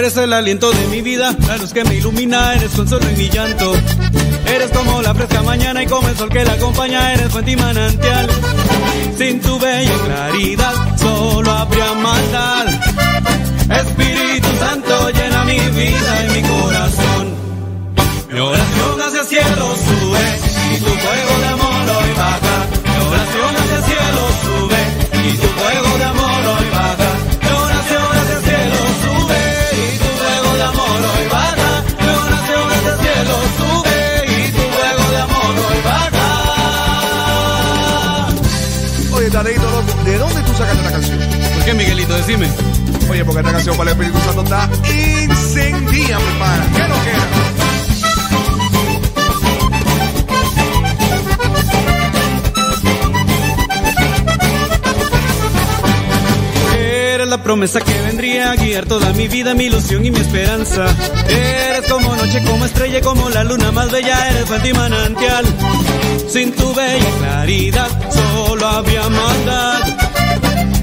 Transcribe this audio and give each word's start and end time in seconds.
Eres 0.00 0.16
el 0.16 0.32
aliento 0.32 0.72
de 0.72 0.86
mi 0.86 1.02
vida, 1.02 1.36
la 1.46 1.58
luz 1.58 1.74
que 1.74 1.84
me 1.84 1.96
ilumina, 1.96 2.54
eres 2.54 2.70
consuelo 2.70 3.06
en 3.06 3.18
mi 3.18 3.28
llanto. 3.28 3.74
Eres 4.46 4.70
como 4.70 5.02
la 5.02 5.14
fresca 5.14 5.42
mañana 5.42 5.82
y 5.82 5.86
como 5.86 6.08
el 6.08 6.16
sol 6.16 6.30
que 6.30 6.42
la 6.42 6.54
acompaña, 6.54 7.12
eres 7.12 7.30
fuente 7.30 7.50
y 7.50 7.56
manantial. 7.56 8.26
Sin 9.18 9.42
tu 9.42 9.58
bella 9.58 9.92
claridad, 10.06 10.96
solo 10.96 11.50
habría 11.50 11.92
maldad. 11.92 12.66
Espíritu 13.78 14.48
Santo 14.58 15.10
llena 15.10 15.44
mi 15.44 15.58
vida 15.58 16.24
y 16.24 16.30
mi 16.30 16.48
corazón. 16.48 17.34
Mi 18.32 18.40
oración 18.40 19.02
hacia 19.02 19.20
el 19.20 19.26
cielo 19.26 19.66
sube 19.84 20.76
y 20.76 20.78
tu 20.78 20.92
fuego 20.92 21.40
de 21.40 21.46
amor 21.46 21.96
hoy 21.98 22.12
baja. 22.16 22.66
Mi 22.84 23.06
oración 23.06 23.54
hacia 23.54 23.76
el 23.76 23.84
cielo 23.84 24.29
qué, 41.70 41.74
Miguelito? 41.74 42.14
Decime. 42.14 42.48
Oye, 43.10 43.24
porque 43.24 43.40
esta 43.40 43.52
canción 43.52 43.76
para 43.76 43.90
el 43.90 43.96
Espíritu 43.96 44.24
Santo 44.24 44.42
está 44.42 44.68
incendía, 44.84 46.18
mi 46.18 46.38
pana. 46.38 46.66
¿Qué 46.74 46.88
lo 46.88 47.02
que 47.02 47.10
era? 47.10 47.26
La 57.26 57.44
promesa 57.44 57.80
que 57.80 57.92
vendría 58.00 58.50
a 58.50 58.56
guiar 58.56 58.86
toda 58.86 59.12
mi 59.12 59.28
vida, 59.28 59.54
mi 59.54 59.66
ilusión 59.66 60.04
y 60.04 60.10
mi 60.10 60.18
esperanza. 60.18 60.86
Eres 61.28 61.88
como 61.88 62.16
noche, 62.16 62.42
como 62.42 62.64
estrella, 62.64 63.00
como 63.02 63.30
la 63.30 63.44
luna 63.44 63.70
más 63.70 63.88
bella, 63.92 64.30
eres 64.30 64.46
fuente 64.46 64.70
y 64.70 64.72
manantial. 64.72 65.44
Sin 66.28 66.52
tu 66.52 66.74
bella 66.74 67.10
claridad, 67.20 67.88
solo 68.10 68.66
habría 68.66 69.08
maldad. 69.08 69.99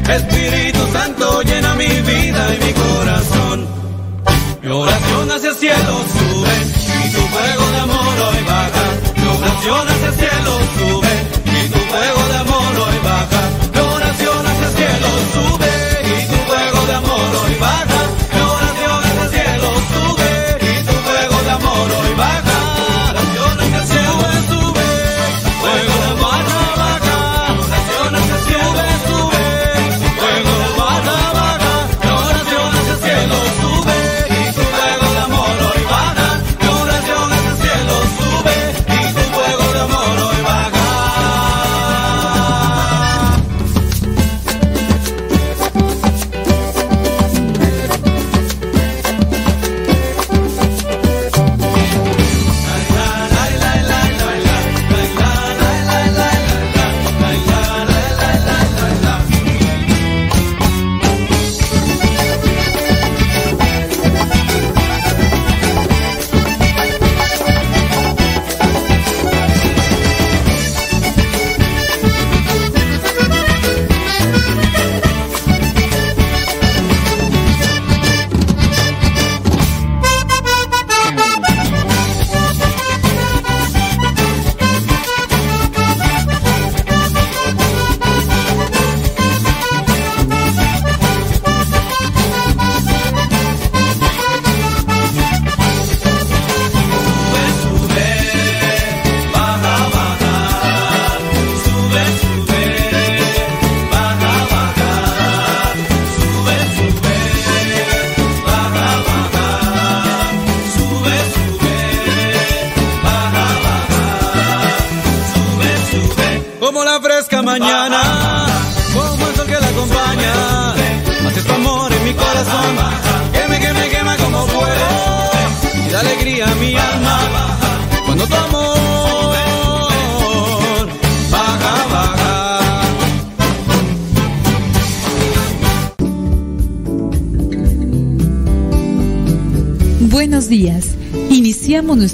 Espíritu 0.09 0.79
Santo 0.93 1.41
llena 1.41 1.75
mi 1.75 1.87
vida 1.87 2.55
y 2.55 2.65
mi 2.65 2.73
corazón. 2.73 3.67
Mi 4.61 4.69
oración 4.69 5.31
hacia 5.31 5.49
el 5.49 5.55
cielo 5.55 5.93
sube 6.13 6.55
y 7.05 7.11
tu 7.11 7.19
fuego 7.19 7.71
de 7.71 7.77
amor 7.79 8.15
hoy 8.27 8.43
baja. 8.45 8.85
Mi 9.15 9.27
oración 9.27 9.96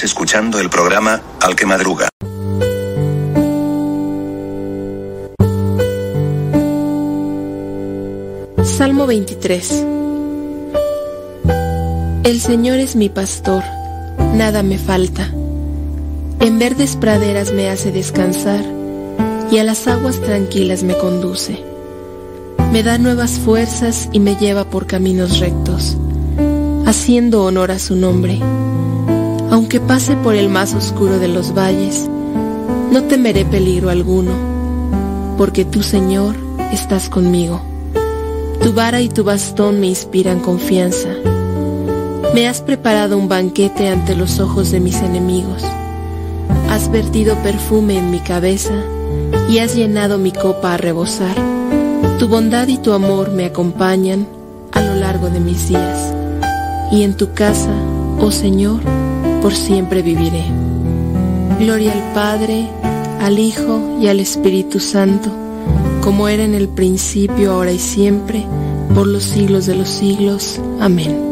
Escuchando 0.00 0.58
el 0.58 0.70
programa 0.70 1.20
Al 1.38 1.54
que 1.54 1.66
madruga. 1.66 2.08
Salmo 8.64 9.06
23 9.06 9.86
El 12.24 12.40
Señor 12.40 12.78
es 12.78 12.96
mi 12.96 13.10
pastor, 13.10 13.62
nada 14.34 14.62
me 14.62 14.78
falta. 14.78 15.28
En 16.40 16.58
verdes 16.58 16.96
praderas 16.96 17.52
me 17.52 17.68
hace 17.68 17.92
descansar 17.92 18.64
y 19.50 19.58
a 19.58 19.64
las 19.64 19.86
aguas 19.86 20.20
tranquilas 20.20 20.84
me 20.84 20.96
conduce. 20.96 21.62
Me 22.72 22.82
da 22.82 22.96
nuevas 22.96 23.32
fuerzas 23.32 24.08
y 24.10 24.20
me 24.20 24.36
lleva 24.36 24.64
por 24.64 24.86
caminos 24.86 25.38
rectos, 25.38 25.98
haciendo 26.86 27.44
honor 27.44 27.70
a 27.70 27.78
su 27.78 27.94
nombre. 27.94 28.40
Aunque 29.52 29.80
pase 29.80 30.16
por 30.16 30.34
el 30.34 30.48
más 30.48 30.72
oscuro 30.72 31.18
de 31.18 31.28
los 31.28 31.54
valles, 31.54 32.08
no 32.90 33.02
temeré 33.02 33.44
peligro 33.44 33.90
alguno, 33.90 34.32
porque 35.36 35.66
tú, 35.66 35.82
Señor, 35.82 36.36
estás 36.72 37.10
conmigo. 37.10 37.60
Tu 38.62 38.72
vara 38.72 39.02
y 39.02 39.10
tu 39.10 39.24
bastón 39.24 39.78
me 39.78 39.88
inspiran 39.88 40.40
confianza. 40.40 41.10
Me 42.32 42.48
has 42.48 42.62
preparado 42.62 43.18
un 43.18 43.28
banquete 43.28 43.90
ante 43.90 44.16
los 44.16 44.40
ojos 44.40 44.70
de 44.70 44.80
mis 44.80 45.02
enemigos. 45.02 45.62
Has 46.70 46.90
vertido 46.90 47.36
perfume 47.42 47.98
en 47.98 48.10
mi 48.10 48.20
cabeza 48.20 48.72
y 49.50 49.58
has 49.58 49.76
llenado 49.76 50.16
mi 50.16 50.32
copa 50.32 50.72
a 50.72 50.76
rebosar. 50.78 51.36
Tu 52.18 52.26
bondad 52.26 52.68
y 52.68 52.78
tu 52.78 52.94
amor 52.94 53.30
me 53.32 53.44
acompañan 53.44 54.26
a 54.72 54.80
lo 54.80 54.94
largo 54.94 55.28
de 55.28 55.40
mis 55.40 55.68
días. 55.68 56.14
Y 56.90 57.02
en 57.02 57.18
tu 57.18 57.34
casa, 57.34 57.74
oh 58.18 58.30
Señor, 58.30 58.80
por 59.42 59.54
siempre 59.54 60.02
viviré. 60.02 60.44
Gloria 61.58 61.92
al 61.92 62.14
Padre, 62.14 62.68
al 63.20 63.38
Hijo 63.38 63.98
y 64.00 64.06
al 64.06 64.20
Espíritu 64.20 64.78
Santo, 64.78 65.30
como 66.00 66.28
era 66.28 66.44
en 66.44 66.54
el 66.54 66.68
principio, 66.68 67.52
ahora 67.52 67.72
y 67.72 67.78
siempre, 67.78 68.46
por 68.94 69.06
los 69.06 69.24
siglos 69.24 69.66
de 69.66 69.74
los 69.74 69.88
siglos. 69.88 70.60
Amén. 70.80 71.31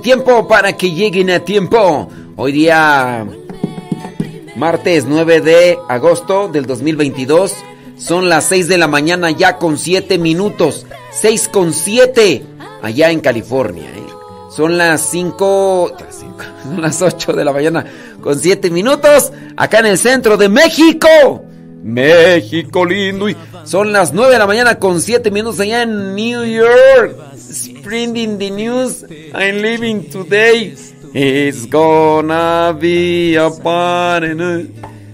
Tiempo 0.00 0.48
para 0.48 0.74
que 0.74 0.92
lleguen 0.92 1.30
a 1.30 1.40
tiempo. 1.40 2.08
Hoy 2.36 2.52
día, 2.52 3.26
martes 4.56 5.04
9 5.06 5.40
de 5.40 5.78
agosto 5.88 6.48
del 6.48 6.66
2022. 6.66 7.54
Son 7.96 8.28
las 8.28 8.44
6 8.44 8.68
de 8.68 8.78
la 8.78 8.88
mañana 8.88 9.30
ya 9.30 9.56
con 9.56 9.78
7 9.78 10.18
minutos. 10.18 10.86
6 11.12 11.48
con 11.48 11.72
7 11.72 12.44
allá 12.82 13.10
en 13.10 13.20
California. 13.20 13.90
¿eh? 13.90 14.06
Son 14.54 14.78
las 14.78 15.00
5, 15.10 15.92
son 16.62 16.80
las 16.80 17.02
8 17.02 17.32
de 17.32 17.44
la 17.44 17.52
mañana 17.52 17.84
con 18.20 18.38
7 18.38 18.70
minutos 18.70 19.32
acá 19.56 19.80
en 19.80 19.86
el 19.86 19.98
centro 19.98 20.36
de 20.36 20.48
México. 20.48 21.44
México 21.82 22.84
lindo. 22.84 23.28
Y 23.28 23.36
son 23.64 23.92
las 23.92 24.12
9 24.12 24.32
de 24.32 24.38
la 24.38 24.46
mañana 24.46 24.78
con 24.78 25.00
7 25.00 25.30
minutos 25.30 25.60
allá 25.60 25.82
en 25.82 26.14
New 26.14 26.44
York. 26.44 27.16
Sprinting 27.36 28.38
the 28.38 28.50
news. 28.50 29.04
I'm 29.34 29.62
living 29.62 30.08
today. 30.10 30.74
It's 31.14 31.66
gonna 31.66 32.76
be 32.78 33.36
a 33.36 33.50
party. 33.50 34.34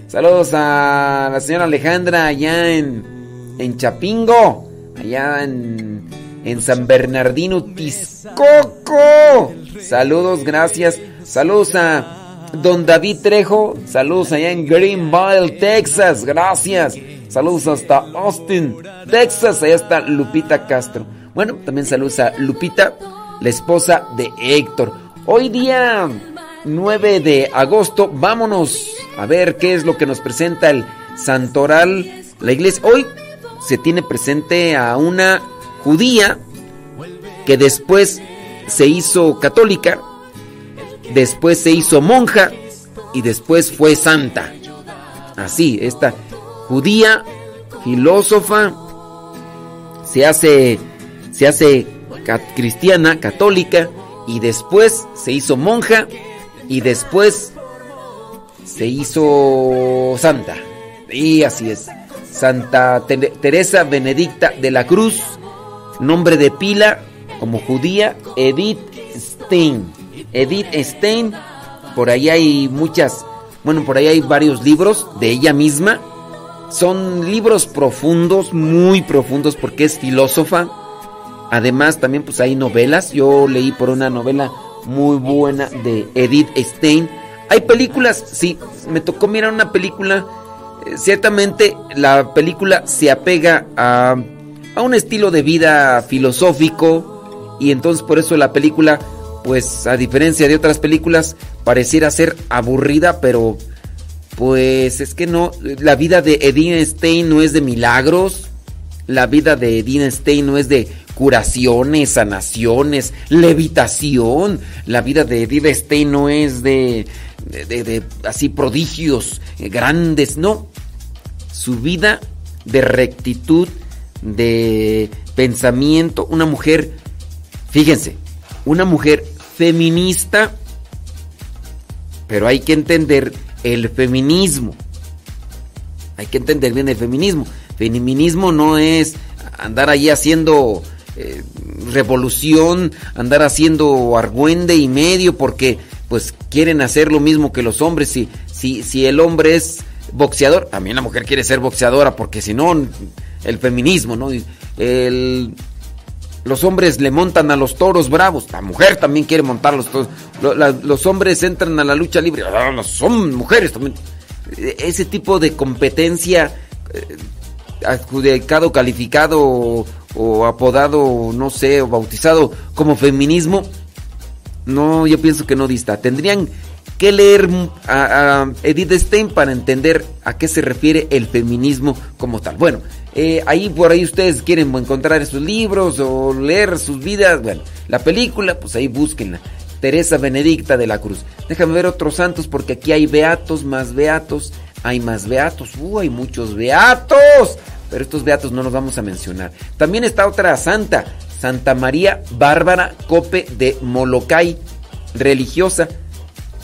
Saludos 0.07 0.53
a 0.53 1.29
la 1.31 1.39
señora 1.39 1.65
Alejandra 1.65 2.27
allá 2.27 2.71
en, 2.71 3.55
en 3.59 3.77
Chapingo. 3.77 4.69
Allá 4.97 5.43
en, 5.43 6.07
en 6.43 6.61
San 6.61 6.87
Bernardino, 6.87 7.63
Tiscoco. 7.63 9.53
Saludos, 9.81 10.43
gracias. 10.43 10.99
Saludos 11.23 11.75
a 11.75 12.49
Don 12.61 12.85
David 12.85 13.17
Trejo, 13.21 13.75
saludos 13.85 14.31
allá 14.31 14.51
en 14.51 14.65
Greenville, 14.65 15.57
Texas, 15.59 16.23
gracias. 16.23 16.95
Saludos 17.27 17.67
hasta 17.67 17.97
Austin, 17.97 18.77
Texas, 19.09 19.61
allá 19.61 19.75
está 19.75 19.99
Lupita 20.01 20.65
Castro. 20.67 21.05
Bueno, 21.33 21.55
también 21.65 21.85
saludos 21.85 22.19
a 22.19 22.31
Lupita, 22.37 22.93
la 23.41 23.49
esposa 23.49 24.07
de 24.15 24.31
Héctor. 24.37 24.93
Hoy 25.25 25.49
día 25.49 26.09
9 26.65 27.19
de 27.19 27.51
agosto, 27.53 28.09
vámonos 28.11 28.91
a 29.17 29.25
ver 29.25 29.57
qué 29.57 29.73
es 29.73 29.85
lo 29.85 29.97
que 29.97 30.05
nos 30.05 30.19
presenta 30.19 30.69
el 30.69 30.85
Santoral, 31.17 32.23
la 32.39 32.51
iglesia. 32.51 32.83
Hoy 32.85 33.05
se 33.65 33.77
tiene 33.77 34.03
presente 34.03 34.75
a 34.75 34.97
una 34.97 35.41
judía 35.83 36.37
que 37.45 37.57
después 37.57 38.21
se 38.67 38.87
hizo 38.87 39.39
católica 39.39 39.99
después 41.13 41.59
se 41.59 41.71
hizo 41.71 42.01
monja 42.01 42.51
y 43.13 43.21
después 43.21 43.71
fue 43.71 43.95
santa. 43.95 44.53
Así, 45.35 45.79
esta 45.81 46.13
judía, 46.67 47.23
filósofa, 47.83 48.73
se 50.05 50.25
hace, 50.25 50.79
se 51.31 51.47
hace 51.47 51.87
cristiana, 52.55 53.19
católica, 53.19 53.89
y 54.27 54.39
después 54.39 55.07
se 55.13 55.31
hizo 55.31 55.55
monja 55.57 56.07
y 56.67 56.81
después 56.81 57.53
se 58.65 58.85
hizo 58.87 60.15
santa. 60.17 60.55
Y 61.09 61.43
así 61.43 61.69
es. 61.69 61.87
Santa 62.31 63.03
Teresa 63.41 63.83
Benedicta 63.83 64.51
de 64.59 64.71
la 64.71 64.85
Cruz, 64.85 65.21
nombre 65.99 66.35
de 66.35 66.51
pila 66.51 66.99
como 67.39 67.59
judía, 67.59 68.17
Edith 68.35 68.79
Stein. 69.15 69.85
Edith 70.33 70.67
Stein. 70.73 71.33
Por 71.95 72.09
ahí 72.09 72.29
hay 72.29 72.67
muchas, 72.67 73.25
bueno, 73.63 73.85
por 73.85 73.97
ahí 73.97 74.07
hay 74.07 74.21
varios 74.21 74.63
libros 74.63 75.07
de 75.19 75.29
ella 75.29 75.53
misma. 75.53 76.01
Son 76.71 77.29
libros 77.29 77.67
profundos, 77.67 78.53
muy 78.53 79.01
profundos 79.01 79.55
porque 79.55 79.85
es 79.85 79.99
filósofa. 79.99 80.67
Además 81.55 82.01
también 82.01 82.23
pues 82.23 82.41
hay 82.41 82.53
novelas. 82.53 83.13
Yo 83.13 83.47
leí 83.47 83.71
por 83.71 83.89
una 83.89 84.09
novela 84.09 84.51
muy 84.85 85.15
buena 85.15 85.69
de 85.69 86.05
Edith 86.13 86.49
Stein. 86.57 87.09
Hay 87.49 87.61
películas, 87.61 88.21
sí, 88.29 88.57
me 88.89 88.99
tocó 88.99 89.29
mirar 89.29 89.53
una 89.53 89.71
película. 89.71 90.25
Eh, 90.85 90.97
ciertamente 90.97 91.77
la 91.95 92.33
película 92.33 92.85
se 92.85 93.09
apega 93.09 93.67
a, 93.77 94.17
a 94.75 94.81
un 94.81 94.93
estilo 94.93 95.31
de 95.31 95.43
vida 95.43 96.01
filosófico 96.01 97.57
y 97.61 97.71
entonces 97.71 98.03
por 98.03 98.19
eso 98.19 98.35
la 98.35 98.51
película 98.51 98.99
pues 99.45 99.87
a 99.87 99.95
diferencia 99.95 100.49
de 100.49 100.55
otras 100.55 100.79
películas, 100.79 101.37
pareciera 101.63 102.11
ser 102.11 102.35
aburrida, 102.49 103.21
pero 103.21 103.57
pues 104.35 104.99
es 104.99 105.13
que 105.13 105.25
no, 105.25 105.51
la 105.61 105.95
vida 105.95 106.21
de 106.21 106.39
Edina 106.41 106.83
Stein 106.83 107.29
no 107.29 107.41
es 107.41 107.53
de 107.53 107.61
milagros, 107.61 108.49
la 109.07 109.27
vida 109.27 109.55
de 109.55 109.79
Edina 109.79 110.09
Stein 110.09 110.45
no 110.45 110.57
es 110.57 110.67
de 110.69 110.87
curaciones, 111.13 112.11
sanaciones, 112.11 113.13
levitación, 113.29 114.59
la 114.85 115.01
vida 115.01 115.23
de 115.23 115.43
Edith 115.43 115.67
Stein 115.67 116.11
no 116.11 116.29
es 116.29 116.61
de, 116.61 117.05
de, 117.45 117.65
de 117.65 118.03
así 118.23 118.49
prodigios 118.49 119.41
grandes, 119.59 120.37
no, 120.37 120.67
su 121.51 121.79
vida 121.79 122.19
de 122.65 122.81
rectitud, 122.81 123.67
de 124.21 125.09
pensamiento, 125.35 126.25
una 126.25 126.45
mujer, 126.45 126.91
fíjense, 127.69 128.15
una 128.65 128.85
mujer 128.85 129.23
feminista, 129.55 130.53
pero 132.27 132.47
hay 132.47 132.59
que 132.59 132.73
entender 132.73 133.31
el 133.63 133.89
feminismo. 133.89 134.75
Hay 136.17 136.27
que 136.27 136.37
entender 136.37 136.73
bien 136.73 136.87
el 136.87 136.95
feminismo. 136.95 137.45
Feminismo 137.77 138.51
no 138.51 138.77
es 138.77 139.15
andar 139.57 139.89
ahí 139.89 140.09
haciendo 140.09 140.83
eh, 141.17 141.43
revolución, 141.91 142.93
andar 143.15 143.41
haciendo 143.41 144.17
argüende 144.17 144.75
y 144.75 144.87
medio 144.87 145.37
porque 145.37 145.77
pues 146.07 146.33
quieren 146.49 146.81
hacer 146.81 147.11
lo 147.11 147.19
mismo 147.19 147.51
que 147.51 147.63
los 147.63 147.81
hombres. 147.81 148.09
Si, 148.09 148.29
si, 148.51 148.83
si 148.83 149.05
el 149.05 149.19
hombre 149.19 149.55
es 149.55 149.79
boxeador, 150.11 150.65
también 150.65 150.95
la 150.95 151.01
mujer 151.01 151.25
quiere 151.25 151.43
ser 151.43 151.59
boxeadora 151.59 152.15
porque 152.15 152.41
si 152.41 152.53
no, 152.53 152.73
el 153.43 153.57
feminismo, 153.59 154.15
¿no? 154.15 154.29
El 154.77 155.53
los 156.45 156.63
hombres 156.63 157.01
le 157.01 157.09
montan 157.09 157.49
a 157.49 157.55
los 157.55 157.75
toros 157.75 158.09
bravos. 158.09 158.51
La 158.51 158.61
mujer 158.61 158.97
también 158.97 159.25
quiere 159.25 159.41
montar 159.41 159.73
a 159.73 159.77
los 159.77 159.87
toros. 159.87 160.07
Los 160.83 161.05
hombres 161.07 161.41
entran 161.41 161.77
a 161.79 161.83
la 161.83 161.95
lucha 161.95 162.21
libre. 162.21 162.43
Ah, 162.43 162.71
son 162.83 163.33
mujeres 163.33 163.73
también. 163.73 163.95
E, 164.55 164.75
ese 164.77 165.05
tipo 165.05 165.39
de 165.39 165.53
competencia 165.53 166.55
eh, 166.93 167.17
adjudicado, 167.87 168.71
calificado 168.71 169.85
o, 170.15 170.45
apodado, 170.45 171.31
no 171.33 171.49
sé, 171.49 171.81
o 171.81 171.87
bautizado 171.87 172.51
como 172.73 172.95
feminismo, 172.95 173.63
no, 174.65 175.05
yo 175.07 175.19
pienso 175.21 175.45
que 175.45 175.55
no 175.55 175.67
dista. 175.67 175.97
Tendrían 175.97 176.49
que 176.97 177.11
leer 177.11 177.49
a, 177.87 178.51
Edith 178.63 178.93
Stein 178.93 179.29
para 179.29 179.51
entender 179.51 180.05
a 180.23 180.37
qué 180.37 180.47
se 180.47 180.61
refiere 180.61 181.07
el 181.11 181.27
feminismo 181.27 181.95
como 182.17 182.41
tal. 182.41 182.57
Bueno, 182.57 182.81
eh, 183.13 183.43
ahí 183.45 183.69
por 183.69 183.91
ahí 183.91 184.03
ustedes 184.03 184.41
quieren 184.41 184.73
encontrar 184.75 185.21
esos 185.21 185.41
libros 185.41 185.99
o 185.99 186.33
leer 186.33 186.79
sus 186.79 186.99
vidas. 186.99 187.41
Bueno, 187.41 187.61
la 187.87 187.99
película, 187.99 188.59
pues 188.59 188.75
ahí 188.75 188.87
búsquenla. 188.87 189.39
Teresa 189.79 190.17
Benedicta 190.17 190.77
de 190.77 190.87
la 190.87 190.99
Cruz. 190.99 191.19
Déjame 191.47 191.73
ver 191.73 191.85
otros 191.85 192.15
santos 192.15 192.47
porque 192.47 192.73
aquí 192.73 192.91
hay 192.91 193.05
beatos, 193.05 193.63
más 193.63 193.93
beatos, 193.93 194.51
hay 194.83 194.99
más 194.99 195.27
beatos. 195.27 195.71
Uh, 195.79 195.99
hay 195.99 196.09
muchos 196.09 196.55
beatos. 196.55 197.57
Pero 197.89 198.03
estos 198.03 198.23
beatos 198.23 198.51
no 198.51 198.63
los 198.63 198.73
vamos 198.73 198.97
a 198.97 199.01
mencionar. 199.01 199.51
También 199.77 200.03
está 200.03 200.27
otra 200.27 200.55
santa, 200.57 201.05
Santa 201.39 201.75
María 201.75 202.23
Bárbara 202.31 202.93
Cope 203.07 203.45
de 203.57 203.77
Molocay, 203.81 204.57
religiosa 205.13 205.87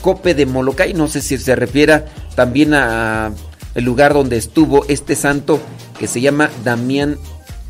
Cope 0.00 0.34
de 0.34 0.46
Molokai. 0.46 0.94
No 0.94 1.08
sé 1.08 1.22
si 1.22 1.38
se 1.38 1.54
refiera 1.54 2.06
también 2.34 2.74
a 2.74 3.32
el 3.74 3.84
lugar 3.84 4.12
donde 4.12 4.36
estuvo 4.36 4.84
este 4.88 5.14
santo 5.14 5.60
que 5.98 6.06
se 6.06 6.20
llama 6.20 6.50
Damián, 6.64 7.16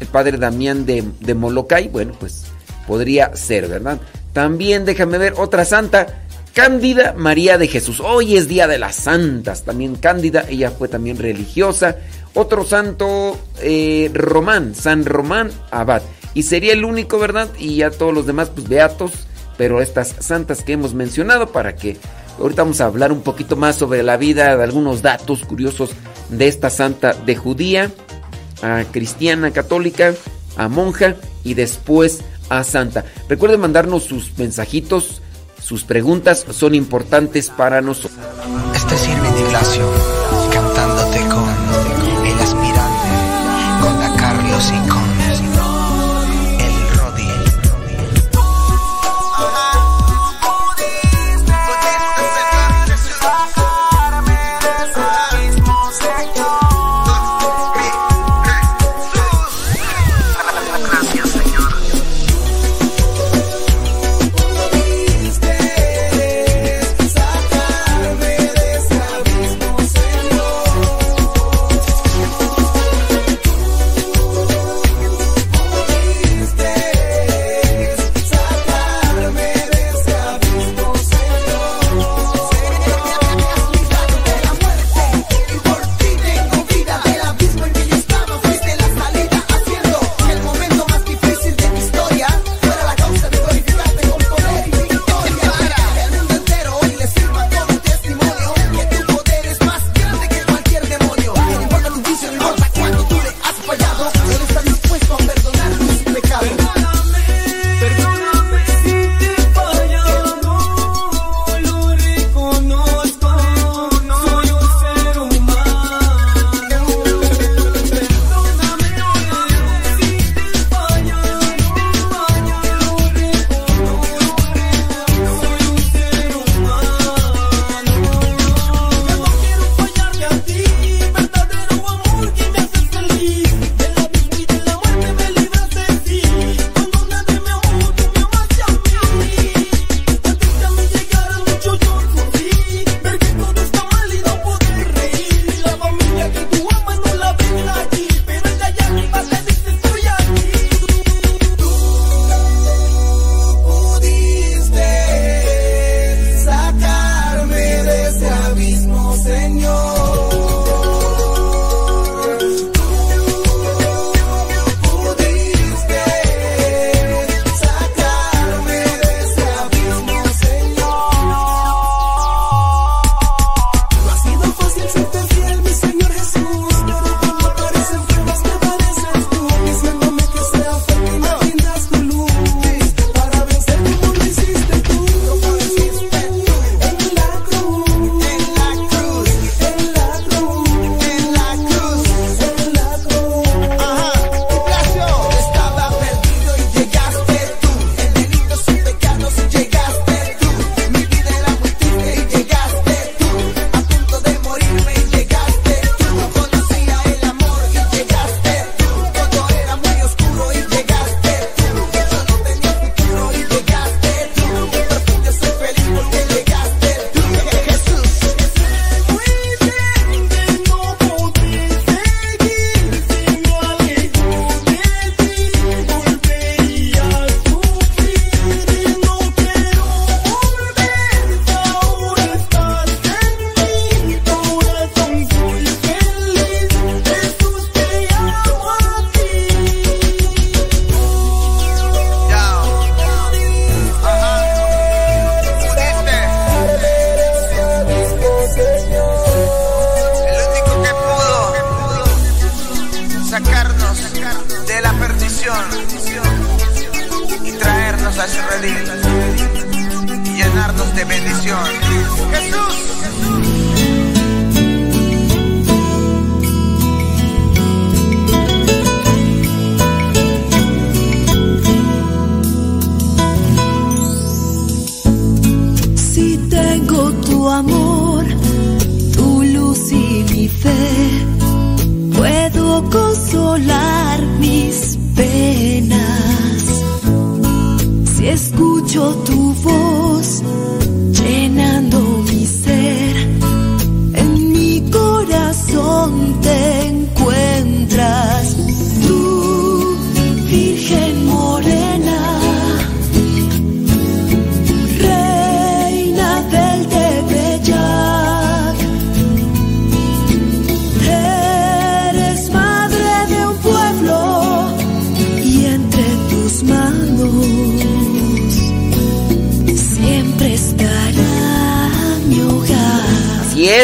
el 0.00 0.06
padre 0.06 0.38
Damián 0.38 0.86
de, 0.86 1.04
de 1.20 1.34
Molokai. 1.34 1.88
Bueno, 1.88 2.14
pues 2.18 2.46
podría 2.86 3.36
ser, 3.36 3.68
¿verdad? 3.68 4.00
También 4.32 4.84
déjame 4.84 5.18
ver 5.18 5.34
otra 5.36 5.64
santa, 5.64 6.22
Cándida 6.54 7.14
María 7.16 7.56
de 7.56 7.66
Jesús. 7.66 8.00
Hoy 8.00 8.36
es 8.36 8.46
Día 8.48 8.66
de 8.66 8.78
las 8.78 8.96
Santas, 8.96 9.62
también 9.62 9.96
Cándida, 9.96 10.44
ella 10.48 10.70
fue 10.70 10.88
también 10.88 11.18
religiosa. 11.18 11.96
Otro 12.34 12.64
santo, 12.64 13.38
eh, 13.60 14.10
Román, 14.12 14.74
San 14.74 15.04
Román 15.04 15.50
Abad. 15.70 16.02
Y 16.34 16.44
sería 16.44 16.72
el 16.72 16.84
único, 16.84 17.18
¿verdad? 17.18 17.48
Y 17.58 17.76
ya 17.76 17.90
todos 17.90 18.14
los 18.14 18.26
demás, 18.26 18.50
pues 18.54 18.68
beatos, 18.68 19.12
pero 19.58 19.82
estas 19.82 20.16
santas 20.20 20.64
que 20.64 20.72
hemos 20.72 20.94
mencionado 20.94 21.52
para 21.52 21.76
que 21.76 21.98
Ahorita 22.38 22.62
vamos 22.62 22.80
a 22.80 22.86
hablar 22.86 23.12
un 23.12 23.22
poquito 23.22 23.56
más 23.56 23.76
sobre 23.76 24.02
la 24.02 24.16
vida, 24.16 24.56
de 24.56 24.64
algunos 24.64 25.02
datos 25.02 25.44
curiosos 25.44 25.90
de 26.28 26.48
esta 26.48 26.70
santa 26.70 27.12
de 27.12 27.36
judía, 27.36 27.90
a 28.62 28.84
cristiana, 28.90 29.50
católica, 29.50 30.14
a 30.56 30.68
monja 30.68 31.16
y 31.44 31.54
después 31.54 32.22
a 32.48 32.64
santa. 32.64 33.04
Recuerden 33.28 33.60
mandarnos 33.60 34.04
sus 34.04 34.36
mensajitos, 34.38 35.20
sus 35.62 35.84
preguntas 35.84 36.44
son 36.50 36.74
importantes 36.74 37.50
para 37.50 37.80
nosotros. 37.80 38.18
Este 38.74 38.96
sirve 38.96 39.30
de 39.30 39.40
Ignacio 39.40 40.21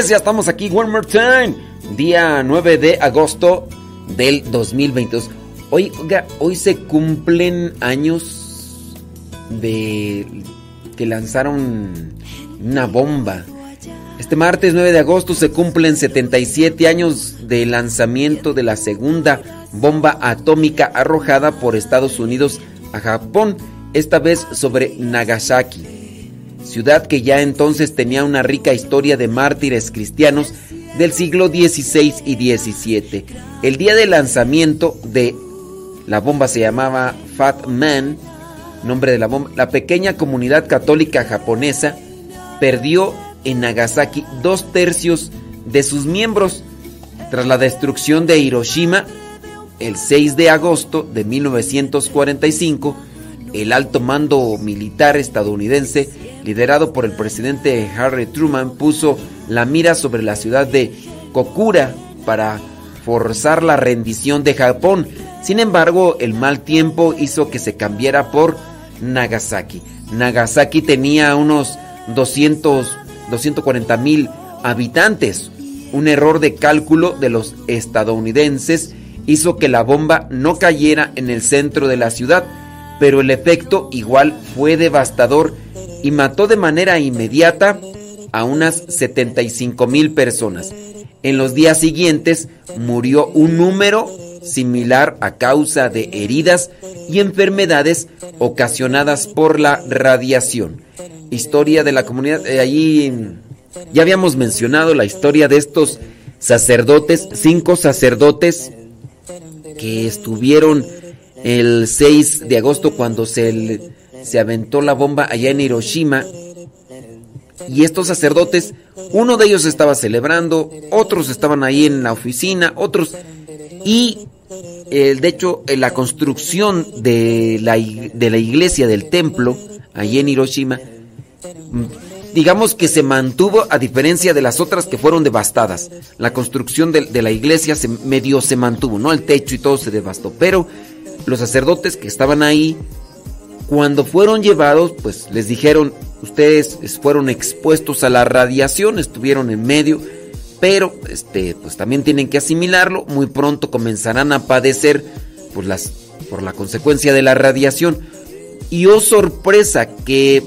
ya 0.09 0.17
estamos 0.17 0.49
aquí, 0.49 0.71
one 0.73 0.91
more 0.91 1.07
time. 1.07 1.55
Día 1.97 2.43
9 2.43 2.79
de 2.79 2.99
agosto 3.01 3.69
del 4.17 4.51
2022. 4.51 5.31
Hoy, 5.71 5.93
hoy 6.39 6.57
se 6.57 6.77
cumplen 6.77 7.75
años 7.81 8.97
de 9.51 10.27
que 10.97 11.05
lanzaron 11.05 12.15
una 12.61 12.87
bomba. 12.87 13.45
Este 14.19 14.35
martes 14.35 14.73
9 14.73 14.93
de 14.93 14.99
agosto 14.99 15.35
se 15.35 15.51
cumplen 15.51 15.97
77 15.97 16.89
años 16.89 17.47
de 17.47 17.67
lanzamiento 17.67 18.55
de 18.55 18.63
la 18.63 18.77
segunda 18.77 19.43
bomba 19.73 20.19
atómica 20.23 20.87
arrojada 20.87 21.53
por 21.53 21.77
Estados 21.77 22.19
Unidos 22.19 22.61
a 22.93 23.01
Japón, 23.01 23.57
esta 23.93 24.19
vez 24.19 24.47
sobre 24.53 24.95
Nagasaki, 24.99 25.85
ciudad 26.69 27.07
que 27.07 27.23
ya 27.23 27.41
entonces 27.41 27.95
tenía 27.95 28.25
una 28.25 28.43
rica 28.43 28.73
historia 28.73 29.17
de 29.17 29.29
mártires 29.29 29.91
cristianos 29.91 30.53
del 30.99 31.13
siglo 31.13 31.49
XVI 31.49 32.15
y 32.25 32.57
XVII. 32.57 33.25
El 33.63 33.77
día 33.77 33.95
de 33.95 34.07
lanzamiento 34.07 34.97
de 35.05 35.35
la 36.07 36.21
bomba 36.21 36.49
se 36.49 36.61
llamaba 36.61 37.15
Fat 37.37 37.67
Man, 37.67 38.17
nombre 38.85 39.13
de 39.13 39.19
la 39.19 39.27
bomba. 39.27 39.51
La 39.57 39.71
pequeña 39.71 40.17
comunidad 40.17 40.69
católica 40.69 41.25
japonesa 41.25 41.97
perdió 42.61 43.15
en 43.45 43.61
Nagasaki 43.61 44.25
dos 44.43 44.73
tercios 44.73 45.31
de 45.67 45.83
sus 45.83 46.07
miembros 46.07 46.63
tras 47.31 47.47
la 47.47 47.59
destrucción 47.59 48.27
de 48.27 48.39
Hiroshima 48.39 49.05
el 49.81 49.97
6 49.97 50.37
de 50.37 50.51
agosto 50.51 51.03
de 51.03 51.25
1945. 51.25 52.97
El 53.53 53.73
alto 53.73 54.01
mando 54.01 54.57
militar 54.59 55.17
estadounidense, 55.17 56.09
liderado 56.45 56.93
por 56.93 57.05
el 57.05 57.13
presidente 57.13 57.91
Harry 57.97 58.27
Truman, 58.27 58.77
puso 58.77 59.19
la 59.49 59.65
mira 59.65 59.95
sobre 59.95 60.23
la 60.23 60.37
ciudad 60.37 60.67
de 60.67 60.93
Kokura 61.33 61.95
para 62.25 62.61
forzar 63.05 63.63
la 63.63 63.77
rendición 63.77 64.45
de 64.45 64.55
Japón. 64.55 65.09
Sin 65.43 65.61
embargo, 65.61 66.17
el 66.21 66.35
mal 66.35 66.61
tiempo 66.61 67.15
hizo 67.19 67.51
que 67.51 67.59
se 67.59 67.77
cambiara 67.77 68.31
por 68.31 68.57
Nagasaki. 69.01 69.83
Nagasaki 70.13 70.83
tenía 70.83 71.37
unos 71.37 71.79
200, 72.15 72.97
240 73.31 73.97
mil 73.97 74.29
habitantes. 74.63 75.51
Un 75.93 76.09
error 76.09 76.41
de 76.41 76.55
cálculo 76.55 77.13
de 77.13 77.31
los 77.31 77.55
estadounidenses 77.67 78.95
hizo 79.27 79.57
que 79.57 79.69
la 79.69 79.83
bomba 79.83 80.27
no 80.31 80.59
cayera 80.59 81.13
en 81.15 81.31
el 81.31 81.43
centro 81.43 81.89
de 81.89 81.97
la 81.97 82.11
ciudad, 82.11 82.45
pero 82.99 83.21
el 83.21 83.31
efecto 83.31 83.89
igual 83.93 84.39
fue 84.55 84.77
devastador 84.77 85.55
y 86.03 86.11
mató 86.11 86.47
de 86.47 86.57
manera 86.57 86.99
inmediata 86.99 87.81
a 88.33 88.45
unas 88.45 88.83
75 88.89 89.87
mil 89.87 90.13
personas. 90.13 90.73
En 91.23 91.39
los 91.39 91.55
días 91.55 91.81
siguientes 91.81 92.49
murió 92.77 93.27
un 93.29 93.57
número 93.57 94.09
similar 94.43 95.17
a 95.21 95.37
causa 95.37 95.89
de 95.89 96.11
heridas 96.13 96.71
y 97.09 97.21
enfermedades 97.21 98.09
ocasionadas 98.39 99.27
por 99.27 99.59
la 99.59 99.83
radiación. 99.89 100.83
Historia 101.31 101.85
de 101.85 101.93
la 101.93 102.05
comunidad, 102.05 102.47
eh, 102.47 102.61
allí 102.61 103.13
ya 103.93 104.03
habíamos 104.03 104.37
mencionado 104.37 104.95
la 104.95 105.05
historia 105.05 105.49
de 105.49 105.57
estos 105.57 105.99
sacerdotes, 106.39 107.29
cinco 107.33 107.77
sacerdotes 107.77 108.73
que 109.79 110.07
estuvieron 110.07 110.87
el 111.45 111.87
6 111.87 112.49
de 112.49 112.59
agosto 112.59 112.95
cuando 112.95 113.27
se, 113.27 113.93
se 114.23 114.39
aventó 114.39 114.81
la 114.81 114.93
bomba 114.93 115.29
allá 115.31 115.51
en 115.51 115.61
Hiroshima. 115.61 116.25
Y 117.69 117.85
estos 117.85 118.07
sacerdotes, 118.07 118.75
uno 119.13 119.37
de 119.37 119.47
ellos 119.47 119.65
estaba 119.65 119.95
celebrando, 119.95 120.71
otros 120.91 121.29
estaban 121.29 121.65
ahí 121.65 121.87
en 121.87 122.03
la 122.03 122.13
oficina, 122.13 122.73
otros... 122.77 123.15
Y 123.85 124.27
eh, 124.91 125.17
de 125.21 125.29
hecho, 125.29 125.63
la 125.67 125.93
construcción 125.93 126.87
de 127.03 127.59
la, 127.61 127.77
de 127.77 128.31
la 128.31 128.39
iglesia 128.39 128.87
del 128.87 129.09
templo, 129.09 129.57
allí 129.95 130.19
en 130.19 130.29
Hiroshima, 130.29 130.81
digamos 132.35 132.75
que 132.75 132.89
se 132.89 133.03
mantuvo 133.03 133.67
a 133.69 133.79
diferencia 133.79 134.35
de 134.35 134.43
las 134.43 134.61
otras 134.61 134.87
que 134.87 134.99
fueron 134.99 135.25
devastadas. 135.25 135.91
La 136.17 136.33
construcción 136.33 136.93
de, 136.93 137.03
de 137.03 137.23
la 137.23 137.31
iglesia 137.31 137.77
se, 137.77 137.89
medio 137.89 138.41
se 138.41 138.57
mantuvo, 138.57 138.99
¿no? 138.99 139.13
El 139.13 139.25
techo 139.25 139.55
y 139.55 139.59
todo 139.59 139.77
se 139.77 139.91
devastó. 139.91 140.33
Pero 140.39 140.67
los 141.27 141.39
sacerdotes 141.39 141.97
que 141.97 142.09
estaban 142.09 142.43
ahí, 142.43 142.77
cuando 143.69 144.05
fueron 144.05 144.43
llevados, 144.43 144.93
pues 145.03 145.29
les 145.31 145.47
dijeron, 145.49 145.93
ustedes 146.23 146.79
es- 146.83 146.99
fueron 146.99 147.29
expuestos 147.29 148.03
a 148.05 148.09
la 148.09 148.25
radiación, 148.25 148.99
estuvieron 148.99 149.51
en 149.51 149.63
medio, 149.65 150.01
pero 150.61 150.95
este, 151.09 151.55
pues 151.55 151.77
también 151.77 152.03
tienen 152.03 152.29
que 152.29 152.39
asimilarlo, 152.39 153.05
muy 153.07 153.27
pronto 153.27 153.71
comenzarán 153.71 154.33
a 154.33 154.47
padecer 154.47 155.05
por, 155.55 155.65
las, 155.65 155.91
por 156.31 156.43
la 156.43 156.53
consecuencia 156.53 157.13
de 157.13 157.23
la 157.23 157.35
radiación. 157.35 157.99
Y 158.71 158.87
oh 158.87 159.01
sorpresa 159.01 159.87
que 159.89 160.43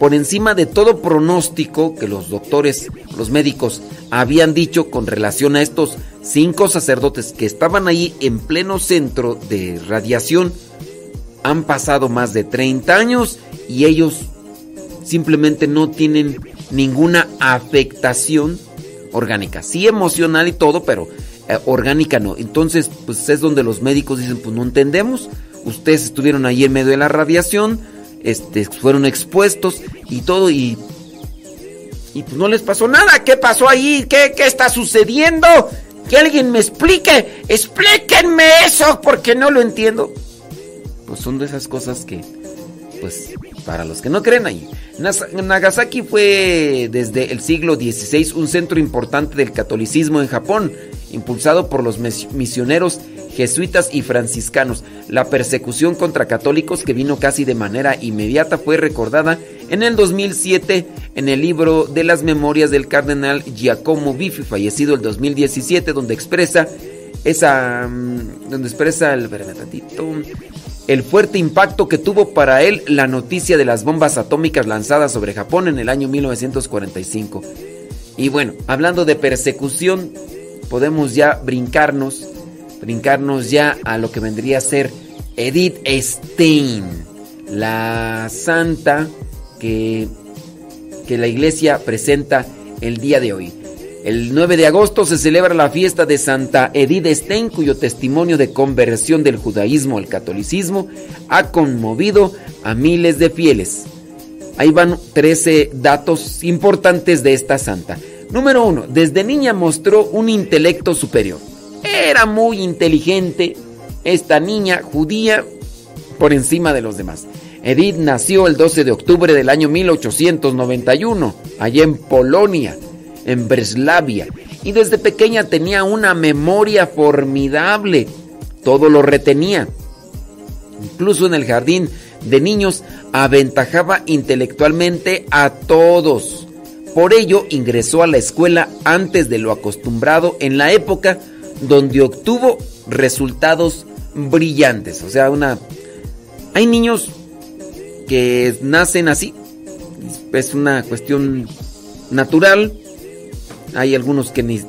por 0.00 0.14
encima 0.14 0.54
de 0.54 0.64
todo 0.64 1.02
pronóstico 1.02 1.94
que 1.94 2.08
los 2.08 2.30
doctores, 2.30 2.88
los 3.18 3.28
médicos 3.28 3.82
habían 4.10 4.54
dicho 4.54 4.90
con 4.90 5.06
relación 5.06 5.56
a 5.56 5.62
estos 5.62 5.98
cinco 6.22 6.68
sacerdotes 6.68 7.34
que 7.34 7.44
estaban 7.44 7.86
ahí 7.86 8.14
en 8.20 8.38
pleno 8.38 8.78
centro 8.78 9.34
de 9.34 9.78
radiación, 9.86 10.54
han 11.42 11.64
pasado 11.64 12.08
más 12.08 12.32
de 12.32 12.44
30 12.44 12.96
años 12.96 13.40
y 13.68 13.84
ellos 13.84 14.22
simplemente 15.04 15.66
no 15.66 15.90
tienen 15.90 16.40
ninguna 16.70 17.28
afectación 17.38 18.58
orgánica. 19.12 19.62
Sí 19.62 19.86
emocional 19.86 20.48
y 20.48 20.52
todo, 20.52 20.82
pero 20.82 21.08
eh, 21.46 21.58
orgánica 21.66 22.18
no. 22.18 22.38
Entonces, 22.38 22.90
pues 23.04 23.28
es 23.28 23.40
donde 23.40 23.62
los 23.62 23.82
médicos 23.82 24.18
dicen, 24.18 24.38
pues 24.38 24.56
no 24.56 24.62
entendemos. 24.62 25.28
Ustedes 25.66 26.04
estuvieron 26.04 26.46
ahí 26.46 26.64
en 26.64 26.72
medio 26.72 26.88
de 26.88 26.96
la 26.96 27.08
radiación, 27.08 27.80
este, 28.22 28.64
fueron 28.64 29.06
expuestos 29.06 29.80
y 30.08 30.22
todo 30.22 30.50
y... 30.50 30.76
Y 32.12 32.24
pues 32.24 32.36
no 32.36 32.48
les 32.48 32.62
pasó 32.62 32.88
nada. 32.88 33.22
¿Qué 33.24 33.36
pasó 33.36 33.68
ahí? 33.68 34.04
¿Qué, 34.08 34.32
qué 34.36 34.44
está 34.44 34.68
sucediendo? 34.68 35.46
Que 36.08 36.18
alguien 36.18 36.50
me 36.50 36.58
explique. 36.58 37.42
Explíquenme 37.46 38.44
eso 38.66 39.00
porque 39.00 39.36
no 39.36 39.50
lo 39.52 39.60
entiendo. 39.60 40.12
Pues 41.06 41.20
son 41.20 41.38
de 41.38 41.46
esas 41.46 41.68
cosas 41.68 42.04
que, 42.04 42.20
pues, 43.00 43.34
para 43.64 43.84
los 43.84 44.00
que 44.00 44.10
no 44.10 44.24
creen 44.24 44.46
ahí. 44.46 44.68
Nagasaki 44.98 46.02
fue 46.02 46.88
desde 46.90 47.32
el 47.32 47.40
siglo 47.40 47.76
XVI 47.76 48.32
un 48.34 48.48
centro 48.48 48.78
importante 48.78 49.36
del 49.36 49.52
catolicismo 49.52 50.20
en 50.20 50.28
Japón, 50.28 50.72
impulsado 51.10 51.68
por 51.68 51.82
los 51.82 51.98
misioneros 51.98 53.00
jesuitas 53.34 53.90
y 53.92 54.02
franciscanos. 54.02 54.84
La 55.08 55.30
persecución 55.30 55.94
contra 55.94 56.26
católicos 56.26 56.82
que 56.84 56.92
vino 56.92 57.18
casi 57.18 57.44
de 57.44 57.54
manera 57.54 57.96
inmediata 58.00 58.58
fue 58.58 58.76
recordada 58.76 59.38
en 59.68 59.82
el 59.82 59.96
2007 59.96 60.86
en 61.14 61.28
el 61.28 61.40
libro 61.40 61.84
de 61.84 62.04
las 62.04 62.22
memorias 62.22 62.70
del 62.70 62.88
cardenal 62.88 63.42
Giacomo 63.44 64.14
Biffi, 64.14 64.42
fallecido 64.42 64.94
el 64.94 65.02
2017, 65.02 65.92
donde 65.92 66.14
expresa 66.14 66.68
esa 67.24 67.86
mm, 67.88 68.48
donde 68.50 68.68
expresa 68.68 69.12
el, 69.14 69.28
el 70.86 71.02
fuerte 71.02 71.38
impacto 71.38 71.88
que 71.88 71.98
tuvo 71.98 72.32
para 72.34 72.62
él 72.62 72.82
la 72.86 73.06
noticia 73.06 73.56
de 73.56 73.64
las 73.64 73.84
bombas 73.84 74.18
atómicas 74.18 74.66
lanzadas 74.66 75.12
sobre 75.12 75.34
Japón 75.34 75.68
en 75.68 75.78
el 75.78 75.88
año 75.88 76.08
1945. 76.08 77.42
Y 78.16 78.28
bueno, 78.28 78.54
hablando 78.66 79.04
de 79.04 79.16
persecución, 79.16 80.12
podemos 80.68 81.14
ya 81.14 81.40
brincarnos, 81.44 82.26
brincarnos 82.80 83.50
ya 83.50 83.76
a 83.84 83.98
lo 83.98 84.10
que 84.10 84.20
vendría 84.20 84.58
a 84.58 84.62
ser 84.62 84.90
Edith 85.36 85.86
Stein, 85.86 86.84
la 87.48 88.28
santa 88.30 89.08
que, 89.58 90.08
que 91.06 91.18
la 91.18 91.26
iglesia 91.26 91.78
presenta 91.84 92.46
el 92.80 92.98
día 92.98 93.20
de 93.20 93.32
hoy. 93.32 93.52
El 94.04 94.34
9 94.34 94.56
de 94.56 94.66
agosto 94.66 95.04
se 95.04 95.18
celebra 95.18 95.52
la 95.54 95.68
fiesta 95.68 96.06
de 96.06 96.16
Santa 96.16 96.70
Edith 96.72 97.06
Stein, 97.06 97.50
cuyo 97.50 97.76
testimonio 97.76 98.38
de 98.38 98.52
conversión 98.52 99.22
del 99.22 99.36
judaísmo 99.36 99.98
al 99.98 100.08
catolicismo 100.08 100.88
ha 101.28 101.50
conmovido 101.50 102.32
a 102.64 102.74
miles 102.74 103.18
de 103.18 103.28
fieles. 103.28 103.84
Ahí 104.56 104.70
van 104.70 104.98
13 105.12 105.70
datos 105.74 106.42
importantes 106.44 107.22
de 107.22 107.34
esta 107.34 107.58
santa. 107.58 107.98
Número 108.30 108.64
1. 108.64 108.86
Desde 108.88 109.24
niña 109.24 109.52
mostró 109.52 110.04
un 110.04 110.28
intelecto 110.28 110.94
superior. 110.94 111.49
Era 111.82 112.26
muy 112.26 112.62
inteligente 112.62 113.56
esta 114.04 114.40
niña 114.40 114.82
judía 114.82 115.44
por 116.18 116.32
encima 116.32 116.72
de 116.72 116.82
los 116.82 116.96
demás. 116.96 117.26
Edith 117.62 117.96
nació 117.96 118.46
el 118.46 118.56
12 118.56 118.84
de 118.84 118.90
octubre 118.90 119.34
del 119.34 119.48
año 119.48 119.68
1891, 119.68 121.34
allá 121.58 121.82
en 121.82 121.96
Polonia 121.96 122.76
en 123.26 123.48
Breslavia 123.48 124.28
y 124.62 124.72
desde 124.72 124.98
pequeña 124.98 125.44
tenía 125.44 125.84
una 125.84 126.14
memoria 126.14 126.86
formidable. 126.86 128.08
Todo 128.64 128.88
lo 128.88 129.02
retenía. 129.02 129.68
Incluso 130.82 131.26
en 131.26 131.34
el 131.34 131.46
jardín 131.46 131.88
de 132.24 132.40
niños 132.40 132.82
aventajaba 133.12 134.02
intelectualmente 134.06 135.26
a 135.30 135.50
todos. 135.50 136.46
Por 136.94 137.14
ello 137.14 137.46
ingresó 137.48 138.02
a 138.02 138.06
la 138.06 138.18
escuela 138.18 138.68
antes 138.84 139.28
de 139.28 139.38
lo 139.38 139.52
acostumbrado 139.52 140.36
en 140.40 140.58
la 140.58 140.72
época 140.72 141.18
donde 141.60 142.00
obtuvo 142.02 142.58
resultados 142.86 143.86
brillantes. 144.14 145.02
O 145.02 145.10
sea, 145.10 145.30
una... 145.30 145.58
Hay 146.54 146.66
niños 146.66 147.08
que 148.08 148.58
nacen 148.62 149.08
así. 149.08 149.34
Es 150.32 150.54
una 150.54 150.82
cuestión 150.82 151.46
natural 152.10 152.72
hay 153.74 153.94
algunos 153.94 154.30
que 154.30 154.42
ni 154.42 154.60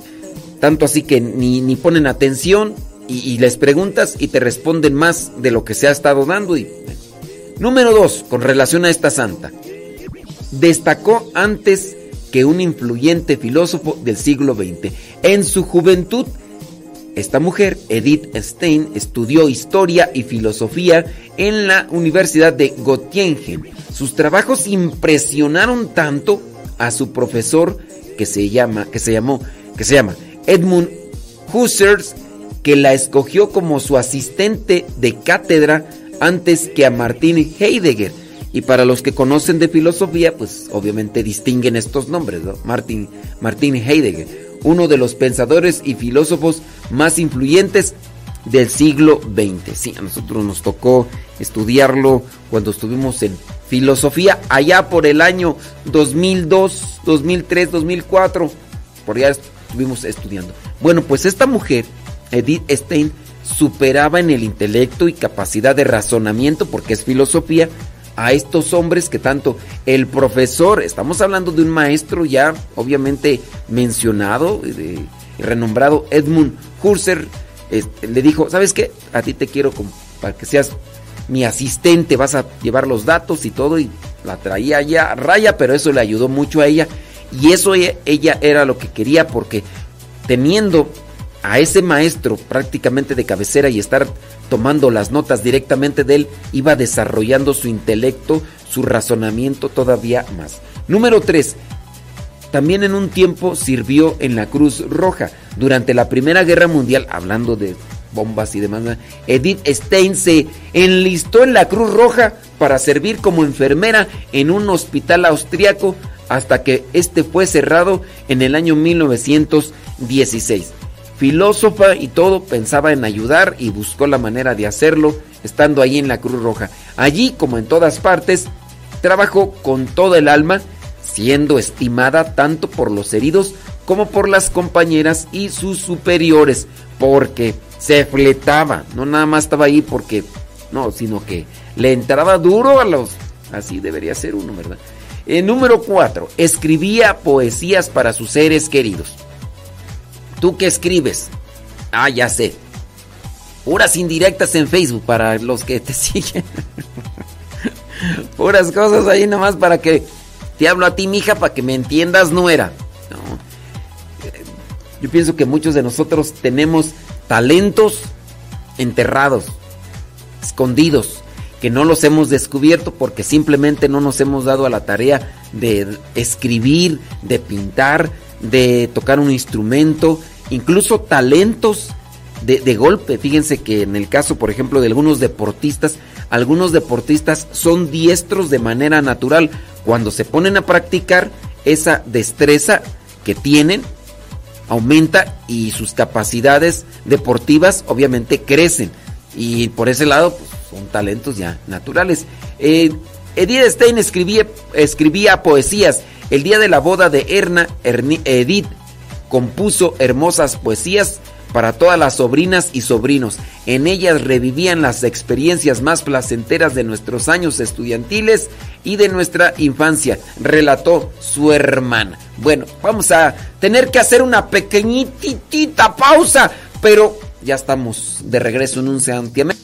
tanto 0.59 0.85
así 0.85 1.03
que 1.03 1.21
ni, 1.21 1.75
ponen 1.75 2.07
atención 2.07 2.75
y, 3.07 3.39
les 3.39 3.57
preguntas 3.57 4.15
y 4.19 4.27
te 4.29 4.39
responden 4.39 4.93
más 4.93 5.31
de 5.41 5.51
lo 5.51 5.65
que 5.65 5.73
se 5.73 5.87
ha 5.87 5.91
estado 5.91 6.25
dando. 6.25 6.55
Número 7.59 7.91
dos, 7.91 8.23
con 8.29 8.41
relación 8.41 8.85
a 8.85 8.89
esta 8.89 9.09
santa. 9.09 9.51
Destacó 10.51 11.29
antes 11.33 11.97
que 12.31 12.45
un 12.45 12.61
influyente 12.61 13.37
filósofo 13.37 13.99
del 14.03 14.15
siglo 14.15 14.55
XX. 14.55 14.93
En 15.23 15.43
su 15.43 15.63
juventud, 15.63 16.25
esta 17.15 17.39
mujer, 17.39 17.77
Edith 17.89 18.35
Stein, 18.37 18.89
estudió 18.95 19.49
historia 19.49 20.09
y 20.13 20.23
filosofía 20.23 21.05
en 21.37 21.67
la 21.67 21.87
Universidad 21.89 22.53
de 22.53 22.73
Göttingen. 22.85 23.63
Sus 23.93 24.15
trabajos 24.15 24.67
impresionaron 24.67 25.93
tanto 25.93 26.41
a 26.77 26.89
su 26.91 27.11
profesor 27.11 27.77
que 28.17 28.25
se 28.25 28.49
llama, 28.49 28.85
que 28.85 28.99
se 28.99 29.11
llamó, 29.11 29.41
que 29.77 29.83
se 29.83 29.95
llama 29.95 30.15
Edmund 30.47 30.89
Husserl, 31.53 32.03
que 32.63 32.75
la 32.75 32.93
escogió 32.93 33.49
como 33.49 33.79
su 33.79 33.97
asistente 33.97 34.85
de 34.97 35.15
cátedra 35.15 35.85
antes 36.19 36.69
que 36.69 36.85
a 36.85 36.91
Martin 36.91 37.53
Heidegger. 37.59 38.11
Y 38.53 38.61
para 38.61 38.85
los 38.85 39.01
que 39.01 39.13
conocen 39.13 39.59
de 39.59 39.69
filosofía, 39.69 40.35
pues 40.35 40.67
obviamente 40.71 41.23
distinguen 41.23 41.75
estos 41.75 42.09
nombres, 42.09 42.43
¿no? 42.43 42.53
Martin, 42.65 43.07
Martin 43.39 43.75
Heidegger, 43.75 44.50
uno 44.63 44.87
de 44.87 44.97
los 44.97 45.15
pensadores 45.15 45.81
y 45.83 45.95
filósofos 45.95 46.61
más 46.89 47.19
influyentes 47.19 47.93
del 48.45 48.69
siglo 48.69 49.21
XX. 49.21 49.77
Sí, 49.77 49.93
a 49.97 50.01
nosotros 50.01 50.43
nos 50.43 50.61
tocó 50.61 51.07
estudiarlo 51.39 52.23
cuando 52.49 52.71
estuvimos 52.71 53.21
en 53.23 53.37
filosofía 53.67 54.39
allá 54.49 54.89
por 54.89 55.05
el 55.05 55.21
año 55.21 55.55
2002, 55.85 57.01
2003, 57.05 57.71
2004. 57.71 58.51
Por 59.05 59.17
allá 59.17 59.29
estuvimos 59.29 60.03
estudiando. 60.03 60.53
Bueno, 60.79 61.01
pues 61.03 61.25
esta 61.25 61.45
mujer, 61.45 61.85
Edith 62.31 62.69
Stein, 62.69 63.11
superaba 63.43 64.19
en 64.19 64.29
el 64.29 64.43
intelecto 64.43 65.07
y 65.07 65.13
capacidad 65.13 65.75
de 65.75 65.83
razonamiento, 65.83 66.65
porque 66.67 66.93
es 66.93 67.03
filosofía, 67.03 67.69
a 68.15 68.33
estos 68.33 68.73
hombres 68.73 69.09
que 69.09 69.19
tanto 69.19 69.57
el 69.85 70.07
profesor, 70.07 70.81
estamos 70.81 71.21
hablando 71.21 71.51
de 71.51 71.61
un 71.61 71.69
maestro 71.69 72.25
ya 72.25 72.53
obviamente 72.75 73.41
mencionado, 73.67 74.61
renombrado 75.37 76.05
Edmund 76.11 76.55
Husserl, 76.83 77.27
este, 77.69 78.07
le 78.07 78.21
dijo, 78.21 78.49
¿sabes 78.49 78.73
qué? 78.73 78.91
A 79.13 79.21
ti 79.21 79.33
te 79.33 79.47
quiero 79.47 79.71
para 80.19 80.35
que 80.35 80.45
seas 80.45 80.71
mi 81.27 81.45
asistente, 81.45 82.17
vas 82.17 82.35
a 82.35 82.45
llevar 82.61 82.85
los 82.85 83.05
datos 83.05 83.45
y 83.45 83.51
todo, 83.51 83.79
y 83.79 83.89
la 84.23 84.37
traía 84.37 84.81
ya 84.81 85.15
raya, 85.15 85.57
pero 85.57 85.73
eso 85.73 85.91
le 85.91 86.01
ayudó 86.01 86.27
mucho 86.27 86.61
a 86.61 86.67
ella, 86.67 86.87
y 87.31 87.53
eso 87.53 87.73
ella, 87.73 87.95
ella 88.05 88.37
era 88.41 88.65
lo 88.65 88.77
que 88.77 88.89
quería, 88.89 89.27
porque 89.27 89.63
teniendo 90.27 90.89
a 91.43 91.59
ese 91.59 91.81
maestro 91.81 92.37
prácticamente 92.37 93.15
de 93.15 93.25
cabecera 93.25 93.69
y 93.69 93.79
estar 93.79 94.07
tomando 94.49 94.91
las 94.91 95.11
notas 95.11 95.43
directamente 95.43 96.03
de 96.03 96.15
él, 96.15 96.27
iba 96.51 96.75
desarrollando 96.75 97.53
su 97.53 97.67
intelecto, 97.67 98.41
su 98.69 98.83
razonamiento 98.83 99.69
todavía 99.69 100.25
más. 100.37 100.61
Número 100.87 101.21
3. 101.21 101.55
También 102.51 102.83
en 102.83 102.93
un 102.93 103.09
tiempo 103.09 103.55
sirvió 103.55 104.17
en 104.19 104.35
la 104.35 104.47
Cruz 104.47 104.83
Roja. 104.89 105.31
Durante 105.55 105.93
la 105.93 106.09
Primera 106.09 106.43
Guerra 106.43 106.67
Mundial, 106.67 107.07
hablando 107.09 107.55
de 107.55 107.75
bombas 108.13 108.55
y 108.55 108.59
demás, 108.59 108.97
Edith 109.25 109.65
Stein 109.65 110.15
se 110.17 110.47
enlistó 110.73 111.43
en 111.43 111.53
la 111.53 111.69
Cruz 111.69 111.93
Roja 111.93 112.33
para 112.59 112.77
servir 112.77 113.17
como 113.17 113.43
enfermera 113.43 114.07
en 114.33 114.51
un 114.51 114.69
hospital 114.69 115.23
austriaco 115.25 115.95
hasta 116.27 116.63
que 116.63 116.83
este 116.93 117.23
fue 117.23 117.47
cerrado 117.47 118.01
en 118.27 118.41
el 118.41 118.55
año 118.55 118.75
1916. 118.75 120.73
Filósofa 121.21 121.95
y 121.95 122.07
todo, 122.07 122.45
pensaba 122.45 122.93
en 122.93 123.05
ayudar 123.05 123.55
y 123.59 123.69
buscó 123.69 124.07
la 124.07 124.17
manera 124.17 124.55
de 124.55 124.65
hacerlo 124.65 125.13
estando 125.43 125.83
ahí 125.83 125.99
en 125.99 126.07
la 126.07 126.19
Cruz 126.19 126.41
Roja. 126.41 126.71
Allí, 126.97 127.35
como 127.37 127.59
en 127.59 127.67
todas 127.67 127.99
partes, 127.99 128.47
trabajó 129.03 129.51
con 129.51 129.85
todo 129.85 130.15
el 130.15 130.27
alma 130.27 130.61
siendo 131.03 131.59
estimada 131.59 132.33
tanto 132.33 132.71
por 132.71 132.89
los 132.89 133.13
heridos 133.13 133.53
como 133.85 134.07
por 134.09 134.27
las 134.27 134.49
compañeras 134.49 135.27
y 135.31 135.49
sus 135.49 135.77
superiores, 135.77 136.65
porque 136.97 137.53
se 137.77 138.03
fletaba, 138.03 138.83
no 138.95 139.05
nada 139.05 139.27
más 139.27 139.43
estaba 139.43 139.65
ahí 139.65 139.83
porque, 139.83 140.23
no, 140.71 140.89
sino 140.89 141.23
que 141.23 141.45
le 141.75 141.93
entraba 141.93 142.39
duro 142.39 142.79
a 142.79 142.83
los... 142.83 143.11
Así 143.51 143.79
debería 143.79 144.15
ser 144.15 144.33
uno, 144.33 144.55
¿verdad? 144.55 144.79
Eh, 145.27 145.43
número 145.43 145.83
4. 145.83 146.29
Escribía 146.37 147.17
poesías 147.17 147.91
para 147.91 148.11
sus 148.11 148.31
seres 148.31 148.69
queridos. 148.69 149.13
¿Tú 150.41 150.57
qué 150.57 150.65
escribes? 150.65 151.29
Ah, 151.91 152.09
ya 152.09 152.27
sé. 152.27 152.55
Puras 153.63 153.95
indirectas 153.95 154.55
en 154.55 154.67
Facebook 154.67 155.03
para 155.05 155.37
los 155.37 155.63
que 155.63 155.79
te 155.79 155.93
siguen. 155.93 156.43
Puras 158.35 158.71
cosas 158.71 159.07
ahí 159.07 159.27
nomás 159.27 159.55
para 159.55 159.77
que 159.77 160.03
te 160.57 160.67
hablo 160.67 160.87
a 160.87 160.95
ti, 160.95 161.07
mija, 161.07 161.35
para 161.35 161.53
que 161.53 161.61
me 161.61 161.75
entiendas, 161.75 162.31
no 162.31 162.49
era. 162.49 162.73
Yo 165.01 165.09
pienso 165.09 165.35
que 165.35 165.45
muchos 165.45 165.73
de 165.75 165.83
nosotros 165.83 166.33
tenemos 166.33 166.91
talentos 167.27 167.99
enterrados, 168.77 169.45
escondidos, 170.43 171.21
que 171.59 171.69
no 171.69 171.85
los 171.85 172.03
hemos 172.03 172.29
descubierto 172.29 172.93
porque 172.93 173.23
simplemente 173.23 173.89
no 173.89 174.01
nos 174.01 174.19
hemos 174.21 174.45
dado 174.45 174.65
a 174.65 174.69
la 174.69 174.85
tarea 174.85 175.31
de 175.51 175.97
escribir, 176.15 176.99
de 177.21 177.39
pintar, 177.39 178.11
de 178.41 178.89
tocar 178.93 179.19
un 179.19 179.31
instrumento, 179.31 180.19
incluso 180.51 180.99
talentos 181.01 181.89
de, 182.43 182.75
golpe. 182.75 183.17
Fíjense 183.17 183.59
que 183.59 183.81
en 183.81 183.95
el 183.95 184.07
caso, 184.07 184.35
por 184.35 184.51
ejemplo, 184.51 184.81
de 184.81 184.87
algunos 184.87 185.19
deportistas, 185.19 185.95
algunos 186.29 186.71
deportistas 186.71 187.47
son 187.51 187.91
diestros 187.91 188.49
de 188.49 188.59
manera 188.59 189.01
natural, 189.01 189.49
cuando 189.85 190.11
se 190.11 190.25
ponen 190.25 190.57
a 190.57 190.65
practicar 190.65 191.31
esa 191.65 192.03
destreza 192.05 192.81
que 193.23 193.35
tienen, 193.35 193.81
aumenta 194.69 195.39
y 195.47 195.71
sus 195.71 195.93
capacidades 195.93 196.85
deportivas 197.05 197.83
obviamente 197.87 198.41
crecen. 198.41 198.91
Y 199.35 199.69
por 199.69 199.89
ese 199.89 200.05
lado 200.05 200.35
pues, 200.35 200.49
son 200.69 200.87
talentos 200.87 201.37
ya 201.37 201.59
naturales. 201.67 202.25
Eh, 202.59 202.91
Edith 203.35 203.63
Stein 203.67 203.97
escribía 203.97 205.43
poesías. 205.43 206.01
El 206.29 206.43
día 206.43 206.59
de 206.59 206.69
la 206.69 206.79
boda 206.79 207.09
de 207.09 207.25
Erna, 207.29 207.67
Edith 207.83 208.67
compuso 209.31 209.95
hermosas 209.97 210.57
poesías 210.57 211.21
para 211.53 211.73
todas 211.73 211.97
las 211.97 212.15
sobrinas 212.17 212.69
y 212.73 212.81
sobrinos. 212.81 213.37
En 213.65 213.87
ellas 213.87 214.21
revivían 214.21 214.81
las 214.81 215.03
experiencias 215.03 215.81
más 215.81 216.03
placenteras 216.03 216.75
de 216.75 216.83
nuestros 216.83 217.29
años 217.29 217.59
estudiantiles 217.59 218.49
y 218.83 218.97
de 218.97 219.09
nuestra 219.09 219.53
infancia, 219.57 220.19
relató 220.39 221.11
su 221.19 221.51
hermana. 221.51 222.17
Bueno, 222.37 222.65
vamos 222.81 223.11
a 223.11 223.35
tener 223.59 223.89
que 223.89 223.99
hacer 223.99 224.21
una 224.21 224.47
pequeñitita 224.47 225.95
pausa, 225.95 226.51
pero 226.81 227.17
ya 227.43 227.55
estamos 227.55 228.19
de 228.23 228.39
regreso 228.39 228.79
en 228.79 228.89
un 228.89 229.01
santiamén. 229.01 229.60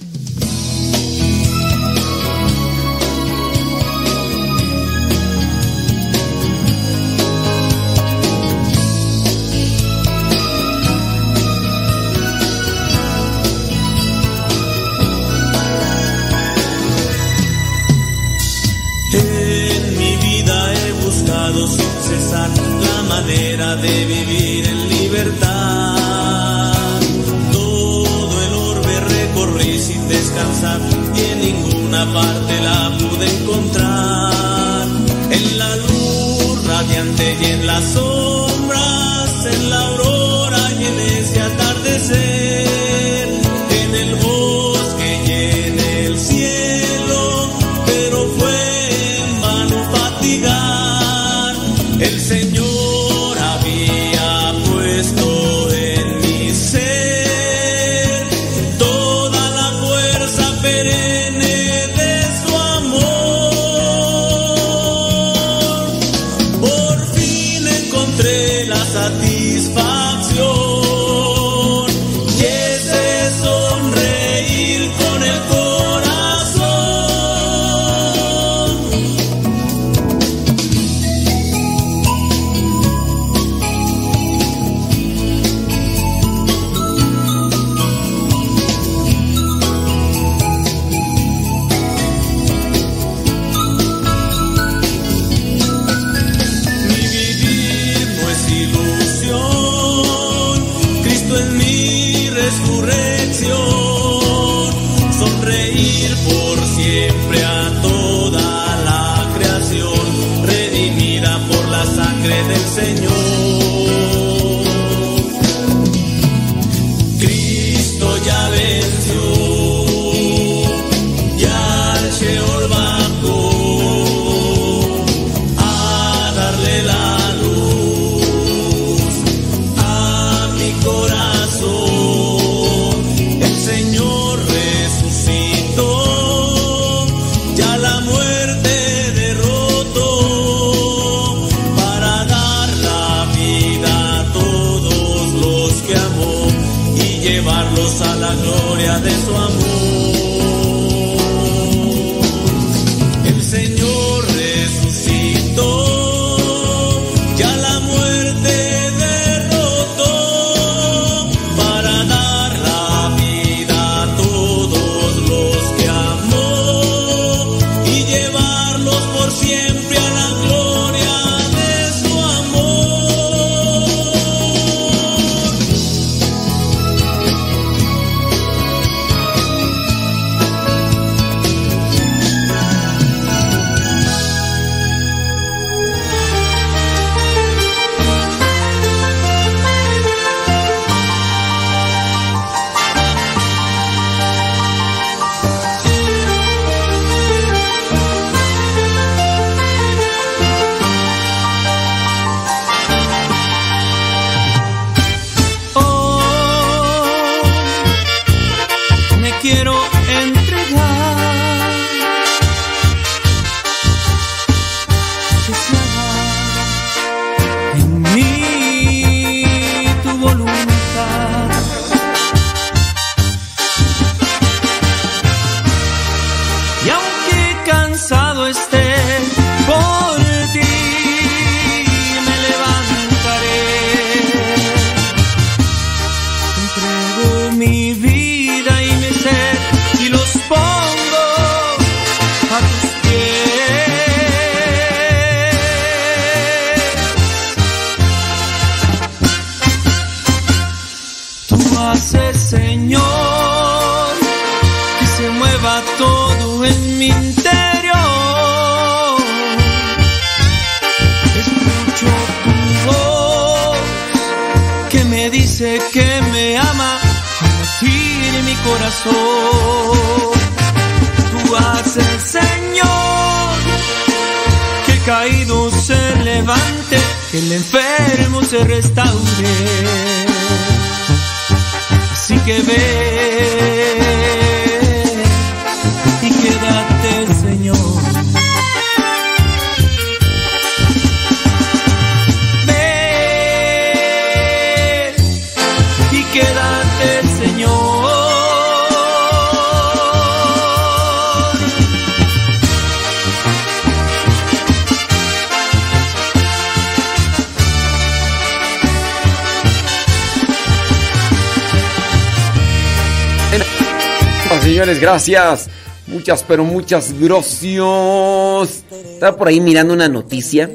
Señores, 314.77 314.99
gracias. 314.99 315.69
Muchas, 316.05 316.43
pero 316.43 316.63
muchas 316.63 317.11
gracias. 317.19 318.83
Estaba 319.11 319.35
por 319.35 319.47
ahí 319.47 319.59
mirando 319.59 319.95
una 319.95 320.07
noticia. 320.07 320.67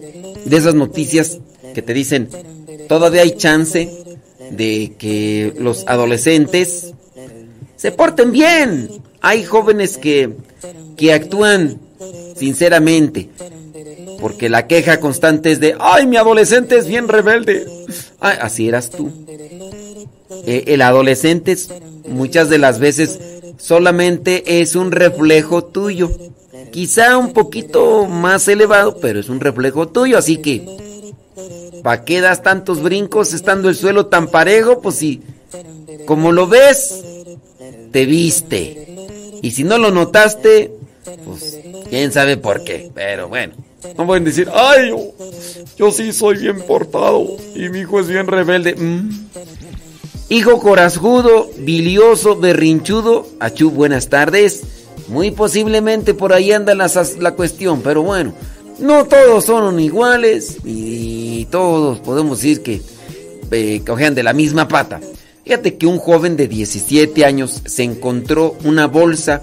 De 0.44 0.56
esas 0.56 0.74
noticias 0.74 1.38
que 1.72 1.82
te 1.82 1.94
dicen, 1.94 2.28
todavía 2.88 3.22
hay 3.22 3.36
chance 3.36 3.88
de 4.50 4.94
que 4.98 5.54
los 5.56 5.84
adolescentes 5.86 6.94
se 7.76 7.92
porten 7.92 8.32
bien. 8.32 8.88
Hay 9.20 9.44
jóvenes 9.44 9.98
que, 9.98 10.30
que 10.96 11.12
actúan 11.12 11.78
sinceramente. 12.36 13.28
Porque 14.18 14.48
la 14.48 14.66
queja 14.66 14.98
constante 14.98 15.52
es 15.52 15.60
de, 15.60 15.76
ay, 15.78 16.08
mi 16.08 16.16
adolescente 16.16 16.76
es 16.76 16.88
bien 16.88 17.06
rebelde. 17.06 17.64
Ay, 18.18 18.36
así 18.40 18.66
eras 18.66 18.90
tú. 18.90 19.12
Eh, 20.44 20.64
el 20.66 20.82
adolescente 20.82 21.52
es- 21.52 21.68
muchas 22.08 22.48
de 22.50 22.58
las 22.58 22.80
veces 22.80 23.20
solamente 23.62 24.60
es 24.60 24.74
un 24.74 24.90
reflejo 24.90 25.64
tuyo. 25.64 26.10
Quizá 26.72 27.16
un 27.16 27.32
poquito 27.32 28.06
más 28.06 28.48
elevado, 28.48 28.96
pero 29.00 29.20
es 29.20 29.28
un 29.28 29.40
reflejo 29.40 29.88
tuyo. 29.88 30.18
Así 30.18 30.38
que, 30.38 30.66
¿para 31.82 32.04
qué 32.04 32.20
das 32.20 32.42
tantos 32.42 32.82
brincos 32.82 33.32
estando 33.32 33.68
el 33.68 33.76
suelo 33.76 34.06
tan 34.06 34.28
parejo? 34.28 34.80
Pues 34.80 34.96
si, 34.96 35.22
como 36.06 36.32
lo 36.32 36.48
ves, 36.48 37.02
te 37.92 38.06
viste. 38.06 39.38
Y 39.42 39.52
si 39.52 39.64
no 39.64 39.78
lo 39.78 39.90
notaste, 39.90 40.72
pues 41.24 41.60
quién 41.88 42.12
sabe 42.12 42.36
por 42.36 42.64
qué. 42.64 42.90
Pero 42.94 43.28
bueno, 43.28 43.54
no 43.96 44.06
pueden 44.06 44.24
decir, 44.24 44.48
ay, 44.52 44.90
yo, 44.90 45.12
yo 45.76 45.90
sí 45.92 46.12
soy 46.12 46.38
bien 46.38 46.62
portado 46.62 47.36
y 47.54 47.68
mi 47.68 47.80
hijo 47.80 48.00
es 48.00 48.08
bien 48.08 48.26
rebelde. 48.26 48.74
Mm. 48.74 49.28
Hijo 50.32 50.60
corajudo, 50.60 51.50
bilioso, 51.58 52.36
berrinchudo. 52.36 53.26
Achú, 53.38 53.70
buenas 53.70 54.08
tardes. 54.08 54.62
Muy 55.08 55.30
posiblemente 55.30 56.14
por 56.14 56.32
ahí 56.32 56.52
anda 56.52 56.74
la, 56.74 56.90
la 57.20 57.34
cuestión, 57.34 57.82
pero 57.82 58.02
bueno, 58.02 58.32
no 58.78 59.04
todos 59.04 59.44
son 59.44 59.78
iguales 59.78 60.56
y 60.64 61.44
todos 61.50 62.00
podemos 62.00 62.40
decir 62.40 62.62
que 62.62 62.80
eh, 63.50 63.82
cojean 63.86 64.14
de 64.14 64.22
la 64.22 64.32
misma 64.32 64.68
pata. 64.68 65.02
Fíjate 65.44 65.76
que 65.76 65.86
un 65.86 65.98
joven 65.98 66.38
de 66.38 66.48
17 66.48 67.26
años 67.26 67.60
se 67.66 67.82
encontró 67.82 68.56
una 68.64 68.86
bolsa, 68.86 69.42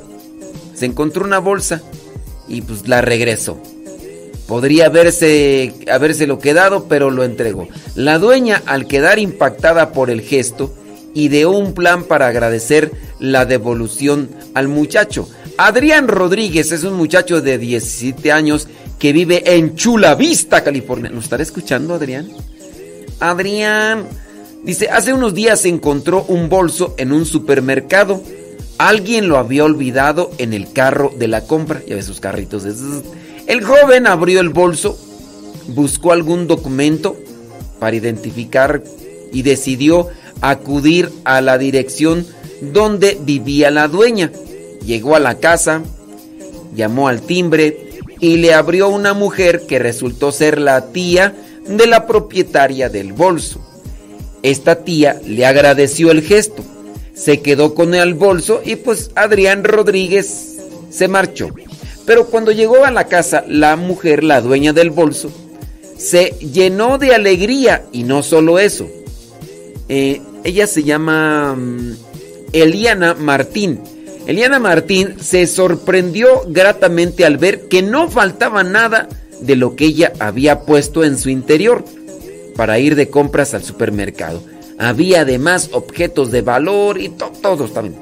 se 0.74 0.88
encontró 0.88 1.24
una 1.24 1.38
bolsa 1.38 1.84
y 2.48 2.64
pues 2.64 2.88
la 2.88 3.02
regresó. 3.02 3.62
Podría 4.50 4.88
haberse, 4.88 5.76
habérselo 5.92 6.40
quedado, 6.40 6.88
pero 6.90 7.12
lo 7.12 7.24
entregó. 7.24 7.68
La 7.94 8.18
dueña, 8.18 8.64
al 8.66 8.88
quedar 8.88 9.20
impactada 9.20 9.92
por 9.92 10.10
el 10.10 10.22
gesto, 10.22 10.74
ideó 11.14 11.52
un 11.52 11.74
plan 11.74 12.04
para 12.04 12.26
agradecer 12.26 12.92
la 13.20 13.46
devolución 13.46 14.28
al 14.56 14.68
muchacho. 14.68 15.30
Adrián 15.58 16.08
Rodríguez 16.08 16.72
es 16.72 16.84
un 16.84 16.96
muchacho 16.96 17.42
de 17.42 17.60
17 17.60 18.32
años 18.32 18.68
que 18.98 19.14
vive 19.14 19.44
en 19.56 19.76
Chula 19.76 20.16
Vista, 20.16 20.64
California. 20.64 21.12
¿Nos 21.12 21.26
estará 21.26 21.44
escuchando, 21.44 21.94
Adrián? 21.94 22.30
Adrián, 23.20 24.08
dice, 24.64 24.90
hace 24.90 25.14
unos 25.14 25.36
días 25.36 25.64
encontró 25.66 26.24
un 26.24 26.50
bolso 26.50 26.96
en 26.98 27.12
un 27.12 27.28
supermercado. 27.28 28.24
Alguien 28.80 29.28
lo 29.28 29.38
había 29.38 29.64
olvidado 29.64 30.32
en 30.40 30.54
el 30.54 30.74
carro 30.74 31.14
de 31.16 31.28
la 31.28 31.42
compra. 31.42 31.84
Ya 31.88 31.94
ves 31.94 32.06
sus 32.06 32.20
carritos. 32.20 32.66
El 33.50 33.64
joven 33.64 34.06
abrió 34.06 34.42
el 34.42 34.50
bolso, 34.50 34.96
buscó 35.70 36.12
algún 36.12 36.46
documento 36.46 37.18
para 37.80 37.96
identificar 37.96 38.84
y 39.34 39.42
decidió 39.42 40.08
acudir 40.40 41.10
a 41.24 41.42
la 41.42 41.58
dirección 41.58 42.28
donde 42.62 43.18
vivía 43.20 43.72
la 43.72 43.88
dueña. 43.88 44.32
Llegó 44.86 45.16
a 45.16 45.20
la 45.20 45.40
casa, 45.40 45.82
llamó 46.76 47.08
al 47.08 47.24
timbre 47.24 47.90
y 48.20 48.38
le 48.38 48.54
abrió 48.54 48.88
una 48.88 49.16
mujer 49.16 49.64
que 49.68 49.80
resultó 49.80 50.32
ser 50.32 50.60
la 50.60 50.92
tía 50.92 51.34
de 51.68 51.88
la 51.88 52.06
propietaria 52.06 52.88
del 52.90 53.14
bolso. 53.14 53.60
Esta 54.44 54.84
tía 54.84 55.20
le 55.26 55.48
agradeció 55.48 56.12
el 56.12 56.22
gesto, 56.22 56.64
se 57.16 57.42
quedó 57.42 57.74
con 57.74 57.96
el 57.96 58.14
bolso 58.14 58.62
y 58.64 58.76
pues 58.76 59.10
Adrián 59.16 59.64
Rodríguez 59.64 60.60
se 60.92 61.08
marchó. 61.08 61.50
Pero 62.10 62.26
cuando 62.26 62.52
llegó 62.52 62.86
a 62.86 62.90
la 62.92 63.04
casa, 63.04 63.44
la 63.48 63.76
mujer, 63.76 64.24
la 64.24 64.42
dueña 64.42 64.74
del 64.74 64.90
bolso, 64.90 65.30
se 65.96 66.34
llenó 66.40 66.98
de 66.98 67.14
alegría 67.14 67.84
y 67.92 68.02
no 68.02 68.24
solo 68.24 68.58
eso. 68.58 68.90
Eh, 69.90 70.20
ella 70.44 70.66
se 70.66 70.82
llama 70.84 71.54
mm, 71.56 71.92
Eliana 72.52 73.14
Martín. 73.14 73.80
Eliana 74.26 74.58
Martín 74.58 75.18
se 75.22 75.46
sorprendió 75.46 76.42
gratamente 76.48 77.26
al 77.26 77.38
ver 77.38 77.68
que 77.68 77.84
no 77.84 78.10
faltaba 78.10 78.64
nada 78.64 79.08
de 79.42 79.56
lo 79.56 79.76
que 79.76 79.86
ella 79.86 80.12
había 80.18 80.62
puesto 80.62 81.04
en 81.04 81.16
su 81.16 81.30
interior 81.30 81.86
para 82.56 82.80
ir 82.80 82.96
de 82.96 83.12
compras 83.12 83.54
al 83.54 83.64
supermercado. 83.64 84.42
Había 84.80 85.22
además 85.22 85.70
objetos 85.74 86.32
de 86.32 86.42
valor 86.42 87.00
y 87.00 87.10
to- 87.10 87.32
todos 87.40 87.72
también. 87.72 88.02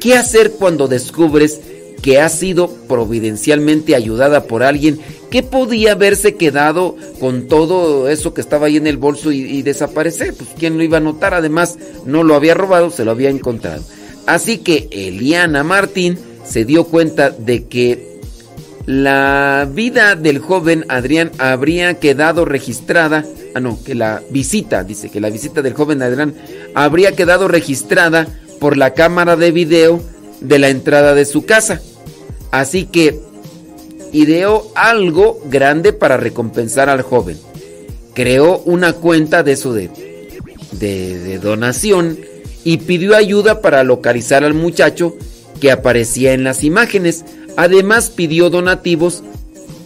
¿Qué 0.00 0.16
hacer 0.16 0.50
cuando 0.58 0.88
descubres 0.88 1.60
que 2.02 2.20
has 2.20 2.38
sido 2.38 2.68
providencialmente 2.88 3.94
ayudada 3.94 4.44
por 4.44 4.62
alguien 4.62 5.00
que 5.30 5.42
podía 5.42 5.92
haberse 5.92 6.34
quedado 6.36 6.96
con 7.18 7.48
todo 7.48 8.08
eso 8.08 8.34
que 8.34 8.40
estaba 8.40 8.66
ahí 8.66 8.76
en 8.76 8.86
el 8.86 8.96
bolso 8.96 9.32
y, 9.32 9.40
y 9.40 9.62
desaparecer? 9.62 10.34
Pues 10.34 10.50
quién 10.58 10.76
lo 10.76 10.84
iba 10.84 10.98
a 10.98 11.00
notar, 11.00 11.34
además 11.34 11.78
no 12.04 12.22
lo 12.22 12.34
había 12.34 12.54
robado, 12.54 12.90
se 12.90 13.04
lo 13.04 13.10
había 13.10 13.30
encontrado. 13.30 13.82
Así 14.26 14.58
que 14.58 14.88
Eliana 14.90 15.64
Martín 15.64 16.18
se 16.44 16.64
dio 16.64 16.84
cuenta 16.84 17.30
de 17.30 17.64
que 17.64 18.14
la 18.86 19.66
vida 19.70 20.14
del 20.14 20.38
joven 20.38 20.84
Adrián 20.88 21.30
habría 21.38 21.94
quedado 21.94 22.44
registrada, 22.44 23.24
ah 23.54 23.60
no, 23.60 23.78
que 23.82 23.94
la 23.94 24.22
visita, 24.30 24.84
dice 24.84 25.10
que 25.10 25.20
la 25.20 25.30
visita 25.30 25.62
del 25.62 25.72
joven 25.72 26.02
Adrián 26.02 26.34
habría 26.74 27.12
quedado 27.12 27.48
registrada 27.48 28.26
por 28.60 28.76
la 28.76 28.92
cámara 28.92 29.36
de 29.36 29.52
video 29.52 30.02
de 30.44 30.58
la 30.58 30.68
entrada 30.68 31.14
de 31.14 31.24
su 31.24 31.44
casa. 31.44 31.80
Así 32.50 32.84
que 32.86 33.18
ideó 34.12 34.70
algo 34.74 35.40
grande 35.50 35.92
para 35.92 36.16
recompensar 36.16 36.88
al 36.88 37.02
joven. 37.02 37.38
Creó 38.14 38.58
una 38.64 38.92
cuenta 38.92 39.42
de 39.42 39.56
de, 39.56 39.90
de, 40.72 41.18
de 41.18 41.38
donación 41.38 42.18
y 42.62 42.78
pidió 42.78 43.16
ayuda 43.16 43.60
para 43.60 43.82
localizar 43.82 44.44
al 44.44 44.54
muchacho 44.54 45.16
que 45.60 45.72
aparecía 45.72 46.32
en 46.32 46.44
las 46.44 46.62
imágenes. 46.62 47.24
Además 47.56 48.10
pidió 48.10 48.50
donativos 48.50 49.22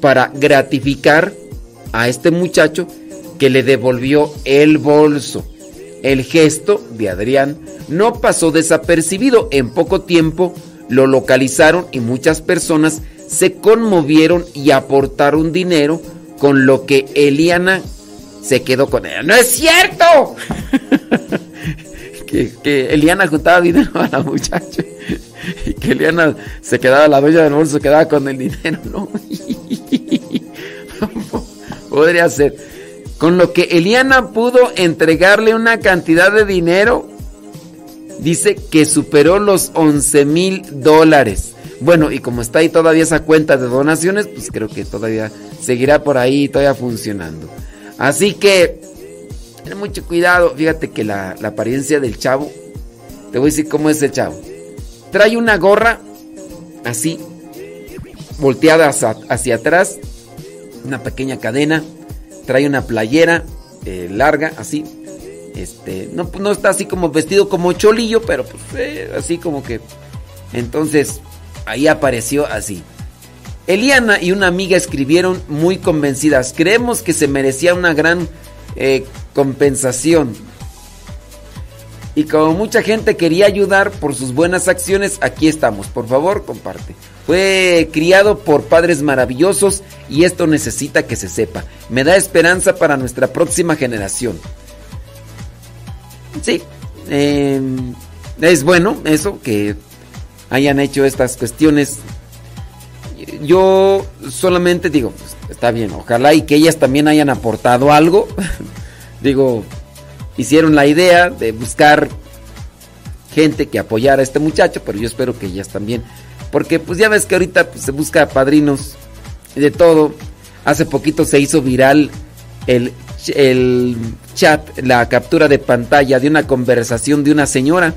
para 0.01 0.31
gratificar 0.35 1.33
a 1.93 2.09
este 2.09 2.31
muchacho 2.31 2.87
que 3.39 3.51
le 3.51 3.63
devolvió 3.63 4.31
el 4.45 4.79
bolso. 4.79 5.47
El 6.03 6.23
gesto 6.23 6.83
de 6.93 7.11
Adrián 7.11 7.59
no 7.89 8.21
pasó 8.21 8.51
desapercibido. 8.51 9.49
En 9.51 9.71
poco 9.71 10.03
tiempo 10.03 10.55
lo 10.89 11.07
localizaron 11.07 11.87
y 11.93 12.01
muchas 12.01 12.43
personas 12.43 13.03
se 13.27 13.55
conmovieron 13.55 14.45
y 14.55 14.71
aportaron 14.71 15.53
dinero 15.53 16.01
con 16.39 16.67
lo 16.67 16.87
que 16.87 17.07
Eliana 17.15 17.83
se 18.43 18.63
quedó 18.63 18.89
con 18.89 19.07
ella. 19.07 19.23
¡No 19.23 19.35
es 19.35 19.49
cierto! 19.49 20.37
que, 22.27 22.53
que 22.63 22.87
Eliana 22.95 23.27
juntaba 23.27 23.61
dinero 23.61 23.91
a 23.95 24.09
la 24.09 24.23
muchacha 24.23 24.83
y 25.67 25.75
que 25.75 25.93
Eliana 25.93 26.35
se 26.61 26.79
quedaba, 26.79 27.09
la 27.09 27.21
dueña 27.21 27.43
del 27.43 27.55
bolso 27.55 27.75
se 27.77 27.81
quedaba 27.81 28.07
con 28.09 28.29
el 28.29 28.39
dinero, 28.39 28.79
¿no? 28.85 29.09
Podría 31.91 32.29
ser. 32.29 32.78
Con 33.19 33.37
lo 33.37 33.53
que 33.53 33.63
Eliana 33.63 34.29
pudo 34.31 34.73
entregarle 34.77 35.55
una 35.55 35.81
cantidad 35.81 36.33
de 36.33 36.45
dinero, 36.45 37.09
dice 38.21 38.55
que 38.55 38.85
superó 38.85 39.39
los 39.39 39.73
11 39.75 40.25
mil 40.25 40.63
dólares. 40.71 41.53
Bueno, 41.81 42.11
y 42.11 42.21
como 42.21 42.43
está 42.43 42.61
ahí 42.61 42.69
todavía 42.69 43.03
esa 43.03 43.21
cuenta 43.21 43.57
de 43.57 43.67
donaciones, 43.67 44.27
pues 44.27 44.51
creo 44.51 44.69
que 44.69 44.85
todavía 44.85 45.31
seguirá 45.61 46.03
por 46.03 46.17
ahí, 46.19 46.49
todavía 46.49 46.75
funcionando. 46.75 47.49
Así 47.99 48.35
que, 48.35 48.81
ten 49.65 49.79
mucho 49.79 50.05
cuidado. 50.05 50.55
Fíjate 50.57 50.91
que 50.91 51.05
la, 51.05 51.37
la 51.41 51.49
apariencia 51.49 52.01
del 52.01 52.19
chavo 52.19 52.51
Te 53.33 53.39
voy 53.39 53.49
a 53.49 53.51
decir 53.51 53.69
cómo 53.69 53.91
es 53.91 54.01
el 54.03 54.13
chavo. 54.13 54.41
Trae 55.11 55.37
una 55.37 55.57
gorra 55.57 56.01
así, 56.85 57.19
volteada 58.39 58.89
hacia, 58.89 59.55
atrás, 59.55 59.99
una 60.85 61.03
pequeña 61.03 61.39
cadena, 61.39 61.83
trae 62.49 62.67
una 62.67 62.87
playera 62.87 63.45
eh, 63.85 64.09
larga, 64.11 64.55
así. 64.57 64.83
Este, 65.55 66.09
no, 66.15 66.31
no 66.41 66.51
está 66.51 66.71
así 66.71 66.87
como 66.87 67.11
vestido 67.11 67.51
como 67.51 67.75
cholillo, 67.75 68.23
pero 68.23 68.47
pues 68.47 68.63
eh, 68.75 69.13
así 69.15 69.37
como 69.37 69.63
que. 69.63 69.83
Entonces, 70.55 71.21
ahí 71.67 71.89
apareció 71.89 72.47
así. 72.47 72.83
Eliana 73.67 74.23
y 74.23 74.33
una 74.33 74.47
amiga 74.47 74.79
escribieron 74.79 75.43
muy 75.47 75.77
convencidas. 75.77 76.55
Creemos 76.57 77.03
que 77.03 77.13
se 77.13 77.29
merecía 77.29 77.75
una 77.75 77.93
gran 77.93 78.27
eh, 78.77 79.05
compensación. 79.35 80.35
Y 82.19 82.25
como 82.25 82.53
mucha 82.53 82.83
gente 82.83 83.17
quería 83.17 83.47
ayudar 83.47 83.93
por 83.93 84.13
sus 84.13 84.35
buenas 84.35 84.67
acciones, 84.67 85.19
aquí 85.21 85.47
estamos. 85.47 85.87
Por 85.87 86.09
favor, 86.09 86.45
comparte. 86.45 86.97
Fue 87.25 87.91
criado 87.93 88.41
por 88.41 88.65
padres 88.65 89.03
maravillosos 89.03 89.85
y 90.11 90.25
esto 90.25 90.49
necesita 90.49 91.07
que 91.07 91.15
se 91.15 91.29
sepa. 91.29 91.63
Me 91.89 92.03
da 92.03 92.17
esperanza 92.17 92.75
para 92.75 92.97
nuestra 92.97 93.29
próxima 93.29 93.77
generación. 93.77 94.37
Sí, 96.43 96.61
em, 97.09 97.95
es 98.41 98.65
bueno 98.65 98.97
eso, 99.05 99.39
que 99.41 99.77
hayan 100.51 100.81
hecho 100.81 101.05
estas 101.05 101.37
cuestiones 101.37 101.99
yo 103.45 104.05
solamente 104.29 104.91
digo, 104.91 105.13
pues, 105.13 105.37
está 105.51 105.71
bien, 105.71 105.93
ojalá 105.93 106.35
y 106.35 106.43
que 106.43 106.57
ellas 106.57 106.79
también 106.79 107.07
hayan 107.07 107.31
aportado 107.31 107.93
algo. 107.93 108.27
digo, 109.23 109.63
hicieron 110.39 110.75
la 110.75 110.87
idea 110.87 111.29
de 111.29 111.53
buscar 111.53 112.09
gente 113.35 113.67
que 113.67 113.79
apoyara 113.79 114.21
a 114.21 114.23
este 114.23 114.39
muchacho, 114.39 114.81
pero 114.87 114.99
yo 114.99 115.07
espero 115.07 115.39
que 115.39 115.47
ellas 115.47 115.69
también. 115.69 116.03
Porque 116.51 116.79
pues 116.79 116.99
ya 116.99 117.11
ves 117.11 117.27
que 117.27 117.35
ahorita 117.35 117.71
pues, 117.71 117.85
se 117.85 117.91
busca 117.91 118.27
padrinos 118.29 118.95
de 119.55 119.71
todo. 119.71 120.15
Hace 120.65 120.87
poquito 120.87 121.27
se 121.27 121.39
hizo 121.39 121.61
viral 121.61 122.11
el, 122.67 122.93
el 123.35 123.97
chat, 124.35 124.79
la 124.79 125.09
captura 125.09 125.49
de 125.49 125.59
pantalla 125.59 126.19
de 126.19 126.29
una 126.29 126.47
conversación 126.47 127.23
de 127.25 127.33
una 127.33 127.47
señora. 127.47 127.95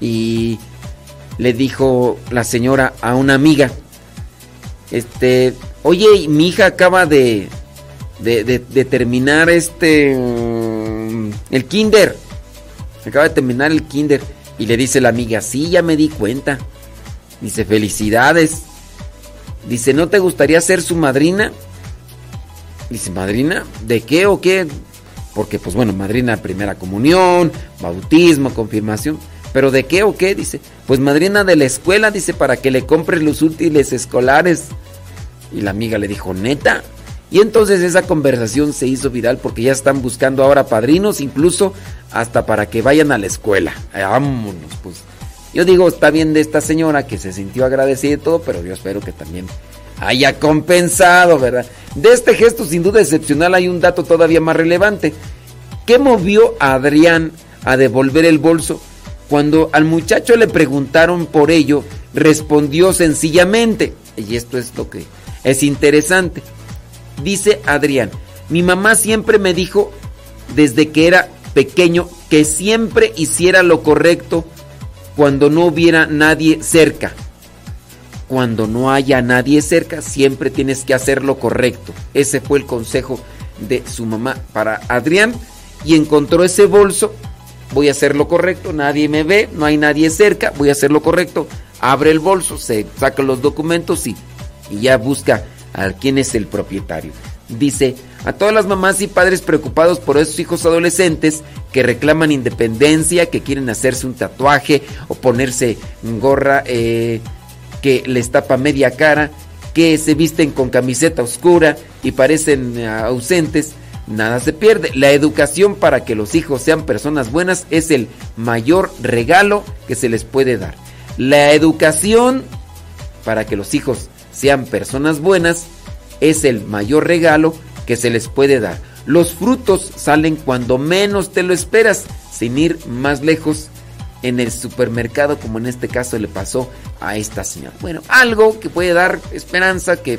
Y 0.00 0.58
le 1.38 1.52
dijo 1.52 2.18
la 2.30 2.42
señora 2.42 2.94
a 3.00 3.14
una 3.14 3.34
amiga, 3.34 3.70
este, 4.90 5.54
oye, 5.82 6.28
mi 6.28 6.48
hija 6.48 6.66
acaba 6.66 7.06
de, 7.06 7.48
de, 8.20 8.84
terminar 8.84 9.50
este, 9.50 10.14
el 11.50 11.64
kinder. 11.66 12.16
Acaba 13.06 13.28
de 13.28 13.34
terminar 13.34 13.70
el 13.70 13.84
kinder. 13.84 14.20
Y 14.58 14.66
le 14.66 14.76
dice 14.76 15.00
la 15.00 15.08
amiga, 15.08 15.40
sí, 15.40 15.70
ya 15.70 15.82
me 15.82 15.96
di 15.96 16.08
cuenta. 16.08 16.58
Dice, 17.40 17.64
felicidades. 17.64 18.62
Dice, 19.68 19.94
¿no 19.94 20.08
te 20.08 20.18
gustaría 20.18 20.60
ser 20.60 20.82
su 20.82 20.96
madrina? 20.96 21.52
Dice, 22.90 23.10
¿madrina? 23.10 23.64
¿De 23.86 24.02
qué 24.02 24.26
o 24.26 24.40
qué? 24.40 24.66
Porque, 25.34 25.58
pues 25.58 25.74
bueno, 25.74 25.92
madrina 25.92 26.36
primera 26.36 26.76
comunión, 26.76 27.50
bautismo, 27.80 28.54
confirmación. 28.54 29.18
¿Pero 29.52 29.70
de 29.70 29.84
qué 29.84 30.02
o 30.02 30.16
qué? 30.16 30.34
Dice, 30.34 30.60
pues 30.86 31.00
madrina 31.00 31.44
de 31.44 31.56
la 31.56 31.64
escuela, 31.64 32.10
dice, 32.10 32.34
para 32.34 32.56
que 32.56 32.70
le 32.70 32.86
compres 32.86 33.22
los 33.22 33.42
útiles 33.42 33.92
escolares. 33.92 34.64
Y 35.52 35.60
la 35.60 35.70
amiga 35.70 35.98
le 35.98 36.08
dijo, 36.08 36.34
neta. 36.34 36.82
Y 37.34 37.40
entonces 37.40 37.80
esa 37.80 38.02
conversación 38.02 38.72
se 38.72 38.86
hizo 38.86 39.10
viral 39.10 39.38
porque 39.38 39.62
ya 39.62 39.72
están 39.72 40.02
buscando 40.02 40.44
ahora 40.44 40.66
padrinos, 40.66 41.20
incluso 41.20 41.74
hasta 42.12 42.46
para 42.46 42.66
que 42.66 42.80
vayan 42.80 43.10
a 43.10 43.18
la 43.18 43.26
escuela. 43.26 43.74
Vámonos, 43.92 44.70
pues. 44.84 44.98
Yo 45.52 45.64
digo, 45.64 45.88
está 45.88 46.12
bien 46.12 46.32
de 46.32 46.38
esta 46.38 46.60
señora 46.60 47.08
que 47.08 47.18
se 47.18 47.32
sintió 47.32 47.64
agradecida 47.64 48.12
y 48.12 48.18
todo, 48.18 48.40
pero 48.42 48.62
yo 48.62 48.72
espero 48.72 49.00
que 49.00 49.10
también 49.10 49.46
haya 49.98 50.38
compensado, 50.38 51.40
¿verdad? 51.40 51.66
De 51.96 52.12
este 52.12 52.36
gesto 52.36 52.64
sin 52.64 52.84
duda 52.84 53.00
excepcional 53.00 53.56
hay 53.56 53.66
un 53.66 53.80
dato 53.80 54.04
todavía 54.04 54.40
más 54.40 54.54
relevante. 54.54 55.12
¿Qué 55.86 55.98
movió 55.98 56.54
a 56.60 56.74
Adrián 56.74 57.32
a 57.64 57.76
devolver 57.76 58.26
el 58.26 58.38
bolso? 58.38 58.80
Cuando 59.28 59.70
al 59.72 59.84
muchacho 59.84 60.36
le 60.36 60.46
preguntaron 60.46 61.26
por 61.26 61.50
ello, 61.50 61.82
respondió 62.14 62.92
sencillamente, 62.92 63.92
y 64.16 64.36
esto 64.36 64.56
es 64.56 64.72
lo 64.76 64.88
que 64.88 65.04
es 65.42 65.64
interesante, 65.64 66.40
dice 67.22 67.60
Adrián, 67.66 68.10
mi 68.48 68.62
mamá 68.62 68.94
siempre 68.94 69.38
me 69.38 69.54
dijo 69.54 69.92
desde 70.54 70.90
que 70.90 71.06
era 71.06 71.28
pequeño 71.54 72.08
que 72.28 72.44
siempre 72.44 73.12
hiciera 73.16 73.62
lo 73.62 73.82
correcto 73.82 74.44
cuando 75.16 75.50
no 75.50 75.66
hubiera 75.66 76.06
nadie 76.06 76.62
cerca. 76.62 77.12
Cuando 78.28 78.66
no 78.66 78.90
haya 78.90 79.22
nadie 79.22 79.62
cerca, 79.62 80.02
siempre 80.02 80.50
tienes 80.50 80.84
que 80.84 80.94
hacer 80.94 81.22
lo 81.22 81.38
correcto. 81.38 81.92
Ese 82.14 82.40
fue 82.40 82.58
el 82.58 82.66
consejo 82.66 83.20
de 83.68 83.82
su 83.86 84.06
mamá 84.06 84.36
para 84.52 84.80
Adrián 84.88 85.34
y 85.84 85.94
encontró 85.94 86.42
ese 86.42 86.66
bolso 86.66 87.14
voy 87.74 87.88
a 87.88 87.90
hacer 87.90 88.16
lo 88.16 88.28
correcto, 88.28 88.72
nadie 88.72 89.08
me 89.08 89.24
ve, 89.24 89.48
no 89.52 89.66
hay 89.66 89.76
nadie 89.76 90.08
cerca, 90.08 90.52
voy 90.56 90.68
a 90.68 90.72
hacer 90.72 90.92
lo 90.92 91.02
correcto, 91.02 91.46
abre 91.80 92.10
el 92.10 92.20
bolso, 92.20 92.56
se 92.56 92.86
saca 92.98 93.22
los 93.22 93.42
documentos 93.42 94.06
y, 94.06 94.16
y 94.70 94.80
ya 94.80 94.96
busca 94.96 95.44
a 95.74 95.92
quién 95.92 96.16
es 96.16 96.34
el 96.34 96.46
propietario. 96.46 97.12
Dice, 97.48 97.94
a 98.24 98.32
todas 98.32 98.54
las 98.54 98.66
mamás 98.66 99.02
y 99.02 99.06
padres 99.06 99.42
preocupados 99.42 100.00
por 100.00 100.16
esos 100.16 100.38
hijos 100.38 100.64
adolescentes 100.64 101.42
que 101.72 101.82
reclaman 101.82 102.32
independencia, 102.32 103.26
que 103.26 103.42
quieren 103.42 103.68
hacerse 103.68 104.06
un 104.06 104.14
tatuaje 104.14 104.82
o 105.08 105.14
ponerse 105.14 105.76
gorra 106.20 106.62
eh, 106.66 107.20
que 107.82 108.02
les 108.06 108.30
tapa 108.30 108.56
media 108.56 108.92
cara, 108.92 109.30
que 109.74 109.98
se 109.98 110.14
visten 110.14 110.52
con 110.52 110.70
camiseta 110.70 111.22
oscura 111.22 111.76
y 112.02 112.12
parecen 112.12 112.78
eh, 112.78 112.88
ausentes, 112.88 113.72
nada 114.06 114.40
se 114.40 114.54
pierde. 114.54 114.92
La 114.94 115.10
educación 115.10 115.74
para 115.74 116.04
que 116.04 116.14
los 116.14 116.34
hijos 116.34 116.62
sean 116.62 116.86
personas 116.86 117.30
buenas 117.30 117.66
es 117.70 117.90
el 117.90 118.08
mayor 118.36 118.90
regalo 119.02 119.64
que 119.86 119.96
se 119.96 120.08
les 120.08 120.24
puede 120.24 120.56
dar. 120.56 120.76
La 121.18 121.52
educación 121.52 122.42
para 123.24 123.44
que 123.44 123.56
los 123.56 123.74
hijos 123.74 124.08
sean 124.34 124.64
personas 124.66 125.20
buenas 125.20 125.66
es 126.20 126.44
el 126.44 126.62
mayor 126.62 127.06
regalo 127.06 127.54
que 127.86 127.96
se 127.96 128.10
les 128.10 128.28
puede 128.28 128.60
dar. 128.60 128.78
Los 129.06 129.32
frutos 129.32 129.90
salen 129.96 130.36
cuando 130.36 130.78
menos 130.78 131.32
te 131.32 131.42
lo 131.42 131.52
esperas, 131.52 132.04
sin 132.32 132.56
ir 132.56 132.78
más 132.86 133.22
lejos 133.22 133.68
en 134.22 134.40
el 134.40 134.50
supermercado, 134.50 135.38
como 135.38 135.58
en 135.58 135.66
este 135.66 135.88
caso 135.88 136.18
le 136.18 136.28
pasó 136.28 136.70
a 137.00 137.16
esta 137.16 137.44
señora. 137.44 137.76
Bueno, 137.80 138.00
algo 138.08 138.58
que 138.58 138.70
puede 138.70 138.94
dar 138.94 139.20
esperanza 139.32 140.02
que 140.02 140.18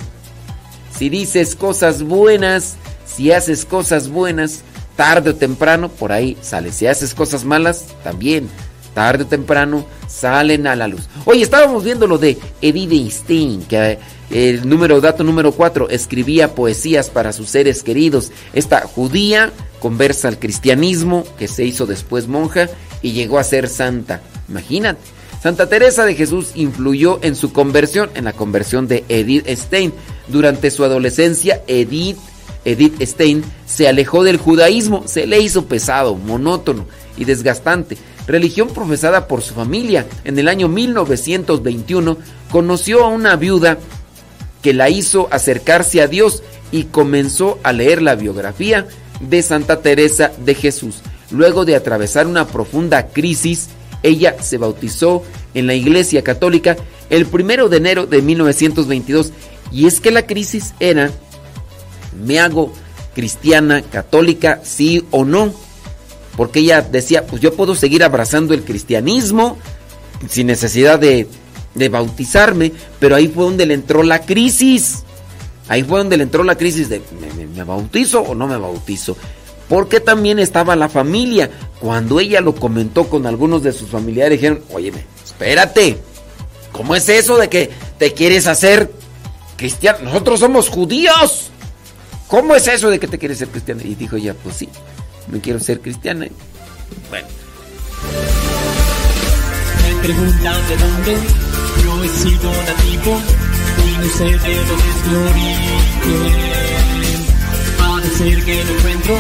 si 0.96 1.10
dices 1.10 1.56
cosas 1.56 2.04
buenas, 2.04 2.76
si 3.06 3.32
haces 3.32 3.66
cosas 3.66 4.10
buenas, 4.10 4.62
tarde 4.96 5.32
o 5.32 5.36
temprano 5.36 5.90
por 5.90 6.12
ahí 6.12 6.38
sale. 6.42 6.72
Si 6.72 6.86
haces 6.86 7.16
cosas 7.16 7.44
malas, 7.44 7.86
también 8.04 8.48
tarde 8.96 9.26
o 9.26 9.28
temprano 9.28 9.86
salen 10.08 10.66
a 10.66 10.76
la 10.76 10.88
luz. 10.88 11.08
Oye, 11.26 11.44
estábamos 11.44 11.84
viendo 11.84 12.08
lo 12.08 12.18
de 12.18 12.40
Edith 12.62 13.12
Stein, 13.12 13.62
que 13.66 13.92
eh, 13.92 14.00
el 14.32 14.68
número 14.68 15.00
dato 15.02 15.24
número 15.24 15.52
4 15.52 15.90
escribía 15.90 16.56
poesías 16.56 17.12
para 17.12 17.34
sus 17.34 17.50
seres 17.50 17.84
queridos. 17.84 18.32
Esta 18.54 18.82
judía 18.82 19.52
conversa 19.80 20.30
al 20.30 20.40
cristianismo, 20.40 21.26
que 21.38 21.48
se 21.48 21.66
hizo 21.66 21.86
después 21.86 22.28
monja 22.28 22.70
y 23.04 23.12
llegó 23.12 23.38
a 23.38 23.44
ser 23.44 23.70
santa. 23.70 24.22
Imagínate. 24.50 25.02
Santa 25.44 25.70
Teresa 25.70 26.06
de 26.06 26.16
Jesús 26.16 26.54
influyó 26.56 27.20
en 27.22 27.36
su 27.36 27.54
conversión, 27.54 28.10
en 28.16 28.24
la 28.24 28.34
conversión 28.34 28.88
de 28.88 29.04
Edith 29.10 29.48
Stein. 29.50 29.94
Durante 30.28 30.72
su 30.72 30.84
adolescencia, 30.84 31.62
Edith 31.68 32.18
Edith 32.66 33.00
Stein 33.02 33.44
se 33.68 33.88
alejó 33.88 34.24
del 34.24 34.38
judaísmo, 34.38 35.04
se 35.06 35.28
le 35.28 35.40
hizo 35.40 35.68
pesado, 35.68 36.16
monótono 36.16 36.88
y 37.16 37.26
desgastante. 37.26 37.96
Religión 38.28 38.70
profesada 38.70 39.28
por 39.28 39.42
su 39.42 39.54
familia. 39.54 40.06
En 40.24 40.40
el 40.40 40.48
año 40.48 40.68
1921 40.68 42.18
conoció 42.52 43.04
a 43.04 43.10
una 43.10 43.36
viuda 43.36 43.78
que 44.62 44.74
la 44.74 44.90
hizo 44.90 45.28
acercarse 45.32 46.02
a 46.02 46.08
Dios 46.08 46.42
y 46.72 46.86
comenzó 46.86 47.60
a 47.64 47.72
leer 47.72 48.02
la 48.02 48.16
biografía 48.16 48.88
de 49.20 49.42
Santa 49.42 49.82
Teresa 49.82 50.32
de 50.38 50.56
Jesús. 50.56 51.02
Luego 51.32 51.66
de 51.66 51.76
atravesar 51.76 52.28
una 52.28 52.48
profunda 52.48 53.08
crisis, 53.08 53.70
ella 54.04 54.36
se 54.42 54.58
bautizó 54.58 55.24
en 55.54 55.68
la 55.68 55.74
Iglesia 55.74 56.24
Católica 56.24 56.76
el 57.10 57.26
primero 57.26 57.70
de 57.70 57.78
enero 57.78 58.06
de 58.06 58.22
1922. 58.22 59.32
Y 59.72 59.88
es 59.88 60.00
que 60.00 60.12
la 60.12 60.26
crisis 60.26 60.74
era 60.80 61.12
¿me 62.24 62.40
hago 62.40 62.74
cristiana, 63.14 63.82
católica, 63.82 64.62
sí 64.64 65.06
o 65.12 65.26
no? 65.26 65.54
Porque 66.36 66.60
ella 66.60 66.82
decía, 66.82 67.26
pues 67.26 67.42
yo 67.42 67.54
puedo 67.54 67.76
seguir 67.76 68.04
abrazando 68.04 68.54
el 68.54 68.64
cristianismo 68.64 69.58
sin 70.30 70.48
necesidad 70.48 71.00
de, 71.00 71.28
bautizarme, 71.90 72.72
pero 73.00 73.16
ahí 73.16 73.28
fue 73.28 73.46
donde 73.46 73.66
le 73.66 73.74
entró 73.74 74.04
la 74.04 74.22
crisis. 74.22 75.04
Ahí 75.68 75.84
fue 75.84 76.00
donde 76.00 76.18
le 76.18 76.24
entró 76.24 76.44
la 76.44 76.56
crisis 76.56 76.90
de, 76.90 77.02
¿me, 77.56 77.64
bautizo 77.64 78.22
o 78.22 78.36
no 78.36 78.48
me 78.48 78.58
bautizo? 78.58 79.18
porque 79.70 80.00
también 80.00 80.38
estaba 80.38 80.76
la 80.76 80.90
familia. 80.90 81.50
Cuando 81.80 82.20
ella 82.20 82.42
lo 82.42 82.54
comentó 82.54 83.10
con 83.10 83.26
algunos 83.26 83.64
de 83.64 83.74
sus 83.74 83.90
familiares, 83.90 84.40
dijeron, 84.40 84.64
oye, 84.72 84.94
espérate, 85.24 85.98
¿cómo 86.72 86.96
es 86.96 87.10
eso 87.10 87.38
de 87.38 87.50
que 87.50 87.72
te 87.98 88.14
quieres 88.14 88.46
hacer 88.48 88.92
cristiano? 89.58 90.00
Nosotros 90.04 90.40
somos 90.40 90.70
judíos. 90.70 91.50
¿Cómo 92.28 92.56
es 92.56 92.68
eso 92.68 92.90
de 92.90 93.00
que 93.00 93.08
te 93.08 93.18
quieres 93.18 93.38
ser 93.38 93.50
cristiano? 93.50 93.82
Y 93.84 93.96
dijo 93.96 94.16
ella, 94.16 94.36
pues 94.44 94.56
sí, 94.56 94.70
me 95.28 95.40
quiero 95.40 95.60
ser 95.60 95.80
cristiana. 95.82 96.28
Bueno. 97.10 97.28
Me 99.84 99.96
preguntan 100.02 100.68
de 100.68 100.78
dónde 100.78 101.18
yo 101.84 102.04
he 102.04 102.10
sido 102.10 102.52
nativo 102.64 103.22
y 103.84 103.98
no 103.98 104.10
sé 104.10 104.24
de 104.26 104.56
dónde 104.66 104.90
es 104.92 105.36
mi. 105.36 105.54
Parece 107.78 108.46
que 108.46 108.64
no 108.64 108.72
encuentro 108.72 109.16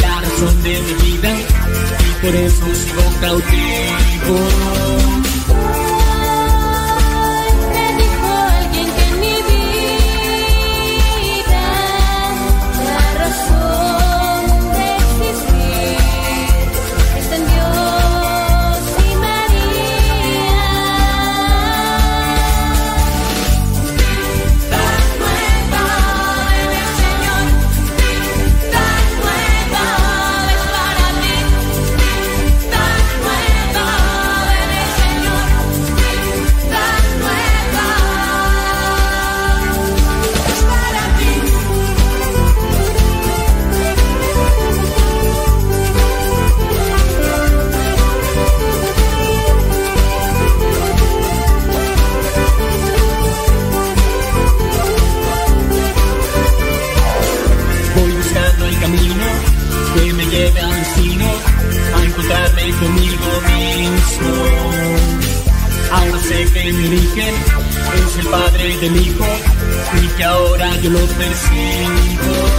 la 0.00 0.20
razón 0.20 0.62
de 0.62 0.80
mi 0.80 0.94
vida 1.10 1.30
y 1.32 2.24
por 2.24 2.34
eso 2.34 2.64
sigo 2.74 3.04
cautivo. 3.20 4.36
Ahora 65.92 66.18
sé 66.20 66.44
que 66.52 66.72
mi 66.72 66.96
es 66.96 68.16
el 68.18 68.26
padre 68.28 68.76
del 68.78 68.96
hijo 68.96 69.24
y 70.02 70.08
que 70.16 70.24
ahora 70.24 70.76
yo 70.80 70.90
lo 70.90 70.98
persigo. 70.98 72.56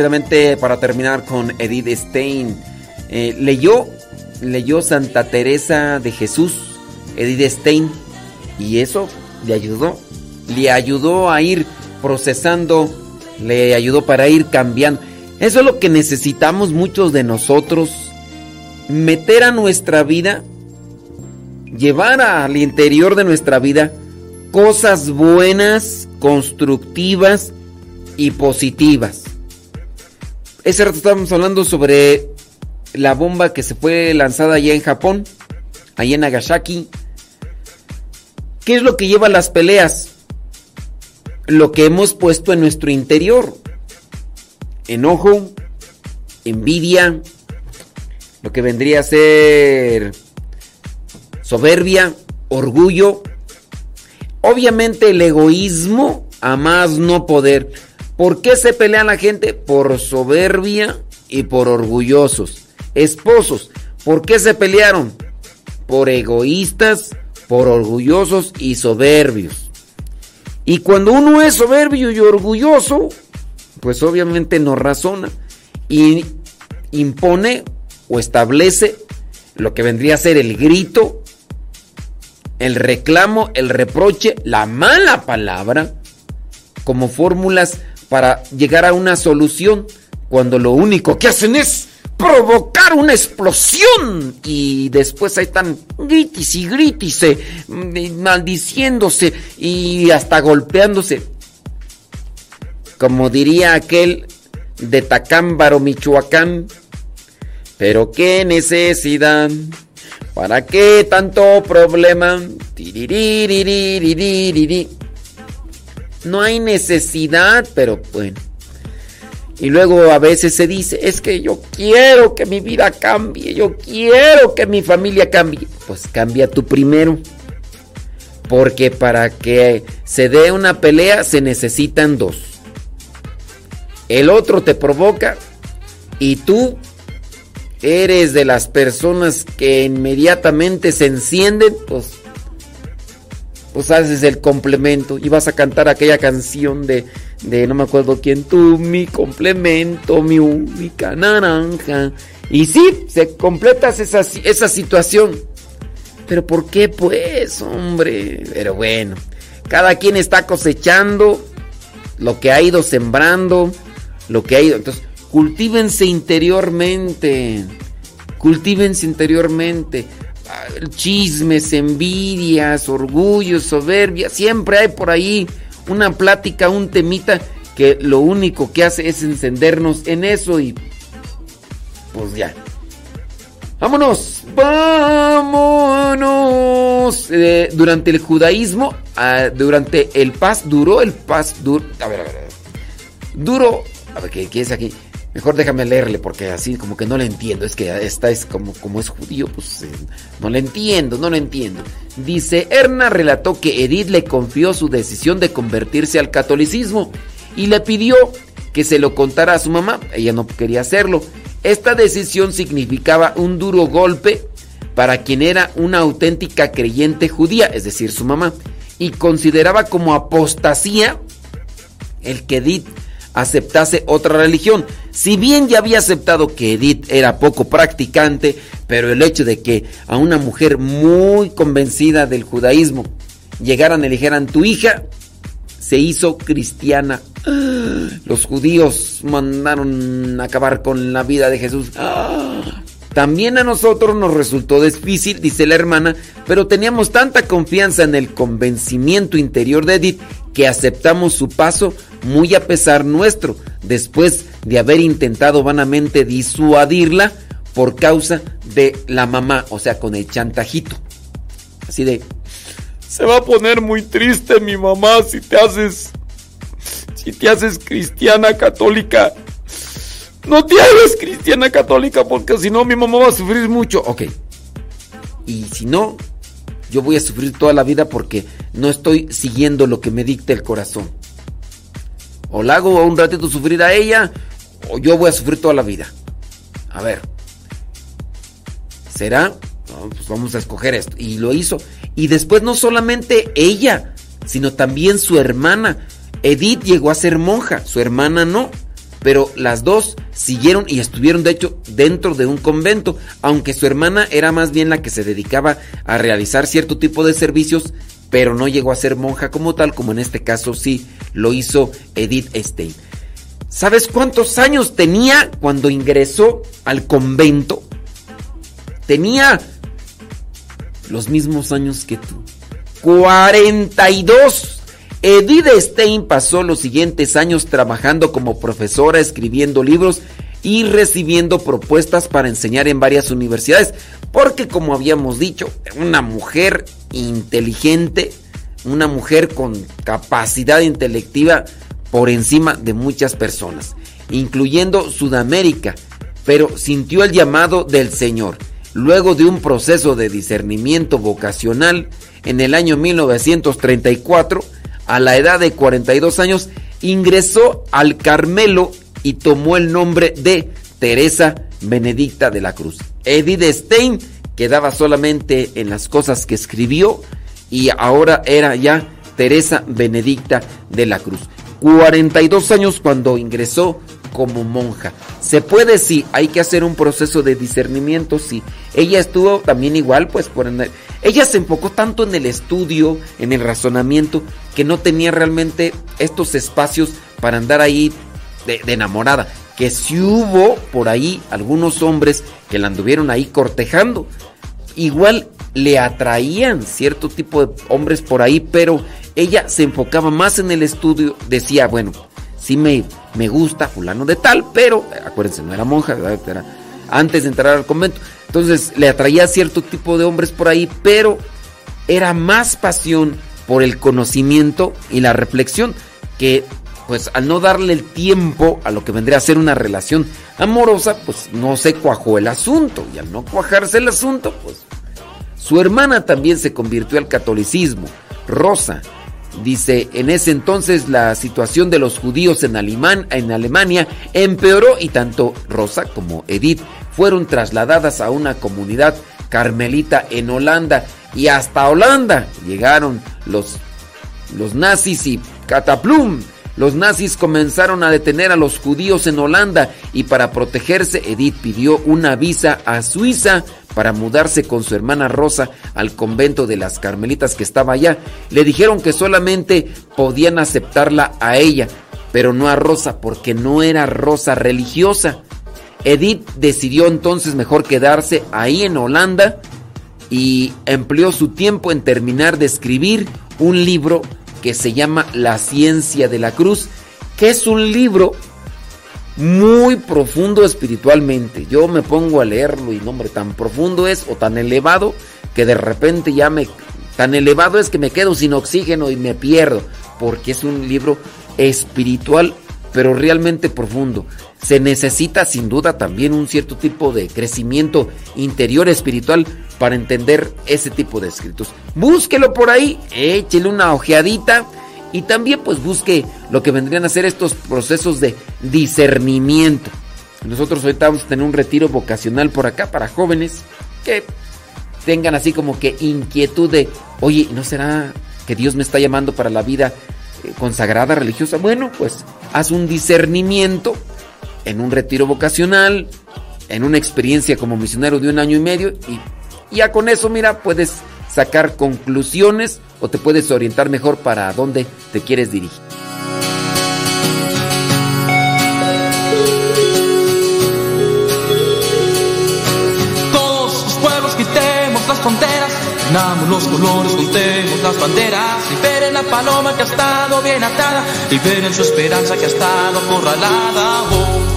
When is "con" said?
1.26-1.52, 240.82-241.12, 259.98-260.14, 339.52-339.74, 454.64-454.82, 529.92-530.08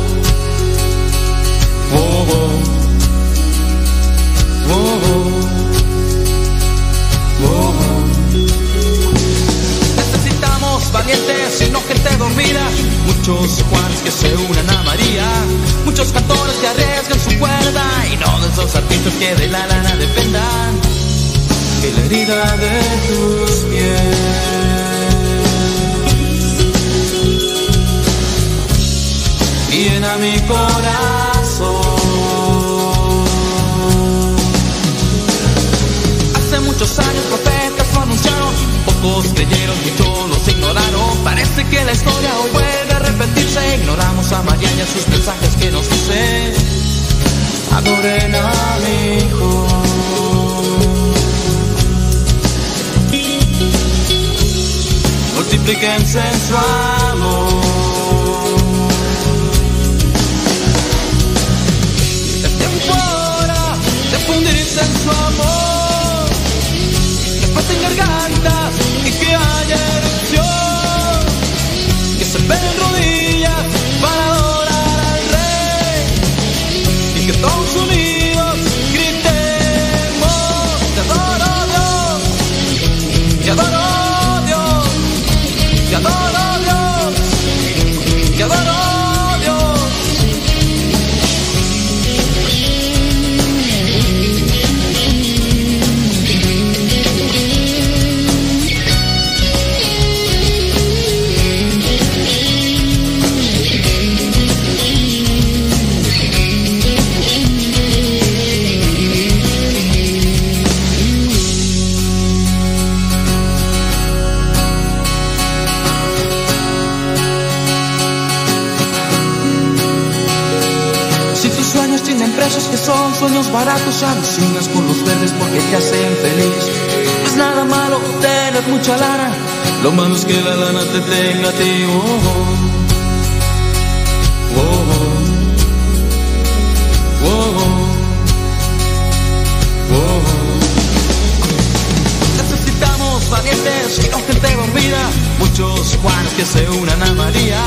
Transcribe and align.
Necesitamos 9.95 10.91
valientes 10.91 11.61
y 11.67 11.71
no 11.71 11.81
gente 11.81 12.15
dormida. 12.17 12.69
Muchos 13.05 13.63
Juanes 13.69 13.99
que 14.03 14.11
se 14.11 14.35
unan 14.35 14.69
a 14.69 14.83
María. 14.83 15.25
Muchos 15.85 16.11
cantores 16.11 16.55
que 16.55 16.67
arriesgan 16.67 17.19
su 17.19 17.37
cuerda. 17.39 17.85
Y 18.11 18.17
no 18.17 18.39
de 18.41 18.47
esos 18.49 18.75
artistas 18.75 19.13
que 19.13 19.35
de 19.35 19.47
la 19.47 19.67
lana 19.67 19.95
dependan. 19.95 20.79
Que 21.81 21.91
la 21.91 22.05
herida 22.05 22.57
de 22.57 22.81
tus 23.07 23.51
pies. 23.69 24.43
Llena 29.71 30.17
mi 30.17 30.39
corazón. 30.41 31.22
Hace 36.53 36.61
muchos 36.65 36.99
años 36.99 37.25
profetas 37.29 37.93
lo 37.95 38.01
anunciaron 38.01 38.53
pocos 38.85 39.33
creyeron, 39.33 39.75
muchos 39.85 40.29
los 40.29 40.47
ignoraron. 40.47 41.17
Parece 41.23 41.65
que 41.65 41.83
la 41.83 41.93
historia 41.93 42.29
hoy 42.37 42.51
vuelve 42.51 42.93
a 42.93 42.99
repetirse. 42.99 43.77
Ignoramos 43.77 44.31
a 44.31 44.43
María 44.43 44.69
y 44.71 44.81
a 44.81 44.85
sus 44.85 45.07
mensajes 45.07 45.55
que 45.55 45.71
nos 45.71 45.89
dicen: 45.89 46.53
Adoren 47.71 48.35
a 48.35 48.77
mi 48.83 49.17
hijo. 49.17 49.67
Multiplíquense 55.33 56.19
en 56.19 56.39
su 56.39 56.55
amor. 56.55 57.63
Es 62.45 62.57
tiempo 62.59 62.93
ahora 62.93 63.75
de 64.11 64.17
fundirse 64.19 64.81
en 64.81 65.03
su 65.03 65.09
amor. 65.09 65.82
Que 67.63 67.75
pasen 67.75 67.81
gargantas 67.81 68.75
y 69.05 69.11
que 69.11 69.35
haya 69.35 69.77
erupción. 69.97 71.19
Que 72.17 72.25
se 72.25 72.39
peguen 72.39 72.77
rodillas 72.77 73.65
para 74.01 74.27
adorar 74.33 74.99
al 74.99 75.23
rey. 75.31 76.01
Y 77.15 77.27
que 77.27 77.33
todos 77.33 77.75
unidos 77.75 78.02
son 122.83 123.15
sueños 123.15 123.49
baratos, 123.51 124.03
alucinas 124.03 124.67
con 124.67 124.85
los 124.85 125.03
verdes 125.05 125.31
porque 125.39 125.59
te 125.59 125.75
hacen 125.77 126.17
feliz. 126.17 126.69
No 127.21 127.27
es 127.27 127.35
nada 127.37 127.63
malo 127.63 127.99
tener 128.21 128.67
mucha 128.67 128.97
lana, 128.97 129.31
lo 129.83 129.91
malo 129.91 130.15
es 130.15 130.25
que 130.25 130.41
la 130.41 130.55
lana 130.55 130.81
te 130.81 130.99
tenga 130.99 131.49
a 131.49 131.53
ti. 131.53 131.85
Oh, 131.87 131.93
oh. 131.95 132.73
Oh, 134.55 134.61
oh. 134.65 135.23
Oh, 137.25 137.51
oh. 139.95 140.23
Necesitamos 142.37 143.29
valientes 143.29 144.05
y 144.05 144.09
no 144.09 144.17
gente 144.27 144.55
dormida, 144.55 145.09
muchos 145.39 145.97
Juanes 146.01 146.33
que 146.33 146.45
se 146.45 146.69
unan 146.69 147.01
a 147.01 147.13
María, 147.13 147.61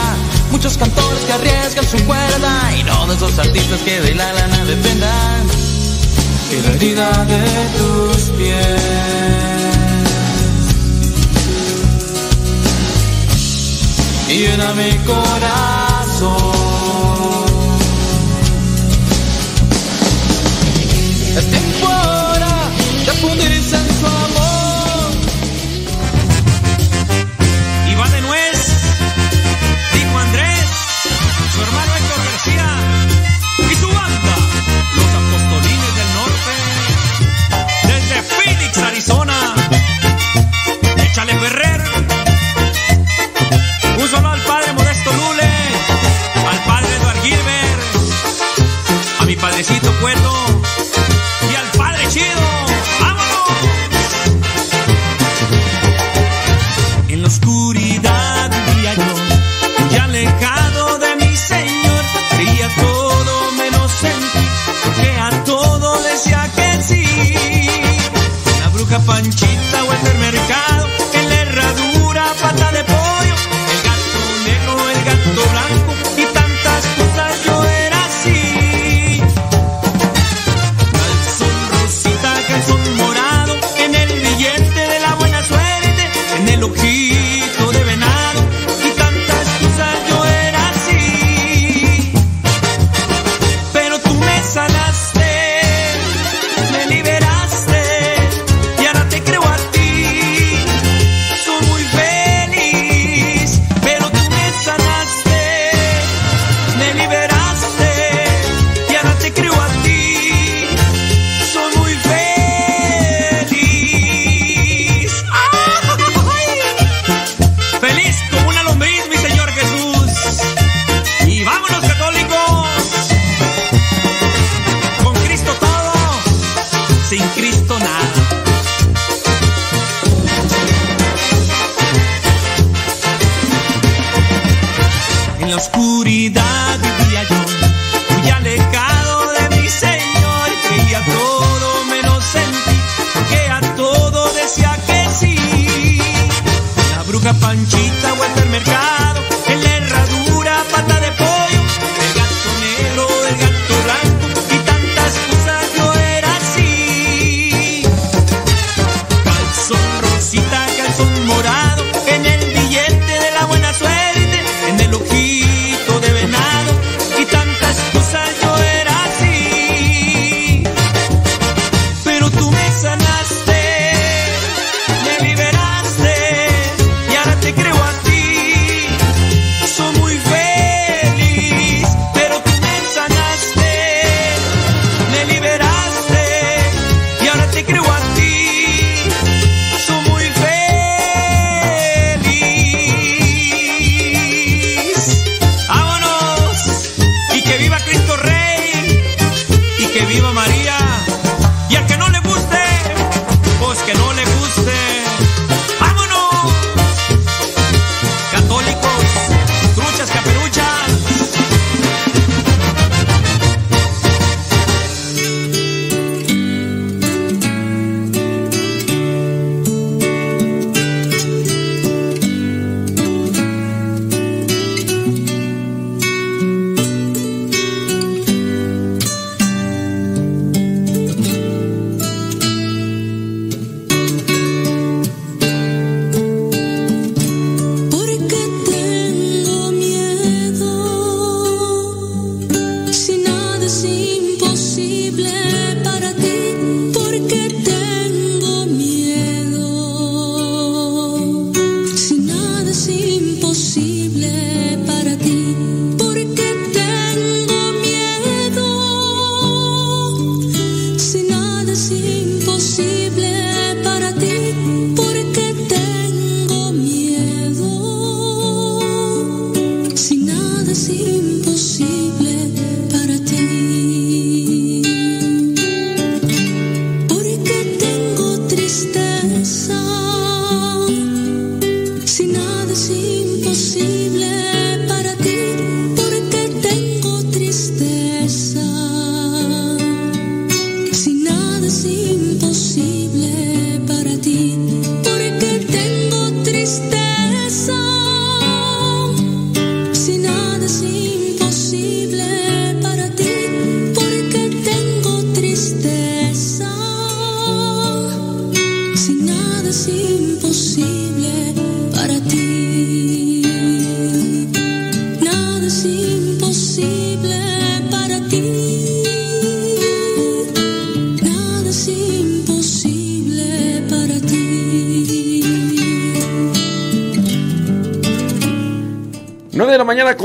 muchos 0.51 0.77
cantores 0.77 1.25
que 1.25 1.33
arriesgan 1.33 1.85
su 1.85 2.05
cuerda 2.05 2.77
y 2.79 2.83
no 2.85 3.07
de 3.07 3.15
esos 3.15 3.39
artistas 3.39 3.81
que 3.81 4.01
de 4.01 4.15
la 4.15 4.33
lana 4.33 4.65
dependan. 4.65 5.47
Que 6.51 6.61
la 6.63 6.75
herida 6.75 7.25
de 7.25 7.45
tus 7.79 8.31
pies 8.37 9.47
llena 14.29 14.73
mi 14.75 14.91
corazón. 15.05 16.37
Es 21.37 21.51
tiempo 21.51 21.87
ahora 21.89 22.71
de 23.05 23.13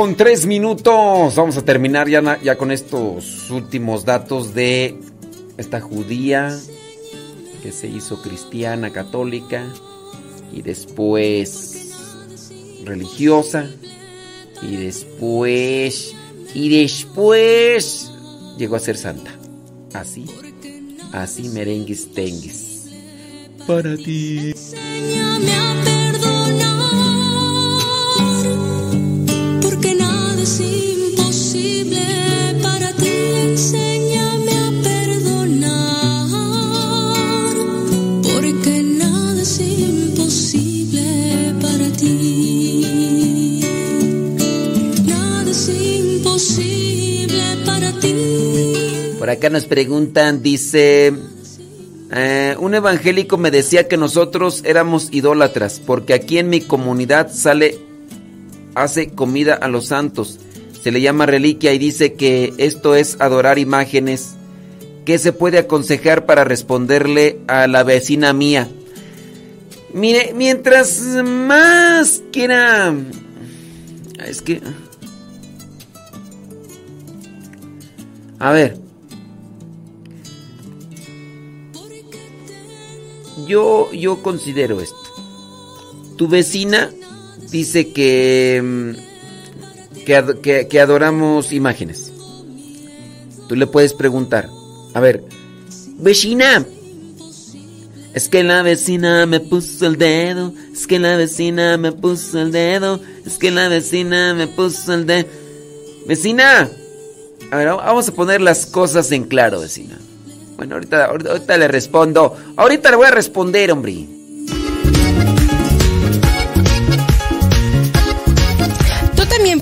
con 0.02 0.16
3 0.16 0.48
minutos. 0.48 1.36
Vamos 1.36 1.58
a 1.58 1.62
terminar 1.64 2.10
ya, 2.10 2.42
ya 2.42 2.58
con 2.58 2.72
estos 2.72 3.52
últimos 3.52 4.04
datos 4.04 4.56
de 4.56 4.98
esta 5.58 5.80
judía 5.80 6.58
que 7.62 7.72
se 7.72 7.88
hizo 7.88 8.20
cristiana, 8.20 8.92
católica 8.92 9.72
y 10.52 10.64
después 10.64 11.92
religiosa 12.84 13.70
y 14.64 14.78
después 14.78 16.16
y 16.56 16.82
después 16.82 18.12
llegó 18.58 18.78
a 18.78 18.80
ser 18.80 18.98
santa. 18.98 19.30
Así, 19.94 20.26
así 21.12 21.48
merengues 21.50 22.12
tengues. 22.12 22.90
Para 23.68 23.96
ti. 23.98 24.56
Acá 49.42 49.50
nos 49.50 49.66
preguntan, 49.66 50.44
dice, 50.44 51.12
eh, 52.12 52.56
un 52.60 52.76
evangélico 52.76 53.40
me 53.40 53.50
decía 53.50 53.88
que 53.88 53.98
nosotros 53.98 54.62
éramos 54.66 55.10
idólatras, 55.12 55.82
porque 55.84 56.14
aquí 56.14 56.38
en 56.38 56.48
mi 56.48 56.62
comunidad 56.62 57.34
sale, 57.34 57.80
hace 58.76 59.10
comida 59.10 59.56
a 59.56 59.68
los 59.68 59.88
santos, 59.88 60.38
se 60.84 60.92
le 60.92 61.02
llama 61.02 61.26
reliquia 61.26 61.74
y 61.74 61.80
dice 61.80 62.14
que 62.14 62.54
esto 62.60 62.94
es 62.94 63.18
adorar 63.20 63.58
imágenes. 63.58 64.36
¿Qué 65.06 65.18
se 65.18 65.34
puede 65.34 65.58
aconsejar 65.58 66.28
para 66.28 66.44
responderle 66.44 67.40
a 67.48 67.66
la 67.66 67.82
vecina 67.82 68.34
mía? 68.34 68.70
Mire, 69.92 70.36
mientras 70.36 71.02
más 71.24 72.22
quiera... 72.32 72.94
Es 74.24 74.44
que... 74.44 74.62
A 78.38 78.52
ver. 78.52 78.81
Yo, 83.48 83.92
yo 83.92 84.22
considero 84.22 84.82
esto. 84.82 84.96
Tu 86.18 86.28
vecina 86.28 86.90
dice 87.50 87.92
que, 87.92 88.62
mm, 88.64 90.04
que, 90.06 90.36
que- 90.42 90.68
que 90.68 90.80
adoramos 90.80 91.52
imágenes. 91.52 92.12
Tú 93.48 93.56
le 93.56 93.68
puedes 93.68 93.94
preguntar, 93.94 94.50
a 94.94 95.00
ver, 95.00 95.24
vecina, 95.98 96.66
es 98.14 98.30
que 98.30 98.44
la 98.44 98.62
vecina 98.62 99.26
me 99.26 99.40
puso 99.40 99.86
el 99.88 99.98
dedo, 99.98 100.54
es 100.74 100.88
que 100.88 101.00
la 101.00 101.16
vecina 101.18 101.78
me 101.78 101.92
puso 101.92 102.40
el 102.42 102.52
dedo, 102.52 103.00
es 103.26 103.38
que 103.38 103.52
la 103.52 103.68
vecina 103.68 104.34
me 104.34 104.48
puso 104.48 104.94
el 104.94 105.06
dedo. 105.06 105.28
Vecina, 106.08 106.70
a 107.52 107.56
ver, 107.58 107.68
vamos 107.70 108.08
a 108.08 108.14
poner 108.14 108.42
las 108.42 108.66
cosas 108.66 109.12
en 109.12 109.24
claro, 109.26 109.60
vecina. 109.62 109.98
Bueno, 110.58 110.76
ahorita, 110.76 111.06
ahorita, 111.06 111.32
ahorita 111.32 111.58
le 111.58 111.68
respondo. 111.68 112.38
Ahorita 112.56 112.92
le 112.92 112.98
voy 112.98 113.08
a 113.08 113.12
responder, 113.12 113.72
hombre. 113.72 114.21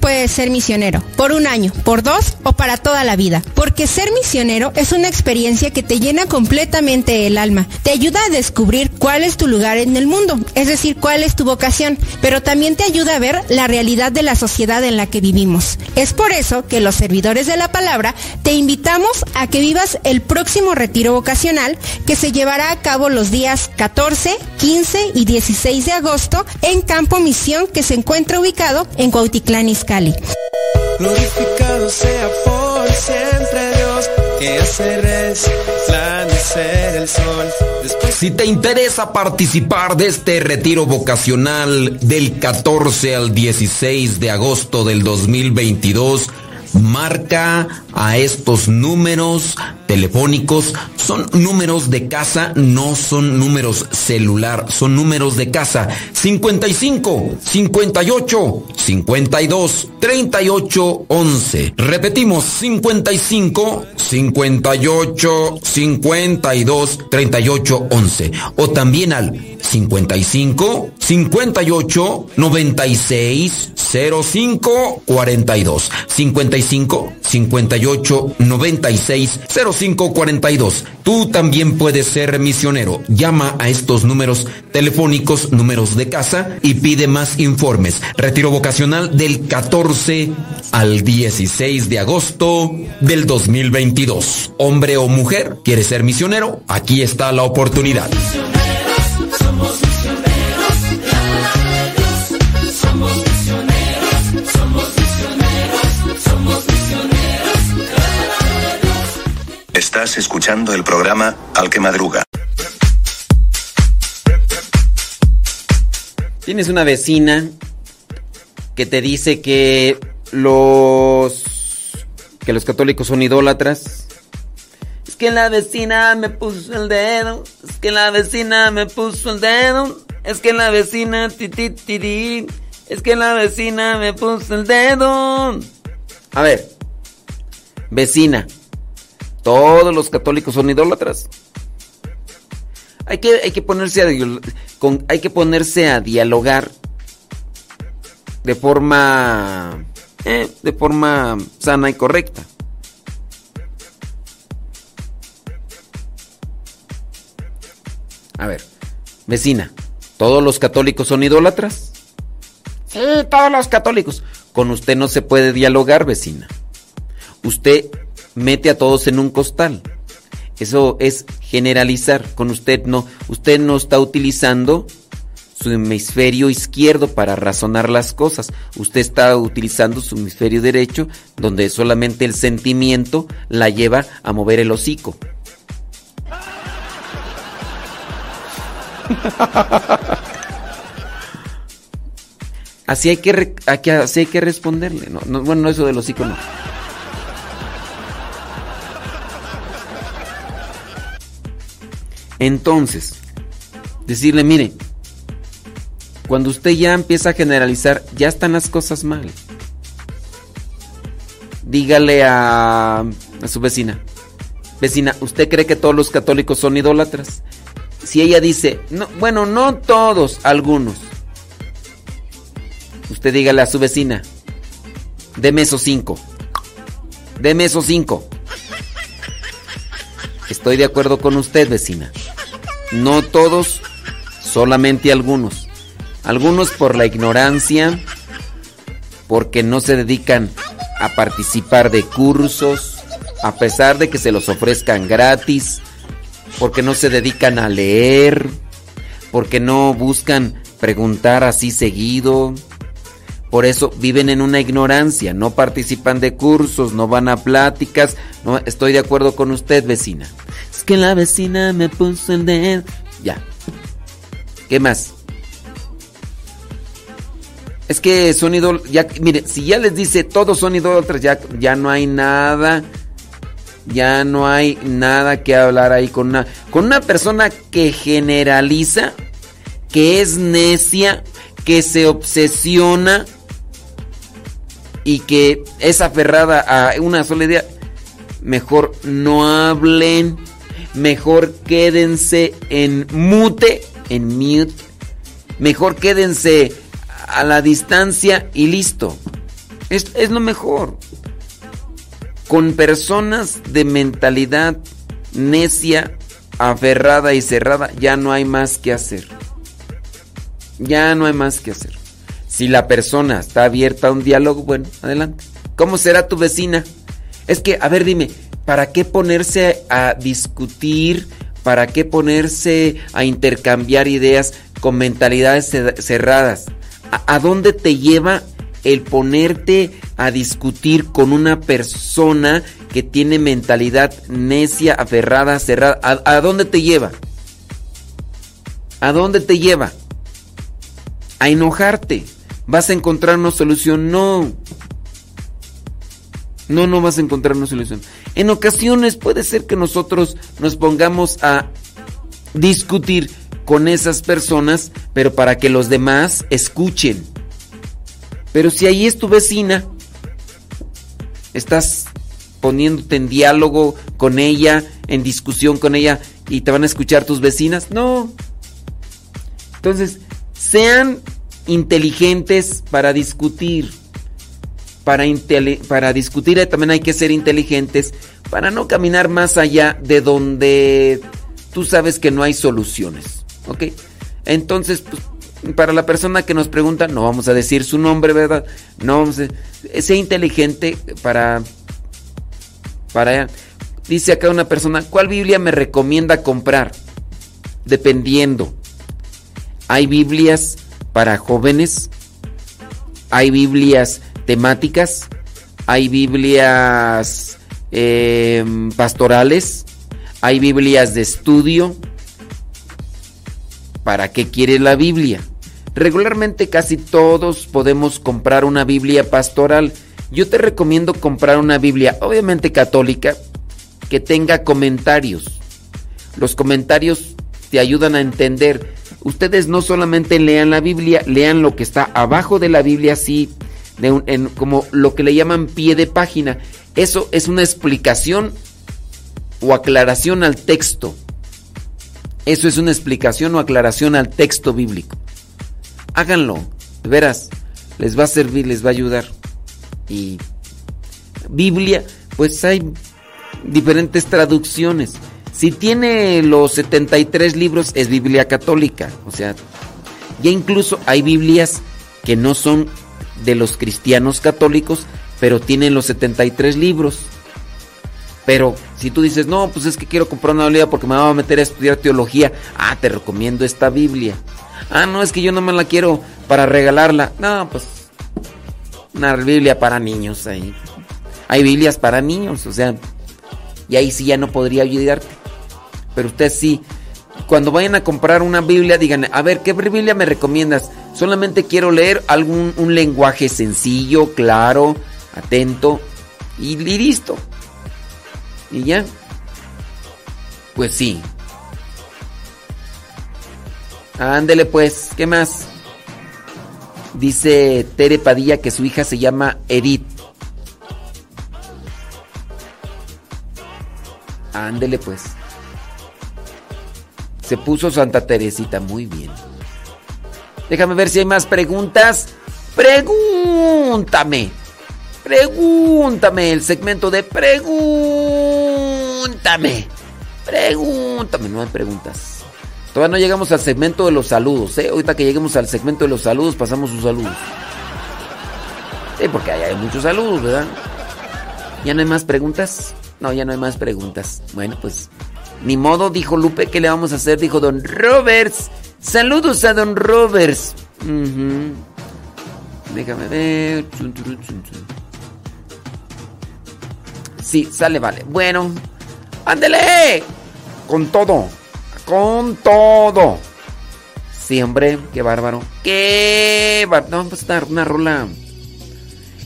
Puedes 0.09 0.31
ser 0.31 0.49
misionero, 0.49 1.03
por 1.17 1.33
un 1.33 1.45
año, 1.45 1.71
por 1.83 2.01
dos 2.01 2.33
o 2.41 2.53
para 2.53 2.77
toda 2.77 3.03
la 3.03 3.15
vida. 3.15 3.43
Porque 3.53 3.85
ser 3.85 4.11
misionero 4.11 4.71
es 4.75 4.91
una 4.91 5.07
experiencia 5.07 5.69
que 5.69 5.83
te 5.83 5.99
llena 5.99 6.25
completamente 6.25 7.27
el 7.27 7.37
alma. 7.37 7.67
Te 7.83 7.91
ayuda 7.91 8.19
a 8.25 8.29
descubrir 8.29 8.89
cuál 8.89 9.23
es 9.23 9.37
tu 9.37 9.45
lugar 9.45 9.77
en 9.77 9.95
el 9.95 10.07
mundo, 10.07 10.39
es 10.55 10.67
decir, 10.67 10.95
cuál 10.95 11.21
es 11.21 11.35
tu 11.35 11.45
vocación, 11.45 11.99
pero 12.21 12.41
también 12.41 12.75
te 12.75 12.85
ayuda 12.85 13.17
a 13.17 13.19
ver 13.19 13.39
la 13.49 13.67
realidad 13.67 14.11
de 14.11 14.23
la 14.23 14.33
sociedad 14.35 14.83
en 14.83 14.97
la 14.97 15.05
que 15.05 15.21
vivimos. 15.21 15.77
Es 15.95 16.13
por 16.13 16.31
eso 16.31 16.65
que 16.65 16.81
los 16.81 16.95
servidores 16.95 17.45
de 17.45 17.57
la 17.57 17.71
palabra 17.71 18.15
te 18.41 18.53
invitamos 18.53 19.23
a 19.35 19.45
que 19.45 19.59
vivas 19.59 19.99
el 20.05 20.21
próximo 20.21 20.73
retiro 20.73 21.13
vocacional 21.13 21.77
que 22.07 22.15
se 22.15 22.31
llevará 22.31 22.71
a 22.71 22.81
cabo 22.81 23.09
los 23.09 23.29
días 23.29 23.69
14, 23.77 24.35
15 24.57 25.11
y 25.13 25.25
16 25.25 25.85
de 25.85 25.91
agosto 25.91 26.47
en 26.63 26.81
Campo 26.81 27.19
Misión 27.19 27.67
que 27.67 27.83
se 27.83 27.93
encuentra 27.93 28.39
ubicado 28.39 28.87
en 28.97 29.11
Cuautitlán 29.11 29.69
Izcalli. 29.69 29.98
Glorificado 29.99 31.89
sea 31.89 32.29
por 32.45 32.87
siempre 32.93 33.75
Dios, 33.75 34.09
que 34.39 34.59
hace 34.59 35.01
resplandecer 35.01 36.95
el 36.95 37.07
sol. 37.09 37.45
Después 37.83 38.15
Si 38.15 38.31
te 38.31 38.45
interesa 38.45 39.11
participar 39.11 39.97
de 39.97 40.07
este 40.07 40.39
retiro 40.39 40.85
vocacional 40.85 41.99
del 41.99 42.39
14 42.39 43.13
al 43.13 43.35
16 43.35 44.21
de 44.21 44.31
agosto 44.31 44.85
del 44.85 45.03
2022, 45.03 46.29
marca 46.73 47.67
a 47.93 48.15
estos 48.15 48.69
números 48.69 49.55
telefónicos. 49.89 50.75
Son 50.97 51.25
números 51.33 51.89
de 51.89 52.07
casa, 52.07 52.53
no 52.55 52.95
son 52.95 53.39
números 53.39 53.87
celular, 53.89 54.67
son 54.69 54.95
números 54.95 55.35
de 55.35 55.49
casa. 55.49 55.87
55 56.13 57.37
58 57.43 58.63
52 58.77 59.87
38 59.99 61.05
11. 61.07 61.73
Repetimos, 61.75 62.43
55 62.45 63.85
58 63.95 65.59
52 65.63 66.99
38 67.09 67.87
11. 67.89 68.31
O 68.57 68.69
también 68.69 69.11
al 69.11 69.57
55 69.59 70.91
58 70.99 72.27
96 72.37 73.71
05 73.75 75.01
42. 75.03 75.91
55 76.07 77.13
58 77.21 78.35
96 78.37 79.39
05 79.47 79.78
42. 79.87 80.85
Tú 81.03 81.29
también 81.29 81.77
puedes 81.77 82.07
ser 82.07 82.37
misionero. 82.39 83.01
Llama 83.07 83.55
a 83.59 83.69
estos 83.69 84.03
números 84.03 84.45
telefónicos, 84.71 85.51
números 85.51 85.95
de 85.95 86.09
casa 86.09 86.57
y 86.61 86.75
pide 86.75 87.07
más 87.07 87.39
informes. 87.39 88.01
Retiro 88.17 88.51
vocacional 88.51 89.15
del 89.17 89.47
14 89.47 90.29
al 90.71 91.03
16 91.03 91.89
de 91.89 91.99
agosto 91.99 92.75
del 92.99 93.25
2022. 93.25 94.51
Hombre 94.57 94.97
o 94.97 95.07
mujer, 95.07 95.57
¿quieres 95.63 95.87
ser 95.87 96.03
misionero? 96.03 96.61
Aquí 96.67 97.01
está 97.01 97.31
la 97.31 97.43
oportunidad. 97.43 98.09
Somos 99.39 99.79
misioneros, 99.81 100.18
Estás 109.99 110.17
escuchando 110.17 110.73
el 110.73 110.85
programa 110.85 111.35
Al 111.55 111.69
que 111.69 111.81
Madruga. 111.81 112.23
Tienes 116.45 116.69
una 116.69 116.85
vecina 116.85 117.49
que 118.75 118.85
te 118.85 119.01
dice 119.01 119.41
que 119.41 119.99
los 120.31 121.43
que 122.45 122.53
los 122.53 122.63
católicos 122.63 123.07
son 123.07 123.21
idólatras. 123.21 124.07
Es 125.05 125.17
que 125.17 125.31
la 125.31 125.49
vecina 125.49 126.15
me 126.15 126.29
puso 126.29 126.81
el 126.81 126.87
dedo, 126.87 127.43
es 127.67 127.75
que 127.75 127.91
la 127.91 128.09
vecina 128.09 128.71
me 128.71 128.85
puso 128.85 129.31
el 129.31 129.41
dedo, 129.41 129.99
es 130.23 130.39
que 130.39 130.53
la 130.53 130.69
vecina 130.69 131.25
es 131.25 133.01
que 133.03 133.15
la 133.17 133.33
vecina 133.33 133.97
me 133.97 134.13
puso 134.13 134.55
el 134.55 134.65
dedo. 134.65 135.59
A 136.35 136.41
ver, 136.41 136.69
vecina, 137.89 138.47
todos 139.49 139.95
los 139.95 140.11
católicos 140.11 140.53
son 140.53 140.69
idólatras. 140.69 141.27
Hay 143.07 143.17
que, 143.17 143.41
hay 143.43 143.49
que 143.49 143.63
ponerse 143.63 144.03
a, 144.03 144.05
hay 145.07 145.19
que 145.19 145.29
ponerse 145.31 145.89
a 145.89 146.01
dialogar 146.01 146.69
de 148.43 148.53
forma 148.53 149.85
eh, 150.23 150.47
de 150.61 150.71
forma 150.71 151.35
sana 151.57 151.89
y 151.89 151.95
correcta. 151.95 152.43
A 158.37 158.45
ver, 158.45 158.63
vecina, 159.25 159.71
¿todos 160.17 160.43
los 160.43 160.59
católicos 160.59 161.07
son 161.07 161.23
idólatras? 161.23 161.91
Sí, 162.85 162.99
todos 163.31 163.51
los 163.51 163.67
católicos. 163.67 164.21
Con 164.53 164.69
usted 164.69 164.95
no 164.95 165.07
se 165.07 165.23
puede 165.23 165.53
dialogar, 165.53 166.05
vecina. 166.05 166.47
Usted 167.43 167.89
mete 168.39 168.69
a 168.69 168.77
todos 168.77 169.07
en 169.07 169.19
un 169.19 169.29
costal. 169.29 169.81
Eso 170.59 170.97
es 170.99 171.25
generalizar. 171.41 172.33
Con 172.35 172.49
usted 172.49 172.85
no. 172.85 173.05
Usted 173.27 173.59
no 173.59 173.77
está 173.77 173.99
utilizando 173.99 174.87
su 175.61 175.71
hemisferio 175.71 176.49
izquierdo 176.49 177.09
para 177.09 177.35
razonar 177.35 177.89
las 177.89 178.13
cosas. 178.13 178.51
Usted 178.77 179.01
está 179.01 179.35
utilizando 179.37 180.01
su 180.01 180.15
hemisferio 180.17 180.61
derecho, 180.61 181.07
donde 181.37 181.69
solamente 181.69 182.25
el 182.25 182.33
sentimiento 182.33 183.27
la 183.49 183.69
lleva 183.69 184.05
a 184.23 184.33
mover 184.33 184.59
el 184.59 184.71
hocico. 184.71 185.17
Así 192.89 193.09
hay 193.09 193.17
que, 193.17 193.53
así 193.67 194.21
hay 194.21 194.25
que 194.25 194.41
responderle. 194.41 195.11
No, 195.11 195.43
bueno, 195.43 195.69
eso 195.69 195.85
del 195.85 195.99
hocico 195.99 196.25
no. 196.25 196.35
Entonces, 202.39 203.15
decirle, 204.07 204.43
mire, 204.43 204.73
cuando 206.27 206.49
usted 206.49 206.71
ya 206.71 206.93
empieza 206.93 207.31
a 207.31 207.33
generalizar, 207.33 208.03
ya 208.15 208.27
están 208.27 208.53
las 208.53 208.69
cosas 208.69 209.03
mal. 209.03 209.29
Dígale 211.63 212.23
a, 212.23 212.99
a 213.41 213.47
su 213.47 213.59
vecina, 213.59 214.01
vecina, 214.81 215.15
¿usted 215.19 215.49
cree 215.49 215.65
que 215.65 215.75
todos 215.75 215.93
los 215.93 216.09
católicos 216.09 216.57
son 216.57 216.77
idólatras? 216.77 217.43
Si 218.03 218.21
ella 218.21 218.39
dice, 218.39 218.79
no, 218.89 219.07
bueno, 219.19 219.45
no 219.45 219.75
todos, 219.75 220.39
algunos. 220.43 220.95
Usted 223.11 223.33
dígale 223.33 223.61
a 223.61 223.67
su 223.67 223.77
vecina, 223.77 224.21
deme 225.35 225.63
esos 225.63 225.81
cinco. 225.81 226.17
Deme 227.39 227.65
esos 227.65 227.85
cinco. 227.85 228.27
Estoy 230.49 230.77
de 230.77 230.85
acuerdo 230.85 231.19
con 231.19 231.37
usted, 231.37 231.69
vecina. 231.69 232.11
No 232.91 233.21
todos, 233.21 233.81
solamente 234.41 235.11
algunos. 235.11 235.67
Algunos 236.23 236.71
por 236.71 236.95
la 236.95 237.05
ignorancia, 237.05 237.99
porque 239.27 239.63
no 239.63 239.79
se 239.79 239.95
dedican 239.95 240.49
a 240.99 241.15
participar 241.15 241.91
de 241.91 242.03
cursos, 242.03 242.97
a 243.43 243.55
pesar 243.55 243.97
de 243.97 244.09
que 244.09 244.17
se 244.17 244.31
los 244.31 244.49
ofrezcan 244.49 245.07
gratis, 245.07 245.81
porque 246.57 246.81
no 246.81 246.93
se 246.93 247.09
dedican 247.09 247.59
a 247.59 247.69
leer, 247.69 248.49
porque 249.31 249.59
no 249.59 249.93
buscan 249.93 250.61
preguntar 250.79 251.43
así 251.43 251.71
seguido. 251.71 252.53
Por 253.49 253.65
eso 253.65 253.91
viven 253.97 254.29
en 254.29 254.41
una 254.41 254.59
ignorancia, 254.59 255.33
no 255.33 255.51
participan 255.51 256.19
de 256.19 256.35
cursos, 256.35 256.93
no 256.93 257.07
van 257.07 257.27
a 257.27 257.37
pláticas. 257.37 258.15
No, 258.45 258.59
estoy 258.59 258.93
de 258.93 258.99
acuerdo 258.99 259.35
con 259.35 259.51
usted, 259.51 259.83
vecina. 259.85 260.29
Es 260.71 260.83
que 260.83 260.97
la 260.97 261.15
vecina 261.15 261.73
me 261.73 261.89
puso 261.89 262.33
el 262.33 262.45
dedo. 262.45 262.83
Ya. 263.23 263.43
¿Qué 264.69 264.79
más? 264.79 265.13
Es 267.87 267.99
que 267.99 268.35
son 268.35 268.53
idólatras. 268.53 269.19
Mire, 269.19 269.43
si 269.47 269.65
ya 269.65 269.79
les 269.79 269.95
dice 269.95 270.23
todos 270.23 270.59
son 270.59 270.75
idólatras, 270.75 271.19
ya, 271.21 271.39
ya 271.59 271.75
no 271.75 271.89
hay 271.89 272.05
nada. 272.05 272.83
Ya 273.87 274.23
no 274.23 274.47
hay 274.47 274.77
nada 274.83 275.41
que 275.41 275.55
hablar 275.55 275.91
ahí 275.91 276.09
con 276.09 276.27
una, 276.27 276.45
con 276.69 276.85
una 276.85 277.01
persona 277.01 277.49
que 277.49 277.91
generaliza, 277.91 279.13
que 279.91 280.21
es 280.21 280.37
necia, 280.37 281.23
que 281.65 281.81
se 281.81 282.05
obsesiona 282.05 283.25
y 285.09 285.21
que 285.21 285.63
es 285.79 286.01
aferrada 286.01 286.59
a 286.59 287.01
una 287.01 287.23
sola 287.23 287.45
idea. 287.45 287.65
Mejor 288.43 288.91
no 289.01 289.47
hablen, 289.47 290.37
mejor 290.93 291.51
quédense 291.65 292.53
en 292.69 293.07
mute, 293.11 293.81
en 294.09 294.27
mute. 294.27 294.71
Mejor 295.57 295.95
quédense 295.95 296.73
a 297.27 297.43
la 297.43 297.63
distancia 297.63 298.51
y 298.53 298.67
listo. 298.67 299.17
Es, 299.89 300.11
es 300.13 300.29
lo 300.29 300.39
mejor. 300.39 300.95
Con 302.47 302.73
personas 302.73 303.61
de 303.73 303.85
mentalidad 303.85 304.77
necia, 305.33 306.19
aferrada 306.59 307.33
y 307.33 307.41
cerrada, 307.41 307.89
ya 307.99 308.15
no 308.15 308.31
hay 308.31 308.45
más 308.45 308.77
que 308.77 308.93
hacer. 308.93 309.27
Ya 310.77 311.15
no 311.15 311.25
hay 311.25 311.33
más 311.33 311.61
que 311.61 311.71
hacer. 311.71 311.98
Si 312.59 312.67
la 312.67 312.89
persona 312.89 313.39
está 313.39 313.63
abierta 313.63 314.09
a 314.09 314.11
un 314.11 314.21
diálogo, 314.21 314.63
bueno, 314.63 314.85
adelante. 315.01 315.45
¿Cómo 315.77 315.97
será 315.97 316.27
tu 316.27 316.35
vecina? 316.35 316.83
Es 317.47 317.61
que, 317.61 317.79
a 317.79 317.87
ver, 317.87 318.03
dime, 318.03 318.29
¿para 318.65 318.91
qué 318.91 319.05
ponerse 319.05 319.85
a 319.89 320.13
discutir? 320.15 321.29
¿Para 321.63 321.87
qué 321.87 322.03
ponerse 322.03 322.97
a 323.13 323.23
intercambiar 323.23 324.09
ideas 324.09 324.55
con 324.81 324.97
mentalidades 324.97 325.71
cerradas? 325.99 326.65
¿A, 327.11 327.39
dónde 327.39 327.71
te 327.71 327.95
lleva 327.95 328.43
el 328.83 329.03
ponerte 329.03 329.91
a 330.17 330.29
discutir 330.29 331.05
con 331.05 331.31
una 331.31 331.61
persona 331.61 332.61
que 332.91 333.03
tiene 333.03 333.39
mentalidad 333.39 334.13
necia, 334.27 334.95
aferrada, 334.95 335.59
cerrada? 335.59 335.97
¿A, 336.03 336.41
dónde 336.41 336.65
te 336.65 336.81
lleva? 336.81 337.11
¿A 338.99 339.13
dónde 339.13 339.39
te 339.39 339.59
lleva? 339.59 339.93
A 341.39 341.47
enojarte. 341.47 342.25
¿Vas 342.69 342.91
a 342.91 342.93
encontrar 342.93 343.39
una 343.39 343.49
solución? 343.49 344.11
No. 344.11 344.53
No, 346.67 346.85
no 346.85 347.01
vas 347.01 347.17
a 347.17 347.21
encontrar 347.21 347.57
una 347.57 347.65
solución. 347.65 347.99
En 348.35 348.51
ocasiones 348.51 349.15
puede 349.15 349.43
ser 349.43 349.65
que 349.65 349.75
nosotros 349.75 350.37
nos 350.59 350.75
pongamos 350.75 351.43
a 351.43 351.65
discutir 352.53 353.31
con 353.65 353.87
esas 353.87 354.21
personas, 354.21 354.91
pero 355.13 355.33
para 355.33 355.57
que 355.57 355.69
los 355.69 355.89
demás 355.89 356.45
escuchen. 356.51 357.25
Pero 358.53 358.69
si 358.69 358.85
ahí 358.85 359.07
es 359.07 359.17
tu 359.17 359.29
vecina, 359.29 359.83
estás 361.55 362.05
poniéndote 362.61 363.15
en 363.15 363.29
diálogo 363.29 363.95
con 364.17 364.37
ella, 364.37 364.83
en 365.07 365.23
discusión 365.23 365.79
con 365.79 365.95
ella, 365.95 366.21
y 366.47 366.61
te 366.61 366.69
van 366.69 366.83
a 366.83 366.85
escuchar 366.85 367.25
tus 367.25 367.41
vecinas, 367.41 367.89
no. 367.89 368.31
Entonces, 369.77 370.19
sean 370.53 371.19
inteligentes 371.69 372.83
para 372.89 373.13
discutir. 373.13 373.91
Para, 375.03 375.23
para 375.87 376.13
discutir 376.13 376.63
también 376.67 376.91
hay 376.91 376.99
que 376.99 377.13
ser 377.13 377.31
inteligentes 377.31 378.13
para 378.49 378.69
no 378.69 378.87
caminar 378.87 379.27
más 379.27 379.57
allá 379.57 379.97
de 380.03 380.21
donde 380.21 381.21
tú 381.73 381.83
sabes 381.83 382.19
que 382.19 382.31
no 382.31 382.43
hay 382.43 382.53
soluciones. 382.53 383.45
¿Ok? 383.67 383.85
Entonces, 384.45 385.01
pues, 385.01 385.73
para 385.75 385.93
la 385.93 386.05
persona 386.05 386.43
que 386.43 386.53
nos 386.53 386.67
pregunta, 386.67 387.07
no 387.07 387.23
vamos 387.23 387.47
a 387.47 387.53
decir 387.53 387.83
su 387.83 387.97
nombre, 387.97 388.33
¿verdad? 388.33 388.65
No 389.03 389.19
vamos 389.19 389.39
a... 389.39 389.47
Sea 390.01 390.15
inteligente 390.15 390.97
para... 391.21 391.61
Para... 393.13 393.47
Dice 394.07 394.31
acá 394.31 394.49
una 394.49 394.67
persona, 394.67 395.03
¿cuál 395.03 395.27
Biblia 395.27 395.59
me 395.59 395.71
recomienda 395.71 396.41
comprar? 396.41 396.91
Dependiendo. 397.85 398.73
Hay 399.87 400.07
Biblias 400.07 400.77
para 401.19 401.37
jóvenes, 401.37 402.09
hay 403.29 403.51
Biblias 403.51 404.21
temáticas, 404.45 405.27
hay 405.85 406.07
Biblias 406.07 407.57
eh, 407.91 408.63
pastorales, 408.95 409.83
hay 410.39 410.59
Biblias 410.59 411.13
de 411.15 411.19
estudio, 411.19 411.93
¿para 414.05 414.31
qué 414.31 414.47
quiere 414.47 414.79
la 414.79 414.95
Biblia? 414.95 415.41
Regularmente 415.93 416.69
casi 416.69 416.95
todos 416.95 417.67
podemos 417.67 418.21
comprar 418.21 418.63
una 418.63 418.85
Biblia 418.85 419.29
pastoral 419.29 419.91
Yo 420.31 420.47
te 420.47 420.57
recomiendo 420.57 421.13
comprar 421.13 421.57
una 421.57 421.79
Biblia, 421.79 422.15
obviamente 422.21 422.71
católica, 422.71 423.35
que 424.09 424.21
tenga 424.21 424.63
comentarios. 424.63 425.59
Los 426.37 426.55
comentarios 426.55 427.35
te 427.71 427.79
ayudan 427.79 428.15
a 428.15 428.21
entender. 428.21 428.98
Ustedes 429.21 429.67
no 429.67 429.81
solamente 429.81 430.39
lean 430.39 430.69
la 430.69 430.79
Biblia, 430.79 431.23
lean 431.25 431.61
lo 431.61 431.75
que 431.75 431.83
está 431.83 432.09
abajo 432.13 432.59
de 432.59 432.69
la 432.69 432.81
Biblia, 432.81 433.13
así, 433.13 433.49
como 434.55 434.85
lo 434.91 435.15
que 435.15 435.23
le 435.23 435.35
llaman 435.35 435.67
pie 435.67 435.95
de 435.95 436.07
página. 436.07 436.59
Eso 436.95 437.27
es 437.31 437.47
una 437.47 437.61
explicación 437.61 438.53
o 439.61 439.73
aclaración 439.73 440.43
al 440.43 440.55
texto. 440.55 441.15
Eso 442.45 442.67
es 442.67 442.77
una 442.77 442.91
explicación 442.91 443.53
o 443.55 443.59
aclaración 443.59 444.15
al 444.15 444.29
texto 444.29 444.73
bíblico. 444.73 445.17
Háganlo, 446.13 446.59
de 447.03 447.09
veras, 447.09 447.49
les 447.97 448.17
va 448.17 448.23
a 448.23 448.27
servir, 448.27 448.65
les 448.65 448.83
va 448.83 448.89
a 448.89 448.91
ayudar. 448.91 449.25
Y 450.07 450.37
Biblia, 451.49 452.03
pues 452.37 452.63
hay 452.63 452.81
diferentes 453.65 454.25
traducciones. 454.25 455.13
Si 455.59 455.71
tiene 455.71 456.41
los 456.41 456.71
73 456.71 457.57
libros, 457.57 457.91
es 457.93 458.07
Biblia 458.07 458.47
católica. 458.47 459.09
O 459.25 459.31
sea, 459.31 459.55
ya 460.41 460.51
incluso 460.51 461.01
hay 461.05 461.21
Biblias 461.21 461.81
que 462.23 462.37
no 462.37 462.55
son 462.55 462.87
de 463.43 463.55
los 463.55 463.75
cristianos 463.75 464.39
católicos, 464.39 465.01
pero 465.41 465.59
tienen 465.59 465.93
los 465.93 466.05
73 466.05 466.77
libros. 466.77 467.19
Pero 468.45 468.73
si 468.97 469.11
tú 469.11 469.21
dices, 469.21 469.47
no, 469.47 469.67
pues 469.67 469.85
es 469.85 469.97
que 469.97 470.05
quiero 470.05 470.29
comprar 470.29 470.55
una 470.55 470.67
Biblia 470.67 470.89
porque 470.89 471.07
me 471.07 471.17
voy 471.17 471.29
a 471.29 471.33
meter 471.33 471.59
a 471.59 471.63
estudiar 471.63 471.97
teología, 471.97 472.53
ah, 472.77 472.95
te 472.95 473.09
recomiendo 473.09 473.65
esta 473.65 473.89
Biblia. 473.89 474.35
Ah, 474.89 475.07
no, 475.07 475.21
es 475.21 475.33
que 475.33 475.41
yo 475.41 475.51
no 475.51 475.59
me 475.59 475.73
la 475.73 475.83
quiero 475.83 476.21
para 476.47 476.67
regalarla. 476.67 477.33
No, 477.37 477.69
pues 477.69 477.85
una 479.13 479.35
Biblia 479.35 479.77
para 479.77 479.99
niños 479.99 480.47
ahí. 480.47 480.73
Hay 481.49 481.63
Biblias 481.63 481.97
para 481.97 482.21
niños, 482.21 482.65
o 482.65 482.71
sea, 482.71 482.95
y 483.89 483.97
ahí 483.97 484.09
sí 484.09 484.23
ya 484.23 484.37
no 484.37 484.49
podría 484.53 484.83
ayudarte. 484.83 485.38
Pero 486.19 486.27
usted 486.27 486.51
sí, 486.51 486.81
cuando 487.47 487.71
vayan 487.71 487.95
a 487.95 488.03
comprar 488.03 488.41
una 488.41 488.59
Biblia, 488.59 488.97
digan, 488.97 489.29
a 489.31 489.41
ver, 489.41 489.61
¿qué 489.61 489.71
Biblia 489.71 490.13
me 490.13 490.25
recomiendas? 490.25 490.91
Solamente 491.15 491.63
quiero 491.63 491.91
leer 491.91 492.21
algún 492.27 492.73
un 492.75 492.93
lenguaje 492.93 493.47
sencillo, 493.47 494.33
claro, 494.33 494.97
atento 495.33 496.01
y, 496.57 496.75
listo. 496.75 497.37
Y 498.69 498.83
ya. 498.83 499.05
Pues 500.75 500.93
sí. 500.93 501.21
Ándele 504.19 504.65
pues, 504.65 505.11
¿qué 505.15 505.25
más? 505.25 505.67
Dice 507.13 507.87
Tere 507.95 508.19
Padilla 508.19 508.57
que 508.57 508.71
su 508.71 508.83
hija 508.83 509.05
se 509.05 509.17
llama 509.17 509.57
Edith. 509.69 510.03
Ándele 514.51 514.99
pues. 514.99 515.38
Se 517.49 517.57
puso 517.57 517.89
Santa 517.89 518.21
Teresita, 518.27 518.79
muy 518.79 519.07
bien. 519.07 519.31
Déjame 520.69 520.93
ver 520.93 521.09
si 521.09 521.17
hay 521.17 521.25
más 521.25 521.47
preguntas. 521.47 522.27
Pregúntame. 522.75 524.51
Pregúntame. 525.23 526.51
El 526.51 526.61
segmento 526.61 527.09
de 527.09 527.23
pregúntame. 527.23 527.57
Pregúntame. 530.45 531.49
No 531.49 531.61
hay 531.61 531.67
preguntas. 531.69 532.43
Todavía 532.93 533.13
no 533.13 533.17
llegamos 533.17 533.51
al 533.51 533.59
segmento 533.59 534.05
de 534.05 534.11
los 534.11 534.27
saludos. 534.27 534.77
¿eh? 534.77 534.89
Ahorita 534.89 535.15
que 535.15 535.25
lleguemos 535.25 535.55
al 535.55 535.67
segmento 535.67 536.05
de 536.05 536.09
los 536.09 536.21
saludos, 536.21 536.55
pasamos 536.55 536.91
sus 536.91 537.01
saludos. 537.01 537.35
Sí, 539.17 539.27
porque 539.27 539.53
hay 539.53 539.73
muchos 539.73 540.03
saludos, 540.03 540.43
¿verdad? 540.43 540.67
¿Ya 541.83 541.95
no 541.95 542.01
hay 542.01 542.07
más 542.07 542.25
preguntas? 542.25 542.93
No, 543.19 543.33
ya 543.33 543.43
no 543.43 543.53
hay 543.53 543.57
más 543.57 543.75
preguntas. 543.77 544.43
Bueno, 544.53 544.77
pues 544.79 545.09
ni 545.63 545.77
modo, 545.77 546.09
dijo 546.09 546.37
Lupe, 546.37 546.67
¿qué 546.67 546.79
le 546.79 546.89
vamos 546.89 547.11
a 547.11 547.15
hacer? 547.15 547.39
Dijo 547.39 547.59
Don 547.59 547.83
Roberts. 547.83 548.69
Saludos 549.01 549.63
a 549.65 549.73
Don 549.73 549.95
Roberts. 549.95 550.75
Déjame 552.93 553.27
ver. 553.27 553.85
Sí, 557.43 557.67
sale, 557.71 557.99
vale. 557.99 558.23
Bueno, 558.27 558.71
ándele. 559.45 560.23
Con 560.87 561.07
todo. 561.07 561.47
Con 562.05 562.55
todo. 562.57 563.37
Sí, 564.31 564.61
hombre, 564.61 564.97
qué 565.13 565.21
bárbaro. 565.21 565.61
Qué 565.83 566.87
bárbaro. 566.89 567.23
No, 567.23 567.29
pues 567.29 567.43
una, 567.43 567.63
una 567.69 567.85
rola. 567.85 568.27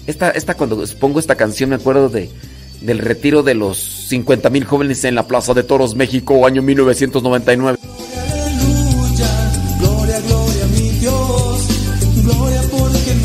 Esta, 0.08 0.32
esta, 0.32 0.56
cuando 0.56 0.84
pongo 1.00 1.20
esta 1.20 1.36
canción, 1.36 1.70
me 1.70 1.76
acuerdo 1.76 2.10
de 2.10 2.30
del 2.84 3.00
retiro 3.00 3.44
de 3.44 3.56
los 3.56 3.80
50 3.80 4.50
mil 4.50 4.66
jóvenes 4.66 5.04
en 5.06 5.16
la 5.16 5.28
Plaza 5.28 5.54
de 5.54 5.64
Toros, 5.64 5.96
México, 5.96 6.46
año 6.46 6.62
1999. 6.62 7.80
Aleluya, 8.22 9.28
gloria, 9.80 10.20
gloria 10.20 10.64
a 10.64 10.68
mi 10.68 10.90
Dios, 11.00 11.68
gloria 12.24 12.62
porque 12.72 13.12
en 13.12 13.24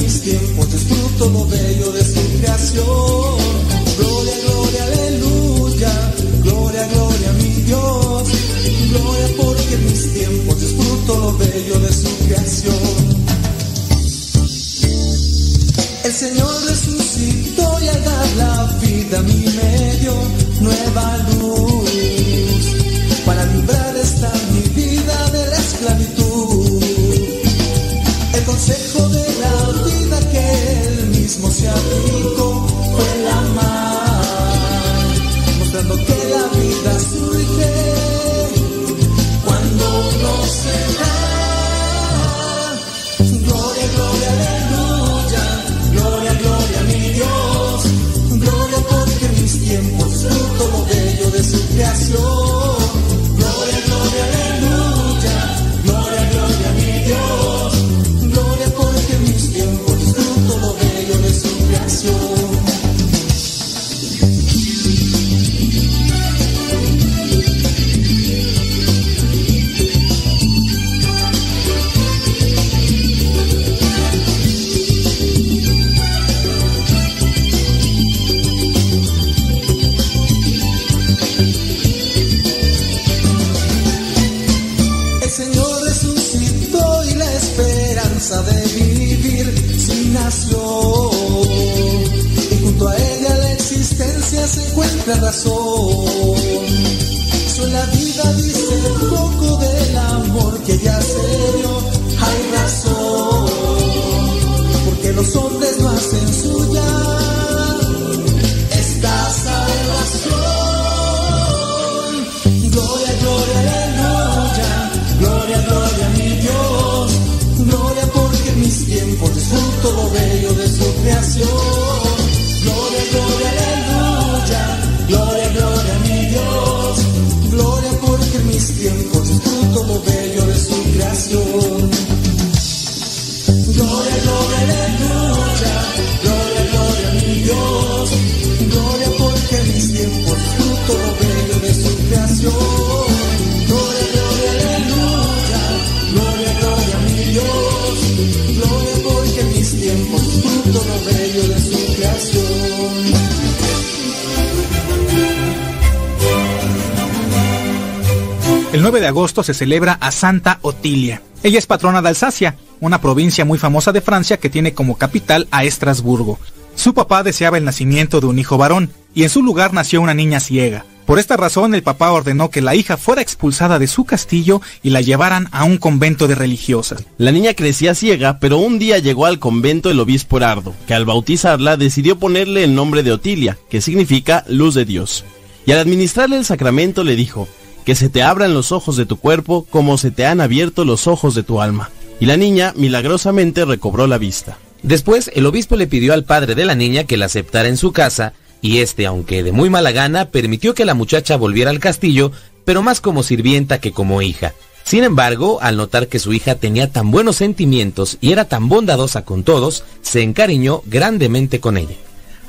consejo 28.69 29.09
de 29.09 29.27
la 29.41 29.83
vida 29.83 30.21
que 30.31 30.83
él 30.83 31.07
mismo 31.07 31.51
se 31.51 31.69
aplicó 31.69 32.38
se 159.43 159.55
celebra 159.55 159.95
a 160.01 160.11
Santa 160.11 160.59
Otilia. 160.63 161.23
Ella 161.43 161.59
es 161.59 161.67
patrona 161.67 162.03
de 162.03 162.09
Alsacia, 162.09 162.57
una 162.81 163.01
provincia 163.01 163.45
muy 163.45 163.59
famosa 163.59 163.93
de 163.93 164.01
Francia 164.01 164.39
que 164.39 164.51
tiene 164.51 164.75
como 164.75 164.97
capital 164.97 165.47
a 165.51 165.65
Estrasburgo. 165.65 166.39
Su 166.75 166.95
papá 166.95 167.23
deseaba 167.23 167.59
el 167.59 167.65
nacimiento 167.65 168.21
de 168.21 168.27
un 168.27 168.39
hijo 168.39 168.57
varón, 168.59 168.91
y 169.15 169.25
en 169.25 169.31
su 169.31 169.43
lugar 169.43 169.73
nació 169.73 170.01
una 170.01 170.15
niña 170.15 170.41
ciega. 170.41 170.85
Por 171.07 171.19
esta 171.19 171.39
razón 171.39 171.75
el 171.75 171.83
papá 171.83 172.13
ordenó 172.13 172.51
que 172.51 172.61
la 172.61 172.75
hija 172.75 172.99
fuera 172.99 173.23
expulsada 173.23 173.79
de 173.79 173.87
su 173.87 174.05
castillo 174.05 174.61
y 174.83 174.91
la 174.91 175.01
llevaran 175.01 175.49
a 175.53 175.65
un 175.65 175.79
convento 175.79 176.29
de 176.29 176.35
religiosas. 176.35 177.03
La 177.17 177.33
niña 177.33 177.55
crecía 177.55 177.95
ciega, 177.95 178.39
pero 178.41 178.59
un 178.59 178.79
día 178.79 178.99
llegó 178.99 179.25
al 179.25 179.39
convento 179.39 179.91
el 179.91 180.01
obispo 180.01 180.37
Herardo, 180.37 180.75
que 180.87 180.93
al 180.93 181.07
bautizarla 181.07 181.79
decidió 181.79 182.19
ponerle 182.19 182.63
el 182.63 182.75
nombre 182.75 183.03
de 183.03 183.13
Otilia, 183.13 183.57
que 183.71 183.81
significa 183.81 184.45
luz 184.49 184.75
de 184.75 184.85
Dios. 184.85 185.25
Y 185.65 185.73
al 185.73 185.79
administrarle 185.79 186.37
el 186.37 186.45
sacramento 186.45 187.05
le 187.05 187.17
dijo, 187.17 187.49
que 187.89 187.95
se 187.95 188.11
te 188.11 188.23
abran 188.23 188.53
los 188.53 188.71
ojos 188.71 188.99
de 188.99 189.07
tu 189.07 189.17
cuerpo 189.17 189.67
como 189.71 189.97
se 189.97 190.11
te 190.11 190.27
han 190.27 190.43
abierto 190.43 190.85
los 190.85 191.07
ojos 191.07 191.35
de 191.35 191.43
tu 191.43 191.63
alma. 191.63 191.89
Y 192.21 192.27
la 192.27 192.37
niña 192.37 192.75
milagrosamente 192.77 193.65
recobró 193.65 194.07
la 194.07 194.19
vista. 194.19 194.59
Después, 194.83 195.31
el 195.35 195.47
obispo 195.47 195.75
le 195.75 195.87
pidió 195.87 196.13
al 196.13 196.25
padre 196.25 196.55
de 196.55 196.67
la 196.67 196.75
niña 196.75 197.05
que 197.05 197.17
la 197.17 197.25
aceptara 197.25 197.67
en 197.67 197.79
su 197.79 197.93
casa, 197.93 198.35
y 198.61 198.81
este, 198.81 199.07
aunque 199.07 199.43
de 199.43 199.53
muy 199.53 199.71
mala 199.71 199.91
gana, 199.91 200.27
permitió 200.27 200.75
que 200.75 200.85
la 200.85 200.93
muchacha 200.93 201.39
volviera 201.39 201.71
al 201.71 201.81
castillo, 201.81 202.31
pero 202.67 202.83
más 202.83 203.01
como 203.01 203.23
sirvienta 203.23 203.81
que 203.81 203.93
como 203.93 204.21
hija. 204.21 204.53
Sin 204.85 205.03
embargo, 205.03 205.59
al 205.63 205.79
notar 205.79 206.09
que 206.09 206.19
su 206.19 206.35
hija 206.35 206.57
tenía 206.57 206.93
tan 206.93 207.11
buenos 207.11 207.37
sentimientos 207.37 208.19
y 208.21 208.33
era 208.33 208.45
tan 208.45 208.69
bondadosa 208.69 209.25
con 209.25 209.45
todos, 209.45 209.85
se 210.03 210.21
encariñó 210.21 210.83
grandemente 210.85 211.59
con 211.59 211.79
ella. 211.79 211.97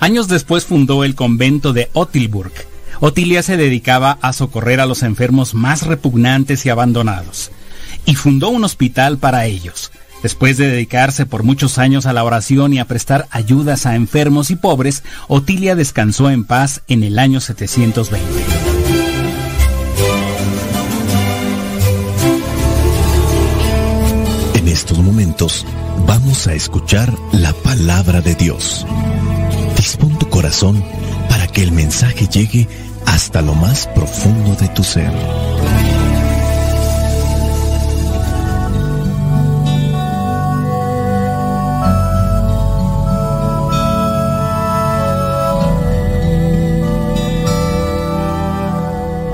Años 0.01 0.27
después 0.27 0.65
fundó 0.65 1.05
el 1.05 1.15
convento 1.15 1.71
de 1.71 1.87
Otilburg. 1.93 2.51
Otilia 3.01 3.43
se 3.43 3.55
dedicaba 3.55 4.17
a 4.21 4.33
socorrer 4.33 4.81
a 4.81 4.85
los 4.85 5.03
enfermos 5.03 5.53
más 5.53 5.85
repugnantes 5.85 6.65
y 6.65 6.69
abandonados, 6.69 7.51
y 8.05 8.15
fundó 8.15 8.49
un 8.49 8.65
hospital 8.65 9.17
para 9.17 9.45
ellos. 9.45 9.91
Después 10.21 10.57
de 10.57 10.67
dedicarse 10.67 11.25
por 11.25 11.43
muchos 11.43 11.77
años 11.77 12.05
a 12.05 12.11
la 12.11 12.25
oración 12.25 12.73
y 12.73 12.79
a 12.79 12.85
prestar 12.85 13.27
ayudas 13.31 13.85
a 13.85 13.95
enfermos 13.95 14.51
y 14.51 14.57
pobres, 14.57 15.03
Otilia 15.29 15.75
descansó 15.75 16.29
en 16.29 16.43
paz 16.43 16.81
en 16.89 17.03
el 17.03 17.19
año 17.19 17.39
720. 17.39 18.25
En 24.55 24.67
estos 24.67 24.99
momentos 24.99 25.65
vamos 26.05 26.47
a 26.47 26.53
escuchar 26.53 27.13
la 27.31 27.53
palabra 27.53 28.19
de 28.19 28.35
Dios. 28.35 28.85
Dispón 29.77 30.19
tu 30.19 30.27
corazón 30.27 30.83
para 31.29 31.47
que 31.47 31.63
el 31.63 31.71
mensaje 31.71 32.27
llegue 32.27 32.67
hasta 33.09 33.41
lo 33.41 33.55
más 33.55 33.87
profundo 33.87 34.55
de 34.55 34.67
tu 34.69 34.83
ser. 34.83 35.11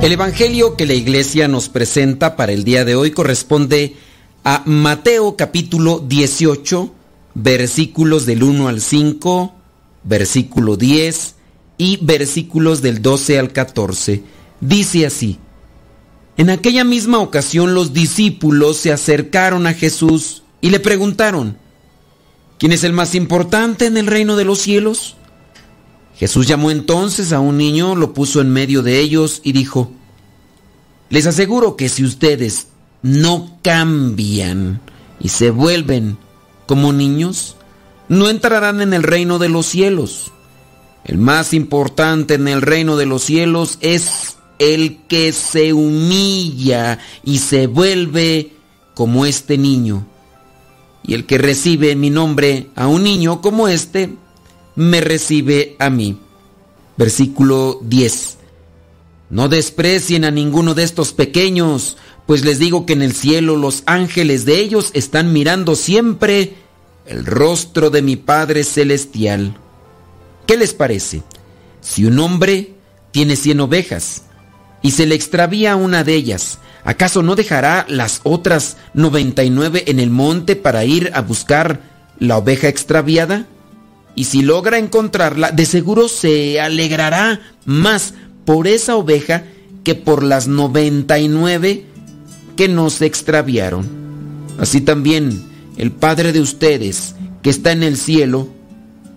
El 0.02 0.12
Evangelio 0.12 0.78
que 0.78 0.86
la 0.86 0.94
iglesia 0.94 1.50
nos 1.50 1.68
presenta 1.68 2.38
para 2.38 2.54
el 2.54 2.64
día 2.64 2.86
de 2.86 2.96
hoy 2.96 3.12
corresponde 3.12 3.98
a 4.46 4.64
Mateo 4.66 5.36
capítulo 5.36 6.00
18, 6.00 6.92
versículos 7.34 8.26
del 8.26 8.44
1 8.44 8.70
al 8.70 8.80
5, 8.80 9.54
versículo 10.04 10.78
10 10.78 11.35
y 11.78 11.98
versículos 12.02 12.82
del 12.82 13.02
12 13.02 13.40
al 13.40 13.52
14. 13.52 14.24
Dice 14.62 15.06
así, 15.06 15.40
en 16.38 16.50
aquella 16.50 16.84
misma 16.84 17.20
ocasión 17.20 17.74
los 17.74 17.94
discípulos 17.94 18.78
se 18.78 18.92
acercaron 18.92 19.68
a 19.68 19.74
Jesús 19.74 20.44
y 20.62 20.70
le 20.70 20.80
preguntaron, 20.80 21.58
¿quién 22.58 22.72
es 22.72 22.84
el 22.84 22.94
más 22.94 23.16
importante 23.16 23.86
en 23.86 23.98
el 23.98 24.08
reino 24.08 24.36
de 24.36 24.46
los 24.46 24.60
cielos? 24.60 25.16
Jesús 26.16 26.48
llamó 26.48 26.72
entonces 26.72 27.34
a 27.34 27.40
un 27.40 27.58
niño, 27.58 27.96
lo 27.96 28.14
puso 28.14 28.42
en 28.42 28.50
medio 28.50 28.82
de 28.84 29.00
ellos 29.00 29.42
y 29.44 29.52
dijo, 29.52 29.92
les 31.10 31.26
aseguro 31.26 31.76
que 31.76 31.90
si 31.90 32.04
ustedes 32.04 32.68
no 33.02 33.60
cambian 33.62 34.82
y 35.20 35.30
se 35.30 35.52
vuelven 35.52 36.18
como 36.66 36.94
niños, 36.94 37.56
no 38.10 38.30
entrarán 38.30 38.82
en 38.82 38.94
el 38.94 39.04
reino 39.04 39.40
de 39.40 39.50
los 39.50 39.66
cielos. 39.66 40.32
El 41.06 41.20
más 41.20 41.54
importante 41.54 42.34
en 42.34 42.48
el 42.48 42.64
reino 42.64 42.98
de 42.98 43.06
los 43.06 43.24
cielos 43.24 43.78
es 43.82 44.38
el 44.58 45.04
que 45.08 45.34
se 45.34 45.72
humilla 45.72 46.98
y 47.24 47.38
se 47.38 47.68
vuelve 47.68 48.54
como 48.96 49.28
este 49.28 49.60
niño. 49.60 50.08
Y 51.04 51.14
el 51.14 51.28
que 51.28 51.38
recibe 51.38 51.96
mi 51.96 52.10
nombre 52.10 52.70
a 52.76 52.88
un 52.88 53.04
niño 53.04 53.42
como 53.42 53.68
este, 53.68 54.16
me 54.76 55.00
recibe 55.00 55.76
a 55.78 55.92
mí. 55.92 56.18
Versículo 56.98 57.80
10. 57.84 58.38
No 59.30 59.48
desprecien 59.48 60.26
a 60.26 60.32
ninguno 60.32 60.74
de 60.74 60.84
estos 60.84 61.14
pequeños, 61.14 61.98
pues 62.26 62.44
les 62.44 62.58
digo 62.58 62.88
que 62.88 62.94
en 62.94 63.04
el 63.04 63.14
cielo 63.14 63.58
los 63.58 63.84
ángeles 63.86 64.46
de 64.46 64.60
ellos 64.60 64.90
están 64.94 65.34
mirando 65.34 65.76
siempre 65.76 66.56
el 67.06 67.28
rostro 67.28 67.92
de 67.92 68.02
mi 68.02 68.16
Padre 68.16 68.64
Celestial. 68.64 69.60
¿Qué 70.46 70.58
les 70.58 70.74
parece? 70.74 71.24
Si 71.82 72.06
un 72.06 72.20
hombre 72.20 72.74
tiene 73.12 73.36
cien 73.36 73.60
ovejas 73.60 74.24
y 74.82 74.92
se 74.92 75.06
le 75.06 75.16
extravía 75.16 75.76
una 75.76 76.04
de 76.04 76.14
ellas, 76.14 76.60
¿acaso 76.84 77.24
no 77.24 77.36
dejará 77.36 77.86
las 77.90 78.22
otras 78.24 78.78
noventa 78.94 79.44
y 79.44 79.50
nueve 79.50 79.86
en 79.88 80.00
el 80.00 80.10
monte 80.10 80.56
para 80.56 80.86
ir 80.86 81.12
a 81.14 81.22
buscar 81.22 81.82
la 82.20 82.38
oveja 82.38 82.68
extraviada? 82.68 83.48
Y 84.16 84.26
si 84.26 84.44
logra 84.44 84.78
encontrarla, 84.78 85.52
de 85.52 85.66
seguro 85.66 86.08
se 86.08 86.62
alegrará 86.62 87.42
más 87.66 88.14
por 88.46 88.68
esa 88.68 88.96
oveja 88.96 89.44
que 89.84 89.96
por 89.96 90.24
las 90.24 90.48
noventa 90.48 91.20
y 91.20 91.28
nueve 91.28 91.86
que 92.56 92.68
no 92.68 92.90
se 92.90 93.06
extraviaron. 93.06 93.88
Así 94.60 94.82
también 94.82 95.44
el 95.78 95.92
Padre 95.92 96.32
de 96.32 96.40
ustedes, 96.40 97.16
que 97.42 97.50
está 97.50 97.72
en 97.72 97.84
el 97.84 97.98
cielo, 97.98 98.55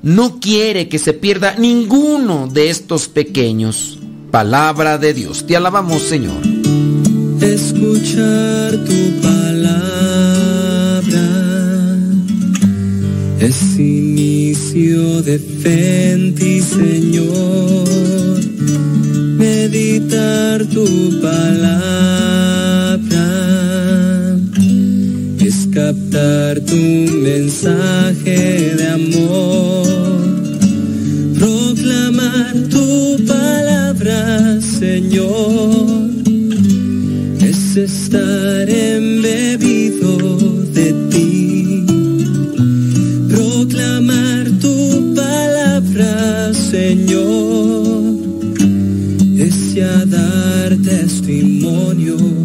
no 0.02 0.40
quiere 0.40 0.88
que 0.88 0.98
se 0.98 1.12
pierda 1.12 1.54
ninguno 1.56 2.48
de 2.48 2.70
estos 2.70 3.08
pequeños. 3.08 3.98
Palabra 4.30 4.98
de 4.98 5.14
Dios. 5.14 5.46
Te 5.46 5.56
alabamos, 5.56 6.02
Señor. 6.02 6.40
Escuchar 7.40 8.72
tu 8.84 9.20
palabra 9.22 9.88
es 13.40 13.78
inicio 13.78 15.22
de 15.22 15.38
fe 15.38 16.12
en 16.12 16.34
ti, 16.34 16.60
Señor. 16.60 17.88
Meditar 19.38 20.66
tu 20.66 21.20
palabra 21.20 22.08
es 25.48 25.66
captar 25.72 26.60
tu 26.60 26.76
mensaje 26.76 28.74
de 28.76 28.86
amor. 29.00 29.86
Proclamar 31.38 32.52
tu 32.68 33.16
palabra, 33.26 34.60
Señor, 34.60 36.10
es 37.40 37.76
estar 37.76 38.68
embebido 38.68 40.12
de 40.78 40.88
ti. 41.12 41.86
Proclamar 43.30 44.50
tu 44.60 45.14
palabra, 45.14 46.52
Señor, 46.52 48.18
es 49.46 49.74
ya 49.74 50.04
dar 50.04 50.76
testimonio 50.76 52.37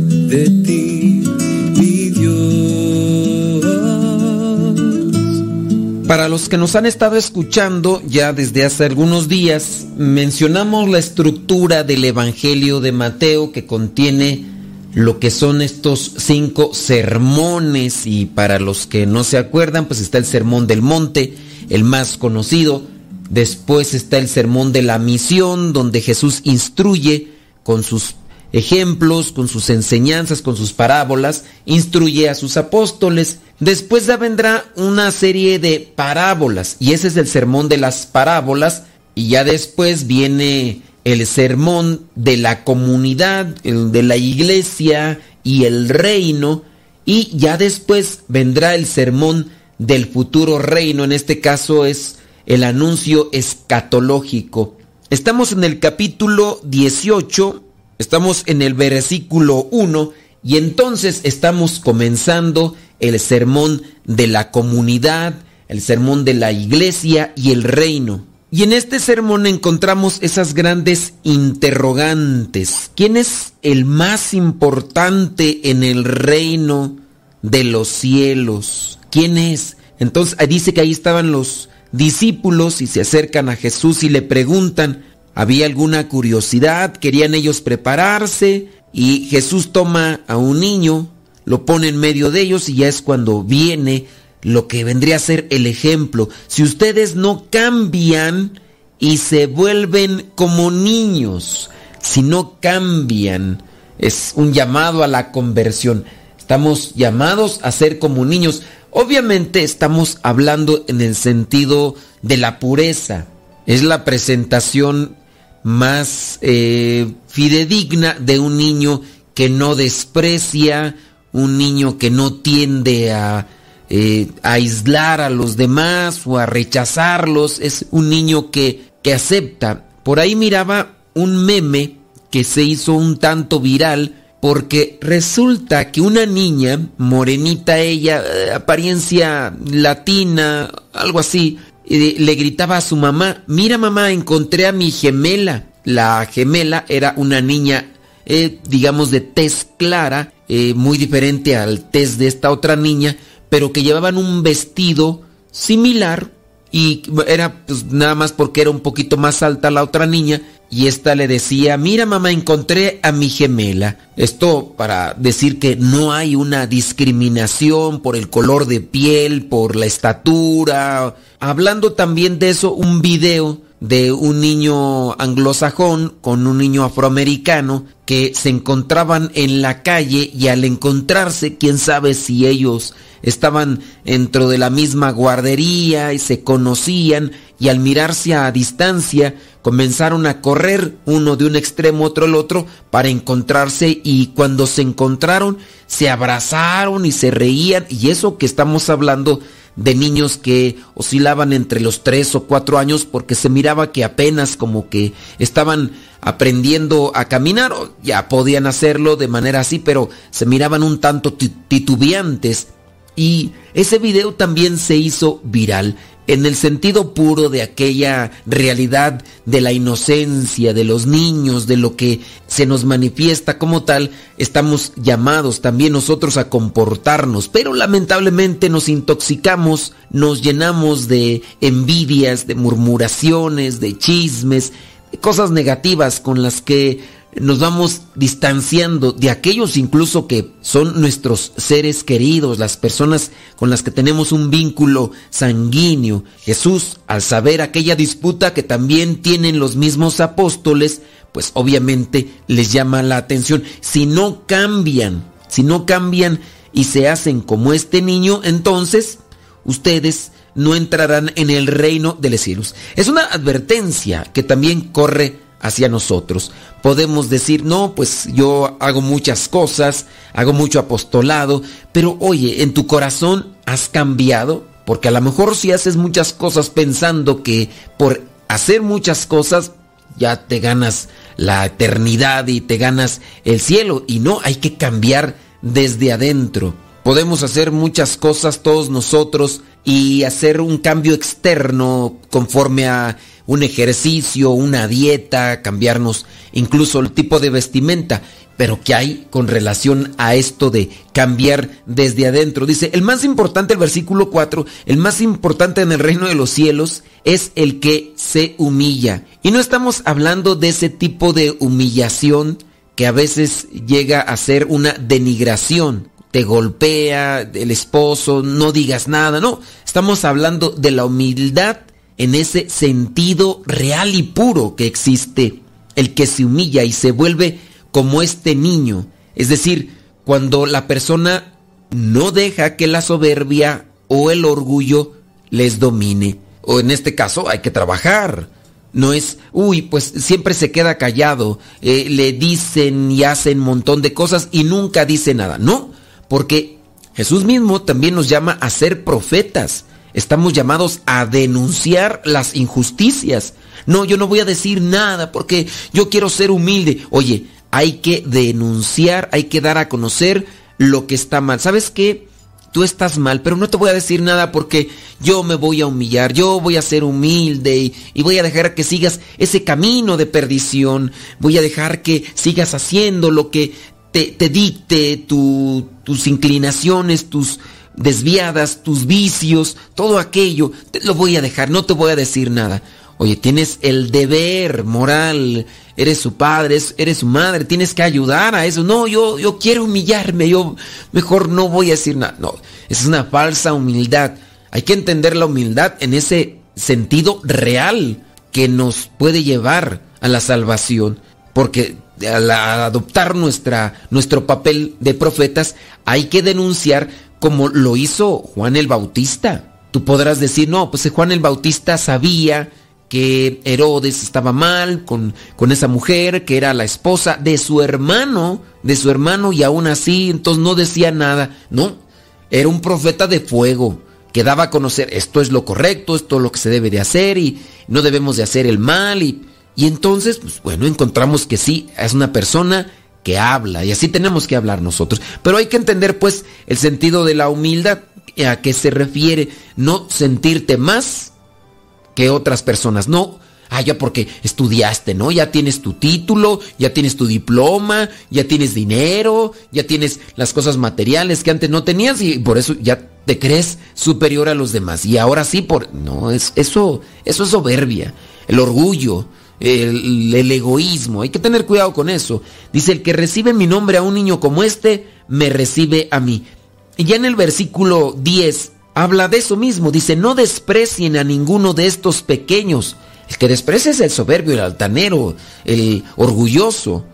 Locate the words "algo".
140.92-141.20